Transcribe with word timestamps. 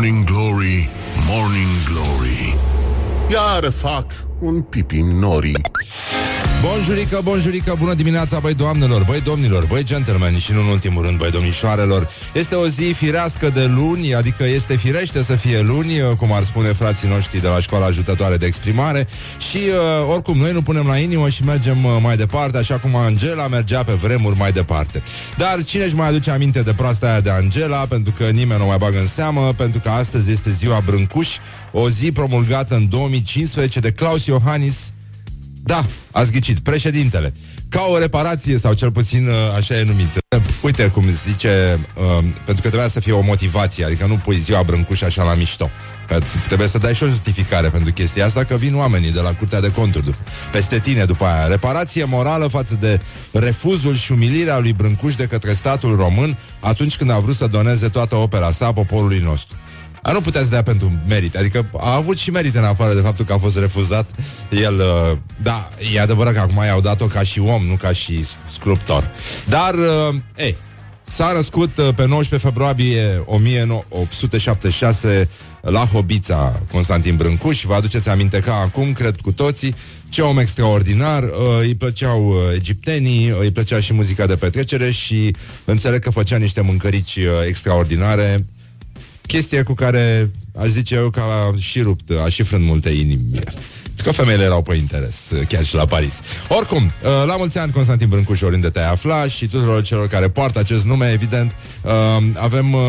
Morning 0.00 0.24
Glory, 0.24 0.88
Morning 1.26 1.72
Glory. 1.84 2.54
Iar 3.28 3.66
fac 3.70 4.14
un 4.40 4.62
pipi 4.64 5.02
nori 5.04 5.52
Bonjurică, 6.62 7.20
bonjurică, 7.22 7.74
bună 7.78 7.94
dimineața, 7.94 8.38
băi 8.38 8.54
doamnelor, 8.54 9.04
băi 9.04 9.20
domnilor, 9.20 9.66
băi 9.66 9.84
gentlemen 9.84 10.38
și 10.38 10.52
nu 10.52 10.60
în 10.60 10.66
ultimul 10.66 11.04
rând, 11.04 11.18
băi 11.18 11.30
domnișoarelor. 11.30 12.08
Este 12.34 12.54
o 12.54 12.66
zi 12.68 12.92
firească 12.96 13.48
de 13.48 13.64
luni, 13.64 14.14
adică 14.14 14.44
este 14.44 14.76
firește 14.76 15.22
să 15.22 15.34
fie 15.34 15.60
luni, 15.60 15.92
cum 16.16 16.32
ar 16.32 16.42
spune 16.42 16.68
frații 16.68 17.08
noștri 17.08 17.40
de 17.40 17.48
la 17.48 17.60
școala 17.60 17.86
ajutătoare 17.86 18.36
de 18.36 18.46
exprimare 18.46 19.06
și 19.50 19.56
uh, 19.56 20.12
oricum 20.12 20.36
noi 20.36 20.52
nu 20.52 20.62
punem 20.62 20.86
la 20.86 20.96
inimă 20.96 21.28
și 21.28 21.44
mergem 21.44 21.84
uh, 21.84 21.98
mai 22.02 22.16
departe, 22.16 22.56
așa 22.56 22.78
cum 22.78 22.96
Angela 22.96 23.48
mergea 23.48 23.82
pe 23.82 23.92
vremuri 23.92 24.36
mai 24.36 24.52
departe. 24.52 25.02
Dar 25.36 25.64
cine 25.64 25.84
își 25.84 25.94
mai 25.94 26.08
aduce 26.08 26.30
aminte 26.30 26.62
de 26.62 26.72
proasta 26.72 27.06
aia 27.06 27.20
de 27.20 27.30
Angela, 27.30 27.76
pentru 27.76 28.12
că 28.16 28.24
nimeni 28.24 28.60
nu 28.60 28.66
mai 28.66 28.78
bagă 28.78 28.98
în 28.98 29.06
seamă, 29.06 29.52
pentru 29.56 29.80
că 29.80 29.88
astăzi 29.88 30.30
este 30.30 30.50
ziua 30.52 30.82
Brâncuș, 30.84 31.28
o 31.72 31.88
zi 31.88 32.12
promulgată 32.12 32.74
în 32.74 32.88
2015 32.88 33.80
de 33.80 33.90
Claus 33.90 34.26
Iohannis, 34.26 34.92
da, 35.70 35.84
ați 36.10 36.32
ghicit, 36.32 36.58
președintele. 36.58 37.34
Ca 37.68 37.86
o 37.90 37.98
reparație, 37.98 38.58
sau 38.58 38.72
cel 38.72 38.92
puțin 38.92 39.28
uh, 39.28 39.34
așa 39.56 39.78
e 39.78 39.82
numit. 39.82 40.08
Uite 40.62 40.86
cum 40.86 41.04
zice, 41.26 41.80
uh, 41.96 42.24
pentru 42.44 42.62
că 42.62 42.68
trebuia 42.68 42.88
să 42.88 43.00
fie 43.00 43.12
o 43.12 43.20
motivație, 43.20 43.84
adică 43.84 44.06
nu 44.06 44.16
pui 44.16 44.36
ziua 44.36 44.62
Brâncuș 44.62 45.00
așa 45.00 45.22
la 45.22 45.34
mișto. 45.34 45.70
Trebuie 46.46 46.68
să 46.68 46.78
dai 46.78 46.94
și 46.94 47.02
o 47.02 47.06
justificare 47.06 47.68
pentru 47.68 47.92
chestia 47.92 48.26
asta 48.26 48.44
Că 48.44 48.56
vin 48.56 48.76
oamenii 48.76 49.12
de 49.12 49.20
la 49.20 49.34
Curtea 49.34 49.60
de 49.60 49.70
Conturi 49.70 50.14
Peste 50.52 50.78
tine 50.78 51.04
după 51.04 51.24
aia 51.24 51.46
Reparație 51.46 52.04
morală 52.04 52.46
față 52.46 52.76
de 52.80 53.00
refuzul 53.32 53.96
și 53.96 54.12
umilirea 54.12 54.58
lui 54.58 54.72
Brâncuș 54.72 55.14
De 55.14 55.26
către 55.26 55.52
statul 55.52 55.96
român 55.96 56.38
Atunci 56.60 56.96
când 56.96 57.10
a 57.10 57.18
vrut 57.18 57.36
să 57.36 57.46
doneze 57.46 57.88
toată 57.88 58.14
opera 58.16 58.50
sa 58.50 58.72
Poporului 58.72 59.18
nostru 59.18 59.56
a 60.02 60.12
nu 60.12 60.20
putea 60.20 60.42
să 60.42 60.48
dea 60.48 60.62
pentru 60.62 60.92
merit. 61.08 61.36
Adică 61.36 61.70
a 61.78 61.94
avut 61.94 62.18
și 62.18 62.30
merit 62.30 62.54
în 62.54 62.64
afară 62.64 62.94
de 62.94 63.00
faptul 63.00 63.24
că 63.24 63.32
a 63.32 63.38
fost 63.38 63.58
refuzat. 63.58 64.10
El, 64.50 64.74
uh, 64.74 65.16
da, 65.42 65.68
e 65.94 66.00
adevărat 66.00 66.34
că 66.34 66.40
acum 66.40 66.62
i-au 66.64 66.80
dat-o 66.80 67.06
ca 67.06 67.22
și 67.22 67.40
om, 67.40 67.66
nu 67.66 67.74
ca 67.74 67.92
și 67.92 68.26
sculptor. 68.52 69.10
Dar, 69.48 69.74
uh, 69.74 70.14
ei, 70.36 70.56
s-a 71.04 71.32
născut 71.32 71.76
uh, 71.76 71.94
pe 71.94 72.06
19 72.06 72.48
februarie 72.48 73.22
1876 73.24 75.28
la 75.60 75.84
Hobița 75.84 76.62
Constantin 76.70 77.16
Brâncuș. 77.16 77.64
Vă 77.64 77.74
aduceți 77.74 78.08
aminte 78.08 78.38
ca 78.38 78.54
acum, 78.54 78.92
cred 78.92 79.16
cu 79.16 79.32
toții, 79.32 79.74
ce 80.08 80.22
om 80.22 80.38
extraordinar, 80.38 81.22
uh, 81.22 81.30
îi 81.60 81.74
plăceau 81.74 82.28
uh, 82.28 82.34
egiptenii, 82.54 83.30
uh, 83.30 83.36
îi 83.40 83.50
plăcea 83.50 83.80
și 83.80 83.92
muzica 83.92 84.26
de 84.26 84.36
petrecere 84.36 84.90
și 84.90 85.34
înțeleg 85.64 86.00
că 86.00 86.10
făcea 86.10 86.36
niște 86.36 86.60
mâncărici 86.60 87.16
uh, 87.16 87.24
extraordinare 87.46 88.44
chestie 89.30 89.62
cu 89.62 89.74
care 89.74 90.30
aș 90.60 90.68
zice 90.68 90.94
eu 90.94 91.10
că 91.10 91.20
a 91.20 91.54
și 91.58 91.80
rupt, 91.80 92.10
a 92.24 92.28
și 92.28 92.42
frânt 92.42 92.64
multe 92.64 92.90
inimi. 92.90 93.24
Că 94.02 94.12
femeile 94.12 94.42
erau 94.42 94.62
pe 94.62 94.74
interes, 94.74 95.32
chiar 95.48 95.64
și 95.64 95.74
la 95.74 95.86
Paris. 95.86 96.20
Oricum, 96.48 96.84
uh, 96.84 97.24
la 97.26 97.36
mulți 97.36 97.58
ani, 97.58 97.72
Constantin 97.72 98.08
Brâncuș, 98.08 98.40
oriunde 98.40 98.68
te-ai 98.68 98.90
afla 98.90 99.28
și 99.28 99.46
tuturor 99.46 99.82
celor 99.82 100.06
care 100.06 100.28
poartă 100.28 100.58
acest 100.58 100.84
nume, 100.84 101.10
evident, 101.12 101.54
uh, 101.82 101.92
avem 102.34 102.72
uh, 102.72 102.80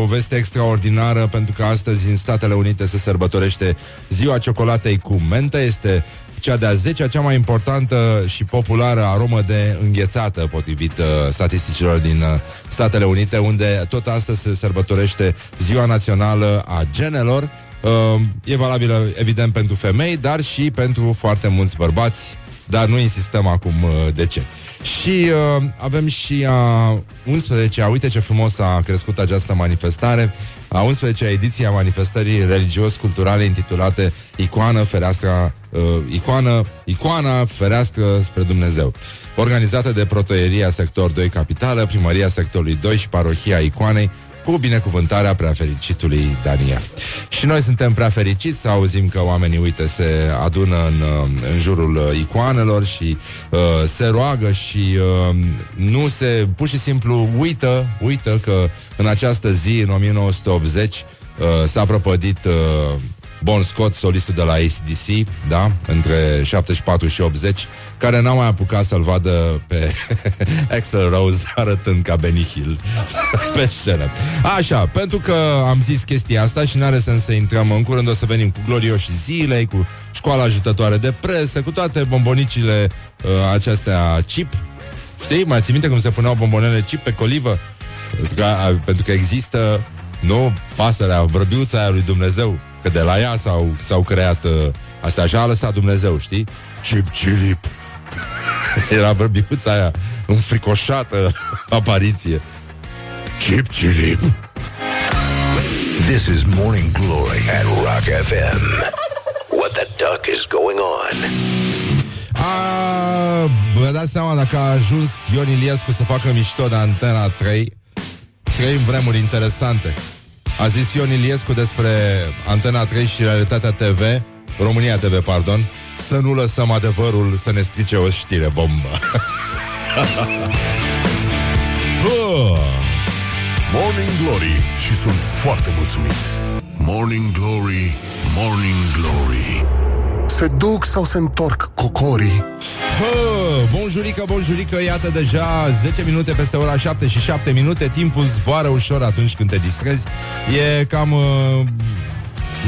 o 0.00 0.04
veste 0.04 0.36
extraordinară 0.36 1.26
pentru 1.26 1.54
că 1.56 1.64
astăzi 1.64 2.08
în 2.08 2.16
Statele 2.16 2.54
Unite 2.54 2.86
se 2.86 2.98
sărbătorește 2.98 3.76
Ziua 4.08 4.38
Ciocolatei 4.38 4.98
cu 4.98 5.14
mentă. 5.14 5.60
Este 5.60 6.04
cea 6.44 6.56
de-a 6.56 6.72
10 6.72 7.08
cea 7.08 7.20
mai 7.20 7.34
importantă 7.34 8.22
și 8.26 8.44
populară 8.44 9.04
aromă 9.04 9.40
de 9.40 9.78
înghețată, 9.82 10.46
potrivit 10.50 10.98
uh, 10.98 11.04
statisticilor 11.30 11.98
din 11.98 12.20
uh, 12.20 12.40
Statele 12.68 13.04
Unite, 13.04 13.38
unde 13.38 13.84
tot 13.88 14.06
astăzi 14.06 14.40
se 14.40 14.54
sărbătorește 14.54 15.34
Ziua 15.58 15.84
Națională 15.84 16.64
a 16.66 16.82
Genelor. 16.90 17.50
Uh, 17.82 18.20
e 18.44 18.56
valabilă, 18.56 19.06
evident, 19.14 19.52
pentru 19.52 19.74
femei, 19.74 20.16
dar 20.16 20.40
și 20.40 20.70
pentru 20.70 21.12
foarte 21.18 21.48
mulți 21.48 21.76
bărbați, 21.76 22.36
dar 22.64 22.86
nu 22.86 22.98
insistăm 22.98 23.46
acum 23.46 23.82
uh, 23.82 23.90
de 24.14 24.26
ce. 24.26 24.42
Și 24.82 25.30
uh, 25.56 25.64
avem 25.78 26.06
și 26.06 26.46
a 26.48 27.02
11-a, 27.26 27.88
uite 27.88 28.08
ce 28.08 28.20
frumos 28.20 28.58
a 28.58 28.82
crescut 28.84 29.18
această 29.18 29.54
manifestare, 29.54 30.34
a 30.68 30.86
11-a 30.86 31.30
ediție 31.30 31.66
a 31.66 31.70
manifestării 31.70 32.46
religios-culturale 32.46 33.44
intitulate 33.44 34.12
Icoană, 34.36 34.82
fereastra, 34.82 35.54
uh, 35.74 35.82
icoană, 36.10 36.66
Icoana, 36.84 37.44
fereastră 37.44 38.20
spre 38.20 38.42
Dumnezeu 38.42 38.92
organizată 39.36 39.90
de 39.90 40.04
Protoieria 40.04 40.70
Sector 40.70 41.10
2 41.10 41.28
Capitală, 41.28 41.86
Primăria 41.86 42.28
Sectorului 42.28 42.78
2 42.80 42.96
și 42.96 43.08
Parohia 43.08 43.58
Icoanei, 43.58 44.10
cu 44.44 44.58
binecuvântarea 44.58 45.34
preafericitului 45.34 46.38
Daniel. 46.42 46.82
Și 47.28 47.46
noi 47.46 47.62
suntem 47.62 47.92
prea 47.92 48.08
fericiți 48.08 48.60
să 48.60 48.68
auzim 48.68 49.08
că 49.08 49.22
oamenii, 49.22 49.58
uite, 49.58 49.86
se 49.86 50.30
adună 50.42 50.76
în, 50.86 51.00
uh, 51.00 51.28
în 51.52 51.58
jurul 51.58 51.96
uh, 51.96 52.16
icoanelor 52.18 52.84
și 52.84 53.16
uh, 53.50 53.58
se 53.86 54.06
roagă 54.06 54.52
și 54.52 54.98
uh, 55.28 55.36
nu 55.74 56.08
se, 56.08 56.48
pur 56.56 56.68
și 56.68 56.78
simplu, 56.78 57.28
uită, 57.38 57.88
uită 58.00 58.40
că 58.42 58.70
în 58.96 59.06
această 59.06 59.52
zi, 59.52 59.78
în 59.78 59.90
1980, 59.90 60.96
uh, 61.38 61.46
s-a 61.68 61.84
prăpădit 61.84 62.44
uh, 62.44 62.52
Bon 63.44 63.62
Scott, 63.62 63.94
solistul 63.94 64.34
de 64.34 64.42
la 64.42 64.52
ACDC, 64.52 65.28
da, 65.48 65.70
între 65.86 66.42
74 66.42 67.08
și 67.08 67.20
80, 67.20 67.66
care 67.98 68.20
n-a 68.20 68.32
mai 68.32 68.46
apucat 68.46 68.84
să-l 68.84 69.02
vadă 69.02 69.62
pe 69.66 69.94
Axel 70.76 71.08
Rose 71.08 71.44
arătând 71.54 72.02
ca 72.02 72.16
Benny 72.16 72.44
Hill 72.52 72.80
pe 73.54 73.66
scenă. 73.66 74.10
Așa, 74.56 74.86
pentru 74.86 75.18
că 75.18 75.64
am 75.68 75.82
zis 75.82 76.02
chestia 76.02 76.42
asta 76.42 76.64
și 76.64 76.76
n-are 76.76 76.98
sens 76.98 77.24
să 77.24 77.32
intrăm 77.32 77.70
în 77.70 77.82
curând, 77.82 78.08
o 78.08 78.14
să 78.14 78.26
venim 78.26 78.50
cu 78.50 78.60
glorioși 78.66 79.12
zilei, 79.12 79.66
cu 79.66 79.86
școala 80.12 80.42
ajutătoare 80.42 80.96
de 80.96 81.14
presă, 81.20 81.62
cu 81.62 81.70
toate 81.70 82.02
bombonicile 82.02 82.88
uh, 83.24 83.30
acestea 83.52 84.20
chip. 84.26 84.52
Știi? 85.22 85.44
Mai 85.44 85.60
ții 85.60 85.72
minte 85.72 85.88
cum 85.88 86.00
se 86.00 86.10
puneau 86.10 86.34
bombonele 86.34 86.84
chip 86.86 87.02
pe 87.02 87.12
colivă? 87.12 87.58
Pentru 88.16 88.34
că, 88.34 88.44
pentru 88.84 89.04
că 89.04 89.12
există, 89.12 89.82
nu, 90.20 90.52
pasărea, 90.76 91.22
vrăbiuța 91.22 91.78
aia 91.78 91.88
lui 91.88 92.02
Dumnezeu 92.06 92.58
Că 92.84 92.90
de 92.90 93.00
la 93.00 93.20
ea 93.20 93.36
s-au, 93.36 93.74
s-au 93.82 94.02
creat 94.02 94.44
uh, 94.44 94.50
Asta 95.00 95.22
așa 95.22 95.40
a 95.40 95.46
lăsat 95.46 95.72
Dumnezeu, 95.72 96.18
știi? 96.18 96.46
Chip 96.82 97.08
chilip. 97.08 97.58
Era 98.98 99.12
vorbiuța 99.12 99.72
aia 99.72 99.90
Înfricoșată 100.26 101.32
apariție. 101.78 102.40
Chip 103.38 103.68
chilip. 103.68 104.18
This 106.06 106.26
is 106.26 106.42
Morning 106.42 106.92
Glory 106.92 107.40
at 107.50 107.62
Rock 107.62 108.24
FM 108.24 108.60
What 109.48 109.72
the 109.72 109.86
duck 109.96 110.26
is 110.34 110.46
going 110.46 110.78
on? 110.78 111.30
A, 112.32 113.50
vă 113.74 113.90
dați 113.92 114.12
seama 114.12 114.34
dacă 114.34 114.56
a 114.56 114.70
ajuns 114.70 115.10
Ion 115.34 115.48
Iliescu 115.48 115.92
să 115.92 116.02
facă 116.02 116.32
mișto 116.32 116.68
de 116.68 116.74
Antena 116.74 117.28
3 117.28 117.72
Trăim 118.56 118.80
vremuri 118.86 119.18
interesante 119.18 119.94
a 120.58 120.68
zis 120.68 120.92
Ion 120.94 121.10
Iliescu 121.10 121.52
despre 121.52 121.88
Antena 122.46 122.84
3 122.84 123.06
și 123.06 123.22
Realitatea 123.22 123.70
TV, 123.70 124.00
România 124.58 124.96
TV, 124.96 125.22
pardon, 125.22 125.64
să 126.08 126.18
nu 126.18 126.34
lăsăm 126.34 126.70
adevărul 126.70 127.36
să 127.36 127.52
ne 127.52 127.60
strice 127.60 127.96
o 127.96 128.08
știre 128.08 128.48
bombă. 128.54 128.88
Morning 133.74 134.10
Glory 134.22 134.60
și 134.86 134.94
sunt 134.96 135.14
foarte 135.42 135.68
mulțumit. 135.76 136.14
Morning 136.76 137.32
Glory, 137.32 137.94
Morning 138.34 138.82
Glory. 138.98 139.64
Se 140.26 140.46
duc 140.46 140.84
sau 140.84 141.04
se 141.04 141.18
întorc 141.18 141.70
cocorii? 141.74 142.44
Hă, 142.98 143.76
bonjurică, 143.78 144.24
bonjurică, 144.26 144.82
iată 144.82 145.08
deja 145.08 145.68
10 145.82 146.02
minute 146.04 146.32
peste 146.32 146.56
ora 146.56 146.76
7 146.76 147.08
și 147.08 147.20
7 147.20 147.50
minute. 147.50 147.88
Timpul 147.88 148.24
zboară 148.24 148.68
ușor 148.68 149.02
atunci 149.02 149.36
când 149.36 149.50
te 149.50 149.56
distrezi. 149.56 150.02
E 150.80 150.84
cam 150.84 151.12
uh, 151.12 151.20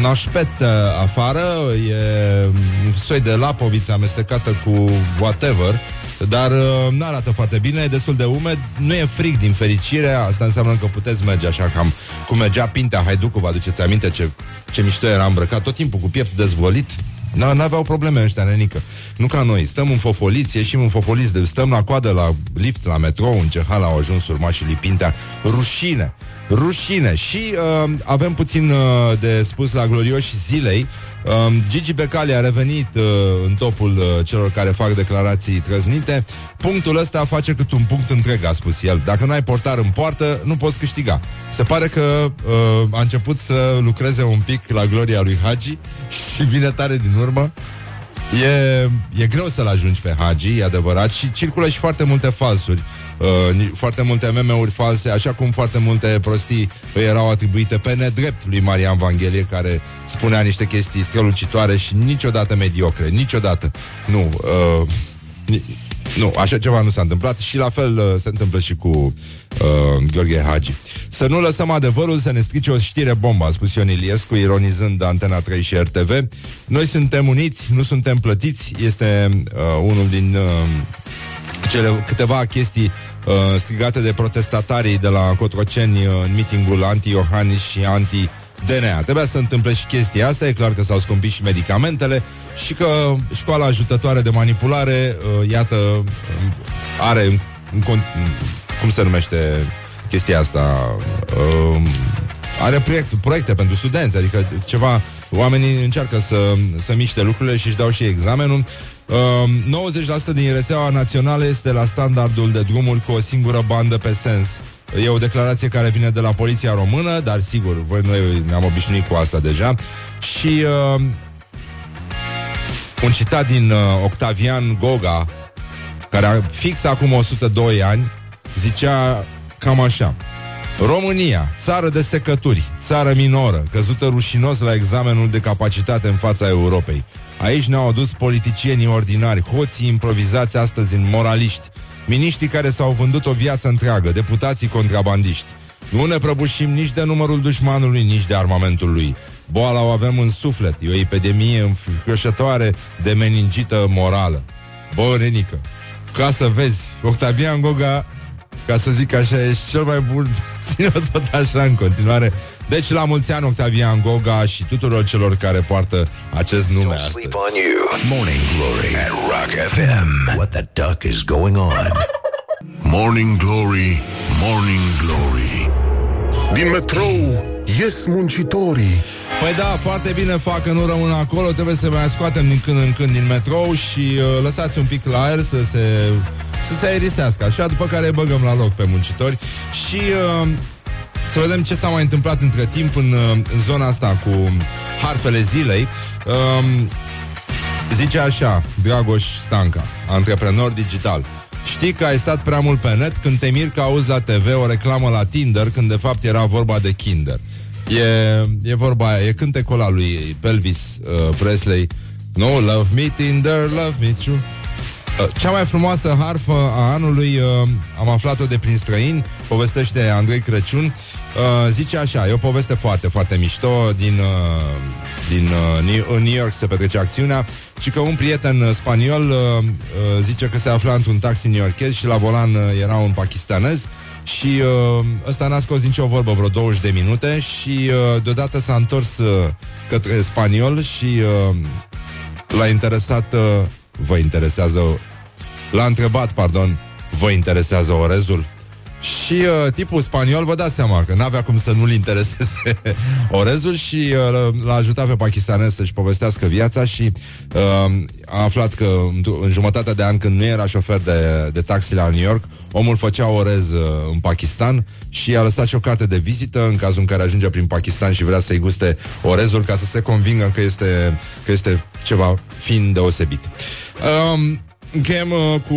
nașpet 0.00 0.48
uh, 0.60 0.66
afară. 1.02 1.44
E 1.88 2.46
un 2.86 2.92
soi 2.92 3.20
de 3.20 3.30
lapoviță 3.30 3.92
amestecată 3.92 4.50
cu 4.64 4.90
whatever 5.20 5.80
dar 6.28 6.50
uh, 6.50 6.92
nu 6.92 7.04
arată 7.04 7.30
foarte 7.30 7.58
bine, 7.58 7.80
e 7.82 7.86
destul 7.86 8.16
de 8.16 8.24
umed, 8.24 8.58
nu 8.78 8.94
e 8.94 9.04
frig 9.04 9.36
din 9.36 9.52
fericire, 9.52 10.12
asta 10.12 10.44
înseamnă 10.44 10.76
că 10.76 10.86
puteți 10.86 11.24
merge 11.24 11.46
așa 11.46 11.70
cam 11.74 11.92
cum 12.26 12.38
mergea 12.38 12.66
Pintea. 12.66 13.02
Haiducu, 13.04 13.38
vă 13.38 13.48
aduceți 13.48 13.82
aminte 13.82 14.10
ce, 14.10 14.30
ce 14.70 14.82
mișto 14.82 15.06
era 15.06 15.24
îmbrăcat, 15.24 15.62
tot 15.62 15.74
timpul 15.74 15.98
cu 15.98 16.08
pieptul 16.08 16.44
dezvolit, 16.44 16.90
N-aveau 17.34 17.82
probleme 17.82 18.22
ăștia, 18.22 18.44
nenică. 18.44 18.82
Nu 19.16 19.26
ca 19.26 19.42
noi. 19.42 19.64
Stăm 19.64 19.90
în 19.90 19.96
fofoliți, 19.96 20.56
ieșim 20.56 20.80
în 20.80 20.88
fofoliți, 20.88 21.32
stăm 21.44 21.70
la 21.70 21.82
coadă 21.82 22.10
la 22.10 22.32
lift, 22.54 22.86
la 22.86 22.96
metrou, 22.96 23.40
în 23.40 23.48
ce 23.48 23.64
hal 23.68 23.82
au 23.82 23.98
ajuns 23.98 24.28
urmașii 24.28 24.66
lipintea. 24.66 25.14
Rușine! 25.44 26.14
Rușine. 26.50 27.14
Și 27.14 27.38
uh, 27.84 27.90
avem 28.04 28.34
puțin 28.34 28.70
uh, 28.70 29.18
de 29.20 29.42
spus 29.42 29.72
la 29.72 29.86
glorioși 29.86 30.36
zilei. 30.46 30.86
Uh, 31.24 31.32
Gigi 31.68 31.92
Becali 31.92 32.34
a 32.34 32.40
revenit 32.40 32.88
uh, 32.94 33.02
în 33.46 33.54
topul 33.54 33.96
uh, 33.96 34.26
celor 34.26 34.50
care 34.50 34.70
fac 34.70 34.94
declarații 34.94 35.60
trăznite. 35.60 36.24
Punctul 36.56 36.96
ăsta 36.96 37.24
face 37.24 37.54
cât 37.54 37.70
un 37.72 37.84
punct 37.84 38.10
întreg, 38.10 38.44
a 38.44 38.52
spus 38.52 38.82
el. 38.82 39.02
Dacă 39.04 39.24
nu 39.24 39.32
ai 39.32 39.42
portar 39.42 39.78
în 39.78 39.90
poartă, 39.94 40.40
nu 40.44 40.56
poți 40.56 40.78
câștiga. 40.78 41.20
Se 41.50 41.62
pare 41.62 41.86
că 41.86 42.32
uh, 42.46 42.88
a 42.90 43.00
început 43.00 43.36
să 43.36 43.78
lucreze 43.82 44.22
un 44.22 44.40
pic 44.44 44.60
la 44.68 44.86
gloria 44.86 45.20
lui 45.20 45.38
Hagi 45.42 45.78
și 46.34 46.42
vine 46.42 46.70
tare 46.70 46.96
din 46.96 47.14
urmă. 47.20 47.52
E, 48.42 48.90
e 49.22 49.26
greu 49.26 49.48
să-l 49.48 49.66
ajungi 49.66 50.00
pe 50.00 50.14
Hagi, 50.18 50.58
e 50.58 50.64
adevărat, 50.64 51.10
și 51.10 51.32
circulă 51.32 51.68
și 51.68 51.78
foarte 51.78 52.04
multe 52.04 52.26
falsuri. 52.26 52.78
Uh, 52.78 53.05
foarte 53.72 54.02
multe 54.02 54.30
meme-uri 54.30 54.70
false, 54.70 55.10
așa 55.10 55.32
cum 55.32 55.50
foarte 55.50 55.78
multe 55.78 56.18
prostii 56.20 56.68
îi 56.94 57.02
erau 57.02 57.30
atribuite 57.30 57.78
pe 57.78 57.94
nedrept 57.94 58.46
lui 58.46 58.60
Marian 58.60 58.98
Vanghelie, 58.98 59.46
care 59.50 59.80
spunea 60.08 60.40
niște 60.40 60.64
chestii 60.64 61.02
strălucitoare 61.02 61.76
și 61.76 61.94
niciodată 62.04 62.56
mediocre, 62.56 63.08
niciodată. 63.08 63.70
Nu, 64.06 64.30
uh, 64.80 64.88
ni- 65.46 65.62
nu, 66.18 66.32
așa 66.38 66.58
ceva 66.58 66.82
nu 66.82 66.90
s-a 66.90 67.00
întâmplat 67.00 67.38
și 67.38 67.56
la 67.56 67.68
fel 67.68 67.98
uh, 67.98 68.04
se 68.20 68.28
întâmplă 68.28 68.58
și 68.60 68.74
cu 68.74 68.88
uh, 68.88 70.04
Gheorghe 70.12 70.42
Hagi. 70.46 70.72
Să 71.08 71.26
nu 71.26 71.40
lăsăm 71.40 71.70
adevărul 71.70 72.18
să 72.18 72.32
ne 72.32 72.40
strice 72.40 72.70
o 72.70 72.78
știre 72.78 73.14
bombă, 73.14 73.44
a 73.44 73.50
spus 73.50 73.74
Ion 73.74 73.88
Iliescu, 73.88 74.34
ironizând 74.34 75.02
Antena 75.02 75.40
3 75.40 75.62
și 75.62 75.74
RTV. 75.74 76.10
Noi 76.64 76.86
suntem 76.86 77.28
uniți, 77.28 77.72
nu 77.72 77.82
suntem 77.82 78.18
plătiți, 78.18 78.72
este 78.84 79.28
uh, 79.54 79.60
unul 79.82 80.08
din 80.08 80.34
uh, 80.34 80.68
cele 81.70 82.04
câteva 82.06 82.44
chestii 82.44 82.92
uh, 83.26 83.34
strigate 83.58 84.00
de 84.00 84.12
protestatarii 84.12 84.98
de 84.98 85.08
la 85.08 85.34
Cotroceni 85.38 86.06
uh, 86.06 86.12
în 86.24 86.34
mitingul 86.34 86.84
anti-Iohannis 86.84 87.62
și 87.62 87.84
anti 87.84 88.28
DNA. 88.64 89.02
Trebuia 89.02 89.24
să 89.24 89.30
se 89.30 89.38
întâmple 89.38 89.74
și 89.74 89.86
chestia 89.86 90.28
asta, 90.28 90.46
e 90.46 90.52
clar 90.52 90.74
că 90.74 90.82
s-au 90.82 90.98
scumpit 90.98 91.32
și 91.32 91.42
medicamentele 91.42 92.22
și 92.66 92.74
că 92.74 93.14
școala 93.34 93.66
ajutătoare 93.66 94.20
de 94.20 94.30
manipulare, 94.30 95.16
uh, 95.40 95.50
iată, 95.50 95.74
uh, 95.74 96.04
are 97.00 97.26
în, 97.26 97.38
în, 97.72 97.80
cont- 97.80 98.12
cum 98.80 98.90
se 98.90 99.02
numește 99.02 99.66
chestia 100.08 100.38
asta, 100.38 100.96
uh, 101.36 101.82
are 102.60 102.80
proiect, 102.80 103.14
proiecte 103.14 103.54
pentru 103.54 103.74
studenți, 103.74 104.16
adică 104.16 104.46
ceva, 104.64 105.02
oamenii 105.30 105.84
încearcă 105.84 106.18
să, 106.18 106.36
să 106.78 106.94
miște 106.94 107.22
lucrurile 107.22 107.56
și 107.56 107.66
își 107.66 107.76
dau 107.76 107.90
și 107.90 108.04
examenul. 108.04 108.64
Uh, 109.06 109.16
90% 110.30 110.32
din 110.34 110.52
rețeaua 110.52 110.90
națională 110.90 111.44
este 111.44 111.72
la 111.72 111.84
standardul 111.84 112.50
de 112.52 112.62
drumuri 112.62 113.00
cu 113.00 113.12
o 113.12 113.20
singură 113.20 113.64
bandă 113.66 113.98
pe 113.98 114.16
sens. 114.22 114.46
E 115.04 115.08
o 115.08 115.18
declarație 115.18 115.68
care 115.68 115.88
vine 115.88 116.10
de 116.10 116.20
la 116.20 116.32
poliția 116.32 116.74
română, 116.74 117.20
dar 117.20 117.40
sigur, 117.40 117.84
voi 117.84 118.00
noi 118.04 118.42
ne-am 118.46 118.64
obișnuit 118.64 119.06
cu 119.06 119.14
asta 119.14 119.38
deja. 119.38 119.74
Și 120.20 120.64
uh, 120.94 121.00
un 123.04 123.12
citat 123.12 123.46
din 123.46 123.70
uh, 123.70 123.78
Octavian 124.04 124.76
Goga, 124.80 125.26
care 126.10 126.26
a 126.26 126.42
fix 126.42 126.84
acum 126.84 127.12
102 127.12 127.82
ani, 127.82 128.10
zicea 128.58 129.24
cam 129.58 129.80
așa. 129.80 130.14
România, 130.78 131.48
țară 131.60 131.88
de 131.88 132.02
secături, 132.02 132.62
țară 132.80 133.12
minoră, 133.12 133.64
căzută 133.72 134.06
rușinos 134.06 134.60
la 134.60 134.74
examenul 134.74 135.28
de 135.28 135.40
capacitate 135.40 136.08
în 136.08 136.14
fața 136.14 136.48
Europei. 136.48 137.04
Aici 137.38 137.66
ne-au 137.66 137.88
adus 137.88 138.12
politicienii 138.12 138.86
ordinari, 138.86 139.40
hoții 139.40 139.88
improvizați 139.88 140.56
astăzi 140.56 140.94
în 140.94 141.06
moraliști, 141.10 141.68
miniștrii 142.06 142.48
care 142.48 142.70
s-au 142.70 142.90
vândut 142.90 143.26
o 143.26 143.32
viață 143.32 143.68
întreagă, 143.68 144.12
deputații 144.12 144.68
contrabandiști. 144.68 145.46
Nu 145.88 146.06
ne 146.06 146.18
prăbușim 146.18 146.70
nici 146.70 146.92
de 146.92 147.04
numărul 147.04 147.40
dușmanului, 147.40 148.02
nici 148.02 148.26
de 148.26 148.34
armamentul 148.34 148.92
lui. 148.92 149.16
Boala 149.50 149.82
o 149.82 149.88
avem 149.88 150.18
în 150.18 150.30
suflet, 150.30 150.74
e 150.80 150.88
o 150.88 150.94
epidemie 150.94 151.60
înfricoșătoare 151.60 152.74
de 153.02 153.12
meningită 153.12 153.86
morală. 153.88 154.44
Bă, 154.94 155.16
Renică, 155.18 155.60
ca 156.12 156.30
să 156.30 156.46
vezi, 156.46 156.80
Octavian 157.02 157.60
Goga 157.60 158.06
ca 158.66 158.78
să 158.78 158.90
zic 158.90 159.14
așa, 159.14 159.44
ești 159.44 159.70
cel 159.70 159.82
mai 159.82 160.00
bun 160.00 160.28
Ține 160.66 160.92
tot 161.12 161.26
așa 161.32 161.62
în 161.62 161.74
continuare 161.74 162.32
Deci 162.68 162.90
la 162.90 163.04
mulți 163.04 163.32
ani 163.32 163.46
Octavian 163.46 164.00
Goga 164.00 164.46
Și 164.46 164.64
tuturor 164.64 165.04
celor 165.04 165.36
care 165.36 165.58
poartă 165.58 166.08
acest 166.34 166.70
nume 166.70 166.94
Don't 166.94 166.96
astăzi 166.96 167.12
sleep 167.12 167.34
on 167.34 167.54
you. 167.54 168.16
Morning 168.16 168.40
Glory 168.56 168.96
at 168.96 169.08
Rock 169.08 169.50
FM. 169.68 170.36
What 170.36 170.50
the 170.50 170.68
duck 170.72 171.02
is 171.02 171.22
going 171.22 171.56
on? 171.56 171.92
Morning 172.78 173.36
Glory, 173.36 174.02
Morning 174.40 174.86
Glory 175.02 175.70
Din 176.52 176.70
metrou 176.70 177.44
ies 177.80 178.06
muncitorii 178.06 178.96
Păi 179.40 179.54
da, 179.54 179.64
foarte 179.64 180.12
bine 180.12 180.32
fac 180.32 180.62
că 180.62 180.72
nu 180.72 180.86
rămân 180.86 181.10
acolo 181.10 181.52
Trebuie 181.52 181.74
să 181.74 181.90
mai 181.90 182.08
scoatem 182.14 182.48
din 182.48 182.60
când 182.64 182.78
în 182.78 182.92
când 182.92 183.12
din 183.12 183.26
metrou 183.26 183.74
Și 183.74 184.00
uh, 184.00 184.42
lăsați 184.42 184.78
un 184.78 184.84
pic 184.84 185.06
la 185.06 185.22
aer 185.22 185.38
să 185.38 185.56
se, 185.72 186.12
să 186.64 186.74
se 186.80 186.86
aerisească 186.86 187.44
Așa, 187.44 187.66
după 187.66 187.86
care 187.86 188.06
îi 188.06 188.12
băgăm 188.12 188.42
la 188.44 188.54
loc 188.54 188.72
pe 188.72 188.84
muncitori 188.88 189.38
Și 189.86 190.00
uh, 190.42 190.48
să 191.32 191.40
vedem 191.40 191.62
ce 191.62 191.74
s-a 191.74 191.88
mai 191.88 192.02
întâmplat 192.02 192.42
între 192.42 192.66
timp 192.66 192.96
În, 192.96 193.12
uh, 193.12 193.32
în 193.32 193.60
zona 193.66 193.86
asta 193.86 194.20
cu 194.24 194.56
harfele 195.02 195.40
zilei 195.40 195.88
uh, 196.26 196.64
Zice 197.94 198.18
așa, 198.18 198.62
Dragoș 198.82 199.24
Stanca, 199.44 199.84
antreprenor 200.08 200.72
digital. 200.72 201.24
Știi 201.64 201.92
că 201.92 202.04
ai 202.04 202.18
stat 202.18 202.42
prea 202.42 202.60
mult 202.60 202.80
pe 202.80 202.94
net 202.94 203.16
când 203.16 203.38
te 203.38 203.50
miri 203.50 203.70
că 203.70 203.80
auzi 203.80 204.08
la 204.08 204.20
TV 204.20 204.46
o 204.62 204.66
reclamă 204.66 205.08
la 205.08 205.24
Tinder 205.24 205.70
când 205.70 205.88
de 205.88 205.96
fapt 205.96 206.24
era 206.24 206.44
vorba 206.44 206.78
de 206.78 206.92
Kinder. 206.92 207.40
E, 207.88 208.70
e 208.70 208.74
vorba 208.74 209.08
aia, 209.08 209.26
e 209.26 209.32
cântecul 209.32 209.80
ăla 209.80 209.90
lui 209.90 210.36
Pelvis 210.40 210.78
uh, 210.78 211.36
Presley. 211.38 211.86
No, 212.34 212.48
love 212.48 212.88
me 212.94 213.12
Tinder, 213.16 213.70
love 213.70 213.94
me 214.00 214.14
true. 214.22 214.34
Uh, 215.20 215.28
Cea 215.38 215.50
mai 215.50 215.64
frumoasă 215.64 216.16
harfă 216.20 216.52
a 216.52 216.92
anului 216.92 217.36
uh, 217.36 217.68
Am 217.98 218.08
aflat-o 218.08 218.44
de 218.44 218.58
prin 218.58 218.76
străini 218.76 219.24
Povestește 219.48 220.08
Andrei 220.08 220.40
Crăciun 220.40 220.94
uh, 221.36 221.70
Zice 221.70 221.96
așa, 221.96 222.28
e 222.28 222.32
o 222.32 222.36
poveste 222.36 222.74
foarte, 222.74 223.08
foarte 223.08 223.36
mișto 223.36 223.92
Din, 223.96 224.18
uh, 224.18 225.28
din 225.28 225.46
uh, 225.46 225.92
New, 225.92 226.16
în 226.16 226.22
New 226.22 226.34
York 226.34 226.52
se 226.52 226.66
petrece 226.66 226.98
acțiunea 226.98 227.46
Și 227.80 227.90
că 227.90 228.00
un 228.00 228.14
prieten 228.14 228.60
uh, 228.60 228.74
spaniol 228.74 229.30
uh, 229.30 229.36
uh, 229.36 230.22
Zice 230.22 230.46
că 230.46 230.58
se 230.58 230.68
afla 230.68 230.94
într-un 230.94 231.18
taxi 231.18 231.48
newyorkez 231.48 231.94
Și 231.94 232.06
la 232.06 232.16
volan 232.16 232.54
uh, 232.54 232.60
era 232.80 232.94
un 232.94 233.12
pakistanez 233.12 233.86
și 234.26 234.46
uh, 234.46 235.04
ăsta 235.26 235.48
n-a 235.48 235.60
scos 235.60 235.82
nicio 235.82 236.06
vorbă 236.06 236.32
vreo 236.32 236.48
20 236.48 236.80
de 236.80 236.90
minute 236.94 237.40
și 237.40 237.90
uh, 237.90 238.22
deodată 238.22 238.60
s-a 238.60 238.74
întors 238.74 239.18
uh, 239.18 239.48
către 239.88 240.20
spaniol 240.22 240.82
și 240.82 241.04
uh, 241.04 241.56
l-a 242.58 242.66
interesat, 242.66 243.32
uh, 243.32 243.40
vă 243.98 244.16
interesează, 244.16 244.80
l-a 245.70 245.84
întrebat, 245.84 246.32
pardon, 246.32 246.78
vă 247.10 247.30
interesează 247.30 247.92
orezul? 247.92 248.55
Și 249.06 249.32
uh, 249.32 249.72
tipul 249.72 250.00
spaniol, 250.00 250.44
vă 250.44 250.54
dați 250.54 250.74
seama 250.74 251.04
că 251.04 251.14
n-avea 251.14 251.42
cum 251.42 251.58
să 251.58 251.72
nu-l 251.72 251.90
intereseze 251.90 252.80
orezul 253.40 253.74
și 253.74 253.96
uh, 253.96 254.62
l-a 254.64 254.74
ajutat 254.74 255.06
pe 255.06 255.16
pakistanez 255.16 255.74
să-și 255.74 255.92
povestească 255.92 256.46
viața 256.46 256.84
și 256.84 257.12
uh, 257.54 257.92
a 258.26 258.42
aflat 258.42 258.74
că 258.74 258.84
în, 258.84 259.22
în 259.42 259.50
jumătatea 259.50 259.94
de 259.94 260.04
an 260.04 260.18
când 260.18 260.36
nu 260.36 260.44
era 260.44 260.66
șofer 260.66 260.98
de, 260.98 261.50
de 261.52 261.60
taxi 261.60 261.94
la 261.94 262.08
New 262.08 262.22
York, 262.22 262.44
omul 262.72 262.96
făcea 262.96 263.28
orez 263.28 263.72
uh, 263.72 263.80
în 264.12 264.18
Pakistan 264.18 264.86
și 265.08 265.36
a 265.36 265.42
lăsat 265.42 265.66
și 265.66 265.74
o 265.74 265.80
carte 265.80 266.06
de 266.06 266.16
vizită 266.16 266.66
în 266.66 266.76
cazul 266.76 267.00
în 267.00 267.06
care 267.06 267.22
ajunge 267.22 267.50
prin 267.50 267.66
Pakistan 267.66 268.12
și 268.12 268.24
vrea 268.24 268.40
să-i 268.40 268.58
guste 268.58 268.98
orezul 269.22 269.62
ca 269.62 269.76
să 269.76 269.84
se 269.84 270.00
convingă 270.00 270.50
că 270.54 270.60
este, 270.60 271.18
că 271.44 271.52
este 271.52 271.84
ceva 272.02 272.34
fin 272.56 272.92
deosebit. 272.92 273.40
Um, 274.34 274.60
Încheiem 274.92 275.30
uh, 275.30 275.60
cu 275.68 275.76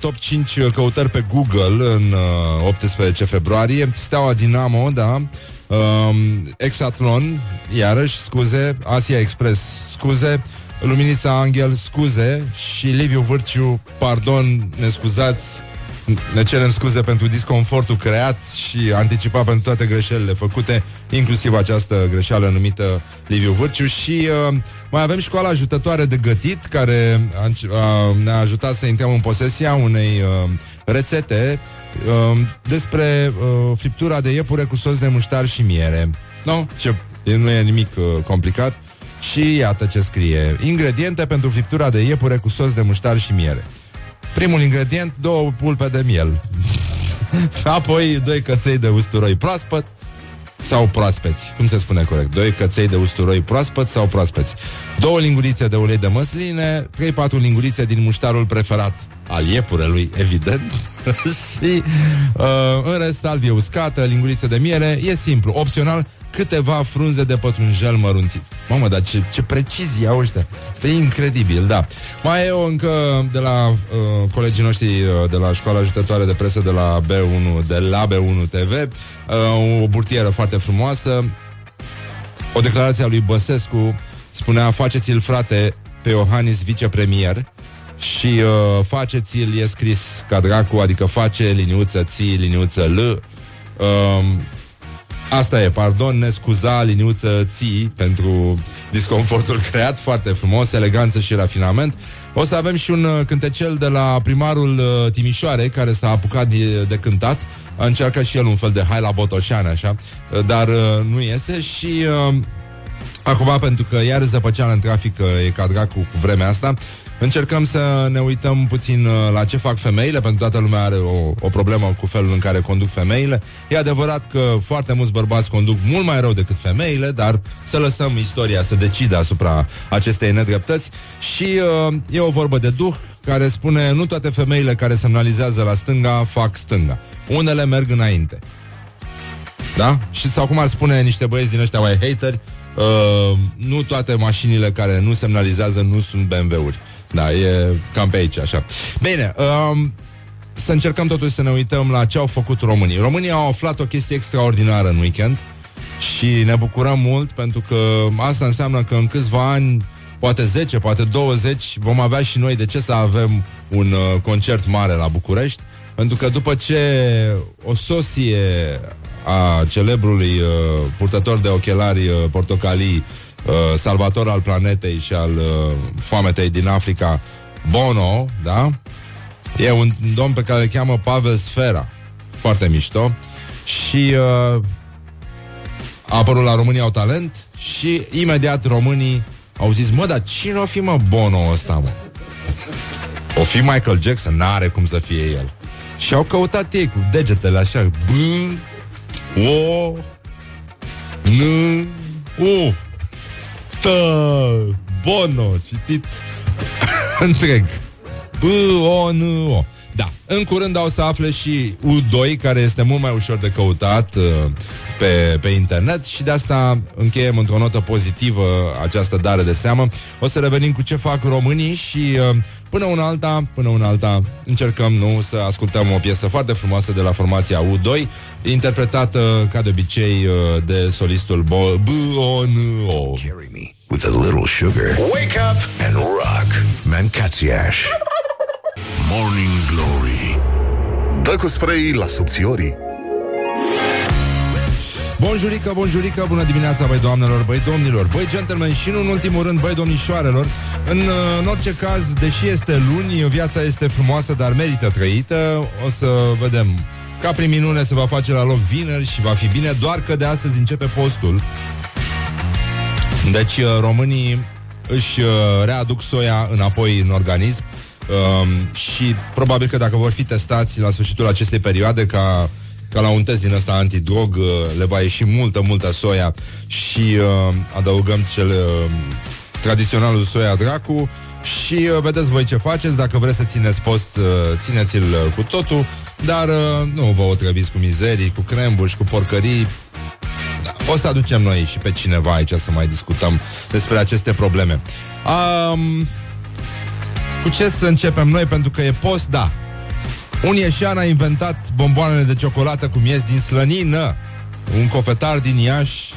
top 0.00 0.16
5 0.16 0.70
căutări 0.74 1.10
pe 1.10 1.24
Google 1.32 1.92
în 1.94 2.12
uh, 2.12 2.66
18 2.66 3.24
februarie. 3.24 3.90
Steaua 3.94 4.32
Dinamo, 4.32 4.90
da. 4.90 5.22
Um, 5.66 6.16
Exatlon, 6.56 7.40
iarăși, 7.76 8.16
scuze. 8.18 8.78
Asia 8.84 9.18
Express, 9.18 9.60
scuze. 9.90 10.42
Luminița 10.80 11.40
Angel, 11.40 11.72
scuze. 11.72 12.52
Și 12.54 12.86
Liviu 12.86 13.20
Vârciu, 13.20 13.80
pardon, 13.98 14.68
ne 14.76 14.88
scuzați. 14.88 15.42
Ne 16.34 16.42
cerem 16.42 16.70
scuze 16.70 17.00
pentru 17.00 17.26
disconfortul 17.26 17.96
creat 17.96 18.38
și 18.68 18.92
anticipat 18.94 19.44
pentru 19.44 19.62
toate 19.62 19.86
greșelile 19.86 20.32
făcute, 20.32 20.82
inclusiv 21.10 21.54
această 21.54 22.08
greșeală 22.10 22.48
numită 22.48 23.02
Liviu 23.26 23.52
Vârciu 23.52 23.86
și 23.86 24.28
uh, 24.48 24.56
mai 24.90 25.02
avem 25.02 25.18
școala 25.18 25.48
ajutătoare 25.48 26.04
de 26.04 26.16
gătit 26.16 26.64
care 26.64 27.20
a, 27.40 27.44
înce- 27.44 27.68
a, 27.72 28.14
ne-a 28.22 28.38
ajutat 28.38 28.76
să 28.76 28.86
intrăm 28.86 29.10
în 29.10 29.20
posesia 29.20 29.74
unei 29.74 30.22
uh, 30.22 30.50
rețete 30.84 31.60
uh, 32.06 32.38
despre 32.68 33.32
uh, 33.40 33.78
friptura 33.78 34.20
de 34.20 34.30
iepure 34.30 34.64
cu 34.64 34.76
sos 34.76 34.98
de 34.98 35.08
muștar 35.08 35.46
și 35.46 35.62
miere. 35.62 36.10
No, 36.44 36.66
ce, 36.78 36.94
nu 37.36 37.50
e 37.50 37.62
nimic 37.62 37.88
uh, 37.96 38.22
complicat. 38.24 38.80
Și 39.32 39.56
iată 39.56 39.86
ce 39.86 40.00
scrie. 40.00 40.56
Ingrediente 40.60 41.26
pentru 41.26 41.50
friptura 41.50 41.90
de 41.90 42.00
iepure 42.00 42.36
cu 42.36 42.48
sos 42.48 42.72
de 42.72 42.82
muștar 42.82 43.18
și 43.18 43.32
miere. 43.32 43.66
Primul 44.34 44.60
ingredient, 44.60 45.14
două 45.20 45.52
pulpe 45.60 45.88
de 45.88 46.02
miel. 46.06 46.42
Apoi 47.64 48.20
doi 48.24 48.40
căței 48.40 48.78
de 48.78 48.88
usturoi 48.88 49.36
proaspăt, 49.36 49.84
sau 50.60 50.86
proaspeți? 50.86 51.52
Cum 51.56 51.66
se 51.66 51.78
spune 51.78 52.02
corect? 52.02 52.34
Doi 52.34 52.52
căței 52.52 52.88
de 52.88 52.96
usturoi 52.96 53.40
proaspăt 53.40 53.88
sau 53.88 54.06
proaspeți? 54.06 54.54
Două 54.98 55.20
lingurițe 55.20 55.68
de 55.68 55.76
ulei 55.76 55.96
de 55.96 56.06
măsline, 56.06 56.82
3-4 56.82 56.86
lingurițe 57.30 57.84
din 57.84 58.02
muștarul 58.02 58.46
preferat 58.46 58.98
al 59.28 59.46
iepurelui, 59.46 60.10
evident, 60.16 60.72
și 61.50 61.82
uh, 62.34 62.44
în 62.92 62.98
rest 62.98 63.18
salvie 63.18 63.50
uscată, 63.50 64.04
lingurițe 64.04 64.46
de 64.46 64.56
miere, 64.56 64.98
e 65.04 65.16
simplu, 65.16 65.52
opțional, 65.54 66.06
câteva 66.30 66.82
frunze 66.82 67.24
de 67.24 67.36
pătrunjel 67.36 67.96
mărunțit. 67.96 68.42
Mamă, 68.68 68.88
dar 68.88 69.02
ce, 69.02 69.22
ce 69.32 69.42
precizie 69.42 70.08
au 70.08 70.18
ăștia. 70.18 70.46
Este 70.72 70.88
incredibil, 70.88 71.66
da. 71.66 71.86
Mai 72.22 72.46
e 72.46 72.50
o 72.50 72.64
încă 72.64 72.90
de 73.32 73.38
la 73.38 73.68
uh, 73.68 73.76
colegii 74.34 74.62
noștri 74.62 74.86
uh, 74.86 75.30
de 75.30 75.36
la 75.36 75.52
școala 75.52 75.78
ajutătoare 75.78 76.24
de 76.24 76.34
presă 76.34 76.60
de 76.60 76.70
la 76.70 77.00
B1, 77.02 77.66
de 77.66 77.78
la 77.78 78.06
B1 78.06 78.48
TV, 78.50 78.72
uh, 78.72 79.82
o 79.82 79.88
burtieră 79.88 80.28
foarte 80.28 80.56
frumoasă, 80.56 81.24
o 82.54 82.60
declarație 82.60 83.04
a 83.04 83.06
lui 83.06 83.20
Băsescu 83.20 83.98
spunea, 84.30 84.70
faceți-l 84.70 85.20
frate 85.20 85.74
pe 86.02 86.10
Iohannis 86.10 86.62
vicepremier 86.62 87.46
și 87.98 88.26
uh, 88.26 88.84
faceți-l 88.84 89.58
e 89.58 89.66
scris 89.66 89.98
ca 90.28 90.40
dracu, 90.40 90.76
adică 90.76 91.04
face 91.04 91.44
liniuță 91.56 92.02
ții, 92.04 92.36
liniuță 92.36 92.84
l. 92.84 93.22
Uh, 93.76 94.24
Asta 95.30 95.62
e, 95.62 95.70
pardon, 95.70 96.18
ne 96.18 96.30
scuza 96.30 96.82
liniuță 96.82 97.48
ții 97.56 97.92
pentru 97.96 98.58
disconfortul 98.90 99.60
creat, 99.70 99.98
foarte 99.98 100.30
frumos, 100.30 100.72
eleganță 100.72 101.20
și 101.20 101.34
rafinament. 101.34 101.98
O 102.34 102.44
să 102.44 102.54
avem 102.54 102.74
și 102.74 102.90
un 102.90 103.04
uh, 103.04 103.20
cântecel 103.26 103.76
de 103.76 103.88
la 103.88 104.20
primarul 104.22 104.78
uh, 104.78 105.12
Timișoare, 105.12 105.68
care 105.68 105.92
s-a 105.92 106.10
apucat 106.10 106.48
de, 106.48 106.82
de 106.82 106.96
cântat. 106.96 107.40
A 107.76 107.86
încercat 107.86 108.24
și 108.24 108.36
el 108.36 108.46
un 108.46 108.56
fel 108.56 108.70
de 108.70 108.84
hai 108.88 109.00
la 109.00 109.10
Botoșane, 109.10 109.68
așa, 109.68 109.94
uh, 110.32 110.44
dar 110.46 110.68
nu 111.10 111.20
iese 111.20 111.60
și... 111.60 112.04
Uh, 112.28 112.34
Acum, 113.22 113.58
pentru 113.60 113.86
că 113.90 114.04
iar 114.04 114.22
zăpăceală 114.22 114.72
în 114.72 114.78
trafic 114.78 115.18
e 115.46 115.50
ca 115.50 115.66
dracu 115.66 115.98
cu 115.98 116.18
vremea 116.20 116.48
asta, 116.48 116.74
Încercăm 117.20 117.64
să 117.64 118.08
ne 118.10 118.20
uităm 118.20 118.66
puțin 118.66 119.04
uh, 119.04 119.12
la 119.32 119.44
ce 119.44 119.56
fac 119.56 119.78
femeile, 119.78 120.20
pentru 120.20 120.38
toată 120.38 120.58
lumea 120.58 120.82
are 120.84 120.94
o, 120.94 121.32
o 121.40 121.48
problemă 121.48 121.94
cu 122.00 122.06
felul 122.06 122.32
în 122.32 122.38
care 122.38 122.60
conduc 122.60 122.88
femeile. 122.88 123.42
E 123.68 123.78
adevărat 123.78 124.30
că 124.30 124.56
foarte 124.64 124.92
mulți 124.92 125.12
bărbați 125.12 125.50
conduc 125.50 125.76
mult 125.84 126.04
mai 126.04 126.20
rău 126.20 126.32
decât 126.32 126.56
femeile, 126.56 127.10
dar 127.10 127.40
să 127.64 127.78
lăsăm 127.78 128.16
istoria 128.16 128.62
să 128.62 128.74
decide 128.74 129.16
asupra 129.16 129.66
acestei 129.90 130.32
nedreptăți. 130.32 130.90
Și 131.34 131.46
uh, 131.88 131.94
e 132.10 132.20
o 132.20 132.30
vorbă 132.30 132.58
de 132.58 132.70
duh 132.70 132.94
care 133.24 133.48
spune 133.48 133.92
nu 133.92 134.06
toate 134.06 134.30
femeile 134.30 134.74
care 134.74 134.94
semnalizează 134.94 135.62
la 135.62 135.74
stânga 135.74 136.24
fac 136.24 136.56
stânga. 136.56 136.98
Unele 137.28 137.64
merg 137.64 137.90
înainte. 137.90 138.38
Da? 139.76 139.98
Și 140.10 140.30
sau 140.30 140.46
cum 140.46 140.58
ar 140.58 140.68
spune 140.68 141.02
niște 141.02 141.26
băieți 141.26 141.50
din 141.50 141.60
ăștia 141.60 141.80
mai 141.80 141.98
hateri, 142.00 142.40
uh, 142.76 143.38
nu 143.56 143.82
toate 143.82 144.14
mașinile 144.14 144.70
care 144.70 145.00
nu 145.00 145.12
semnalizează 145.12 145.80
nu 145.80 146.00
sunt 146.00 146.28
BMW-uri. 146.28 146.78
Da, 147.12 147.32
e 147.32 147.74
cam 147.94 148.08
pe 148.08 148.16
aici, 148.16 148.38
așa. 148.38 148.64
Bine, 149.02 149.32
um, 149.70 149.92
să 150.54 150.72
încercăm 150.72 151.06
totuși 151.06 151.34
să 151.34 151.42
ne 151.42 151.50
uităm 151.50 151.90
la 151.90 152.04
ce 152.04 152.18
au 152.18 152.26
făcut 152.26 152.60
românii. 152.60 152.98
Românii 152.98 153.30
au 153.30 153.48
aflat 153.48 153.80
o 153.80 153.84
chestie 153.86 154.16
extraordinară 154.16 154.88
în 154.88 154.98
weekend 154.98 155.38
și 156.16 156.26
ne 156.44 156.56
bucurăm 156.56 156.98
mult 156.98 157.32
pentru 157.32 157.62
că 157.68 157.76
asta 158.16 158.44
înseamnă 158.44 158.82
că 158.82 158.94
în 158.94 159.06
câțiva 159.06 159.50
ani, 159.50 159.84
poate 160.18 160.44
10, 160.44 160.78
poate 160.78 161.04
20, 161.04 161.76
vom 161.78 162.00
avea 162.00 162.22
și 162.22 162.38
noi 162.38 162.56
de 162.56 162.66
ce 162.66 162.80
să 162.80 162.92
avem 162.92 163.44
un 163.68 163.92
uh, 163.92 164.20
concert 164.22 164.66
mare 164.66 164.92
la 164.92 165.08
București, 165.08 165.62
pentru 165.94 166.16
că 166.16 166.28
după 166.28 166.54
ce 166.54 166.92
o 167.64 167.74
sosie 167.74 168.80
a 169.24 169.64
celebrului 169.64 170.38
uh, 170.38 170.46
purtător 170.98 171.38
de 171.38 171.48
ochelari 171.48 172.08
uh, 172.08 172.14
portocalii 172.30 172.96
uh, 172.96 173.27
salvator 173.76 174.28
al 174.28 174.40
planetei 174.40 174.98
și 174.98 175.12
al 175.12 175.36
uh, 175.36 175.76
foametei 176.00 176.50
din 176.50 176.68
Africa, 176.68 177.20
Bono, 177.70 178.26
da? 178.42 178.70
E 179.56 179.70
un 179.70 179.90
domn 180.14 180.32
pe 180.32 180.42
care 180.42 180.62
îl 180.62 180.68
cheamă 180.68 180.98
Pavel 180.98 181.36
Sfera. 181.36 181.88
Foarte 182.36 182.68
mișto. 182.68 183.12
Și 183.64 184.14
uh, 184.56 184.62
a 186.08 186.16
apărut 186.16 186.44
la 186.44 186.54
România 186.54 186.82
au 186.82 186.90
talent 186.90 187.34
și 187.56 188.06
imediat 188.10 188.66
românii 188.66 189.24
au 189.58 189.72
zis, 189.72 189.90
mă, 189.90 190.06
dar 190.06 190.22
cine 190.22 190.58
o 190.58 190.66
fi, 190.66 190.80
mă, 190.80 190.98
Bono 191.08 191.50
ăsta, 191.52 191.74
mă? 191.74 191.88
O 193.40 193.44
fi 193.44 193.58
Michael 193.58 194.02
Jackson? 194.02 194.36
N-are 194.36 194.68
cum 194.68 194.84
să 194.84 194.98
fie 194.98 195.24
el. 195.24 195.52
Și 195.98 196.14
au 196.14 196.22
căutat 196.22 196.72
ei 196.72 196.86
cu 196.86 197.08
degetele 197.12 197.58
așa, 197.58 197.82
B, 197.84 198.10
O, 199.36 199.92
N, 201.22 201.88
U. 202.38 202.74
Tă, 203.80 203.90
Bono, 205.04 205.56
citit 205.68 206.04
întreg. 207.26 207.64
B-O-N-O. 208.40 209.64
Da, 209.98 210.08
în 210.26 210.44
curând 210.44 210.76
au 210.76 210.88
să 210.88 211.02
afle 211.02 211.30
și 211.30 211.74
U2, 211.86 212.36
care 212.42 212.60
este 212.60 212.82
mult 212.82 213.02
mai 213.02 213.12
ușor 213.14 213.36
de 213.36 213.48
căutat 213.48 214.14
uh, 214.14 214.22
pe, 214.98 215.38
pe 215.40 215.48
internet 215.48 216.04
și 216.04 216.22
de 216.22 216.30
asta 216.30 216.80
încheiem 216.96 217.38
într-o 217.38 217.58
notă 217.58 217.80
pozitivă 217.80 218.44
această 218.82 219.16
dare 219.16 219.42
de 219.42 219.52
seamă. 219.52 219.88
O 220.20 220.28
să 220.28 220.38
revenim 220.38 220.72
cu 220.72 220.82
ce 220.82 220.96
fac 220.96 221.24
românii 221.24 221.74
și 221.74 221.98
uh, 221.98 222.36
până 222.70 222.84
una 222.84 223.06
alta, 223.06 223.42
până 223.54 223.68
una 223.68 223.86
alta, 223.86 224.22
încercăm, 224.44 224.92
nu, 224.92 225.22
să 225.28 225.36
ascultăm 225.46 225.92
o 225.94 225.98
piesă 225.98 226.26
foarte 226.26 226.52
frumoasă 226.52 226.92
de 226.92 227.00
la 227.00 227.12
formația 227.12 227.62
U2, 227.62 228.08
interpretată, 228.42 229.48
ca 229.52 229.62
de 229.62 229.68
obicei, 229.68 230.26
uh, 230.26 230.62
de 230.66 230.90
solistul 230.90 231.42
Bo- 231.44 231.82
B-O-N-O. 231.82 233.12
Carry 233.12 233.48
me 233.52 233.74
with 233.90 234.04
a 234.06 234.24
little 234.24 234.46
sugar. 234.46 234.98
Wake 235.12 235.38
up 235.50 235.86
and 235.86 235.94
rock. 235.94 236.62
Mancațiaș. 236.82 237.76
Morning 239.10 239.50
Glory 239.74 240.40
Dă 241.22 241.36
cu 241.36 241.48
spray 241.48 241.92
la 241.92 242.06
subțiorii 242.06 242.76
Bonjurică, 245.18 245.70
bonjurică, 245.74 246.24
bună 246.28 246.42
dimineața, 246.42 246.86
băi 246.86 246.98
doamnelor, 246.98 247.42
băi 247.42 247.62
domnilor, 247.66 248.08
băi 248.12 248.26
gentlemen 248.30 248.74
și 248.74 248.90
nu 248.90 249.00
în 249.00 249.06
ultimul 249.06 249.42
rând, 249.42 249.60
băi 249.60 249.74
domnișoarelor. 249.74 250.46
În, 250.88 251.00
în 251.40 251.46
orice 251.46 251.74
caz, 251.74 252.12
deși 252.12 252.48
este 252.48 252.82
luni, 252.92 253.28
viața 253.28 253.62
este 253.62 253.86
frumoasă, 253.86 254.34
dar 254.34 254.52
merită 254.52 254.90
trăită. 254.90 255.68
O 255.86 255.90
să 255.90 256.06
vedem. 256.40 256.66
Ca 257.20 257.32
prin 257.32 257.50
minune 257.50 257.82
se 257.82 257.94
va 257.94 258.06
face 258.06 258.32
la 258.32 258.44
loc 258.44 258.58
vineri 258.58 259.06
și 259.06 259.20
va 259.20 259.34
fi 259.34 259.48
bine, 259.48 259.72
doar 259.80 260.00
că 260.00 260.16
de 260.16 260.24
astăzi 260.24 260.58
începe 260.58 260.84
postul. 260.84 261.42
Deci 263.32 263.56
uh, 263.56 263.64
românii 263.80 264.44
își 264.88 265.20
uh, 265.20 265.26
readuc 265.64 266.02
soia 266.02 266.48
înapoi 266.52 266.98
în 266.98 267.10
organism 267.10 267.62
um, 268.08 268.72
și 268.74 269.14
probabil 269.34 269.66
că 269.66 269.76
dacă 269.76 269.96
vor 269.96 270.10
fi 270.10 270.24
testați 270.24 270.80
la 270.80 270.90
sfârșitul 270.90 271.26
acestei 271.26 271.58
perioade 271.58 272.06
ca 272.06 272.50
ca 272.92 273.00
la 273.00 273.08
un 273.08 273.22
test 273.22 273.40
din 273.40 273.52
ăsta 273.52 273.72
antidrog 273.72 274.36
uh, 274.36 274.44
le 274.78 274.84
va 274.84 275.00
ieși 275.00 275.24
multă, 275.24 275.62
multă 275.66 275.92
soia. 275.92 276.34
Și 276.66 277.00
uh, 277.00 277.54
adăugăm 277.76 278.20
cel 278.34 278.48
uh, 278.48 278.90
tradiționalul 279.60 280.22
soia 280.22 280.54
dracu. 280.54 281.08
Și 281.42 281.74
uh, 281.74 282.02
vedeți 282.02 282.30
voi 282.30 282.44
ce 282.44 282.56
faceți, 282.56 282.96
dacă 282.96 283.18
vreți 283.18 283.36
să 283.36 283.44
țineți 283.44 283.80
post, 283.80 284.16
uh, 284.16 284.24
țineți-l 284.64 285.02
uh, 285.02 285.32
cu 285.34 285.42
totul, 285.42 285.86
dar 286.24 286.48
uh, 286.48 286.88
nu 286.94 287.02
vă 287.16 287.22
otrăviți 287.22 287.70
cu 287.70 287.78
mizerii, 287.78 288.32
cu 288.34 288.40
crembuși, 288.40 288.96
cu 288.96 289.04
porcării, 289.04 289.66
o 290.92 290.96
să 290.96 291.08
aducem 291.08 291.42
noi 291.42 291.68
și 291.70 291.78
pe 291.78 291.90
cineva 291.90 292.34
aici 292.34 292.52
să 292.52 292.70
mai 292.70 292.86
discutăm 292.86 293.40
despre 293.70 293.98
aceste 293.98 294.32
probleme. 294.32 294.80
Um, 295.72 296.06
cu 297.42 297.48
ce 297.48 297.68
să 297.68 297.86
începem 297.86 298.28
noi? 298.28 298.46
Pentru 298.46 298.70
că 298.70 298.82
e 298.82 298.92
post, 298.92 299.28
da. 299.28 299.52
Un 300.44 300.56
ieșan 300.56 300.98
a 300.98 301.04
inventat 301.04 301.56
bomboanele 301.74 302.22
de 302.22 302.34
ciocolată 302.34 302.88
cu 302.88 302.98
miez 302.98 303.20
din 303.20 303.40
slănină. 303.40 304.16
Un 304.78 304.88
cofetar 304.88 305.38
din 305.38 305.56
Iași, 305.56 306.14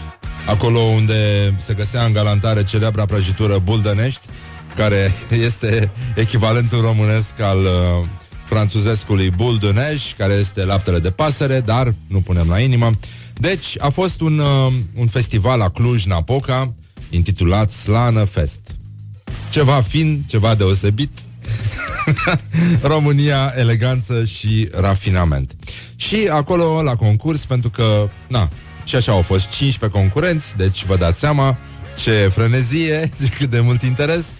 acolo 0.48 0.80
unde 0.80 1.54
se 1.66 1.74
găsea 1.74 2.04
în 2.04 2.13
galantare 2.13 2.63
celebra 2.63 3.06
prăjitură 3.06 3.58
Buldănești, 3.58 4.28
care 4.75 5.13
este 5.48 5.92
echivalentul 6.16 6.82
românesc 6.82 7.40
al 7.40 7.58
uh, 7.58 8.08
franțuzescului 8.46 9.30
Bulduneș, 9.30 10.13
care 10.18 10.34
este 10.34 10.66
laptele 10.66 11.00
de 11.00 11.12
pasăre, 11.12 11.60
dar 11.60 11.96
nu 12.08 12.22
punem 12.22 12.48
la 12.48 12.60
inimă. 12.60 12.92
Deci 13.34 13.75
a 13.80 13.90
fost 13.90 14.22
un, 14.22 14.40
uh, 14.40 14.74
un 14.96 15.08
festival 15.08 15.58
la 15.58 15.70
Cluj-Napoca 15.70 16.74
intitulat 17.10 17.70
Slană 17.70 18.24
Fest. 18.24 18.75
Ceva 19.51 19.81
fin, 19.81 20.24
ceva 20.27 20.55
deosebit, 20.55 21.12
România, 22.93 23.53
eleganță 23.55 24.25
și 24.25 24.70
rafinament. 24.74 25.51
Și 25.96 26.29
acolo, 26.31 26.81
la 26.81 26.96
concurs, 26.96 27.46
pentru 27.46 27.70
că, 27.70 28.10
na, 28.27 28.50
și 28.84 28.96
așa 28.96 29.12
au 29.12 29.22
fost 29.22 29.50
15 29.50 30.00
concurenți, 30.00 30.55
deci 30.58 30.86
vă 30.86 30.96
dați 30.96 31.20
seama 31.20 31.58
ce 31.98 32.31
frenezie, 32.34 33.12
cât 33.38 33.50
de 33.50 33.60
mult 33.60 33.81
interes. 33.81 34.34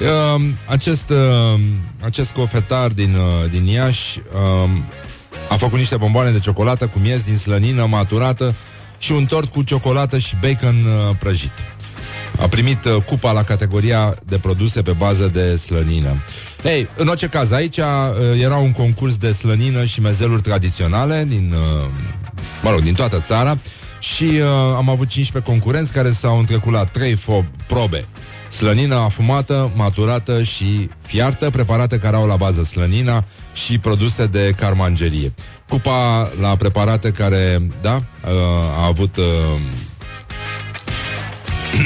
Uh, 0.00 0.42
acest, 0.66 1.10
uh, 1.10 1.60
acest 2.00 2.30
cofetar 2.30 2.90
din, 2.90 3.14
uh, 3.14 3.50
din 3.50 3.64
Iași 3.64 4.18
uh, 4.64 4.70
a 5.48 5.56
făcut 5.56 5.78
niște 5.78 5.96
bomboane 5.96 6.30
de 6.30 6.38
ciocolată 6.38 6.86
cu 6.86 6.98
miez 6.98 7.22
din 7.22 7.36
slănină 7.36 7.86
maturată 7.86 8.54
și 8.98 9.12
un 9.12 9.24
tort 9.24 9.52
cu 9.52 9.62
ciocolată 9.62 10.18
și 10.18 10.36
bacon 10.40 10.74
uh, 10.74 11.16
prăjit. 11.18 11.52
A 12.40 12.48
primit 12.48 12.84
uh, 12.84 13.02
cupa 13.02 13.32
la 13.32 13.42
categoria 13.42 14.16
de 14.26 14.38
produse 14.38 14.82
pe 14.82 14.92
bază 14.92 15.28
de 15.32 15.56
slănină. 15.56 16.22
Ei, 16.64 16.88
în 16.96 17.08
orice 17.08 17.26
caz, 17.26 17.52
aici 17.52 17.76
uh, 17.76 17.84
era 18.42 18.56
un 18.56 18.72
concurs 18.72 19.16
de 19.16 19.32
slănină 19.32 19.84
și 19.84 20.00
mezeluri 20.00 20.42
tradiționale 20.42 21.24
din, 21.28 21.54
uh, 21.54 21.88
mă 22.62 22.70
rog, 22.70 22.80
din 22.80 22.94
toată 22.94 23.22
țara 23.26 23.58
și 23.98 24.24
uh, 24.24 24.46
am 24.76 24.88
avut 24.88 25.08
15 25.08 25.50
concurenți 25.50 25.92
care 25.92 26.10
s-au 26.10 26.38
întrecut 26.38 26.72
la 26.72 26.84
3 26.84 27.16
fo- 27.16 27.66
probe. 27.66 28.04
Slănină 28.50 28.94
afumată, 28.94 29.72
maturată 29.74 30.42
și 30.42 30.88
fiartă, 31.02 31.50
preparate 31.50 31.98
care 31.98 32.16
au 32.16 32.26
la 32.26 32.36
bază 32.36 32.62
slănina 32.62 33.24
și 33.52 33.78
produse 33.78 34.26
de 34.26 34.54
carmangerie. 34.56 35.34
Cupa 35.68 36.30
la 36.40 36.56
preparate 36.56 37.10
care, 37.10 37.68
da, 37.80 37.94
uh, 37.94 38.30
a 38.78 38.86
avut 38.86 39.16
uh, 39.16 39.24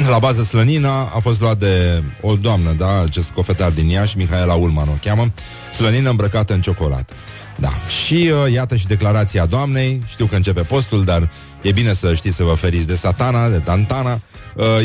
la 0.15 0.19
bază 0.19 0.43
slănina 0.43 1.01
a 1.01 1.19
fost 1.21 1.41
luat 1.41 1.59
de 1.59 2.03
o 2.21 2.35
doamnă, 2.35 2.73
da, 2.73 3.01
acest 3.01 3.31
cofetar 3.31 3.71
din 3.71 3.89
Iași, 3.89 4.17
Mihaela 4.17 4.55
Ulman 4.55 4.89
o 4.89 4.97
cheamă, 5.01 5.33
slănină 5.75 6.11
îmbrăcată 6.11 6.55
în 6.55 6.61
ciocolată. 6.61 7.13
Da, 7.57 7.71
și 7.89 8.31
uh, 8.45 8.53
iată 8.53 8.77
și 8.77 8.87
declarația 8.87 9.47
doamnei, 9.47 10.03
știu 10.07 10.27
că 10.27 10.37
începe 10.37 10.63
postul, 10.63 11.05
dar 11.05 11.31
e 11.63 11.73
bine 11.73 11.93
să 11.93 12.15
știți 12.15 12.37
să 12.37 12.45
vă 12.45 12.55
feriți 12.55 12.87
de 12.87 12.95
satana, 12.95 13.49
de 13.49 13.59
tantana, 13.59 14.13
Uh, 14.13 14.32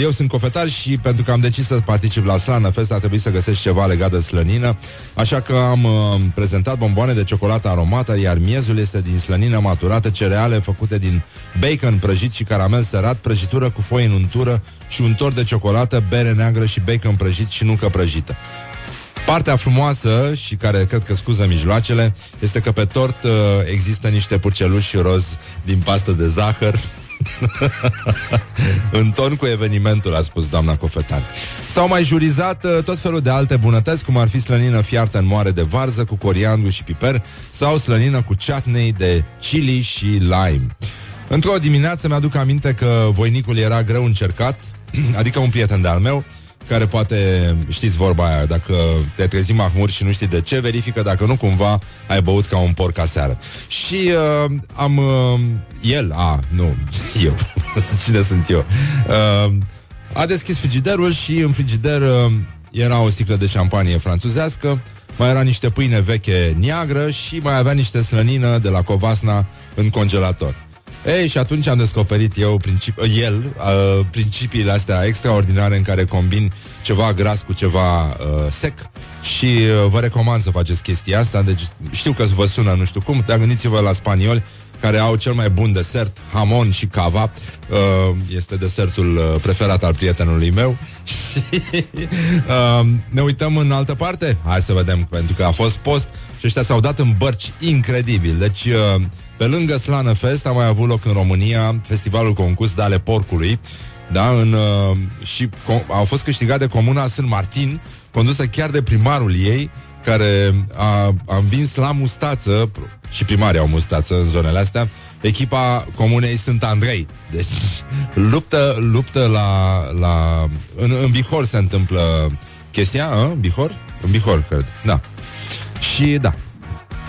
eu 0.02 0.12
sunt 0.12 0.30
cofetar 0.30 0.70
și 0.70 0.98
pentru 0.98 1.24
că 1.24 1.32
am 1.32 1.40
decis 1.40 1.66
să 1.66 1.80
particip 1.86 2.26
la 2.26 2.38
Slană 2.38 2.70
Fest 2.70 2.92
a 2.92 2.98
trebuit 2.98 3.22
să 3.22 3.32
găsesc 3.32 3.62
ceva 3.62 3.86
legat 3.86 4.12
de 4.12 4.20
slănină, 4.20 4.78
așa 5.14 5.40
că 5.42 5.54
am 5.56 5.84
uh, 5.84 5.92
prezentat 6.34 6.78
bomboane 6.78 7.14
de 7.14 7.24
ciocolată 7.24 7.70
aromată, 7.70 8.20
iar 8.20 8.38
miezul 8.38 8.78
este 8.78 9.02
din 9.02 9.20
slănină 9.20 9.60
maturată, 9.60 10.10
cereale 10.10 10.60
făcute 10.60 10.98
din 10.98 11.24
bacon 11.60 11.98
prăjit 11.98 12.32
și 12.32 12.44
caramel 12.44 12.84
sărat, 12.84 13.18
prăjitură 13.18 13.70
cu 13.70 13.82
foi 13.82 14.06
în 14.06 14.12
untură 14.12 14.64
și 14.88 15.02
un 15.02 15.14
tort 15.14 15.36
de 15.36 15.44
ciocolată, 15.44 16.04
bere 16.10 16.34
neagră 16.34 16.66
și 16.66 16.80
bacon 16.80 17.16
prăjit 17.16 17.48
și 17.48 17.64
nucă 17.64 17.90
prăjită. 17.90 18.36
Partea 19.26 19.56
frumoasă 19.56 20.34
și 20.46 20.56
care 20.56 20.86
cred 20.86 21.04
că 21.04 21.16
scuză 21.16 21.46
mijloacele 21.48 22.16
este 22.40 22.60
că 22.60 22.72
pe 22.72 22.86
tort 22.86 23.24
uh, 23.24 23.32
există 23.72 24.08
niște 24.08 24.38
purceluși 24.38 24.98
roz 24.98 25.38
din 25.64 25.80
pastă 25.86 26.12
de 26.12 26.28
zahăr 26.28 26.80
în 29.00 29.12
ton 29.12 29.36
cu 29.36 29.46
evenimentul, 29.46 30.16
a 30.16 30.22
spus 30.22 30.48
doamna 30.48 30.76
Cofetar. 30.76 31.28
S-au 31.70 31.88
mai 31.88 32.04
jurizat 32.04 32.64
uh, 32.64 32.84
tot 32.84 33.00
felul 33.00 33.22
de 33.22 33.30
alte 33.30 33.58
bunătăți, 33.58 34.04
cum 34.04 34.18
ar 34.18 34.28
fi 34.28 34.42
slănină 34.42 34.82
fiartă 34.82 35.18
în 35.18 35.26
moare 35.26 35.52
de 35.52 35.62
varză 35.62 36.04
cu 36.06 36.16
coriandru 36.16 36.70
și 36.70 36.84
piper 36.84 37.24
sau 37.52 37.78
slănină 37.78 38.22
cu 38.22 38.36
chutney 38.46 38.92
de 38.92 39.24
chili 39.42 39.82
și 39.82 40.06
lime. 40.06 40.76
Într-o 41.28 41.58
dimineață 41.58 42.08
mi-aduc 42.08 42.36
aminte 42.36 42.74
că 42.74 43.10
voinicul 43.12 43.58
era 43.58 43.84
greu 43.84 44.06
încercat, 44.06 44.60
adică 45.20 45.40
un 45.40 45.50
prieten 45.50 45.82
de-al 45.82 46.00
meu, 46.00 46.24
care 46.68 46.88
poate, 46.88 47.56
știți 47.70 47.98
vorba 47.98 48.28
aia, 48.28 48.46
dacă 48.46 48.74
te 49.16 49.28
trezi 49.28 49.52
mahmur 49.52 49.90
și 49.90 50.04
nu 50.04 50.12
știi 50.12 50.28
de 50.28 50.42
ce, 50.42 50.60
verifică 50.60 51.02
dacă 51.02 51.26
nu 51.26 51.36
cumva 51.36 51.80
ai 52.08 52.22
băut 52.22 52.46
ca 52.46 52.58
un 52.58 52.72
porc 52.72 52.98
aseară. 52.98 53.38
Și 53.68 53.96
uh, 54.46 54.52
am... 54.74 54.98
Uh, 54.98 55.40
el, 55.82 56.12
a, 56.16 56.40
nu, 56.50 56.76
eu, 57.26 57.36
cine 58.04 58.22
sunt 58.22 58.50
eu? 58.50 58.66
Uh, 59.08 59.54
a 60.14 60.26
deschis 60.26 60.58
frigiderul 60.58 61.14
și 61.14 61.38
în 61.38 61.52
frigider 61.52 62.02
uh, 62.02 62.32
era 62.72 63.00
o 63.00 63.10
sticlă 63.10 63.36
de 63.36 63.48
șampanie 63.48 63.98
franțuzească, 63.98 64.82
mai 65.18 65.30
era 65.30 65.42
niște 65.42 65.70
pâine 65.70 66.02
veche 66.02 66.56
neagră 66.60 67.10
și 67.10 67.38
mai 67.38 67.58
avea 67.58 67.72
niște 67.72 68.02
slănină 68.02 68.58
de 68.58 68.70
la 68.70 68.82
Covasna 68.82 69.46
în 69.76 69.90
congelator. 69.90 70.67
Ei, 71.06 71.28
și 71.28 71.38
atunci 71.38 71.68
am 71.68 71.78
descoperit 71.78 72.38
eu, 72.38 72.58
principi, 72.58 73.20
el, 73.22 73.54
uh, 73.58 74.06
principiile 74.12 74.72
astea 74.72 75.04
extraordinare 75.04 75.78
în 75.78 75.84
care 75.84 76.06
combin 76.06 76.52
ceva 76.82 77.14
gras 77.14 77.42
cu 77.42 77.54
ceva 77.54 78.04
uh, 78.04 78.16
sec 78.50 78.74
și 79.22 79.46
uh, 79.46 79.90
vă 79.90 80.00
recomand 80.00 80.42
să 80.42 80.52
faceți 80.52 80.82
chestia 80.82 81.20
asta. 81.20 81.42
Deci 81.42 81.62
știu 81.92 82.12
că 82.12 82.24
vă 82.24 82.46
sună 82.46 82.74
nu 82.74 82.86
știu 82.86 83.02
cum, 83.02 83.24
dar 83.28 83.38
gândiți-vă 83.38 83.80
la 83.80 83.94
spanioli 83.94 84.44
care 84.82 84.98
au 84.98 85.16
cel 85.16 85.34
mai 85.34 85.50
bun 85.50 85.74
desert, 85.74 86.18
hamon 86.34 86.72
și 86.72 86.86
cava. 86.86 87.32
Uh, 87.70 88.16
este 88.36 88.56
desertul 88.56 89.16
uh, 89.16 89.42
preferat 89.42 89.84
al 89.84 89.94
prietenului 89.94 90.50
meu. 90.50 90.78
uh, 91.68 92.88
ne 93.10 93.22
uităm 93.22 93.58
în 93.58 93.72
altă 93.72 93.94
parte? 93.94 94.38
Hai 94.46 94.62
să 94.62 94.74
vedem, 94.74 95.08
pentru 95.10 95.36
că 95.36 95.44
a 95.44 95.52
fost 95.52 95.76
post 95.76 96.08
și 96.40 96.46
ăștia 96.46 96.64
s-au 96.64 96.80
dat 96.80 97.00
în 97.00 97.14
bărci 97.18 97.54
incredibil. 97.60 98.38
Deci... 98.38 98.66
Uh, 98.66 99.02
pe 99.38 99.46
lângă 99.46 99.78
Slană 99.78 100.14
Fest 100.14 100.46
a 100.46 100.52
mai 100.52 100.66
avut 100.66 100.88
loc 100.88 101.06
în 101.06 101.14
România 101.14 101.80
festivalul 101.84 102.34
concurs 102.34 102.74
de 102.74 102.82
ale 102.82 103.00
porcului, 103.00 103.60
da, 104.12 104.30
în, 104.30 104.54
uh, 104.54 104.98
și 105.24 105.48
co- 105.48 105.88
au 105.90 106.06
fost 106.06 106.24
câștigat 106.24 106.60
de 106.60 106.68
comuna 106.68 107.08
Sân 107.08 107.28
Martin, 107.28 107.82
condusă 108.12 108.46
chiar 108.46 108.70
de 108.70 108.82
primarul 108.82 109.36
ei, 109.36 109.70
care 110.04 110.66
a, 110.76 111.16
a 111.28 111.38
învins 111.38 111.76
la 111.76 111.92
mustață, 111.92 112.72
și 113.10 113.26
primarii 113.26 113.60
au 113.60 113.68
mustață 113.68 114.14
în 114.20 114.30
zonele 114.30 114.60
astea, 114.60 114.90
echipa 115.22 115.86
comunei 115.96 116.38
Sunt 116.38 116.64
Andrei. 116.64 117.08
Deci 117.32 117.48
luptă, 118.32 118.76
luptă 118.80 119.26
la, 119.26 119.82
la 120.00 120.46
în, 120.76 120.92
în 121.04 121.12
Bihor 121.12 121.46
se 121.46 121.58
întâmplă 121.58 122.32
chestia, 122.72 123.08
a? 123.10 123.28
Bihor? 123.28 123.78
În 124.02 124.12
Bihor, 124.12 124.46
cred, 124.50 124.66
da. 124.86 125.02
Și 125.80 126.06
da, 126.06 126.34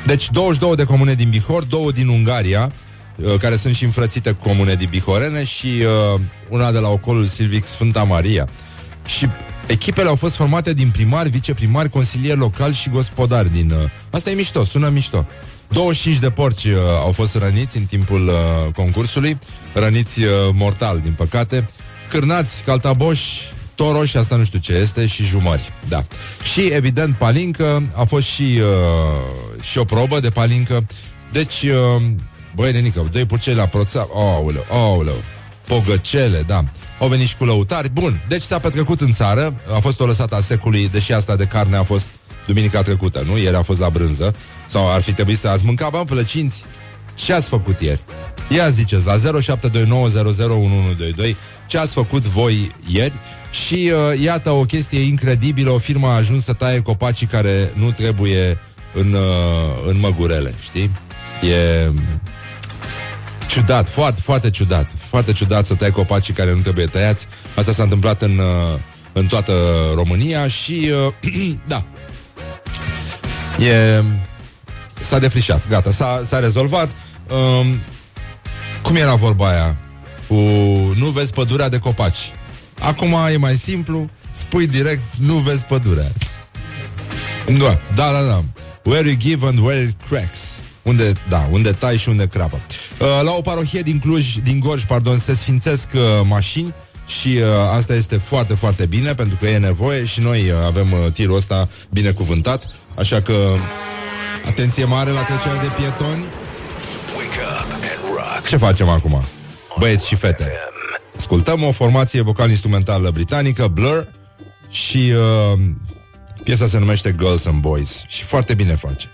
deci 0.06 0.30
22 0.30 0.76
de 0.76 0.84
comune 0.84 1.14
din 1.14 1.30
Bihor, 1.30 1.64
două 1.64 1.92
din 1.92 2.08
Ungaria, 2.08 2.72
uh, 3.16 3.34
care 3.40 3.56
sunt 3.56 3.74
și 3.74 3.84
înfrățite 3.84 4.32
comune 4.32 4.74
din 4.74 4.88
Bihorene 4.90 5.44
și 5.44 5.66
uh, 5.66 6.20
una 6.48 6.72
de 6.72 6.78
la 6.78 6.88
ocolul 6.88 7.26
Silvic 7.26 7.64
Sfânta 7.64 8.02
Maria. 8.02 8.48
Și 9.04 9.28
echipele 9.66 10.08
au 10.08 10.14
fost 10.14 10.34
formate 10.34 10.72
din 10.72 10.90
primari, 10.90 11.28
viceprimari, 11.28 11.88
consilieri 11.88 12.38
locali 12.38 12.74
și 12.74 12.88
gospodari 12.88 13.52
din... 13.52 13.70
Uh, 13.70 13.90
asta 14.11 14.30
e 14.30 14.34
mișto, 14.34 14.64
sună 14.64 14.88
mișto. 14.88 15.26
25 15.68 16.18
de 16.18 16.30
porci 16.30 16.64
uh, 16.64 16.72
au 17.00 17.12
fost 17.12 17.37
răniți 17.37 17.76
în 17.76 17.84
timpul 17.84 18.26
uh, 18.26 18.34
concursului, 18.74 19.38
răniți 19.74 20.22
uh, 20.22 20.30
mortal, 20.52 21.00
din 21.00 21.12
păcate, 21.12 21.68
cârnați, 22.08 22.62
caltaboși, 22.64 23.52
toroși, 23.79 24.17
asta 24.17 24.37
nu 24.37 24.45
știu 24.45 24.59
ce 24.59 24.73
este, 24.73 25.07
și 25.07 25.25
jumări. 25.25 25.73
Da. 25.88 26.05
Și, 26.53 26.61
evident, 26.61 27.17
palincă, 27.17 27.88
a 27.95 28.05
fost 28.05 28.27
și, 28.27 28.43
uh, 28.43 29.62
și 29.62 29.79
o 29.79 29.85
probă 29.85 30.21
de 30.21 30.31
palincă. 30.31 30.87
Deci, 31.33 31.62
uh, 31.62 32.03
băi, 32.55 32.73
nenică, 32.73 33.09
doi 33.12 33.27
purcei 33.27 33.55
la 33.55 33.67
proța, 33.67 34.09
aoleu, 34.14 34.67
aoleu, 34.71 35.23
pogăcele, 35.67 36.43
da. 36.47 36.64
Au 36.99 37.09
venit 37.09 37.27
și 37.27 37.37
cu 37.37 37.45
lăutari. 37.45 37.88
Bun, 37.88 38.25
deci 38.29 38.43
s-a 38.43 38.59
petrecut 38.59 39.01
în 39.01 39.12
țară, 39.12 39.55
a 39.75 39.79
fost 39.79 40.01
o 40.01 40.07
lăsată 40.07 40.35
a 40.35 40.41
secului, 40.41 40.88
deși 40.88 41.12
asta 41.12 41.37
de 41.37 41.45
carne 41.45 41.77
a 41.77 41.83
fost 41.83 42.07
duminica 42.47 42.83
trecută, 42.83 43.23
nu? 43.27 43.38
Ieri 43.38 43.57
a 43.57 43.62
fost 43.62 43.81
la 43.81 43.88
brânză. 43.88 44.35
Sau 44.67 44.93
ar 44.93 45.01
fi 45.01 45.12
trebuit 45.12 45.38
să 45.38 45.49
ați 45.49 45.64
mâncat, 45.64 45.91
bă, 45.91 46.05
plăcinți? 46.05 46.64
Ce 47.14 47.33
ați 47.33 47.49
făcut 47.49 47.81
ieri? 47.81 48.01
Ia 48.48 48.68
ziceți 48.68 49.07
la 49.07 49.16
0729001122 49.16 49.18
ce 51.66 51.79
ați 51.79 51.92
făcut 51.92 52.22
voi 52.22 52.70
ieri 52.87 53.12
și 53.51 53.92
uh, 53.92 54.20
iată 54.20 54.51
o 54.51 54.62
chestie 54.62 55.01
incredibilă, 55.01 55.70
o 55.70 55.79
firmă 55.79 56.07
a 56.07 56.14
ajuns 56.14 56.44
să 56.44 56.53
taie 56.53 56.81
copacii 56.81 57.27
care 57.27 57.72
nu 57.74 57.92
trebuie 57.92 58.59
în, 58.94 59.12
uh, 59.12 59.20
în 59.87 59.98
măgurele, 59.98 60.55
știi? 60.62 60.90
E 61.51 61.90
ciudat, 63.48 63.88
foarte, 63.88 64.20
foarte 64.20 64.51
ciudat, 64.51 64.88
foarte 64.96 65.33
ciudat 65.33 65.64
să 65.64 65.74
tai 65.74 65.90
copacii 65.90 66.35
care 66.35 66.55
nu 66.55 66.61
trebuie 66.61 66.87
tăiați. 66.87 67.27
Asta 67.57 67.72
s-a 67.72 67.83
întâmplat 67.83 68.22
în, 68.22 68.38
uh, 68.38 68.81
în 69.12 69.27
toată 69.27 69.53
România 69.94 70.48
și 70.48 70.90
uh, 71.22 71.57
da. 71.66 71.85
E 73.59 74.03
s-a 75.01 75.18
defrișat, 75.18 75.68
gata, 75.68 75.90
s-a, 75.90 76.22
s-a 76.27 76.38
rezolvat. 76.38 76.88
Um, 77.31 77.81
cum 78.88 78.96
era 78.96 79.14
vorba 79.14 79.48
aia? 79.48 79.77
Cu 80.29 80.35
nu 80.96 81.07
vezi 81.07 81.33
pădurea 81.33 81.68
de 81.68 81.79
copaci. 81.79 82.33
Acum 82.81 83.14
e 83.33 83.37
mai 83.37 83.57
simplu, 83.57 84.11
spui 84.33 84.66
direct 84.66 85.03
nu 85.18 85.35
vezi 85.35 85.64
pădurea. 85.64 86.12
Da, 87.46 87.79
da, 87.94 88.12
da, 88.12 88.22
da. 88.27 88.44
Where 88.85 89.09
you 89.09 89.16
give 89.16 89.46
and 89.46 89.59
where 89.59 89.83
it 89.83 89.94
cracks. 90.09 90.38
Unde, 90.83 91.12
da, 91.29 91.48
unde 91.51 91.72
tai 91.72 91.96
și 91.96 92.09
unde 92.09 92.27
crapă. 92.27 92.61
Uh, 93.01 93.07
la 93.22 93.31
o 93.31 93.40
parohie 93.40 93.81
din 93.83 93.98
Cluj, 93.98 94.37
din 94.37 94.61
Gorj, 94.61 94.85
pardon, 94.85 95.18
se 95.18 95.35
sfințesc 95.35 95.88
uh, 95.94 96.01
mașini 96.24 96.74
și 97.07 97.29
uh, 97.29 97.44
asta 97.77 97.94
este 97.94 98.16
foarte, 98.16 98.55
foarte 98.55 98.87
bine 98.87 99.14
pentru 99.14 99.37
că 99.40 99.46
e 99.48 99.59
nevoie 99.59 100.05
și 100.05 100.20
noi 100.20 100.40
uh, 100.40 100.57
avem 100.66 100.92
uh, 100.92 101.12
tirul 101.12 101.37
ăsta 101.37 101.68
binecuvântat, 101.90 102.64
așa 102.98 103.20
că 103.20 103.35
atenție 104.46 104.85
mare 104.85 105.11
la 105.11 105.22
trecerea 105.22 105.62
de 105.62 105.70
pietoni. 105.77 106.24
Ce 108.46 108.57
facem 108.57 108.88
acum? 108.88 109.22
Băieți 109.79 110.07
și 110.07 110.14
fete. 110.14 110.53
Ascultăm 111.16 111.62
o 111.62 111.72
formație 111.72 112.20
vocal-instrumentală 112.20 113.11
britanică, 113.11 113.66
Blur, 113.66 114.09
și 114.70 115.12
uh, 115.53 115.61
piesa 116.42 116.66
se 116.66 116.79
numește 116.79 117.14
Girls 117.18 117.46
and 117.46 117.61
Boys 117.61 118.03
și 118.07 118.22
foarte 118.24 118.55
bine 118.55 118.74
face. 118.74 119.11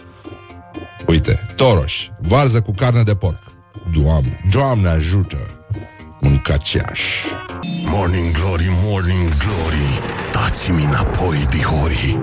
Uite, 1.06 1.46
Toroș, 1.56 2.08
varză 2.20 2.60
cu 2.60 2.72
carne 2.72 3.02
de 3.02 3.14
porc. 3.14 3.42
Doamne, 3.92 4.40
Doamne 4.50 4.88
ajută! 4.88 5.38
Mâncaceaș. 6.20 7.00
Morning 7.84 8.32
Glory, 8.32 8.68
Morning 8.82 9.28
Glory 9.28 10.23
Dați-mi 10.54 10.84
înapoi, 10.84 11.46
dihori. 11.50 12.20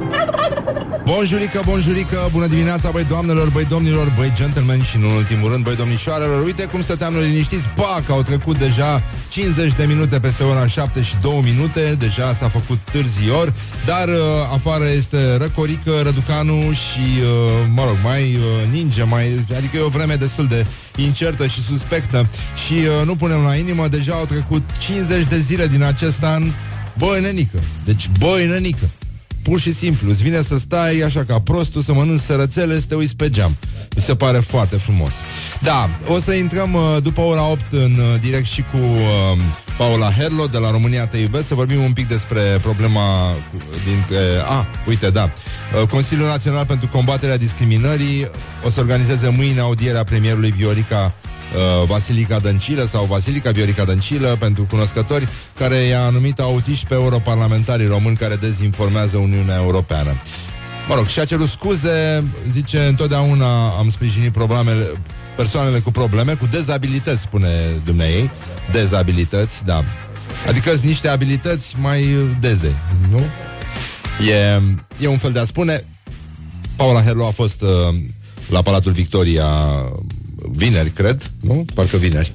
Bonjurică, 1.03 1.61
bonjurică, 1.65 2.29
bună 2.31 2.47
dimineața, 2.47 2.89
băi 2.91 3.03
doamnelor, 3.03 3.49
băi 3.49 3.65
domnilor, 3.65 4.13
băi 4.15 4.31
gentlemen 4.35 4.81
și 4.83 4.97
nu 4.97 5.07
în 5.07 5.15
ultimul 5.15 5.51
rând, 5.51 5.63
băi 5.63 5.75
domnișoarelor. 5.75 6.43
Uite 6.43 6.63
cum 6.63 6.81
stăteam 6.81 7.13
noi 7.13 7.27
liniștiți, 7.27 7.69
pac, 7.75 8.09
au 8.09 8.21
trecut 8.23 8.57
deja 8.57 9.03
50 9.29 9.73
de 9.73 9.85
minute 9.85 10.19
peste 10.19 10.43
ora 10.43 10.67
7 10.67 11.01
și 11.01 11.15
2 11.21 11.41
minute, 11.43 11.95
deja 11.99 12.33
s-a 12.33 12.49
făcut 12.49 12.77
târzior, 12.91 13.53
dar 13.85 14.07
uh, 14.07 14.15
afară 14.53 14.83
este 14.95 15.37
Răcorică, 15.37 15.91
Răducanu 16.03 16.71
și, 16.71 17.05
uh, 17.19 17.67
mă 17.73 17.83
rog, 17.83 17.97
mai 18.03 18.35
uh, 18.35 18.71
ninge, 18.71 19.03
mai, 19.03 19.45
adică 19.57 19.77
e 19.77 19.81
o 19.81 19.87
vreme 19.87 20.15
destul 20.15 20.47
de 20.47 20.65
incertă 20.95 21.45
și 21.45 21.63
suspectă. 21.63 22.27
Și 22.65 22.73
uh, 22.73 23.05
nu 23.05 23.15
punem 23.15 23.41
la 23.41 23.55
inimă, 23.55 23.87
deja 23.87 24.13
au 24.13 24.25
trecut 24.25 24.63
50 24.79 25.25
de 25.25 25.37
zile 25.37 25.67
din 25.67 25.83
acest 25.83 26.23
an, 26.23 26.43
băi 27.05 27.21
nenică, 27.21 27.59
deci 27.85 28.09
băi 28.19 28.47
nenică. 28.47 28.89
Pur 29.43 29.59
și 29.59 29.73
simplu, 29.73 30.09
îți 30.09 30.23
vine 30.23 30.41
să 30.41 30.57
stai 30.57 30.99
așa 30.99 31.23
ca 31.23 31.39
prostul, 31.39 31.81
să 31.81 31.93
mănânci 31.93 32.21
sărățele, 32.21 32.79
să 32.79 32.85
te 32.87 32.95
uiți 32.95 33.15
pe 33.15 33.29
geam. 33.29 33.57
Mi 33.95 34.01
se 34.01 34.15
pare 34.15 34.37
foarte 34.37 34.75
frumos. 34.75 35.13
Da, 35.61 35.89
o 36.07 36.19
să 36.19 36.33
intrăm 36.33 36.73
uh, 36.73 36.97
după 37.03 37.21
ora 37.21 37.49
8 37.49 37.71
în 37.71 37.91
uh, 37.91 38.19
direct 38.19 38.45
și 38.45 38.61
cu 38.61 38.77
uh, 38.77 39.37
Paula 39.77 40.11
Herlo 40.11 40.45
de 40.45 40.57
la 40.57 40.71
România 40.71 41.07
Te 41.07 41.17
Iubesc 41.17 41.47
să 41.47 41.55
vorbim 41.55 41.83
un 41.83 41.93
pic 41.93 42.07
despre 42.07 42.41
problema 42.61 43.35
dintre... 43.85 44.17
A, 44.45 44.57
ah, 44.57 44.65
uite, 44.87 45.09
da. 45.09 45.31
Uh, 45.81 45.87
Consiliul 45.87 46.27
Național 46.27 46.65
pentru 46.65 46.87
Combaterea 46.87 47.37
Discriminării 47.37 48.29
o 48.63 48.69
să 48.69 48.79
organizeze 48.79 49.29
mâine 49.29 49.59
audierea 49.59 50.03
premierului 50.03 50.51
Viorica 50.51 51.13
uh, 51.53 51.87
Vasilica 51.87 52.39
Dăncilă 52.39 52.85
sau 52.85 53.05
Vasilica 53.05 53.51
Viorica 53.51 53.83
Dăncilă 53.83 54.35
pentru 54.39 54.63
cunoscători 54.69 55.27
care 55.57 55.75
i-a 55.75 56.09
numit 56.09 56.39
autiști 56.39 56.85
pe 56.85 56.93
europarlamentarii 56.93 57.87
români 57.87 58.15
care 58.15 58.35
dezinformează 58.35 59.17
Uniunea 59.17 59.55
Europeană. 59.55 60.15
Mă 60.87 60.95
rog, 60.95 61.07
și-a 61.07 61.25
cerut 61.25 61.49
scuze, 61.49 62.23
zice, 62.49 62.79
întotdeauna 62.83 63.69
am 63.69 63.89
sprijinit 63.89 64.31
problemele, 64.31 64.91
persoanele 65.35 65.79
cu 65.79 65.91
probleme, 65.91 66.33
cu 66.33 66.45
dezabilități, 66.45 67.21
spune 67.21 67.49
dumneei, 67.85 68.29
dezabilități, 68.71 69.65
da. 69.65 69.83
Adică 70.47 70.69
sunt 70.69 70.83
niște 70.83 71.07
abilități 71.07 71.75
mai 71.79 72.15
deze, 72.39 72.75
nu? 73.11 73.19
E, 74.29 74.61
e 74.99 75.07
un 75.07 75.17
fel 75.17 75.31
de 75.31 75.39
a 75.39 75.43
spune. 75.43 75.83
Paula 76.75 77.01
Herlo 77.01 77.27
a 77.27 77.31
fost 77.31 77.61
uh, 77.61 77.69
la 78.49 78.61
Palatul 78.61 78.91
Victoria 78.91 79.45
vineri, 80.55 80.89
cred, 80.89 81.31
nu? 81.41 81.65
Parcă 81.73 81.97
vineri. 81.97 82.31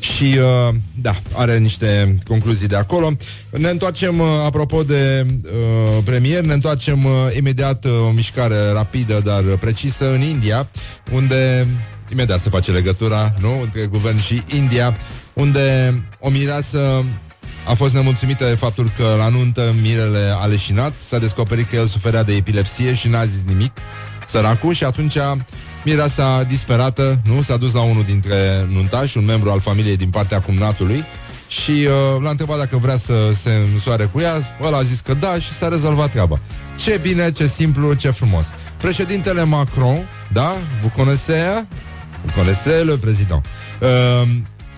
Și, 0.00 0.38
uh, 0.38 0.74
da, 0.94 1.14
are 1.32 1.58
niște 1.58 2.18
concluzii 2.26 2.68
de 2.68 2.76
acolo. 2.76 3.10
Ne 3.50 3.68
întoarcem, 3.68 4.18
uh, 4.18 4.26
apropo 4.44 4.82
de 4.82 5.26
uh, 5.44 6.02
premier, 6.04 6.42
ne 6.42 6.52
întoarcem 6.52 7.04
uh, 7.04 7.12
imediat 7.36 7.84
uh, 7.84 7.92
o 8.06 8.10
mișcare 8.10 8.72
rapidă, 8.72 9.20
dar 9.24 9.42
precisă, 9.42 10.12
în 10.12 10.20
India, 10.20 10.68
unde 11.12 11.66
imediat 12.12 12.40
se 12.40 12.50
face 12.50 12.70
legătura, 12.70 13.34
nu? 13.40 13.60
Între 13.62 13.86
guvern 13.86 14.18
și 14.20 14.42
India, 14.54 14.96
unde 15.32 15.94
o 16.20 16.30
mireasă 16.30 17.04
a 17.66 17.74
fost 17.74 17.94
nemulțumită 17.94 18.44
de 18.44 18.54
faptul 18.54 18.92
că 18.96 19.14
la 19.18 19.28
nuntă 19.28 19.74
mirele 19.82 20.34
a 20.40 20.46
leșinat, 20.46 20.92
s-a 21.08 21.18
descoperit 21.18 21.68
că 21.68 21.76
el 21.76 21.86
suferea 21.86 22.22
de 22.22 22.34
epilepsie 22.34 22.94
și 22.94 23.08
n-a 23.08 23.24
zis 23.24 23.42
nimic, 23.46 23.72
săracul, 24.26 24.74
și 24.74 24.84
atunci 24.84 25.16
Mireasa 25.84 26.42
disperată, 26.42 27.20
nu, 27.24 27.42
s-a 27.42 27.56
dus 27.56 27.72
la 27.72 27.80
unul 27.80 28.04
dintre 28.04 28.66
nuntași, 28.68 29.16
un 29.16 29.24
membru 29.24 29.50
al 29.50 29.60
familiei 29.60 29.96
din 29.96 30.10
partea 30.10 30.40
cumnatului 30.40 31.04
și 31.48 31.70
uh, 31.70 32.22
l-a 32.22 32.30
întrebat 32.30 32.58
dacă 32.58 32.76
vrea 32.76 32.96
să 32.96 33.14
se 33.34 33.50
însoare 33.72 34.04
cu 34.04 34.20
ea, 34.20 34.56
ăla 34.62 34.76
a 34.76 34.82
zis 34.82 35.00
că 35.00 35.14
da 35.14 35.34
și 35.38 35.52
s-a 35.52 35.68
rezolvat 35.68 36.10
treaba. 36.10 36.38
Ce 36.76 36.98
bine, 37.02 37.32
ce 37.32 37.46
simplu, 37.46 37.94
ce 37.94 38.10
frumos. 38.10 38.44
Președintele 38.76 39.44
Macron, 39.44 40.08
da, 40.32 40.52
vă 40.82 40.88
connaissez, 40.96 41.64
vous 42.22 42.34
connaissez 42.34 42.84
le 42.84 42.96
président, 42.96 43.42
uh, 43.80 44.28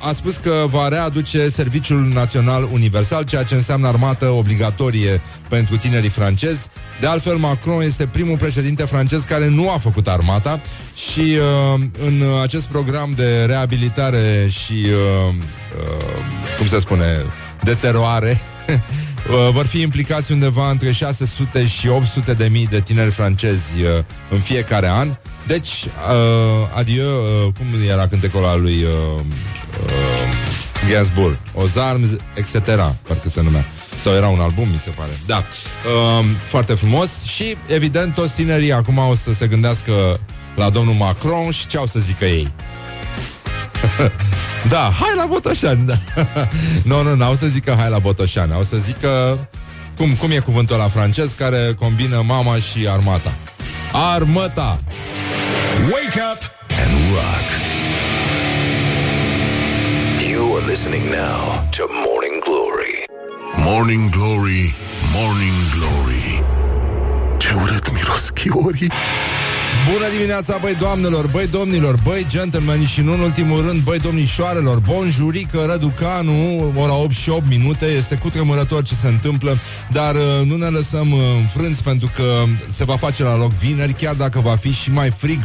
a 0.04 0.12
spus 0.12 0.36
că 0.36 0.66
va 0.70 0.88
readuce 0.88 1.48
Serviciul 1.48 2.04
Național 2.12 2.68
Universal, 2.72 3.24
ceea 3.24 3.42
ce 3.42 3.54
înseamnă 3.54 3.86
armată 3.86 4.28
obligatorie 4.28 5.20
pentru 5.48 5.76
tinerii 5.76 6.08
francezi. 6.08 6.68
De 7.00 7.06
altfel, 7.06 7.36
Macron 7.36 7.82
este 7.82 8.06
primul 8.06 8.36
președinte 8.36 8.84
francez 8.84 9.22
care 9.22 9.48
nu 9.48 9.70
a 9.70 9.78
făcut 9.78 10.08
armata 10.08 10.60
și 10.94 11.20
uh, 11.20 11.80
în 12.06 12.22
acest 12.42 12.66
program 12.66 13.12
de 13.16 13.44
reabilitare 13.44 14.46
și, 14.48 14.72
uh, 14.72 15.34
uh, 15.78 16.56
cum 16.58 16.66
se 16.66 16.80
spune, 16.80 17.24
de 17.62 17.74
teroare, 17.74 18.40
uh, 18.68 19.48
vor 19.52 19.66
fi 19.66 19.80
implicați 19.80 20.32
undeva 20.32 20.70
între 20.70 20.92
600 20.92 21.66
și 21.66 21.88
800 21.88 22.32
de 22.32 22.48
mii 22.50 22.66
de 22.66 22.80
tineri 22.80 23.10
francezi 23.10 23.82
uh, 23.82 24.04
în 24.30 24.38
fiecare 24.38 24.88
an. 24.88 25.16
Deci, 25.46 25.68
uh, 25.68 26.68
adieu, 26.74 27.10
uh, 27.10 27.52
cum 27.58 27.66
era 27.88 28.06
cântecul 28.06 28.44
al 28.44 28.60
lui 28.60 28.82
uh, 28.82 29.20
uh, 29.82 30.88
Gainsbourg, 30.88 31.38
Aux 31.56 31.76
armes, 31.76 32.10
etc., 32.34 32.66
parcă 33.08 33.28
se 33.28 33.42
numea. 33.42 33.64
Sau 34.02 34.12
era 34.12 34.28
un 34.28 34.40
album, 34.40 34.68
mi 34.68 34.78
se 34.78 34.90
pare. 34.90 35.10
Da. 35.26 35.36
Uh, 35.36 36.24
foarte 36.42 36.74
frumos 36.74 37.22
și, 37.22 37.56
evident, 37.66 38.14
toți 38.14 38.34
tinerii 38.34 38.72
acum 38.72 38.98
o 38.98 39.14
să 39.14 39.32
se 39.32 39.46
gândească 39.46 40.20
la 40.54 40.70
domnul 40.70 40.94
Macron 40.94 41.50
și 41.50 41.66
ce 41.66 41.76
au 41.76 41.86
să 41.86 41.98
zică 41.98 42.24
ei. 42.24 42.52
da, 44.68 44.92
hai 45.00 45.12
la 45.16 45.26
Botoșani. 45.26 45.86
Da. 45.86 45.94
nu, 46.90 47.02
nu, 47.02 47.14
nu, 47.14 47.24
au 47.24 47.34
să 47.34 47.46
zică 47.46 47.76
hai 47.78 47.90
la 47.90 47.98
Botoșani. 47.98 48.52
Au 48.52 48.62
să 48.62 48.76
zică 48.76 49.38
cum, 49.96 50.14
cum 50.14 50.30
e 50.30 50.38
cuvântul 50.38 50.76
la 50.76 50.88
francez 50.88 51.32
care 51.32 51.74
combină 51.78 52.22
mama 52.26 52.56
și 52.56 52.88
armata. 52.88 53.32
Armata! 53.92 54.80
Wake 55.90 56.20
up 56.32 56.42
and 56.68 57.12
rock. 57.12 57.63
You 60.54 60.60
are 60.60 60.66
listening 60.66 61.04
now 61.10 61.68
to 61.72 61.82
Morning 62.06 62.40
Glory. 62.46 62.94
Morning 63.58 64.10
Glory, 64.10 64.74
Morning 65.12 65.58
Glory. 65.74 66.42
Ce 67.38 67.54
urât 67.62 67.92
miros 67.92 68.30
chiorii 68.30 68.92
Bună 69.92 70.08
dimineața, 70.16 70.58
băi 70.60 70.74
doamnelor, 70.74 71.26
băi 71.26 71.46
domnilor, 71.46 71.96
băi 72.02 72.26
gentlemen 72.28 72.86
și 72.86 73.00
nu 73.00 73.12
în 73.12 73.20
ultimul 73.20 73.66
rând, 73.66 73.82
băi 73.82 73.98
domnișoarelor, 73.98 74.78
bonjurică, 74.78 75.64
Răducanu, 75.66 76.72
ora 76.76 76.94
8 76.94 77.10
și 77.10 77.30
8 77.30 77.48
minute, 77.48 77.86
este 77.86 78.16
cutremurător 78.16 78.82
ce 78.82 78.94
se 78.94 79.08
întâmplă, 79.08 79.58
dar 79.92 80.14
uh, 80.14 80.46
nu 80.46 80.56
ne 80.56 80.66
lăsăm 80.66 81.12
uh, 81.12 81.18
înfrânți 81.40 81.82
pentru 81.82 82.10
că 82.14 82.44
se 82.68 82.84
va 82.84 82.96
face 82.96 83.22
la 83.22 83.36
loc 83.36 83.52
vineri, 83.52 83.92
chiar 83.92 84.14
dacă 84.14 84.40
va 84.40 84.56
fi 84.56 84.72
și 84.72 84.90
mai 84.90 85.10
frig 85.10 85.40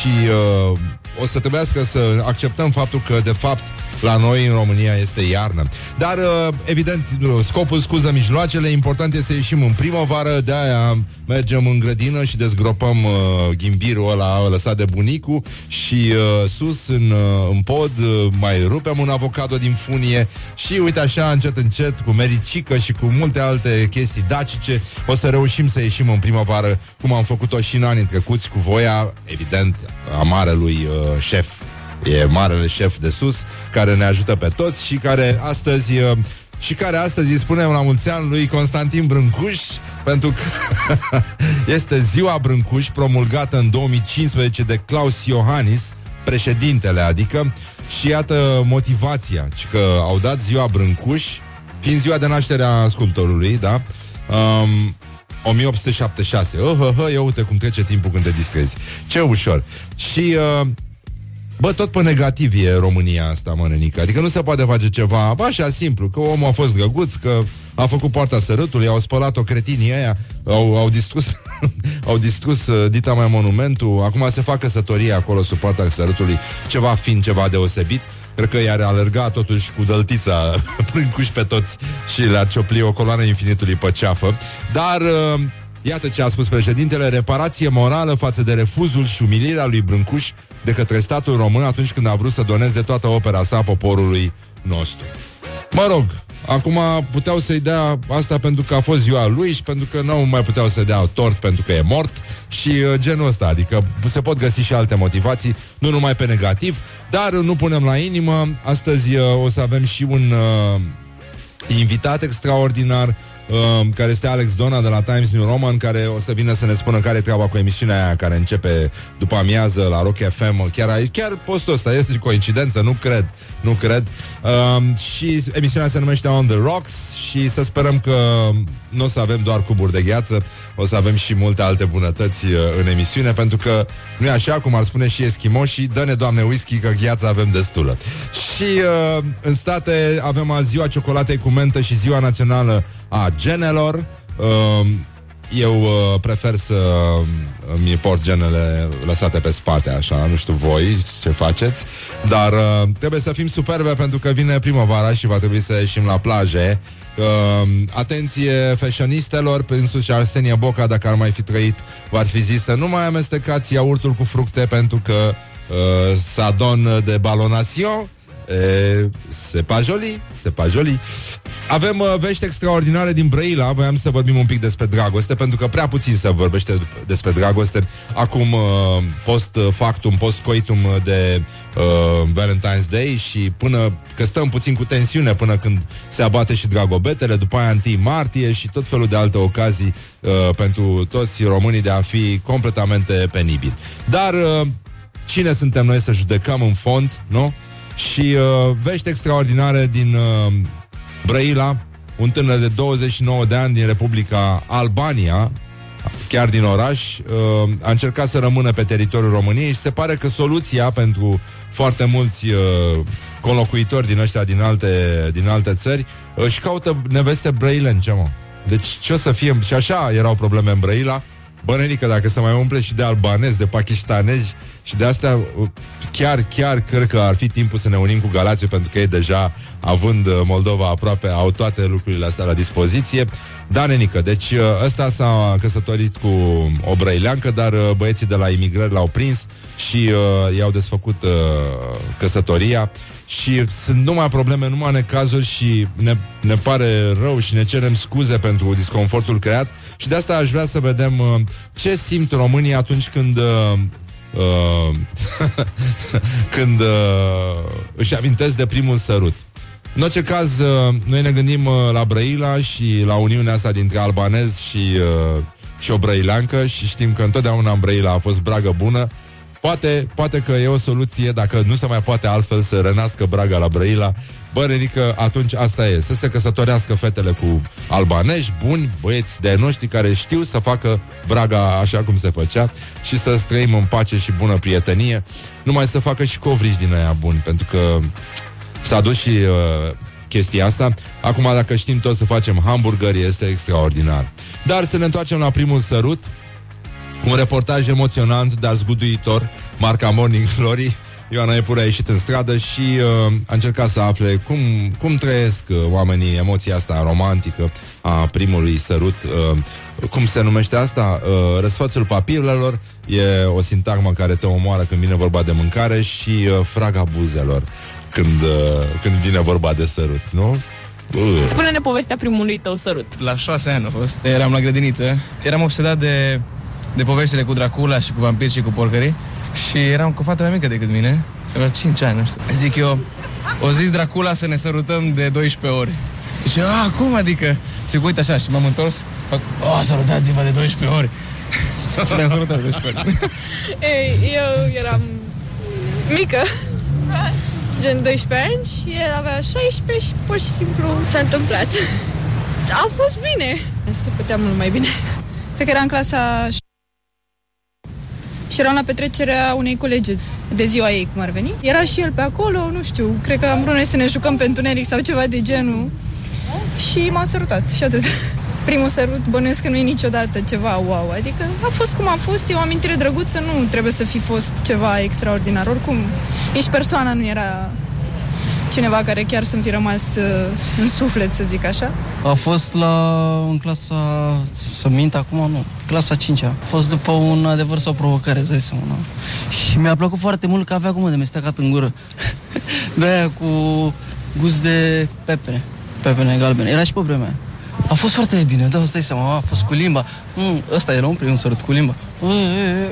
și 0.00 0.28
uh, 0.72 0.78
o 1.22 1.26
să 1.26 1.38
trebuiască 1.38 1.82
să 1.84 2.22
acceptăm 2.26 2.70
faptul 2.70 3.02
că, 3.06 3.20
de 3.24 3.32
fapt, 3.32 3.62
la 4.02 4.16
noi 4.16 4.46
în 4.46 4.52
România 4.52 4.94
este 4.94 5.20
iarnă. 5.20 5.68
Dar, 5.98 6.18
uh, 6.18 6.54
evident, 6.64 7.06
scopul 7.48 7.80
scuză 7.80 8.12
mijloacele, 8.12 8.68
important 8.68 9.14
este 9.14 9.26
să 9.26 9.32
ieșim 9.32 9.62
în 9.62 9.72
primăvară, 9.72 10.40
de 10.40 10.52
aia 10.52 10.96
mergem 11.26 11.66
în 11.66 11.78
grădină 11.78 12.24
și 12.24 12.36
dezgropăm 12.36 13.04
uh, 13.04 13.56
ghimbirul 13.56 14.10
ăla 14.10 14.48
lăsat 14.48 14.76
de 14.76 14.84
bunicul 14.84 15.42
și 15.66 15.94
uh, 15.94 16.48
sus 16.48 16.88
în, 16.88 17.10
uh, 17.10 17.50
în 17.50 17.62
pod 17.62 17.92
uh, 17.98 18.32
mai 18.40 18.64
rupem 18.66 18.98
un 18.98 19.08
avocado 19.08 19.56
din 19.56 19.72
funie 19.72 20.28
și 20.54 20.72
uite 20.72 21.00
așa, 21.00 21.30
încet, 21.30 21.56
încet, 21.56 22.00
cu 22.00 22.10
mericică 22.10 22.76
și 22.76 22.92
cu 22.92 23.06
multe 23.06 23.40
alte 23.40 23.86
chestii 23.90 24.24
dacice, 24.28 24.82
o 25.06 25.14
să 25.14 25.28
reușim 25.28 25.68
să 25.68 25.80
ieșim 25.80 26.08
în 26.08 26.18
primăvară, 26.18 26.78
cum 27.00 27.12
am 27.12 27.24
făcut-o 27.24 27.60
și 27.60 27.76
în 27.76 27.84
anii 27.84 28.04
trecuți, 28.04 28.48
cu 28.48 28.58
voia, 28.58 29.12
evident, 29.24 29.76
a 30.20 30.22
marelui 30.22 30.78
uh, 30.86 31.20
șef 31.20 31.46
E 32.04 32.24
marele 32.24 32.66
șef 32.66 32.98
de 32.98 33.10
sus 33.10 33.36
care 33.72 33.94
ne 33.94 34.04
ajută 34.04 34.36
pe 34.36 34.48
toți 34.48 34.86
și 34.86 34.96
care 34.96 35.40
astăzi 35.42 35.98
uh, 35.98 36.18
și 36.58 36.74
care 36.74 36.96
astăzi 36.96 37.32
îi 37.32 37.38
spunem 37.38 37.70
la 37.70 37.82
mulți 37.82 38.10
ani 38.10 38.28
lui 38.28 38.46
Constantin 38.46 39.06
Brâncuș 39.06 39.58
pentru 40.04 40.32
că 40.32 40.42
este 41.76 41.98
ziua 41.98 42.38
Brâncuș 42.42 42.86
promulgată 42.86 43.58
în 43.58 43.70
2015 43.70 44.62
de 44.62 44.76
Claus 44.76 45.24
Iohannis, 45.26 45.94
președintele, 46.24 47.00
adică 47.00 47.52
și 47.98 48.08
iată 48.08 48.62
motivația, 48.64 49.48
ci 49.56 49.66
că 49.70 49.98
au 50.00 50.18
dat 50.18 50.40
ziua 50.40 50.66
Brâncuș, 50.66 51.24
fiind 51.78 52.00
ziua 52.00 52.18
de 52.18 52.26
naștere 52.26 52.62
a 52.62 52.88
sculptorului, 52.88 53.56
da? 53.56 53.82
Um, 54.28 54.96
1876. 55.44 56.58
Oh, 56.58 56.78
oh, 56.80 56.94
oh, 56.98 57.12
ia 57.12 57.22
uite 57.22 57.42
cum 57.42 57.56
trece 57.56 57.84
timpul 57.84 58.10
când 58.10 58.24
te 58.24 58.30
distrezi. 58.30 58.76
Ce 59.06 59.20
ușor. 59.20 59.64
Și 59.96 60.36
uh, 60.60 60.66
Bă, 61.60 61.72
tot 61.72 61.90
pe 61.90 62.02
negativ 62.02 62.52
e 62.64 62.76
România 62.76 63.28
asta, 63.28 63.54
mă, 63.56 63.66
nenică. 63.68 64.00
Adică 64.00 64.20
nu 64.20 64.28
se 64.28 64.42
poate 64.42 64.62
face 64.62 64.88
ceva 64.88 65.34
bă, 65.36 65.44
așa 65.44 65.70
simplu, 65.70 66.08
că 66.08 66.20
omul 66.20 66.48
a 66.48 66.50
fost 66.50 66.74
drăguț, 66.74 67.14
că 67.14 67.42
a 67.74 67.86
făcut 67.86 68.10
poarta 68.10 68.38
sărâtului, 68.38 68.86
au 68.86 69.00
spălat-o 69.00 69.42
cretinii 69.42 69.92
aia, 69.92 70.16
au, 70.44 70.76
au 70.76 70.90
distrus, 70.90 71.24
au 72.06 72.18
distrus 72.18 72.66
uh, 72.66 72.90
dita 72.90 73.12
mai 73.12 73.26
monumentul, 73.30 74.02
acum 74.04 74.30
se 74.30 74.40
fac 74.40 74.58
căsătorie 74.58 75.12
acolo 75.12 75.42
sub 75.42 75.58
poarta 75.58 75.88
sărâtului, 75.90 76.38
ceva 76.68 76.94
fin, 76.94 77.20
ceva 77.20 77.48
deosebit. 77.48 78.00
cred 78.34 78.48
că 78.48 78.58
i-ar 78.58 78.80
alerga 78.80 79.30
totuși 79.30 79.70
cu 79.76 79.84
dăltița 79.84 80.54
Brâncuș 80.92 81.28
pe 81.28 81.42
toți 81.42 81.76
și 82.14 82.20
le-ar 82.20 82.48
ciopli 82.48 82.82
o 82.82 82.92
coloană 82.92 83.22
infinitului 83.22 83.74
pe 83.74 83.90
ceafă. 83.90 84.38
Dar 84.72 85.00
uh, 85.00 85.40
Iată 85.84 86.08
ce 86.08 86.22
a 86.22 86.28
spus 86.28 86.48
președintele, 86.48 87.08
reparație 87.08 87.68
morală 87.68 88.14
față 88.14 88.42
de 88.42 88.52
refuzul 88.52 89.06
și 89.06 89.22
umilirea 89.22 89.66
lui 89.66 89.80
Brâncuș 89.80 90.30
de 90.64 90.72
către 90.72 91.00
statul 91.00 91.36
român 91.36 91.62
atunci 91.62 91.92
când 91.92 92.06
a 92.06 92.14
vrut 92.14 92.32
să 92.32 92.42
doneze 92.42 92.82
toată 92.82 93.06
opera 93.06 93.42
sa 93.42 93.62
poporului 93.62 94.32
nostru. 94.62 95.04
Mă 95.70 95.86
rog, 95.90 96.04
acum 96.46 96.78
puteau 97.10 97.38
să-i 97.38 97.60
dea 97.60 97.98
asta 98.08 98.38
pentru 98.38 98.62
că 98.62 98.74
a 98.74 98.80
fost 98.80 99.00
ziua 99.00 99.26
lui 99.26 99.52
și 99.52 99.62
pentru 99.62 99.86
că 99.90 100.00
nu 100.00 100.26
mai 100.30 100.42
puteau 100.42 100.68
să 100.68 100.84
dea 100.84 100.98
tort 100.98 101.36
pentru 101.36 101.62
că 101.62 101.72
e 101.72 101.80
mort 101.80 102.22
și 102.48 102.68
uh, 102.68 102.94
genul 102.98 103.26
ăsta, 103.26 103.46
adică 103.46 103.84
se 104.04 104.20
pot 104.20 104.38
găsi 104.38 104.60
și 104.60 104.74
alte 104.74 104.94
motivații, 104.94 105.56
nu 105.78 105.90
numai 105.90 106.16
pe 106.16 106.26
negativ, 106.26 106.80
dar 107.10 107.32
nu 107.32 107.54
punem 107.54 107.84
la 107.84 107.96
inimă. 107.96 108.48
Astăzi 108.64 109.16
uh, 109.16 109.42
o 109.42 109.48
să 109.48 109.60
avem 109.60 109.84
și 109.84 110.02
un 110.02 110.30
uh, 110.30 110.80
invitat 111.78 112.22
extraordinar 112.22 113.16
uh, 113.50 113.86
care 113.94 114.10
este 114.10 114.26
Alex 114.26 114.54
Dona 114.54 114.80
de 114.80 114.88
la 114.88 115.02
Times 115.02 115.30
New 115.30 115.44
Roman, 115.44 115.76
care 115.76 116.06
o 116.16 116.20
să 116.20 116.32
vină 116.32 116.54
să 116.54 116.66
ne 116.66 116.74
spună 116.74 116.98
care 116.98 117.18
e 117.18 117.20
treaba 117.20 117.48
cu 117.48 117.58
emisiunea 117.58 118.04
aia 118.04 118.16
care 118.16 118.36
începe 118.36 118.90
după 119.18 119.34
amiază 119.34 119.86
la 119.90 120.02
Rock 120.02 120.16
FM. 120.16 120.70
Chiar, 120.70 121.02
chiar 121.12 121.42
postul 121.44 121.72
ăsta 121.72 121.94
e 121.96 122.04
coincidență, 122.20 122.80
nu 122.80 122.96
cred, 123.00 123.34
nu 123.60 123.70
cred. 123.72 124.08
Uh, 124.42 124.96
și 124.96 125.44
emisiunea 125.52 125.88
se 125.88 125.98
numește 125.98 126.28
On 126.28 126.46
The 126.46 126.56
Rocks 126.56 126.90
și 127.30 127.50
să 127.50 127.64
sperăm 127.64 127.98
că 127.98 128.50
nu 128.92 129.04
o 129.04 129.08
să 129.08 129.20
avem 129.20 129.40
doar 129.42 129.62
cuburi 129.62 129.92
de 129.92 130.02
gheață, 130.02 130.44
o 130.74 130.86
să 130.86 130.96
avem 130.96 131.16
și 131.16 131.34
multe 131.34 131.62
alte 131.62 131.84
bunătăți 131.84 132.46
uh, 132.46 132.58
în 132.80 132.86
emisiune, 132.86 133.32
pentru 133.32 133.56
că 133.56 133.86
nu 134.18 134.26
e 134.26 134.30
așa, 134.30 134.60
cum 134.60 134.74
ar 134.74 134.84
spune 134.84 135.08
și 135.08 135.22
eschimoșii, 135.22 135.86
dă-ne, 135.86 136.14
doamne, 136.14 136.42
whisky, 136.42 136.78
că 136.78 136.90
gheață 137.00 137.26
avem 137.26 137.50
destulă. 137.52 137.98
Și 138.32 138.62
uh, 138.62 139.24
în 139.40 139.54
state 139.54 140.20
avem 140.22 140.50
azi 140.50 140.68
ziua 140.68 140.86
ciocolatei 140.86 141.38
cu 141.38 141.48
mentă 141.48 141.80
și 141.80 141.98
ziua 141.98 142.18
națională 142.18 142.84
a 143.08 143.32
genelor. 143.36 144.06
Uh, 144.36 144.86
eu 145.58 145.80
uh, 145.80 146.20
prefer 146.20 146.54
să 146.54 146.74
uh, 146.74 147.26
mi 147.84 147.96
port 147.96 148.22
genele 148.22 148.88
lăsate 149.06 149.40
pe 149.40 149.50
spate, 149.50 149.90
așa, 149.90 150.26
nu 150.26 150.36
știu 150.36 150.52
voi 150.52 151.04
ce 151.22 151.28
faceți, 151.28 151.84
dar 152.28 152.52
uh, 152.52 152.88
trebuie 152.98 153.20
să 153.20 153.32
fim 153.32 153.46
superbe 153.46 153.94
pentru 153.94 154.18
că 154.18 154.28
vine 154.28 154.58
primăvara 154.58 155.14
și 155.14 155.26
va 155.26 155.38
trebui 155.38 155.60
să 155.60 155.72
ieșim 155.72 156.04
la 156.04 156.18
plaje 156.18 156.80
Uh, 157.16 157.68
atenție 157.94 158.74
fashionistelor, 158.74 159.64
însuși 159.68 160.12
Arsenia 160.12 160.56
Boca, 160.56 160.86
dacă 160.86 161.08
ar 161.08 161.14
mai 161.14 161.30
fi 161.30 161.42
trăit, 161.42 161.74
v-ar 162.10 162.26
fi 162.26 162.40
zis 162.42 162.62
să 162.62 162.74
nu 162.74 162.88
mai 162.88 163.06
amestecați 163.06 163.72
iaurtul 163.74 164.12
cu 164.12 164.24
fructe 164.24 164.66
pentru 164.66 165.00
că 165.04 165.12
uh, 165.12 166.16
sadon 166.34 167.02
de 167.04 167.18
balonation 167.18 168.08
E, 168.52 169.10
se 169.28 169.62
pa 169.62 169.80
joli, 169.80 170.20
se 170.42 170.50
pa 170.50 170.66
joli. 170.66 171.00
Avem 171.68 171.98
uh, 171.98 172.14
vești 172.18 172.44
extraordinare 172.44 173.12
din 173.12 173.26
Brăila 173.26 173.72
Voiam 173.72 173.96
să 173.96 174.10
vorbim 174.10 174.36
un 174.36 174.46
pic 174.46 174.60
despre 174.60 174.86
dragoste 174.86 175.34
Pentru 175.34 175.56
că 175.56 175.66
prea 175.66 175.88
puțin 175.88 176.16
se 176.16 176.30
vorbește 176.30 176.78
despre 177.06 177.30
dragoste 177.30 177.86
Acum 178.14 178.52
uh, 178.52 178.60
post 179.24 179.58
factum, 179.70 180.16
post 180.16 180.38
coitum 180.38 180.78
de 181.04 181.42
uh, 181.76 182.28
Valentine's 182.32 182.90
Day 182.90 183.20
Și 183.30 183.38
până 183.38 183.98
că 184.16 184.24
stăm 184.24 184.48
puțin 184.48 184.74
cu 184.74 184.84
tensiune 184.84 185.34
Până 185.34 185.56
când 185.56 185.78
se 186.08 186.22
abate 186.22 186.54
și 186.54 186.68
dragobetele 186.68 187.36
După 187.36 187.56
aia 187.56 187.76
1 187.86 187.96
martie 188.02 188.52
și 188.52 188.68
tot 188.68 188.86
felul 188.86 189.06
de 189.06 189.16
alte 189.16 189.38
ocazii 189.38 189.94
uh, 190.20 190.30
Pentru 190.56 191.04
toți 191.10 191.44
românii 191.44 191.82
de 191.82 191.90
a 191.90 192.00
fi 192.02 192.40
completamente 192.42 193.28
penibili 193.32 193.74
Dar 194.08 194.34
uh, 194.34 194.66
cine 195.26 195.52
suntem 195.52 195.86
noi 195.86 196.00
să 196.00 196.12
judecăm 196.12 196.62
în 196.62 196.72
fond, 196.72 197.20
nu? 197.26 197.52
Și 198.10 198.20
uh, 198.20 198.76
vești 198.82 199.08
extraordinare 199.08 199.86
din 199.86 200.14
uh, 200.14 200.52
Brăila, 201.26 201.76
un 202.16 202.30
tânăr 202.30 202.58
de 202.58 202.68
29 202.68 203.44
de 203.44 203.54
ani 203.54 203.74
din 203.74 203.86
Republica 203.86 204.62
Albania, 204.66 205.52
chiar 206.28 206.48
din 206.48 206.64
oraș, 206.64 207.18
uh, 207.18 207.70
a 207.82 207.90
încercat 207.90 208.28
să 208.28 208.38
rămână 208.38 208.72
pe 208.72 208.84
teritoriul 208.84 209.32
României 209.32 209.72
și 209.72 209.78
se 209.78 209.90
pare 209.90 210.16
că 210.16 210.28
soluția 210.28 210.90
pentru 210.90 211.40
foarte 211.70 212.04
mulți 212.04 212.48
uh, 212.48 212.58
conlocuitori 213.40 214.06
din 214.06 214.18
ăștia 214.18 214.44
din 214.44 214.60
alte, 214.60 214.88
din 215.32 215.48
alte 215.48 215.74
țări 215.74 216.06
își 216.36 216.60
caută 216.60 217.02
neveste 217.08 217.50
brăilence, 217.50 218.12
mă. 218.12 218.26
Deci 218.68 218.86
ce 218.86 219.12
o 219.12 219.16
să 219.16 219.32
fie? 219.32 219.58
Și 219.66 219.74
așa 219.74 220.10
erau 220.12 220.34
probleme 220.34 220.70
în 220.70 220.78
Brăila. 220.78 221.22
Bănenică, 221.64 222.06
dacă 222.06 222.28
se 222.28 222.40
mai 222.40 222.54
umple 222.54 222.80
și 222.80 222.94
de 222.94 223.02
albanezi, 223.02 223.58
de 223.58 223.66
pakistanezi 223.66 224.54
și 224.82 224.96
de 224.96 225.04
asta 225.04 225.40
chiar, 226.10 226.42
chiar 226.42 226.80
cred 226.80 227.06
că 227.06 227.18
ar 227.18 227.34
fi 227.34 227.48
timpul 227.48 227.78
să 227.78 227.88
ne 227.88 227.96
unim 227.96 228.18
cu 228.18 228.28
Galațiu 228.32 228.66
pentru 228.66 228.90
că 228.92 228.98
ei 228.98 229.06
deja, 229.06 229.52
având 229.80 230.26
uh, 230.26 230.40
Moldova 230.44 230.88
aproape, 230.88 231.28
au 231.28 231.50
toate 231.50 231.86
lucrurile 231.86 232.26
astea 232.26 232.44
la 232.44 232.54
dispoziție. 232.54 233.24
Da, 233.68 233.86
nenică, 233.86 234.20
deci 234.20 234.50
uh, 234.50 234.58
ăsta 234.84 235.10
s-a 235.10 235.56
căsătorit 235.60 236.16
cu 236.16 236.28
o 236.84 236.94
brăileancă, 236.94 237.50
dar 237.50 237.72
uh, 237.72 237.90
băieții 237.96 238.26
de 238.26 238.34
la 238.34 238.48
imigrări 238.48 238.92
l-au 238.92 239.06
prins 239.06 239.46
și 239.76 239.96
uh, 239.96 240.56
i-au 240.56 240.70
desfăcut 240.70 241.22
uh, 241.22 241.30
căsătoria 242.18 242.90
și 243.26 243.68
sunt 243.68 244.04
numai 244.04 244.28
probleme, 244.28 244.68
numai 244.68 244.92
necazuri 244.92 245.44
și 245.44 245.86
ne, 245.94 246.16
ne 246.40 246.54
pare 246.54 247.12
rău 247.22 247.38
și 247.38 247.54
ne 247.54 247.62
cerem 247.62 247.94
scuze 247.94 248.38
pentru 248.38 248.74
disconfortul 248.74 249.38
creat 249.38 249.68
și 249.96 250.08
de 250.08 250.14
asta 250.14 250.36
aș 250.36 250.50
vrea 250.50 250.66
să 250.66 250.80
vedem 250.80 251.18
uh, 251.18 251.40
ce 251.74 251.96
simt 251.96 252.32
românii 252.32 252.74
atunci 252.74 253.08
când 253.08 253.36
uh, 253.36 253.78
uh, 254.34 254.96
când 256.56 256.80
uh, 256.80 256.86
își 257.94 258.16
amintesc 258.16 258.56
de 258.56 258.66
primul 258.66 258.96
sărut. 258.96 259.34
În 259.94 260.02
orice 260.02 260.22
caz, 260.22 260.58
uh, 260.58 260.94
noi 261.04 261.22
ne 261.22 261.30
gândim 261.30 261.66
uh, 261.66 261.74
la 261.92 262.04
Brăila 262.04 262.58
și 262.58 263.02
la 263.06 263.14
uniunea 263.14 263.52
asta 263.52 263.72
dintre 263.72 263.98
albanez 263.98 264.58
și, 264.58 264.78
uh, 265.36 265.42
și 265.78 265.90
o 265.90 265.98
brăileancă 265.98 266.66
și 266.66 266.86
știm 266.86 267.12
că 267.12 267.22
întotdeauna 267.22 267.72
în 267.72 267.80
Brăila 267.80 268.12
a 268.12 268.18
fost 268.18 268.40
bragă 268.40 268.74
bună. 268.76 269.08
Poate, 269.60 270.08
poate 270.14 270.38
că 270.38 270.52
e 270.52 270.66
o 270.66 270.78
soluție, 270.78 271.32
dacă 271.32 271.62
nu 271.66 271.74
se 271.74 271.86
mai 271.86 272.02
poate 272.02 272.26
altfel, 272.26 272.62
să 272.62 272.80
rănească 272.80 273.26
Braga 273.26 273.58
la 273.58 273.68
Brăila 273.68 274.12
Bă, 274.52 274.64
Renică, 274.64 275.14
atunci 275.18 275.54
asta 275.54 275.88
e. 275.88 276.00
Să 276.00 276.14
se 276.14 276.28
căsătorească 276.28 276.94
fetele 276.94 277.30
cu 277.30 277.62
albanești 277.88 278.52
Buni, 278.64 278.94
băieți 279.00 279.40
de 279.40 279.56
noștri 279.58 279.86
care 279.86 280.12
știu 280.12 280.42
Să 280.42 280.58
facă 280.58 281.00
Braga 281.26 281.78
așa 281.78 282.02
cum 282.02 282.16
se 282.16 282.30
făcea 282.30 282.72
Și 283.02 283.18
să 283.18 283.40
trăim 283.48 283.74
în 283.74 283.84
pace 283.84 284.18
și 284.18 284.32
bună 284.32 284.58
prietenie. 284.58 285.22
Numai 285.62 285.86
să 285.86 285.98
facă 285.98 286.24
și 286.24 286.38
covrici 286.38 286.78
din 286.78 286.94
aia 286.94 287.16
buni 287.20 287.38
Pentru 287.38 287.66
că 287.70 287.98
s-a 288.82 289.00
dus 289.00 289.20
și 289.20 289.28
uh, 289.28 289.94
chestia 290.28 290.66
asta. 290.66 290.94
Acum 291.20 291.42
dacă 291.54 291.74
știm 291.74 291.98
tot 291.98 292.16
să 292.16 292.24
facem 292.24 292.62
hamburgeri 292.64 293.22
Este 293.22 293.44
extraordinar. 293.44 294.30
Dar 294.66 294.84
să 294.84 294.96
ne 294.96 295.04
întoarcem 295.04 295.38
la 295.38 295.50
primul 295.50 295.80
sărut. 295.80 296.24
Un 297.24 297.36
reportaj 297.36 297.88
emoționant, 297.88 298.54
dar 298.60 298.74
zguduitor, 298.74 299.48
marca 299.78 300.10
Morning 300.10 300.46
Glory, 300.56 300.96
Ioana 301.32 301.54
Epure 301.54 301.80
a 301.80 301.84
ieșit 301.84 302.08
în 302.08 302.18
stradă 302.18 302.56
și 302.56 302.80
uh, 302.80 303.32
a 303.46 303.54
încercat 303.54 303.88
să 303.88 304.00
afle 304.00 304.36
cum, 304.46 304.58
cum 304.98 305.16
trăiesc 305.16 305.64
uh, 305.68 305.76
oamenii 305.90 306.36
emoția 306.36 306.76
asta 306.76 307.02
romantică 307.02 307.72
a 308.00 308.10
primului 308.10 308.76
sărut. 308.76 309.16
Uh, 309.22 310.08
cum 310.10 310.26
se 310.26 310.42
numește 310.42 310.76
asta? 310.76 311.20
Uh, 311.24 311.60
răsfățul 311.60 312.04
papirelor 312.04 312.78
e 313.06 313.44
o 313.44 313.62
sintagmă 313.62 314.12
care 314.12 314.34
te 314.34 314.46
omoară 314.46 314.82
când 314.82 315.00
vine 315.00 315.14
vorba 315.14 315.42
de 315.42 315.52
mâncare 315.52 316.00
și 316.00 316.30
uh, 316.30 316.64
fraga 316.64 317.04
buzelor 317.18 317.62
când, 318.10 318.42
uh, 318.42 318.84
când 319.02 319.14
vine 319.14 319.40
vorba 319.40 319.72
de 319.72 319.86
sărut, 319.86 320.30
nu? 320.30 320.50
Uh. 321.14 321.20
Spune-ne 321.46 321.78
povestea 321.78 322.16
primului 322.16 322.58
tău 322.58 322.76
sărut. 322.76 323.18
La 323.18 323.36
șase 323.36 323.70
ani 323.70 323.86
a 323.86 323.90
fost. 323.98 324.16
Eram 324.22 324.52
la 324.52 324.60
grădiniță. 324.60 325.18
Eram 325.42 325.62
obsedat 325.62 325.98
de, 325.98 326.40
de 326.96 327.02
poveștile 327.02 327.42
cu 327.42 327.52
Dracula 327.52 328.00
și 328.00 328.12
cu 328.12 328.20
vampiri 328.20 328.52
și 328.52 328.60
cu 328.60 328.70
porcării. 328.70 329.14
Și 329.54 329.78
eram 329.78 330.12
cu 330.12 330.22
fata 330.22 330.42
mai 330.42 330.52
mică 330.52 330.66
decât 330.66 330.90
mine, 330.90 331.24
avea 331.54 331.68
5 331.68 332.02
ani, 332.02 332.18
nu 332.18 332.24
știu. 332.24 332.40
Zic 332.52 332.74
eu, 332.74 332.98
o 333.60 333.70
zis 333.70 333.90
Dracula 333.90 334.34
să 334.34 334.46
ne 334.46 334.56
sărutăm 334.56 335.14
de 335.14 335.28
12 335.28 335.80
ori. 335.80 335.92
Și 336.50 336.60
a, 336.60 336.90
cum 336.90 337.14
adică? 337.14 337.56
Se 337.84 338.00
uită 338.02 338.20
așa 338.20 338.38
și 338.38 338.50
m-am 338.50 338.64
întors, 338.64 339.02
fac, 339.30 339.40
o, 339.60 339.82
sărutați-vă 339.84 340.42
de 340.42 340.50
12 340.50 340.96
ori. 340.96 341.08
și 342.08 342.16
ne-am 342.16 342.28
sărutat 342.28 342.56
de 342.56 342.62
12 342.62 343.02
ori. 343.06 343.18
Ei, 343.94 344.32
eu 344.34 344.72
eram 344.74 345.02
mică, 346.08 346.42
gen 347.80 348.02
12 348.02 348.48
ani 348.48 348.64
și 348.64 348.98
el 349.00 349.12
avea 349.16 349.40
16 349.40 350.06
și 350.06 350.12
pur 350.26 350.38
și 350.38 350.50
simplu 350.50 350.84
s-a 351.04 351.18
întâmplat. 351.18 351.72
A 352.70 352.86
fost 352.96 353.18
bine. 353.20 353.60
Se 353.90 354.10
putea 354.16 354.36
mult 354.36 354.56
mai 354.56 354.70
bine. 354.70 354.86
Cred 355.54 355.66
că 355.66 355.72
era 355.72 355.80
în 355.80 355.88
clasa 355.88 356.48
și 358.52 358.60
eram 358.60 358.74
la 358.74 358.82
petrecerea 358.86 359.54
unei 359.56 359.76
colegi 359.76 360.16
de 360.54 360.64
ziua 360.64 360.90
ei, 360.90 361.08
cum 361.12 361.22
ar 361.22 361.30
veni. 361.30 361.52
Era 361.60 361.80
și 361.80 362.00
el 362.00 362.12
pe 362.14 362.20
acolo, 362.20 362.70
nu 362.70 362.82
știu, 362.82 363.16
cred 363.22 363.40
că 363.40 363.46
am 363.46 363.60
vrut 363.62 363.74
noi 363.74 363.84
să 363.84 363.96
ne 363.96 364.06
jucăm 364.06 364.36
pe 364.36 364.44
întuneric 364.44 364.86
sau 364.86 365.00
ceva 365.00 365.26
de 365.26 365.42
genul. 365.42 365.90
Și 366.90 367.10
m-a 367.10 367.24
sărutat 367.24 367.70
și 367.70 367.84
atât. 367.84 368.02
Primul 368.64 368.88
sărut 368.88 369.28
bănuiesc 369.28 369.62
că 369.62 369.68
nu 369.68 369.76
e 369.76 369.82
niciodată 369.82 370.40
ceva 370.40 370.76
wow, 370.76 371.10
adică 371.10 371.48
a 371.62 371.68
fost 371.68 371.94
cum 371.94 372.08
a 372.08 372.16
fost, 372.20 372.48
e 372.50 372.54
o 372.54 372.58
amintire 372.58 372.94
drăguță, 372.94 373.40
nu 373.40 373.64
trebuie 373.70 373.92
să 373.92 374.04
fi 374.04 374.18
fost 374.18 374.52
ceva 374.62 375.00
extraordinar. 375.00 375.66
Oricum, 375.66 375.96
nici 376.54 376.68
persoana 376.68 377.12
nu 377.12 377.26
era 377.26 377.70
cineva 378.72 379.02
care 379.04 379.22
chiar 379.22 379.44
să-mi 379.44 379.62
fi 379.62 379.70
rămas 379.70 380.02
uh, 380.16 380.22
în 380.80 380.88
suflet, 380.88 381.32
să 381.32 381.44
zic 381.44 381.64
așa. 381.64 381.90
A 382.24 382.34
fost 382.34 382.74
la, 382.74 383.46
în 383.48 383.58
clasa, 383.58 383.94
să 384.68 384.88
mint 384.88 385.14
acum, 385.14 385.38
nu, 385.38 385.64
clasa 385.86 386.14
5 386.14 386.42
A 386.42 386.52
fost 386.64 386.88
după 386.88 387.12
un 387.12 387.46
adevăr 387.46 387.78
sau 387.78 387.92
provocare, 387.92 388.38
îți 388.38 388.50
dai 388.50 388.60
seama, 388.60 388.82
nu? 388.86 388.94
Și 389.50 389.78
mi-a 389.78 389.96
plăcut 389.96 390.18
foarte 390.18 390.46
mult 390.46 390.66
că 390.66 390.74
avea 390.74 390.92
gumă 390.92 391.08
de 391.08 391.16
mestecat 391.16 391.58
în 391.58 391.70
gură. 391.70 391.92
de 392.98 393.06
aia 393.06 393.30
cu 393.30 393.46
gust 394.40 394.62
de 394.62 395.08
pepene, 395.24 395.62
pepene 396.02 396.36
galbene. 396.38 396.70
Era 396.70 396.84
și 396.84 396.92
pe 396.92 397.00
vremea. 397.00 397.34
A 397.88 397.94
fost 397.94 398.14
foarte 398.14 398.42
bine, 398.46 398.66
da, 398.66 398.78
îți 398.78 398.92
dai 398.92 399.02
seama, 399.02 399.36
a 399.36 399.40
fost 399.40 399.62
cu 399.62 399.74
limba. 399.74 400.06
Mm, 400.36 400.62
ăsta 400.74 400.94
era 400.94 401.06
un 401.06 401.14
primul 401.14 401.36
sărut 401.36 401.60
cu 401.60 401.72
limba. 401.72 401.94
Mm, 402.20 402.30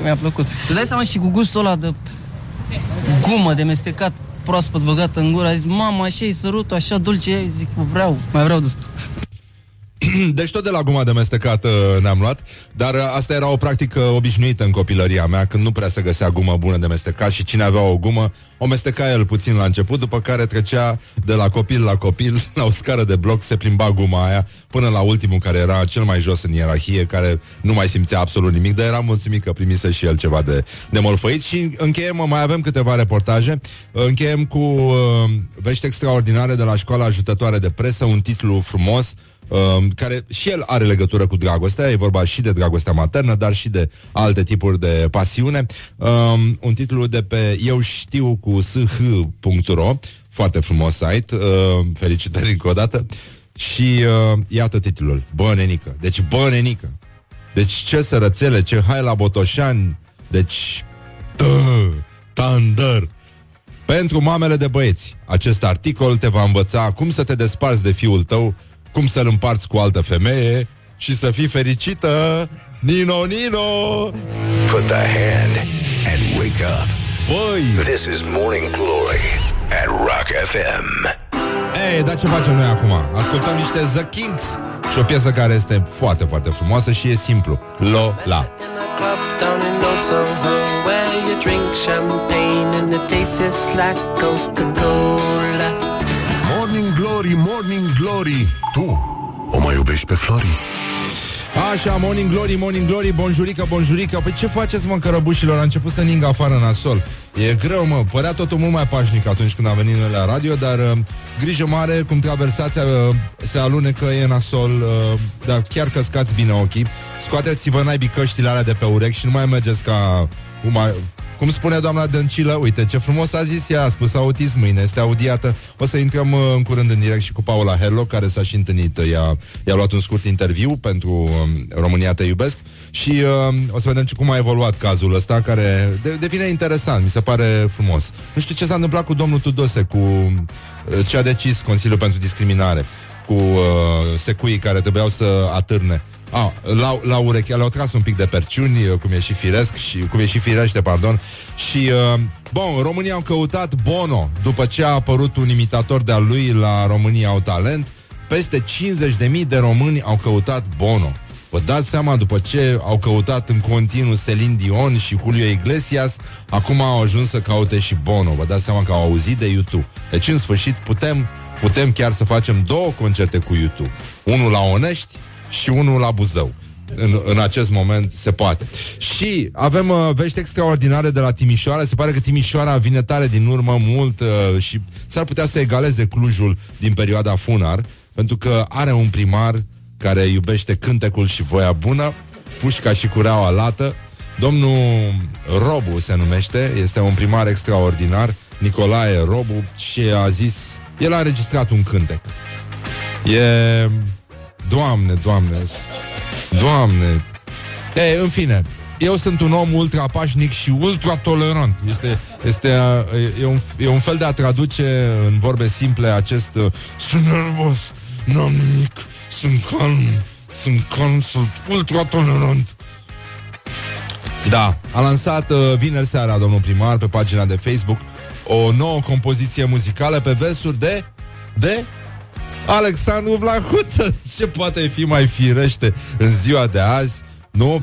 mi-a 0.03 0.15
plăcut. 0.15 0.47
Îți 0.67 0.75
dai 0.75 0.85
seama 0.87 1.03
și 1.03 1.17
cu 1.17 1.27
gustul 1.27 1.59
ăla 1.59 1.75
de 1.75 1.93
gumă 3.21 3.53
de 3.53 3.63
mestecat 3.63 4.11
proaspăt 4.43 4.81
băgată 4.81 5.19
în 5.19 5.31
gură, 5.31 5.47
a 5.47 5.53
zis, 5.53 5.65
mama, 5.65 6.03
așa 6.03 6.25
e 6.25 6.31
sărutul, 6.31 6.75
așa 6.75 6.97
dulce, 6.97 7.49
zic, 7.57 7.67
vreau, 7.91 8.17
mai 8.33 8.43
vreau 8.43 8.59
de 8.59 8.65
asta. 8.65 8.85
Deci 10.33 10.51
tot 10.51 10.63
de 10.63 10.69
la 10.69 10.83
guma 10.83 11.03
de 11.03 11.11
mestecat 11.11 11.63
uh, 11.63 11.71
ne-am 12.01 12.19
luat, 12.19 12.39
dar 12.71 12.93
uh, 12.93 13.01
asta 13.15 13.33
era 13.33 13.47
o 13.47 13.57
practică 13.57 13.99
obișnuită 13.99 14.63
în 14.63 14.71
copilăria 14.71 15.25
mea, 15.25 15.45
când 15.45 15.63
nu 15.63 15.71
prea 15.71 15.89
se 15.89 16.01
găsea 16.01 16.29
gumă 16.29 16.57
bună 16.57 16.77
de 16.77 16.87
mestecat 16.87 17.31
și 17.31 17.43
cine 17.43 17.63
avea 17.63 17.81
o 17.81 17.97
gumă, 17.97 18.31
o 18.57 18.67
mesteca 18.67 19.11
el 19.11 19.25
puțin 19.25 19.55
la 19.55 19.63
început, 19.63 19.99
după 19.99 20.19
care 20.19 20.45
trecea 20.45 20.99
de 21.25 21.33
la 21.33 21.49
copil 21.49 21.83
la 21.83 21.95
copil, 21.95 22.41
la 22.55 22.63
o 22.63 22.71
scară 22.71 23.03
de 23.03 23.15
bloc, 23.15 23.43
se 23.43 23.57
plimba 23.57 23.91
guma 23.91 24.25
aia, 24.25 24.47
până 24.67 24.89
la 24.89 24.99
ultimul 24.99 25.39
care 25.39 25.57
era 25.57 25.85
cel 25.85 26.03
mai 26.03 26.19
jos 26.19 26.43
în 26.43 26.53
ierarhie, 26.53 27.05
care 27.05 27.39
nu 27.61 27.73
mai 27.73 27.87
simțea 27.87 28.19
absolut 28.19 28.53
nimic, 28.53 28.75
dar 28.75 28.85
era 28.85 28.99
mulțumit 28.99 29.43
că 29.43 29.53
primise 29.53 29.91
și 29.91 30.05
el 30.05 30.17
ceva 30.17 30.41
de, 30.41 30.65
de 30.89 30.99
molfăit. 30.99 31.43
Și 31.43 31.75
încheiem, 31.77 32.25
mai 32.27 32.41
avem 32.41 32.61
câteva 32.61 32.95
reportaje, 32.95 33.59
încheiem 33.91 34.45
cu 34.45 34.59
uh, 34.59 34.93
vești 35.55 35.85
extraordinare 35.85 36.55
de 36.55 36.63
la 36.63 36.75
școala 36.75 37.05
ajutătoare 37.05 37.57
de 37.57 37.69
presă, 37.69 38.05
un 38.05 38.19
titlu 38.19 38.59
frumos, 38.59 39.13
um, 39.13 39.30
care 39.95 40.25
și 40.29 40.49
el 40.49 40.63
are 40.65 40.83
legătură 40.83 41.27
cu 41.27 41.37
dragostea, 41.37 41.89
e 41.89 41.95
vorba 41.95 42.23
și 42.23 42.41
de 42.41 42.51
dragostea 42.51 42.93
maternă, 42.93 43.35
dar 43.35 43.53
și 43.53 43.69
de 43.69 43.89
alte 44.11 44.43
tipuri 44.43 44.79
de 44.79 45.07
pasiune. 45.11 45.65
Um, 45.95 46.57
un 46.61 46.73
titlu 46.73 47.07
de 47.07 47.23
pe 47.23 47.59
eu 47.63 47.79
știu 47.79 48.35
cu 48.35 48.61
sh.ro, 48.61 49.97
foarte 50.29 50.59
frumos 50.59 50.93
site, 50.93 51.35
uh, 51.35 51.85
felicitări 51.93 52.51
încă 52.51 52.67
o 52.67 52.73
dată. 52.73 53.05
Și 53.55 53.81
uh, 54.33 54.39
iată 54.47 54.79
titlul, 54.79 55.23
Bă, 55.35 55.53
nenică. 55.55 55.95
Deci, 55.99 56.21
bă, 56.21 56.47
nenică. 56.49 56.89
Deci, 57.53 57.73
ce 57.73 58.01
sărățele, 58.01 58.61
ce 58.61 58.83
hai 58.87 59.01
la 59.01 59.13
Botoșani. 59.13 59.99
Deci, 60.27 60.83
tă, 61.35 61.45
tandăr. 62.33 63.09
Pentru 63.85 64.21
mamele 64.21 64.55
de 64.55 64.67
băieți, 64.67 65.15
acest 65.25 65.63
articol 65.63 66.17
te 66.17 66.27
va 66.27 66.43
învăța 66.43 66.91
cum 66.91 67.09
să 67.09 67.23
te 67.23 67.35
desparți 67.35 67.83
de 67.83 67.91
fiul 67.91 68.23
tău 68.23 68.55
cum 68.91 69.07
să-l 69.07 69.27
împarți 69.27 69.67
cu 69.67 69.77
altă 69.77 70.01
femeie 70.01 70.67
și 70.97 71.17
să 71.17 71.31
fii 71.31 71.47
fericită. 71.47 72.47
Nino, 72.79 73.25
Nino! 73.25 73.59
Put 74.71 74.87
the 74.87 75.03
hand 75.17 75.55
and 76.11 76.37
wake 76.37 76.63
up. 76.63 76.87
Băi! 77.27 77.83
This 77.83 78.05
is 78.05 78.21
Morning 78.21 78.69
Glory 78.69 79.25
at 79.81 79.85
Rock 79.85 80.27
FM. 80.51 81.19
Ei, 81.93 82.03
dar 82.03 82.19
ce 82.19 82.27
facem 82.27 82.55
noi 82.55 82.65
acum? 82.65 82.91
Ascultăm 83.13 83.55
niște 83.55 83.79
The 83.93 84.05
Kinks 84.09 84.43
și 84.91 84.99
o 84.99 85.03
piesă 85.03 85.31
care 85.31 85.53
este 85.53 85.83
foarte, 85.89 86.23
foarte 86.23 86.49
frumoasă 86.49 86.91
și 86.91 87.09
e 87.09 87.15
simplu. 87.15 87.59
Lola. 87.77 88.49
club 89.01 89.19
down 89.39 89.59
in 89.67 89.75
Old 89.89 90.01
Soho 90.09 90.51
where 90.85 91.07
you 91.27 91.39
drink 91.39 91.63
champagne 91.85 92.69
and 92.77 92.93
it 92.93 93.03
tastes 93.09 93.59
like 93.81 93.97
Coca-Cola. 94.19 95.30
Morning 97.21 97.43
Glory, 97.43 97.69
Morning 97.69 97.97
Glory 97.99 98.47
Tu 98.73 99.09
o 99.51 99.59
mai 99.59 99.75
iubești 99.75 100.05
pe 100.05 100.13
Flori? 100.13 100.57
Așa, 101.73 101.95
morning 101.95 102.29
glory, 102.29 102.55
morning 102.55 102.87
glory, 102.87 103.11
bonjurică, 103.11 103.65
bonjurică 103.67 104.19
Păi 104.23 104.33
ce 104.39 104.47
faceți, 104.47 104.87
mă, 104.87 104.97
cărăbușilor? 104.97 105.57
A 105.57 105.61
început 105.61 105.91
să 105.91 106.01
ningă 106.01 106.25
afară 106.25 106.53
în 106.53 106.59
nasol 106.59 107.03
E 107.49 107.55
greu, 107.55 107.85
mă, 107.85 108.03
părea 108.11 108.33
totul 108.33 108.57
mult 108.57 108.71
mai 108.71 108.87
pașnic 108.87 109.27
atunci 109.27 109.53
când 109.53 109.67
am 109.67 109.75
venit 109.75 109.95
noi 109.95 110.11
la 110.11 110.25
radio 110.25 110.55
Dar 110.55 110.77
uh, 110.77 110.97
grijă 111.39 111.67
mare, 111.67 112.01
cum 112.01 112.19
traversația 112.19 112.83
uh, 112.83 113.15
se 113.37 113.59
alunecă, 113.59 114.05
e 114.05 114.27
nasol 114.27 114.71
uh, 114.71 115.19
Dar 115.45 115.61
chiar 115.61 115.89
căscați 115.89 116.33
bine 116.33 116.51
ochii 116.51 116.87
Scoateți-vă 117.21 117.83
naibii 117.83 118.07
căștile 118.07 118.49
alea 118.49 118.63
de 118.63 118.73
pe 118.73 118.85
urechi 118.85 119.17
Și 119.17 119.25
nu 119.25 119.31
mai 119.31 119.45
mergeți 119.45 119.81
ca... 119.81 120.27
Cum, 120.61 120.71
mai, 120.71 120.93
cum 121.41 121.51
spune 121.51 121.79
doamna 121.79 122.07
Dăncilă, 122.07 122.53
uite 122.53 122.85
ce 122.85 122.97
frumos 122.97 123.33
a 123.33 123.43
zis 123.43 123.69
ea, 123.69 123.83
a 123.83 123.89
spus 123.89 124.13
autism 124.13 124.59
mâine, 124.59 124.81
este 124.81 124.99
audiată. 124.99 125.55
O 125.77 125.85
să 125.85 125.97
intrăm 125.97 126.31
uh, 126.31 126.39
în 126.55 126.61
curând 126.63 126.89
în 126.89 126.99
direct 126.99 127.21
și 127.21 127.31
cu 127.31 127.43
Paula 127.43 127.77
Herlo, 127.77 128.05
care 128.05 128.27
s-a 128.27 128.43
și 128.43 128.55
întâlnit, 128.55 128.97
uh, 128.97 129.11
ea, 129.11 129.37
i-a 129.65 129.75
luat 129.75 129.91
un 129.91 129.99
scurt 129.99 130.23
interviu 130.23 130.77
pentru 130.77 131.11
um, 131.11 131.67
România 131.69 132.13
Te 132.13 132.23
Iubesc 132.23 132.57
și 132.91 133.09
uh, 133.09 133.55
o 133.71 133.79
să 133.79 133.87
vedem 133.87 134.03
ce, 134.03 134.15
cum 134.15 134.31
a 134.31 134.37
evoluat 134.37 134.77
cazul 134.77 135.15
ăsta, 135.15 135.41
care 135.41 135.99
de, 136.01 136.15
devine 136.15 136.47
interesant, 136.47 137.03
mi 137.03 137.09
se 137.09 137.21
pare 137.21 137.67
frumos. 137.69 138.09
Nu 138.35 138.41
știu 138.41 138.55
ce 138.55 138.65
s-a 138.65 138.73
întâmplat 138.73 139.05
cu 139.05 139.13
domnul 139.13 139.39
Tudose, 139.39 139.81
cu 139.81 139.97
uh, 139.97 141.07
ce 141.07 141.17
a 141.17 141.21
decis 141.21 141.61
Consiliul 141.61 141.99
pentru 141.99 142.19
Discriminare, 142.19 142.85
cu 143.27 143.33
uh, 143.33 143.59
secuii 144.17 144.57
care 144.57 144.81
trebuiau 144.81 145.09
să 145.09 145.49
atârne. 145.53 146.01
Ah, 146.31 146.51
la, 146.61 146.99
la 147.03 147.17
ureche 147.17 147.55
le-au 147.55 147.69
tras 147.69 147.93
un 147.93 148.01
pic 148.01 148.15
de 148.15 148.25
perciuni, 148.25 148.87
uh, 148.87 148.99
cum 148.99 149.11
e 149.11 149.19
și 149.19 149.33
firesc 149.33 149.75
și 149.75 149.97
cum 149.97 150.19
e 150.19 150.25
și 150.25 150.39
firește, 150.39 150.81
pardon. 150.81 151.21
Și 151.55 151.77
uh, 151.77 152.19
bun, 152.51 152.81
România 152.81 153.13
au 153.13 153.21
căutat 153.21 153.75
Bono 153.75 154.29
după 154.43 154.65
ce 154.65 154.83
a 154.83 154.87
apărut 154.87 155.35
un 155.35 155.49
imitator 155.49 156.01
de-al 156.01 156.25
lui 156.25 156.53
la 156.53 156.87
România 156.87 157.27
au 157.27 157.39
talent. 157.39 157.87
Peste 158.29 158.63
50.000 159.29 159.41
de 159.47 159.57
români 159.57 160.01
au 160.01 160.17
căutat 160.23 160.63
Bono. 160.77 161.11
Vă 161.49 161.59
dați 161.59 161.89
seama, 161.89 162.15
după 162.15 162.39
ce 162.39 162.79
au 162.83 162.97
căutat 162.97 163.49
în 163.49 163.59
continuu 163.59 164.15
Celine 164.25 164.55
Dion 164.55 164.97
și 164.97 165.17
Julio 165.23 165.45
Iglesias, 165.45 166.15
acum 166.49 166.81
au 166.81 167.01
ajuns 167.01 167.29
să 167.29 167.39
caute 167.39 167.79
și 167.79 167.95
Bono. 168.03 168.33
Vă 168.33 168.45
dați 168.45 168.63
seama 168.63 168.83
că 168.83 168.91
au 168.91 169.01
auzit 169.01 169.37
de 169.37 169.47
YouTube. 169.47 169.85
Deci, 170.11 170.27
în 170.27 170.37
sfârșit, 170.37 170.73
putem, 170.73 171.27
putem 171.61 171.91
chiar 171.91 172.13
să 172.13 172.23
facem 172.23 172.63
două 172.65 172.91
concerte 172.91 173.37
cu 173.37 173.55
YouTube. 173.55 173.91
Unul 174.23 174.51
la 174.51 174.59
Onești 174.59 175.15
și 175.51 175.69
unul 175.69 175.99
la 175.99 176.11
Buzău. 176.11 176.53
În, 176.95 177.21
în 177.23 177.39
acest 177.39 177.69
moment 177.71 178.11
se 178.11 178.31
poate. 178.31 178.67
Și 178.97 179.49
avem 179.53 179.89
uh, 179.89 180.09
vești 180.13 180.39
extraordinare 180.39 181.09
de 181.09 181.19
la 181.19 181.31
Timișoara. 181.31 181.85
Se 181.85 181.95
pare 181.95 182.11
că 182.11 182.19
Timișoara 182.19 182.77
vine 182.77 183.01
tare 183.01 183.27
din 183.27 183.47
urmă 183.47 183.77
mult 183.79 184.19
uh, 184.19 184.27
și 184.59 184.79
s-ar 185.07 185.23
putea 185.23 185.45
să 185.45 185.59
egaleze 185.59 186.05
Clujul 186.05 186.57
din 186.77 186.93
perioada 186.93 187.35
Funar, 187.35 187.79
pentru 188.13 188.37
că 188.37 188.65
are 188.69 188.93
un 188.93 189.07
primar 189.07 189.55
care 189.97 190.21
iubește 190.21 190.75
cântecul 190.75 191.27
și 191.27 191.43
voia 191.43 191.71
bună, 191.71 192.13
pușca 192.59 192.93
și 192.93 193.07
cureaua 193.07 193.49
lată. 193.49 193.95
Domnul 194.39 195.13
Robu 195.67 195.99
se 195.99 196.15
numește, 196.15 196.73
este 196.81 196.99
un 196.99 197.13
primar 197.13 197.47
extraordinar, 197.47 198.35
Nicolae 198.59 199.23
Robu, 199.23 199.63
și 199.77 200.01
a 200.23 200.29
zis, 200.29 200.53
el 200.99 201.13
a 201.13 201.17
înregistrat 201.17 201.71
un 201.71 201.83
cântec. 201.83 202.19
E 203.25 203.89
Doamne, 204.71 205.13
doamne, 205.13 205.57
doamne. 206.49 207.23
E, 207.95 208.19
în 208.21 208.29
fine, 208.29 208.61
eu 208.97 209.15
sunt 209.15 209.41
un 209.41 209.51
om 209.53 209.73
ultrapașnic 209.73 210.51
și 210.51 210.69
ultratolerant. 210.79 211.75
Este, 211.87 212.19
este 212.43 212.67
e, 213.41 213.45
un, 213.45 213.59
e 213.77 213.87
un 213.87 213.99
fel 213.99 214.17
de 214.17 214.25
a 214.25 214.31
traduce 214.31 215.09
în 215.27 215.39
vorbe 215.39 215.67
simple 215.67 216.07
acest 216.07 216.55
uh, 216.55 216.65
sunt 217.09 217.25
nervos, 217.25 217.77
n-am 218.25 218.51
nimic, 218.51 218.91
sunt 219.29 219.63
calm, 219.77 219.99
sunt 220.63 220.85
calm, 220.97 221.21
sunt 221.21 221.49
ultratolerant. 221.69 222.75
Da, 224.49 224.77
a 224.91 225.01
lansat 225.01 225.51
uh, 225.51 225.57
vineri 225.77 226.07
seara 226.07 226.37
domnul 226.37 226.59
primar 226.59 226.97
pe 226.97 227.07
pagina 227.07 227.45
de 227.45 227.55
Facebook 227.55 227.99
o 228.47 228.71
nouă 228.71 228.99
compoziție 228.99 229.65
muzicală 229.65 230.19
pe 230.19 230.31
versuri 230.31 230.79
de 230.79 231.03
de 231.53 231.85
Alexandru 232.65 233.35
Vlahuță 233.35 234.13
Ce 234.37 234.47
poate 234.47 234.79
fi 234.87 235.05
mai 235.05 235.27
firește 235.27 235.93
în 236.17 236.35
ziua 236.35 236.67
de 236.67 236.79
azi 236.79 237.21
nu? 237.51 237.73
Uh, 237.73 237.81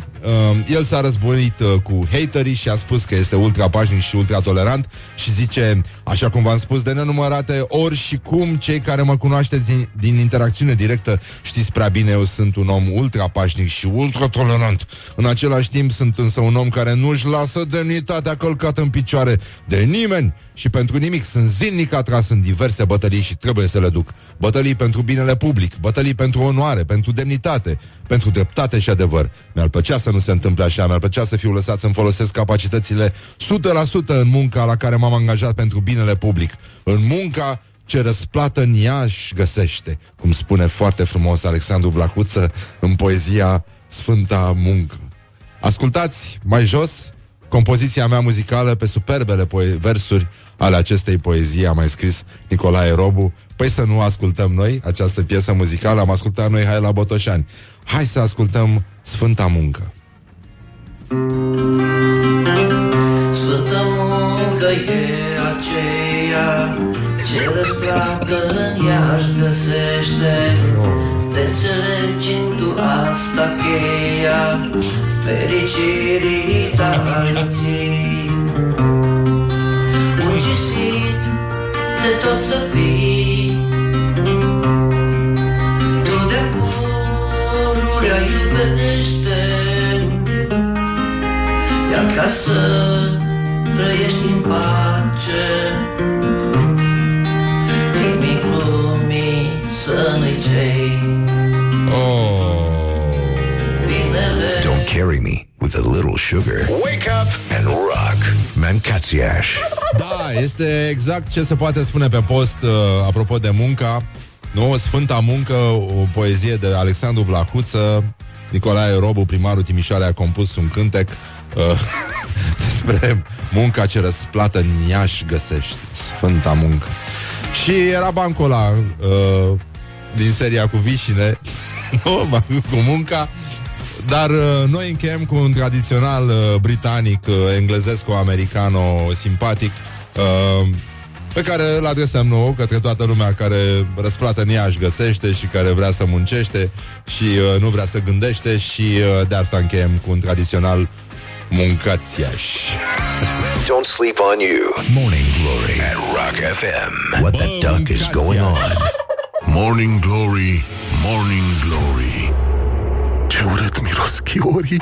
el 0.71 0.85
s-a 0.85 1.01
războit 1.01 1.61
uh, 1.61 1.81
cu 1.83 2.09
haterii 2.11 2.55
și 2.55 2.69
a 2.69 2.77
spus 2.77 3.05
că 3.05 3.15
este 3.15 3.37
ultra 3.37 3.69
pașnic 3.69 4.01
și 4.01 4.17
ultra 4.17 4.41
tolerant 4.41 4.89
și 5.17 5.33
zice, 5.33 5.81
așa 6.05 6.31
cum 6.31 6.43
v-am 6.43 6.59
spus 6.59 6.83
de 6.83 6.93
nenumărate 6.93 7.65
ori 7.69 7.97
și 7.97 8.17
cum 8.17 8.57
cei 8.57 8.81
care 8.81 9.03
mă 9.03 9.17
cunoașteți 9.17 9.67
din, 9.67 9.89
din 9.99 10.15
interacțiune 10.15 10.75
directă 10.75 11.21
știți 11.43 11.73
prea 11.73 11.89
bine, 11.89 12.11
eu 12.11 12.25
sunt 12.25 12.57
un 12.57 12.69
om 12.69 12.83
ultra 12.93 13.29
pașnic 13.29 13.69
și 13.69 13.87
ultra 13.87 14.29
tolerant. 14.29 14.87
În 15.17 15.27
același 15.27 15.71
timp 15.71 15.91
sunt 15.91 16.19
însă 16.19 16.41
un 16.41 16.57
om 16.57 16.69
care 16.69 16.95
nu-și 16.95 17.27
lasă 17.27 17.65
demnitatea 17.65 18.37
călcată 18.37 18.81
în 18.81 18.89
picioare 18.89 19.39
de 19.65 19.77
nimeni 19.77 20.35
și 20.55 20.69
pentru 20.69 20.97
nimic 20.97 21.25
sunt 21.25 21.51
zilnic 21.51 21.93
atras 21.93 22.29
în 22.29 22.41
diverse 22.41 22.85
bătălii 22.85 23.21
și 23.21 23.37
trebuie 23.37 23.67
să 23.67 23.81
le 23.81 23.89
duc. 23.89 24.09
Bătălii 24.39 24.75
pentru 24.75 25.03
binele 25.03 25.37
public, 25.37 25.77
bătălii 25.77 26.15
pentru 26.15 26.41
onoare, 26.41 26.85
pentru 26.85 27.13
demnitate, 27.13 27.79
pentru 28.07 28.31
dreptate 28.31 28.79
și 28.79 28.91
adevăr. 28.91 29.31
Mi-ar 29.59 29.71
plăcea 29.71 29.99
să 29.99 30.11
nu 30.11 30.19
se 30.19 30.31
întâmple 30.31 30.65
așa, 30.65 30.87
mi-ar 30.87 30.99
plăcea 30.99 31.25
să 31.25 31.37
fiu 31.37 31.53
lăsat 31.53 31.79
să-mi 31.79 31.93
folosesc 31.93 32.31
capacitățile 32.31 33.13
100% 33.13 34.07
în 34.07 34.29
munca 34.29 34.65
la 34.65 34.77
care 34.77 34.97
m-am 34.97 35.13
angajat 35.13 35.53
pentru 35.53 35.81
binele 35.81 36.17
public. 36.17 36.53
În 36.83 36.99
munca 37.07 37.61
ce 37.85 38.03
răsplată 38.03 38.63
în 38.63 38.75
ea 38.77 39.03
își 39.03 39.35
găsește, 39.35 39.99
cum 40.21 40.33
spune 40.33 40.67
foarte 40.67 41.05
frumos 41.05 41.45
Alexandru 41.45 41.89
Vlahuță 41.91 42.53
în 42.81 42.95
poezia 42.95 43.65
Sfânta 43.89 44.53
Muncă. 44.57 44.97
Ascultați 45.61 46.39
mai 46.43 46.65
jos 46.65 46.91
compoziția 47.49 48.07
mea 48.07 48.21
muzicală 48.21 48.75
pe 48.75 48.87
superbele 48.87 49.47
poe- 49.47 49.79
versuri 49.81 50.29
ale 50.57 50.77
acestei 50.77 51.19
poezii, 51.19 51.67
a 51.67 51.73
mai 51.73 51.89
scris 51.89 52.23
Nicolae 52.49 52.93
Robu. 52.93 53.33
Păi 53.57 53.71
să 53.71 53.85
nu 53.85 54.01
ascultăm 54.01 54.53
noi 54.53 54.81
această 54.85 55.23
piesă 55.23 55.53
muzicală, 55.53 56.01
am 56.01 56.11
ascultat 56.11 56.51
noi 56.51 56.65
Hai 56.65 56.81
la 56.81 56.93
Botoșani. 56.93 57.47
Hai 57.85 58.07
să 58.07 58.21
ascultăm 58.21 58.85
Sfânta 59.15 59.47
Muncă. 59.47 59.93
Sfântă 63.33 63.81
muncă 63.97 64.71
e 64.71 65.03
aceea 65.53 66.79
Ce 67.29 67.41
răsplată 67.55 68.37
în 68.49 68.87
ea 68.87 69.17
își 69.19 69.31
găsește 69.41 70.37
Te 71.33 71.41
înțelegi 71.49 72.35
tu 72.59 72.81
asta 72.81 73.45
cheia 73.61 74.71
Fericirii 75.25 76.71
tale 76.77 77.49
ții 77.51 78.31
Muncisit 80.21 81.21
de 82.03 82.11
tot 82.23 82.41
să 82.49 82.59
fii 82.73 82.98
ca 92.19 92.29
să 92.45 92.61
trăiești 93.75 94.25
în 94.27 94.41
pace 94.41 95.47
Nimic 97.95 98.43
lumii 98.45 99.51
să 99.85 100.17
nu-i 100.19 100.39
cei 100.43 100.99
Oh. 101.87 102.67
Binele 103.87 104.61
Don't 104.63 104.97
carry 104.97 105.21
me 105.21 105.47
with 105.61 105.77
a 105.77 105.91
little 105.95 106.17
sugar. 106.17 106.69
Wake 106.83 107.09
up 107.21 107.57
and 107.57 107.67
rock. 107.67 108.21
Mancațiaș. 108.55 109.49
Da, 109.97 110.41
este 110.41 110.89
exact 110.91 111.29
ce 111.29 111.43
se 111.43 111.55
poate 111.55 111.85
spune 111.85 112.09
pe 112.09 112.21
post 112.27 112.63
uh, 112.63 112.71
apropo 113.07 113.37
de 113.39 113.51
munca. 113.51 114.03
Nu, 114.53 114.77
Sfânta 114.77 115.19
Muncă, 115.27 115.55
o 115.55 116.05
poezie 116.13 116.55
de 116.55 116.67
Alexandru 116.75 117.23
Vlahuță. 117.23 118.05
Nicolae 118.51 118.99
Robu, 118.99 119.25
primarul 119.25 119.63
Timișoare, 119.63 120.05
a 120.05 120.13
compus 120.13 120.57
un 120.57 120.69
cântec 120.69 121.09
uh, 121.09 121.63
despre 122.65 123.25
munca 123.53 123.87
ce 123.87 124.01
răsplată 124.01 124.59
în 124.59 124.89
Iași 124.89 125.25
găsești. 125.25 125.77
Sfânta 125.93 126.53
Muncă. 126.53 126.87
Și 127.65 127.73
era 127.89 128.11
bancul 128.11 128.45
ăla 128.45 128.69
uh, 128.69 129.59
din 130.17 130.33
seria 130.33 130.69
cu 130.69 130.77
vișine, 130.77 131.39
nu, 132.05 132.27
bancul 132.31 132.61
cu 132.71 132.77
munca, 132.87 133.29
dar 134.07 134.31
uh, 134.31 134.71
noi 134.71 134.91
încheiem 134.91 135.25
cu 135.25 135.35
un 135.35 135.53
tradițional 135.53 136.25
uh, 136.29 136.61
britanic, 136.61 137.27
uh, 137.27 137.35
englezesc-americano 137.57 138.81
simpatic, 139.21 139.73
uh, 140.17 140.69
pe 141.43 141.51
care 141.51 141.77
îl 141.77 141.87
adresăm 141.87 142.27
nou 142.27 142.55
către 142.57 142.79
toată 142.81 143.05
lumea 143.05 143.33
care 143.33 143.87
răsplată 143.97 144.41
în 144.41 144.49
ea 144.49 144.65
își 144.65 144.79
găsește 144.79 145.33
și 145.33 145.47
care 145.47 145.69
vrea 145.69 145.91
să 145.91 146.05
muncește 146.07 146.71
și 147.07 147.25
uh, 147.25 147.61
nu 147.61 147.69
vrea 147.69 147.85
să 147.85 147.99
gândește 148.01 148.57
și 148.57 148.83
uh, 148.83 149.29
de 149.29 149.35
asta 149.35 149.57
încheiem 149.57 149.91
cu 150.05 150.11
un 150.11 150.21
tradițional 150.21 150.89
muncațiași. 151.51 152.59
Don't 153.65 153.87
sleep 153.97 154.19
on 154.33 154.39
you. 154.51 154.85
Morning 155.01 155.27
Glory 155.41 155.81
at 155.91 155.99
Rock 156.17 156.37
FM. 156.61 157.23
What 157.23 157.37
the 157.37 157.69
duck 157.69 157.89
is 157.89 158.09
going 158.11 158.41
on? 158.41 158.73
Morning 159.45 160.01
Glory, 160.01 160.65
Morning 161.05 161.49
Glory 161.65 162.33
Ce 163.27 163.39
urât 163.53 163.83
miros 163.83 164.19
chiorii 164.19 164.81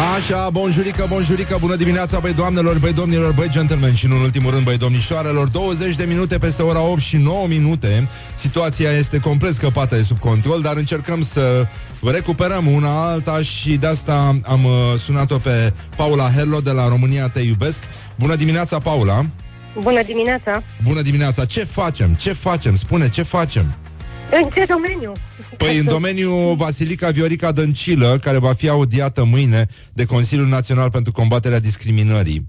Așa, 0.00 0.50
bonjurică, 0.50 1.06
bonjurică, 1.08 1.56
bună 1.60 1.76
dimineața, 1.76 2.18
băi 2.18 2.32
doamnelor, 2.32 2.78
băi 2.78 2.92
domnilor, 2.92 3.32
băi 3.32 3.48
gentlemen 3.48 3.94
și 3.94 4.06
nu 4.06 4.14
în 4.14 4.20
ultimul 4.20 4.50
rând, 4.50 4.64
băi 4.64 4.76
domnișoarelor 4.76 5.48
20 5.48 5.96
de 5.96 6.04
minute 6.04 6.38
peste 6.38 6.62
ora 6.62 6.80
8 6.80 7.00
și 7.00 7.16
9 7.16 7.46
minute 7.46 8.08
Situația 8.34 8.90
este 8.90 9.18
complet 9.18 9.54
scăpată 9.54 9.94
de 9.96 10.02
sub 10.02 10.18
control, 10.18 10.60
dar 10.60 10.76
încercăm 10.76 11.22
să 11.22 11.66
recuperăm 12.02 12.66
una 12.66 13.10
alta 13.10 13.40
și 13.40 13.76
de 13.76 13.86
asta 13.86 14.38
am 14.44 14.64
uh, 14.64 14.70
sunat-o 14.98 15.38
pe 15.38 15.72
Paula 15.96 16.30
Herlo 16.30 16.60
de 16.60 16.70
la 16.70 16.88
România 16.88 17.28
Te 17.28 17.40
Iubesc 17.40 17.78
Bună 18.18 18.34
dimineața, 18.34 18.78
Paula! 18.78 19.24
Bună 19.80 20.02
dimineața! 20.02 20.62
Bună 20.82 21.00
dimineața! 21.00 21.44
Ce 21.44 21.64
facem? 21.64 22.14
Ce 22.14 22.32
facem? 22.32 22.76
Spune, 22.76 23.08
ce 23.08 23.22
facem? 23.22 23.74
În 24.30 24.48
ce 24.54 24.64
domeniu? 24.64 25.12
Păi 25.56 25.78
în 25.78 25.84
domeniul 25.84 26.54
Vasilica 26.56 27.10
Viorica 27.10 27.52
Dăncilă, 27.52 28.18
care 28.22 28.38
va 28.38 28.52
fi 28.52 28.68
audiată 28.68 29.24
mâine 29.24 29.66
de 29.92 30.04
Consiliul 30.04 30.46
Național 30.46 30.90
pentru 30.90 31.12
Combaterea 31.12 31.60
Discriminării. 31.60 32.46